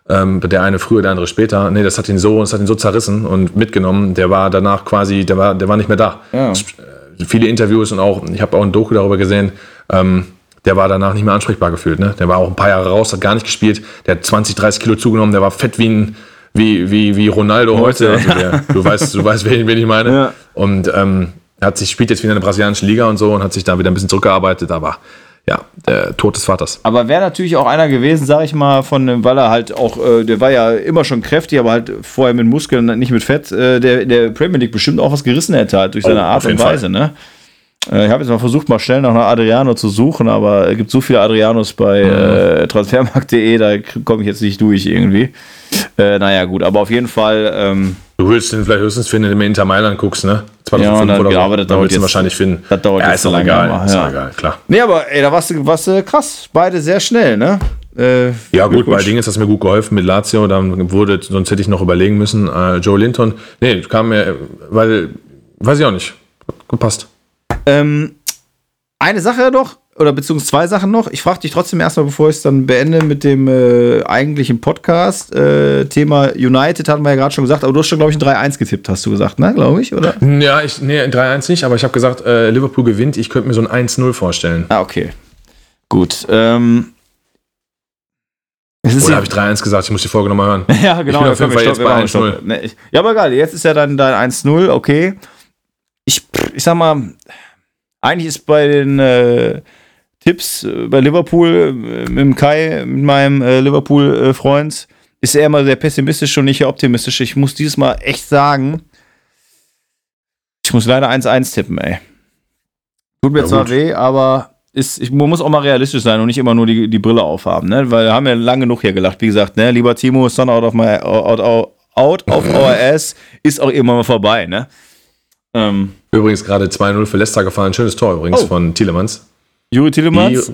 Ähm, 0.09 0.41
der 0.41 0.63
eine 0.63 0.79
früher, 0.79 1.01
der 1.01 1.11
andere 1.11 1.27
später. 1.27 1.69
Nee, 1.69 1.83
das 1.83 1.97
hat 1.97 2.09
ihn 2.09 2.17
so, 2.17 2.39
das 2.39 2.53
hat 2.53 2.59
ihn 2.59 2.67
so 2.67 2.75
zerrissen 2.75 3.25
und 3.25 3.55
mitgenommen. 3.55 4.13
Der 4.15 4.29
war 4.29 4.49
danach 4.49 4.83
quasi, 4.83 5.25
der 5.25 5.37
war, 5.37 5.53
der 5.55 5.67
war 5.67 5.77
nicht 5.77 5.89
mehr 5.89 5.97
da. 5.97 6.21
Ja. 6.31 6.51
Äh, 6.51 6.55
Viele 7.25 7.47
Interviews 7.47 7.91
und 7.91 7.99
auch, 7.99 8.23
ich 8.33 8.41
habe 8.41 8.57
auch 8.57 8.63
ein 8.63 8.71
Doku 8.71 8.95
darüber 8.95 9.17
gesehen, 9.17 9.51
ähm, 9.91 10.25
der 10.65 10.75
war 10.75 10.87
danach 10.87 11.13
nicht 11.13 11.23
mehr 11.23 11.33
ansprechbar 11.33 11.71
gefühlt. 11.71 11.99
Ne? 11.99 12.13
Der 12.19 12.27
war 12.27 12.37
auch 12.37 12.47
ein 12.47 12.55
paar 12.55 12.69
Jahre 12.69 12.89
raus, 12.89 13.13
hat 13.13 13.21
gar 13.21 13.33
nicht 13.33 13.45
gespielt. 13.45 13.83
Der 14.05 14.15
hat 14.15 14.25
20, 14.25 14.55
30 14.55 14.81
Kilo 14.81 14.95
zugenommen, 14.95 15.31
der 15.31 15.41
war 15.41 15.51
fett 15.51 15.77
wie 15.79 15.89
ein, 15.89 16.15
wie, 16.53 16.89
wie, 16.91 17.15
wie 17.15 17.27
Ronaldo 17.27 17.77
heute. 17.79 18.11
Also 18.11 18.29
der, 18.33 18.63
du 18.73 18.83
weißt, 18.83 19.13
du 19.15 19.23
weißt, 19.23 19.45
wen, 19.45 19.67
wen 19.67 19.77
ich 19.77 19.85
meine. 19.85 20.11
Ja. 20.11 20.33
Und 20.53 20.91
ähm, 20.93 21.33
er 21.59 21.67
hat 21.67 21.77
sich, 21.77 21.91
spielt 21.91 22.09
jetzt 22.09 22.23
wieder 22.23 22.33
in 22.33 22.39
der 22.39 22.45
brasilianischen 22.45 22.87
Liga 22.87 23.07
und 23.07 23.17
so 23.17 23.33
und 23.33 23.43
hat 23.43 23.53
sich 23.53 23.63
da 23.63 23.77
wieder 23.77 23.91
ein 23.91 23.93
bisschen 23.93 24.09
zurückgearbeitet, 24.09 24.71
aber 24.71 24.97
ja, 25.47 25.61
der 25.87 26.15
Tod 26.17 26.35
des 26.35 26.45
Vaters. 26.45 26.79
Aber 26.83 27.07
wäre 27.07 27.21
natürlich 27.21 27.55
auch 27.55 27.65
einer 27.65 27.87
gewesen, 27.87 28.25
sag 28.25 28.43
ich 28.43 28.53
mal, 28.53 28.83
von, 28.83 29.23
weil 29.23 29.37
er 29.37 29.49
halt 29.49 29.75
auch, 29.75 29.97
äh, 29.97 30.23
der 30.23 30.39
war 30.39 30.51
ja 30.51 30.71
immer 30.71 31.03
schon 31.03 31.21
kräftig, 31.21 31.59
aber 31.59 31.71
halt 31.71 31.91
vorher 32.03 32.33
mit 32.33 32.45
Muskeln, 32.45 32.85
nicht 32.99 33.11
mit 33.11 33.23
Fett, 33.23 33.51
äh, 33.51 33.79
der 33.79 34.05
der 34.05 34.29
Premier 34.29 34.59
League 34.59 34.71
bestimmt 34.71 34.99
auch 34.99 35.11
was 35.11 35.23
gerissen 35.23 35.55
hätte, 35.55 35.79
halt 35.79 35.95
durch 35.95 36.03
seine 36.03 36.19
Oh, 36.19 36.23
Art 36.23 36.45
und 36.45 36.59
Weise, 36.59 36.89
ne? 36.89 37.11
Äh, 37.89 38.05
Ich 38.05 38.11
habe 38.11 38.23
jetzt 38.23 38.29
mal 38.29 38.39
versucht, 38.39 38.69
mal 38.69 38.79
schnell 38.79 39.01
nach 39.01 39.09
einer 39.11 39.25
Adriano 39.25 39.73
zu 39.73 39.89
suchen, 39.89 40.27
aber 40.27 40.69
es 40.69 40.77
gibt 40.77 40.91
so 40.91 41.01
viele 41.01 41.19
Adrianos 41.21 41.73
bei 41.73 42.01
äh, 42.01 42.67
transfermarkt.de, 42.67 43.57
da 43.57 43.77
komme 44.03 44.21
ich 44.23 44.27
jetzt 44.27 44.41
nicht 44.41 44.59
durch 44.61 44.85
irgendwie. 44.85 45.29
Äh, 45.97 46.19
naja, 46.19 46.45
gut, 46.45 46.63
aber 46.63 46.81
auf 46.81 46.91
jeden 46.91 47.07
Fall, 47.07 47.51
ähm, 47.55 47.95
Du 48.17 48.29
willst 48.29 48.53
den 48.53 48.63
vielleicht 48.65 48.81
höchstens 48.81 49.07
finden, 49.07 49.31
wenn 49.31 49.39
du 49.39 49.45
in 49.45 49.51
Inter 49.51 49.65
Mailand 49.65 49.97
guckst, 49.97 50.25
ne? 50.25 50.43
2005 50.65 50.83
Ja, 50.95 51.01
und 51.01 51.07
dann- 51.07 51.19
oder 51.21 51.31
ja, 51.31 51.39
aber 51.43 51.57
das 51.57 51.65
da 51.67 51.73
dauert 51.73 51.83
willst 51.85 51.91
du 51.95 51.95
ihn 51.95 52.01
jetzt- 52.01 52.01
wahrscheinlich 52.03 52.35
finden. 52.35 52.63
das 52.69 52.81
dauert 52.81 53.01
ja, 53.01 53.07
jetzt 53.07 53.15
ist 53.15 53.21
so 53.23 53.31
lange, 53.31 53.43
egal. 53.45 53.69
aber, 53.71 53.85
Ist 53.85 53.93
ja. 53.95 54.03
doch 54.03 54.09
egal, 54.11 54.31
klar. 54.37 54.57
nee, 54.67 54.79
aber 54.79 55.11
ey, 55.11 55.21
da 55.23 55.31
warst 55.31 55.49
du, 55.49 55.65
warst 55.65 55.87
du 55.87 56.03
krass, 56.03 56.47
beide 56.53 56.79
sehr 56.81 56.99
schnell, 56.99 57.35
ne? 57.37 57.57
Äh, 57.97 58.29
Ja, 58.55 58.67
gut, 58.67 58.85
bei. 58.85 59.01
Ding 59.01 59.17
ist 59.17 59.27
das 59.27 59.37
mir 59.39 59.47
gut 59.47 59.59
geholfen 59.59 59.95
mit 59.95 60.05
Lazio. 60.05 60.45
Dann 60.47 60.91
wurde, 60.91 61.19
sonst 61.21 61.49
hätte 61.51 61.61
ich 61.61 61.67
noch 61.67 61.81
überlegen 61.81 62.17
müssen. 62.17 62.47
Äh, 62.47 62.77
Joe 62.77 62.97
Linton. 62.97 63.33
Nee, 63.59 63.81
kam 63.81 64.09
mir, 64.09 64.35
weil, 64.69 65.09
weiß 65.59 65.79
ich 65.79 65.85
auch 65.85 65.91
nicht. 65.91 66.13
Gepasst. 66.69 67.07
Ähm, 67.65 68.15
eine 68.99 69.21
Sache 69.21 69.51
noch, 69.51 69.77
oder 69.95 70.13
beziehungsweise 70.13 70.49
zwei 70.49 70.67
Sachen 70.67 70.91
noch. 70.91 71.09
Ich 71.11 71.21
frage 71.21 71.41
dich 71.41 71.51
trotzdem 71.51 71.79
erstmal, 71.79 72.05
bevor 72.05 72.29
ich 72.29 72.37
es 72.37 72.41
dann 72.41 72.65
beende 72.65 73.03
mit 73.03 73.23
dem 73.23 73.47
äh, 73.47 74.03
eigentlichen 74.03 74.61
Podcast. 74.61 75.33
Äh, 75.35 75.85
Thema 75.85 76.31
United 76.35 76.87
hatten 76.87 77.03
wir 77.03 77.11
ja 77.11 77.15
gerade 77.15 77.33
schon 77.33 77.43
gesagt, 77.43 77.63
aber 77.63 77.73
du 77.73 77.79
hast 77.79 77.87
schon, 77.87 77.99
glaube 77.99 78.11
ich, 78.11 78.17
ein 78.17 78.51
3-1 78.51 78.57
getippt, 78.57 78.89
hast 78.89 79.05
du 79.05 79.11
gesagt, 79.11 79.39
ne, 79.39 79.53
glaube 79.53 79.81
ich, 79.81 79.93
oder? 79.93 80.15
Ja, 80.21 80.61
ich, 80.61 80.81
nee, 80.81 81.01
3-1 81.01 81.51
nicht, 81.51 81.63
aber 81.63 81.75
ich 81.75 81.83
habe 81.83 81.93
gesagt, 81.93 82.25
äh, 82.25 82.49
Liverpool 82.49 82.83
gewinnt. 82.83 83.17
Ich 83.17 83.29
könnte 83.29 83.47
mir 83.47 83.53
so 83.53 83.67
ein 83.67 83.87
1-0 83.87 84.13
vorstellen. 84.13 84.65
Ah, 84.69 84.81
okay. 84.81 85.11
Gut. 85.89 86.25
Ähm, 86.29 86.93
Oder 88.85 89.15
habe 89.15 89.25
ich 89.25 89.31
3-1 89.31 89.61
gesagt? 89.61 89.83
Ich 89.85 89.91
muss 89.91 90.01
die 90.01 90.07
Folge 90.07 90.29
nochmal 90.29 90.47
hören. 90.47 90.65
ja, 90.81 91.01
genau. 91.01 91.19
Ich 91.19 91.23
bin 91.23 91.31
auf 91.31 91.39
jeden 91.39 91.51
Fall 91.51 91.63
jetzt 91.65 91.83
bei 91.83 92.03
1-0. 92.03 92.39
Nee, 92.43 92.71
ja, 92.91 93.01
aber 93.01 93.11
egal, 93.11 93.33
jetzt 93.33 93.53
ist 93.53 93.65
ja 93.65 93.73
dann 93.73 93.97
dein 93.97 94.31
1-0, 94.31 94.69
okay. 94.69 95.15
Ich, 96.05 96.25
ich 96.53 96.63
sag 96.63 96.75
mal, 96.75 97.13
eigentlich 98.01 98.27
ist 98.27 98.45
bei 98.45 98.67
den 98.67 98.99
äh, 98.99 99.61
Tipps 100.19 100.63
äh, 100.63 100.87
bei 100.87 100.99
Liverpool 100.99 101.47
äh, 101.49 102.09
mit 102.09 102.17
dem 102.19 102.35
Kai, 102.35 102.83
mit 102.85 103.03
meinem 103.03 103.41
äh, 103.41 103.59
Liverpool-Freund, 103.59 104.87
ist 105.21 105.35
er 105.35 105.45
immer 105.45 105.63
sehr 105.63 105.75
pessimistisch 105.75 106.37
und 106.37 106.45
nicht 106.45 106.65
optimistisch. 106.65 107.21
Ich 107.21 107.35
muss 107.35 107.53
dieses 107.55 107.77
Mal 107.77 107.95
echt 108.01 108.27
sagen, 108.27 108.81
ich 110.65 110.73
muss 110.73 110.85
leider 110.85 111.09
1-1 111.09 111.53
tippen, 111.53 111.77
ey. 111.79 111.97
Tut 113.21 113.33
mir 113.33 113.39
Ja, 113.41 113.45
zwar 113.45 113.63
gut. 113.65 113.71
weh, 113.71 113.93
aber 113.93 114.55
ist, 114.73 114.99
ich, 115.01 115.11
man 115.11 115.29
muss 115.29 115.41
auch 115.41 115.49
mal 115.49 115.59
realistisch 115.61 116.01
sein 116.01 116.19
und 116.19 116.27
nicht 116.27 116.37
immer 116.37 116.53
nur 116.55 116.65
die, 116.65 116.87
die 116.87 116.99
Brille 116.99 117.21
aufhaben, 117.21 117.67
ne? 117.69 117.89
Weil 117.91 118.05
wir 118.05 118.13
haben 118.13 118.25
ja 118.25 118.33
lange 118.33 118.61
genug 118.61 118.81
hier 118.81 118.93
gelacht. 118.93 119.21
Wie 119.21 119.27
gesagt, 119.27 119.57
ne, 119.57 119.69
lieber 119.71 119.93
Timo, 119.95 120.29
Son 120.29 120.49
out 120.49 120.63
of 120.63 120.73
my 120.73 120.97
out, 120.99 121.39
out, 121.39 121.73
out 121.95 122.27
of 122.31 122.47
our 122.55 122.69
ass 122.73 123.15
ist 123.43 123.59
auch 123.59 123.69
irgendwann 123.69 123.97
mal 123.97 124.03
vorbei, 124.03 124.45
ne? 124.47 124.67
Ähm, 125.53 125.93
Übrigens 126.11 126.43
gerade 126.45 126.65
2-0 126.65 127.05
für 127.05 127.17
Leicester 127.17 127.43
gefallen. 127.43 127.73
Schönes 127.73 127.95
Tor 127.95 128.15
übrigens 128.15 128.43
Oh. 128.43 128.47
von 128.47 128.73
Tielemans. 128.73 129.25
Juri 129.73 129.89
Die, 129.91 129.95
Tillemans? 130.01 130.51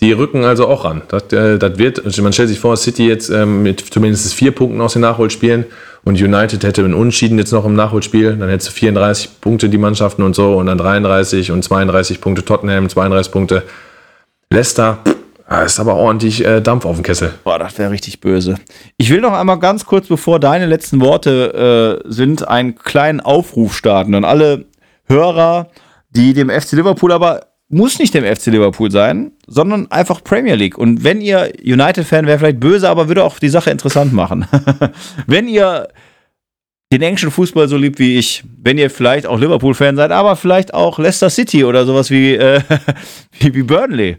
die 0.00 0.12
rücken 0.12 0.44
also 0.44 0.68
auch 0.68 0.84
ran. 0.84 1.02
Das, 1.08 1.24
äh, 1.32 1.58
das 1.58 1.76
wird, 1.78 2.04
also 2.04 2.22
man 2.22 2.32
stellt 2.32 2.48
sich 2.48 2.60
vor, 2.60 2.76
City 2.76 3.08
jetzt 3.08 3.28
ähm, 3.28 3.62
mit 3.64 3.80
zumindest 3.80 4.32
vier 4.34 4.52
Punkten 4.52 4.80
aus 4.80 4.92
den 4.92 5.02
Nachholspielen 5.02 5.64
und 6.04 6.20
United 6.20 6.62
hätte 6.62 6.84
einen 6.84 6.94
Unentschieden 6.94 7.36
jetzt 7.38 7.52
noch 7.52 7.64
im 7.64 7.74
Nachholspiel. 7.74 8.36
Dann 8.36 8.48
hättest 8.48 8.68
du 8.70 8.72
34 8.74 9.40
Punkte 9.40 9.68
die 9.68 9.78
Mannschaften 9.78 10.22
und 10.22 10.36
so 10.36 10.54
und 10.56 10.66
dann 10.66 10.78
33 10.78 11.50
und 11.50 11.62
32 11.64 12.20
Punkte 12.20 12.44
Tottenham, 12.44 12.88
32 12.88 13.32
Punkte 13.32 13.64
Leicester. 14.52 14.98
Da 15.50 15.64
ist 15.64 15.80
aber 15.80 15.96
ordentlich 15.96 16.44
äh, 16.44 16.60
Dampf 16.60 16.84
auf 16.84 16.94
dem 16.94 17.02
Kessel. 17.02 17.34
Boah, 17.42 17.58
das 17.58 17.76
wäre 17.76 17.90
richtig 17.90 18.20
böse. 18.20 18.54
Ich 18.98 19.10
will 19.10 19.20
noch 19.20 19.32
einmal 19.32 19.58
ganz 19.58 19.84
kurz, 19.84 20.06
bevor 20.06 20.38
deine 20.38 20.66
letzten 20.66 21.00
Worte 21.00 22.00
äh, 22.04 22.08
sind, 22.08 22.46
einen 22.46 22.76
kleinen 22.76 23.20
Aufruf 23.20 23.76
starten 23.76 24.14
an 24.14 24.24
alle 24.24 24.66
Hörer, 25.06 25.66
die 26.10 26.34
dem 26.34 26.50
FC 26.50 26.74
Liverpool 26.74 27.10
aber 27.10 27.48
muss 27.68 27.98
nicht 27.98 28.14
dem 28.14 28.24
FC 28.24 28.46
Liverpool 28.46 28.92
sein, 28.92 29.32
sondern 29.48 29.90
einfach 29.90 30.22
Premier 30.22 30.54
League. 30.54 30.78
Und 30.78 31.02
wenn 31.02 31.20
ihr 31.20 31.52
United-Fan 31.60 32.28
wäre 32.28 32.38
vielleicht 32.38 32.60
böse, 32.60 32.88
aber 32.88 33.08
würde 33.08 33.24
auch 33.24 33.40
die 33.40 33.48
Sache 33.48 33.70
interessant 33.70 34.12
machen. 34.12 34.46
wenn 35.26 35.48
ihr 35.48 35.88
den 36.92 37.02
englischen 37.02 37.32
Fußball 37.32 37.66
so 37.66 37.76
liebt 37.76 37.98
wie 37.98 38.18
ich, 38.18 38.44
wenn 38.62 38.78
ihr 38.78 38.88
vielleicht 38.88 39.26
auch 39.26 39.40
Liverpool-Fan 39.40 39.96
seid, 39.96 40.12
aber 40.12 40.36
vielleicht 40.36 40.74
auch 40.74 41.00
Leicester 41.00 41.28
City 41.28 41.64
oder 41.64 41.86
sowas 41.86 42.08
wie, 42.08 42.34
äh, 42.36 42.60
wie, 43.40 43.52
wie 43.52 43.62
Burnley. 43.64 44.18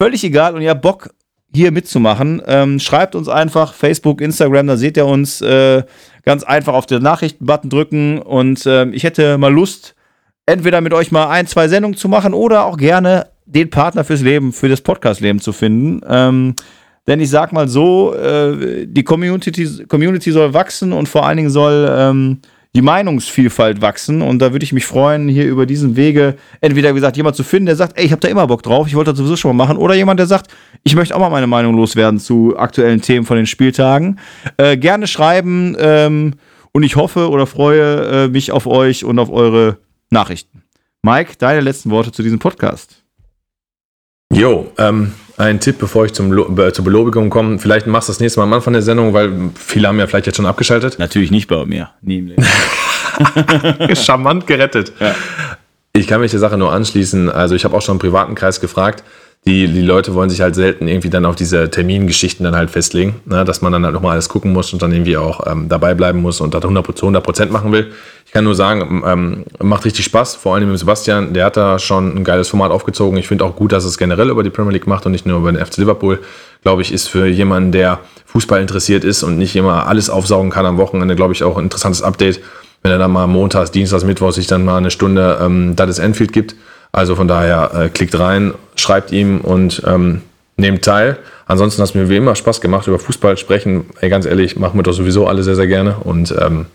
Völlig 0.00 0.24
egal 0.24 0.54
und 0.54 0.62
ihr 0.62 0.70
habt 0.70 0.80
Bock, 0.80 1.10
hier 1.52 1.72
mitzumachen, 1.72 2.40
ähm, 2.46 2.78
schreibt 2.78 3.14
uns 3.14 3.28
einfach 3.28 3.74
Facebook, 3.74 4.22
Instagram, 4.22 4.68
da 4.68 4.76
seht 4.78 4.96
ihr 4.96 5.04
uns 5.04 5.42
äh, 5.42 5.82
ganz 6.24 6.42
einfach 6.42 6.72
auf 6.72 6.86
den 6.86 7.02
Nachrichtenbutton 7.02 7.68
drücken 7.68 8.22
und 8.22 8.62
ähm, 8.66 8.94
ich 8.94 9.04
hätte 9.04 9.36
mal 9.36 9.52
Lust, 9.52 9.94
entweder 10.46 10.80
mit 10.80 10.94
euch 10.94 11.12
mal 11.12 11.28
ein, 11.28 11.46
zwei 11.46 11.68
Sendungen 11.68 11.98
zu 11.98 12.08
machen 12.08 12.32
oder 12.32 12.64
auch 12.64 12.78
gerne 12.78 13.26
den 13.44 13.68
Partner 13.68 14.04
fürs 14.04 14.22
Leben, 14.22 14.54
für 14.54 14.70
das 14.70 14.80
Podcast-Leben 14.80 15.40
zu 15.40 15.52
finden. 15.52 16.00
Ähm, 16.08 16.54
denn 17.06 17.20
ich 17.20 17.28
sag 17.28 17.52
mal 17.52 17.68
so, 17.68 18.14
äh, 18.14 18.86
die 18.86 19.04
Community, 19.04 19.84
Community 19.86 20.30
soll 20.32 20.54
wachsen 20.54 20.94
und 20.94 21.10
vor 21.10 21.26
allen 21.26 21.36
Dingen 21.36 21.50
soll 21.50 21.86
ähm, 21.90 22.40
die 22.74 22.82
Meinungsvielfalt 22.82 23.82
wachsen. 23.82 24.22
Und 24.22 24.38
da 24.38 24.52
würde 24.52 24.64
ich 24.64 24.72
mich 24.72 24.86
freuen, 24.86 25.28
hier 25.28 25.46
über 25.46 25.66
diesen 25.66 25.96
Wege 25.96 26.36
entweder, 26.60 26.90
wie 26.90 26.94
gesagt, 26.94 27.16
jemand 27.16 27.36
zu 27.36 27.42
finden, 27.42 27.66
der 27.66 27.76
sagt, 27.76 27.98
ey, 27.98 28.04
ich 28.04 28.12
habe 28.12 28.20
da 28.20 28.28
immer 28.28 28.46
Bock 28.46 28.62
drauf, 28.62 28.86
ich 28.86 28.94
wollte 28.94 29.10
das 29.10 29.18
sowieso 29.18 29.36
schon 29.36 29.56
mal 29.56 29.64
machen. 29.64 29.76
Oder 29.76 29.94
jemand, 29.94 30.20
der 30.20 30.26
sagt, 30.26 30.50
ich 30.84 30.94
möchte 30.94 31.14
auch 31.14 31.20
mal 31.20 31.30
meine 31.30 31.46
Meinung 31.46 31.76
loswerden 31.76 32.20
zu 32.20 32.56
aktuellen 32.56 33.00
Themen 33.00 33.26
von 33.26 33.36
den 33.36 33.46
Spieltagen. 33.46 34.18
Äh, 34.56 34.76
gerne 34.76 35.06
schreiben 35.06 35.76
ähm, 35.78 36.34
und 36.72 36.82
ich 36.84 36.96
hoffe 36.96 37.28
oder 37.30 37.46
freue 37.46 38.24
äh, 38.24 38.28
mich 38.28 38.52
auf 38.52 38.66
euch 38.66 39.04
und 39.04 39.18
auf 39.18 39.30
eure 39.30 39.78
Nachrichten. 40.10 40.62
Mike, 41.02 41.32
deine 41.38 41.60
letzten 41.60 41.90
Worte 41.90 42.12
zu 42.12 42.22
diesem 42.22 42.38
Podcast. 42.38 43.02
Jo, 44.32 44.70
ähm, 44.78 45.12
ein 45.40 45.58
Tipp, 45.58 45.78
bevor 45.78 46.04
ich 46.04 46.12
zum 46.12 46.58
äh, 46.58 46.72
zur 46.72 46.84
Belobigung 46.84 47.30
komme. 47.30 47.58
Vielleicht 47.58 47.86
machst 47.86 48.08
du 48.08 48.12
das 48.12 48.20
nächste 48.20 48.40
Mal 48.40 48.44
am 48.44 48.52
Anfang 48.52 48.72
der 48.72 48.82
Sendung, 48.82 49.14
weil 49.14 49.32
viele 49.54 49.88
haben 49.88 49.98
ja 49.98 50.06
vielleicht 50.06 50.26
jetzt 50.26 50.36
schon 50.36 50.46
abgeschaltet. 50.46 50.98
Natürlich 50.98 51.30
nicht 51.30 51.48
bei 51.48 51.64
mir. 51.64 51.90
Nie 52.02 52.18
im 52.18 52.26
Leben. 52.28 52.44
Charmant 53.96 54.46
gerettet. 54.46 54.92
Ja. 55.00 55.14
Ich 55.92 56.06
kann 56.06 56.20
mich 56.20 56.30
der 56.30 56.40
Sache 56.40 56.56
nur 56.56 56.72
anschließen. 56.72 57.30
Also 57.30 57.54
ich 57.54 57.64
habe 57.64 57.76
auch 57.76 57.82
schon 57.82 57.96
im 57.96 57.98
privaten 57.98 58.34
Kreis 58.34 58.60
gefragt. 58.60 59.02
Die, 59.46 59.66
die 59.68 59.80
Leute 59.80 60.14
wollen 60.14 60.28
sich 60.28 60.42
halt 60.42 60.54
selten 60.54 60.86
irgendwie 60.86 61.08
dann 61.08 61.24
auf 61.24 61.34
diese 61.34 61.70
Termingeschichten 61.70 62.44
dann 62.44 62.54
halt 62.54 62.68
festlegen, 62.68 63.20
ne? 63.24 63.42
dass 63.42 63.62
man 63.62 63.72
dann 63.72 63.84
halt 63.84 63.94
nochmal 63.94 64.12
alles 64.12 64.28
gucken 64.28 64.52
muss 64.52 64.70
und 64.74 64.82
dann 64.82 64.92
irgendwie 64.92 65.16
auch 65.16 65.50
ähm, 65.50 65.66
dabei 65.70 65.94
bleiben 65.94 66.20
muss 66.20 66.42
und 66.42 66.52
das 66.52 66.62
100%, 66.62 67.02
100 67.02 67.50
machen 67.50 67.72
will. 67.72 67.90
Ich 68.26 68.32
kann 68.32 68.44
nur 68.44 68.54
sagen, 68.54 69.02
ähm, 69.06 69.44
macht 69.58 69.86
richtig 69.86 70.04
Spaß, 70.04 70.36
vor 70.36 70.54
allem 70.54 70.70
mit 70.70 70.78
Sebastian, 70.78 71.32
der 71.32 71.46
hat 71.46 71.56
da 71.56 71.78
schon 71.78 72.18
ein 72.18 72.22
geiles 72.22 72.48
Format 72.48 72.70
aufgezogen. 72.70 73.16
Ich 73.16 73.28
finde 73.28 73.44
auch 73.46 73.56
gut, 73.56 73.72
dass 73.72 73.84
es 73.84 73.96
generell 73.96 74.28
über 74.28 74.42
die 74.42 74.50
Premier 74.50 74.72
League 74.72 74.86
macht 74.86 75.06
und 75.06 75.12
nicht 75.12 75.24
nur 75.24 75.38
über 75.38 75.50
den 75.50 75.64
FC 75.64 75.78
Liverpool. 75.78 76.18
Glaube 76.62 76.82
ich, 76.82 76.92
ist 76.92 77.08
für 77.08 77.26
jemanden, 77.26 77.72
der 77.72 78.00
Fußball 78.26 78.60
interessiert 78.60 79.04
ist 79.04 79.22
und 79.22 79.38
nicht 79.38 79.56
immer 79.56 79.86
alles 79.86 80.10
aufsaugen 80.10 80.50
kann 80.50 80.66
am 80.66 80.76
Wochenende, 80.76 81.16
glaube 81.16 81.32
ich, 81.32 81.42
auch 81.42 81.56
ein 81.56 81.64
interessantes 81.64 82.02
Update, 82.02 82.40
wenn 82.82 82.92
er 82.92 82.98
dann 82.98 83.10
mal 83.10 83.26
montags, 83.26 83.70
dienstags, 83.70 84.04
mittwochs 84.04 84.34
sich 84.34 84.46
dann 84.46 84.66
mal 84.66 84.76
eine 84.76 84.90
Stunde 84.90 85.38
ähm, 85.40 85.74
Dallas 85.76 85.98
Enfield 85.98 86.34
gibt. 86.34 86.54
Also 86.92 87.16
von 87.16 87.28
daher 87.28 87.70
äh, 87.74 87.88
klickt 87.88 88.18
rein, 88.18 88.54
schreibt 88.74 89.12
ihm 89.12 89.40
und 89.40 89.82
ähm, 89.86 90.22
nehmt 90.56 90.84
teil. 90.84 91.18
Ansonsten 91.46 91.82
hat 91.82 91.88
es 91.88 91.94
mir 91.94 92.08
wie 92.08 92.16
immer 92.16 92.36
Spaß 92.36 92.60
gemacht, 92.60 92.86
über 92.86 92.98
Fußball 92.98 93.36
sprechen. 93.36 93.86
Ey, 94.00 94.08
ganz 94.08 94.26
ehrlich, 94.26 94.56
machen 94.56 94.78
wir 94.78 94.82
doch 94.82 94.92
sowieso 94.92 95.26
alle 95.26 95.42
sehr, 95.42 95.56
sehr 95.56 95.66
gerne. 95.66 95.96
Und 96.04 96.34
ähm, 96.38 96.66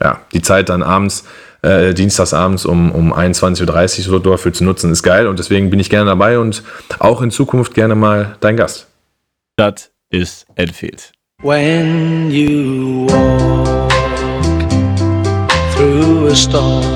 ja, 0.00 0.20
die 0.32 0.42
Zeit 0.42 0.68
dann 0.68 0.82
abends, 0.82 1.24
äh, 1.62 1.94
dienstags 1.94 2.34
abends 2.34 2.66
um, 2.66 2.92
um 2.92 3.12
21.30 3.12 3.98
Uhr 3.98 4.04
so 4.04 4.18
dafür 4.18 4.52
zu 4.52 4.64
nutzen, 4.64 4.92
ist 4.92 5.02
geil. 5.02 5.26
Und 5.26 5.38
deswegen 5.38 5.70
bin 5.70 5.80
ich 5.80 5.90
gerne 5.90 6.06
dabei 6.06 6.38
und 6.38 6.62
auch 6.98 7.22
in 7.22 7.30
Zukunft 7.30 7.74
gerne 7.74 7.94
mal 7.94 8.36
dein 8.40 8.56
Gast. 8.56 8.86
Das 9.56 9.90
ist 10.10 10.46
Enfield. 10.54 11.12
When 11.42 12.30
you 12.30 13.06
walk 13.08 13.90
through 15.74 16.28
a 16.30 16.34
storm, 16.34 16.95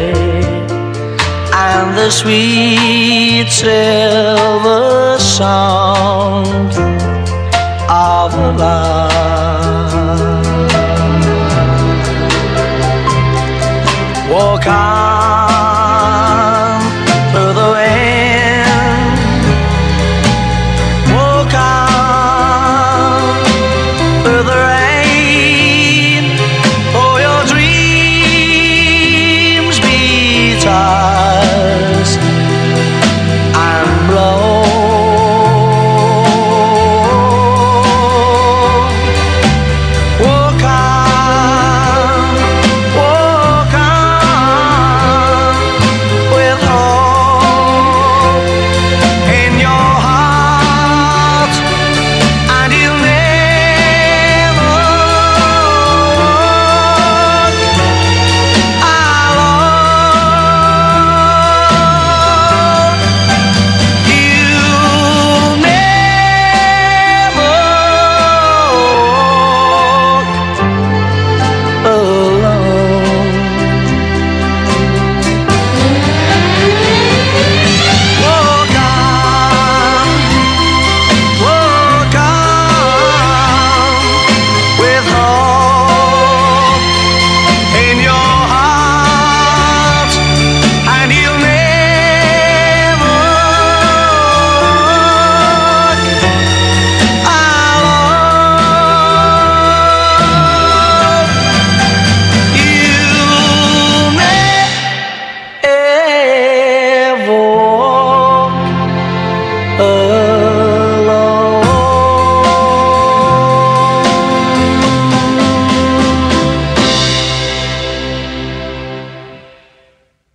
and 1.73 1.97
the 1.97 2.09
sweet 2.09 3.47
silver 3.49 5.17
sound 5.19 6.73
of 7.89 8.33
love. 8.59 9.11
Walk 14.29 14.67
on 14.67 15.50